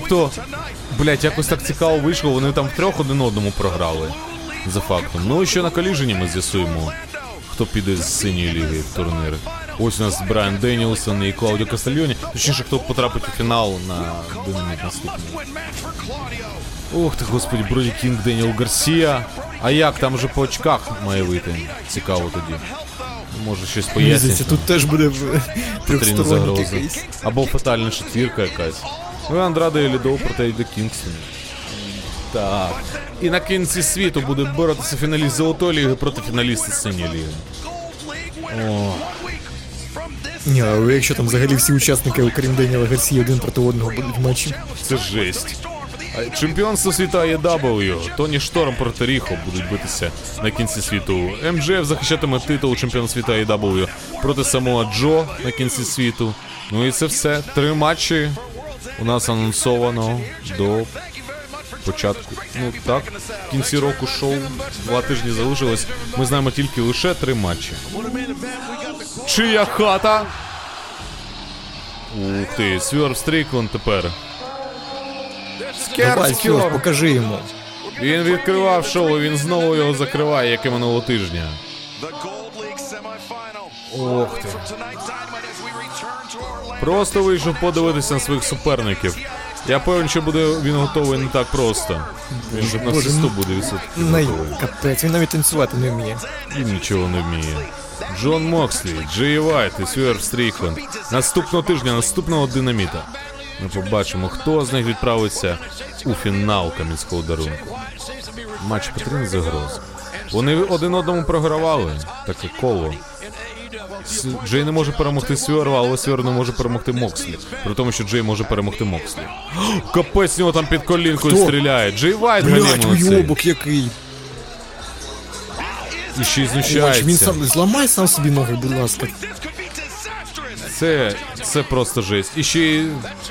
Тобто, 0.00 0.30
блять, 0.98 1.24
якось 1.24 1.46
так 1.46 1.62
цікаво 1.62 1.98
вийшло, 1.98 2.30
вони 2.30 2.52
там 2.52 2.66
втрьох 2.66 3.00
один 3.00 3.20
одному 3.20 3.50
програли. 3.50 4.12
За 4.72 4.80
фактом. 4.80 5.20
Ну 5.26 5.42
і 5.42 5.46
ще 5.46 5.62
на 5.62 5.70
коліжені 5.70 6.14
ми 6.14 6.28
з'ясуємо, 6.28 6.92
хто 7.52 7.66
піде 7.66 7.96
з 7.96 8.18
синьої 8.18 8.52
ліги 8.52 8.80
в 8.80 8.96
турнір. 8.96 9.34
Ось 9.78 10.00
у 10.00 10.02
нас 10.02 10.22
Брайан 10.28 10.56
Денілсон 10.56 11.24
і 11.24 11.32
Клаудіо 11.32 11.66
Кастальйоні. 11.66 12.16
Точніше, 12.32 12.64
хто 12.64 12.78
потрапить 12.78 13.22
у 13.28 13.36
фінал 13.36 13.74
на 13.88 14.12
динаміт 14.46 14.84
наступний. 14.84 15.46
Ух 16.92 17.16
ти, 17.16 17.24
господи, 17.24 17.66
Броді 17.70 17.92
Кінг, 18.00 18.22
Деніел 18.22 18.50
Гарсія. 18.58 19.26
А 19.62 19.70
як 19.70 19.98
там 19.98 20.14
вже 20.14 20.28
по 20.28 20.40
очках 20.40 20.90
має 21.06 21.22
вийти? 21.22 21.56
Цікаво 21.88 22.30
тоді. 22.34 22.60
Може 23.44 23.66
щось 23.66 23.84
здається, 23.90 24.44
тут 24.44 24.60
теж 24.60 24.84
буде 24.84 25.10
загроза. 26.24 26.76
Або 27.22 27.46
фатальна 27.46 27.90
четвірка 27.90 28.42
якась. 28.42 28.82
Ну 29.30 29.36
і 29.36 29.40
Андраде 29.40 29.84
і 29.84 29.88
Лідоу 29.88 30.18
проти 30.18 30.42
Ейда 30.44 30.64
Кінгстона. 30.74 31.14
Так. 32.32 32.84
І 33.22 33.30
на 33.30 33.40
кінці 33.40 33.82
світу 33.82 34.20
буде 34.20 34.44
боротися 34.56 34.96
фіналіст 34.96 35.36
Золотої 35.36 35.78
ліги 35.78 35.94
проти 35.94 36.22
фіналіста 36.22 36.72
Синьої 36.72 37.04
ліги. 37.14 37.32
О, 38.68 38.92
Ні, 40.46 40.60
але 40.62 40.94
якщо 40.94 41.14
там 41.14 41.26
взагалі 41.26 41.54
всі 41.56 41.72
учасники, 41.72 42.22
окрім 42.22 42.54
Деніела 42.54 42.86
Гарсії, 42.86 43.20
один 43.20 43.38
проти 43.38 43.60
одного 43.60 43.90
будуть 43.90 44.18
в 44.18 44.28
матчі. 44.28 44.54
це 44.82 44.96
жесть. 44.96 45.56
А 46.18 46.36
Чемпіонство 46.36 46.92
світу 46.92 47.18
AEW, 47.18 48.16
Тоні 48.16 48.40
Шторм 48.40 48.74
проти 48.78 49.06
Ріхо 49.06 49.38
будуть 49.44 49.70
битися 49.70 50.10
на 50.42 50.50
кінці 50.50 50.80
світу. 50.82 51.30
МJF 51.46 51.84
захищатиме 51.84 52.40
титул 52.40 52.76
чемпіона 52.76 53.08
світу 53.08 53.32
AEW 53.32 53.88
проти 54.22 54.44
самого 54.44 54.92
Джо 54.94 55.24
на 55.44 55.50
кінці 55.50 55.84
світу. 55.84 56.34
Ну 56.72 56.86
і 56.86 56.92
це 56.92 57.06
все. 57.06 57.42
Три 57.54 57.74
матчі 57.74 58.30
у 58.98 59.04
нас 59.04 59.28
анонсовано 59.28 60.20
до 60.58 60.84
початку. 61.84 62.34
Ну 62.60 62.72
так, 62.86 63.02
в 63.48 63.50
кінці 63.50 63.78
року 63.78 64.06
шоу 64.06 64.34
два 64.84 65.02
тижні 65.02 65.30
залишилось. 65.30 65.86
Ми 66.16 66.26
знаємо 66.26 66.50
тільки 66.50 66.80
лише 66.80 67.14
три 67.14 67.34
матчі. 67.34 67.72
Чия 69.26 69.64
хата? 69.64 70.26
Ух 72.16 72.56
ти, 72.56 72.80
Сверв 72.80 73.16
Стрікленд 73.16 73.70
тепер. 73.70 74.04
Давай, 75.96 76.34
Сьорж, 76.34 76.72
покажи 76.72 77.10
йому. 77.10 77.38
Він 78.00 78.22
відкривав 78.22 78.86
шоу, 78.86 79.18
він 79.18 79.36
знову 79.36 79.76
його 79.76 79.94
закриває, 79.94 80.50
як 80.50 80.66
і 80.66 80.70
минулого 80.70 81.00
тижня. 81.00 81.48
Ох 83.98 84.38
ти. 84.40 84.48
Просто 86.80 87.22
вийшов 87.22 87.56
подивитися 87.60 88.14
на 88.14 88.20
своїх 88.20 88.44
суперників. 88.44 89.16
Я 89.68 89.78
певен, 89.78 90.08
що 90.08 90.22
буде 90.22 90.46
він 90.62 90.74
готовий 90.74 91.18
не 91.18 91.28
так 91.28 91.46
просто. 91.46 92.04
Він 92.54 92.66
же 92.66 92.78
на 92.78 92.84
ну, 92.84 93.28
буде 93.28 93.54
відсотки 93.54 93.88
готовий. 93.96 94.56
Капець, 94.60 95.04
він 95.04 95.12
навіть 95.12 95.28
танцювати 95.28 95.76
не 95.76 95.90
вміє. 95.90 96.18
І 96.56 96.60
нічого 96.60 97.08
не 97.08 97.20
вміє. 97.20 97.56
Джон 98.20 98.48
Мокслі, 98.48 99.06
Джей 99.14 99.38
Вайт 99.38 99.72
і 99.82 99.86
Сверв 99.86 100.22
Стрікленд. 100.22 100.78
Наступного 101.12 101.62
тижня, 101.62 101.92
наступного 101.92 102.46
динаміта. 102.46 103.04
Ми 103.62 103.68
побачимо, 103.68 104.28
хто 104.28 104.64
з 104.64 104.72
них 104.72 104.86
відправиться 104.86 105.58
у 106.04 106.14
фінал 106.14 106.72
камінського 106.78 107.22
дарунку. 107.22 107.78
Матч 108.66 108.88
потрібен 108.88 109.26
загроз. 109.26 109.80
Вони 110.32 110.56
один 110.56 110.94
одному 110.94 111.24
програвали. 111.24 111.92
Таке 112.26 112.50
коло. 112.60 112.94
Джей 114.46 114.64
не 114.64 114.72
може 114.72 114.92
перемогти 114.92 115.36
Сверва, 115.36 115.78
але 115.78 115.96
Свер 115.96 116.24
не 116.24 116.30
може 116.30 116.52
перемогти 116.52 116.92
Мокслі. 116.92 117.38
При 117.64 117.74
тому, 117.74 117.92
що 117.92 118.04
Джей 118.04 118.22
може 118.22 118.44
перемогти 118.44 118.84
Мокслі. 118.84 119.20
Капець, 119.94 120.33
в 120.33 120.38
нього 120.38 120.52
там 120.52 120.66
під 120.66 120.82
колінкою 120.82 121.34
Хто? 121.36 121.44
стріляє. 121.44 121.92
Джей 121.92 122.12
Вайт 122.12 122.44
Блять, 122.44 122.62
ганімо 122.62 122.96
цей. 122.96 123.08
уйобок 123.08 123.46
який. 123.46 123.88
І 126.20 126.24
ще 126.24 126.40
й 126.40 126.44
Ой, 126.44 126.50
він 126.54 126.62
знущається. 126.62 127.16
сам 127.24 127.44
зламай 127.44 127.88
сам 127.88 128.08
собі 128.08 128.30
ноги, 128.30 128.54
будь 128.62 128.70
ласка. 128.78 129.06
Це, 130.70 131.16
це 131.42 131.62
просто 131.62 132.02
жесть. 132.02 132.32
І 132.36 132.42
ще 132.42 132.60
й 132.60 132.88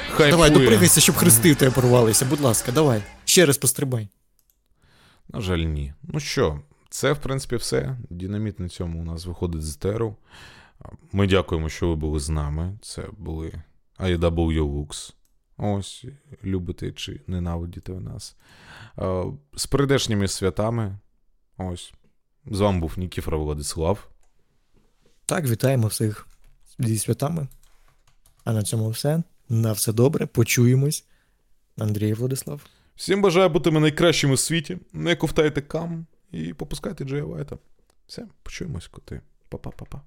хайпує. 0.09 0.31
Давай, 0.31 0.49
допригайся, 0.49 1.01
щоб 1.01 1.15
хрести 1.15 1.53
в 1.53 1.55
тебе 1.55 1.71
порвалися, 1.71 2.25
будь 2.25 2.41
ласка, 2.41 2.71
давай. 2.71 3.01
Ще 3.25 3.45
раз 3.45 3.57
пострибай. 3.57 4.07
На 5.33 5.41
жаль, 5.41 5.57
ні. 5.57 5.93
Ну 6.03 6.19
що, 6.19 6.59
це 6.89 7.11
в 7.13 7.17
принципі 7.17 7.55
все. 7.55 7.97
Динаміт 8.09 8.59
на 8.59 8.69
цьому 8.69 9.01
у 9.01 9.03
нас 9.03 9.25
виходить 9.25 9.63
з 9.63 9.75
етеру. 9.75 10.15
Ми 11.11 11.27
дякуємо, 11.27 11.69
що 11.69 11.87
ви 11.89 11.95
були 11.95 12.19
з 12.19 12.29
нами. 12.29 12.77
Це 12.81 13.05
були 13.17 13.53
AEW 13.99 14.61
Lux. 14.61 15.13
Ось, 15.57 16.05
любите 16.43 16.91
чи 16.91 17.21
ненавидите 17.27 17.91
ви 17.91 17.99
нас. 17.99 18.35
Е, 18.99 19.23
З 19.55 19.65
прийдешніми 19.65 20.27
святами. 20.27 20.97
Ось. 21.57 21.93
З 22.51 22.59
вами 22.59 22.79
був 22.79 22.93
Нікіфор 22.97 23.37
Владислав. 23.37 24.09
Так, 25.25 25.45
вітаємо 25.45 25.87
всіх 25.87 26.27
зі 26.79 26.97
святами. 26.97 27.47
А 28.43 28.53
на 28.53 28.63
цьому 28.63 28.89
все. 28.89 29.23
На 29.49 29.71
все 29.71 29.93
добре. 29.93 30.25
Почуємось. 30.25 31.05
Андрій 31.77 32.13
Владислав. 32.13 32.61
Всім 32.95 33.21
бажаю 33.21 33.49
бути 33.49 33.71
ми 33.71 33.79
найкращими 33.79 34.33
у 34.33 34.37
світі. 34.37 34.77
Не 34.93 35.15
ковтайте 35.15 35.61
кам 35.61 36.05
і 36.31 36.53
попускайте 36.53 37.03
Джея 37.05 37.23
Вайта. 37.23 37.57
Все, 38.07 38.27
почуємось, 38.43 38.87
коти. 38.87 39.21
Па-па-па-па. 39.49 40.01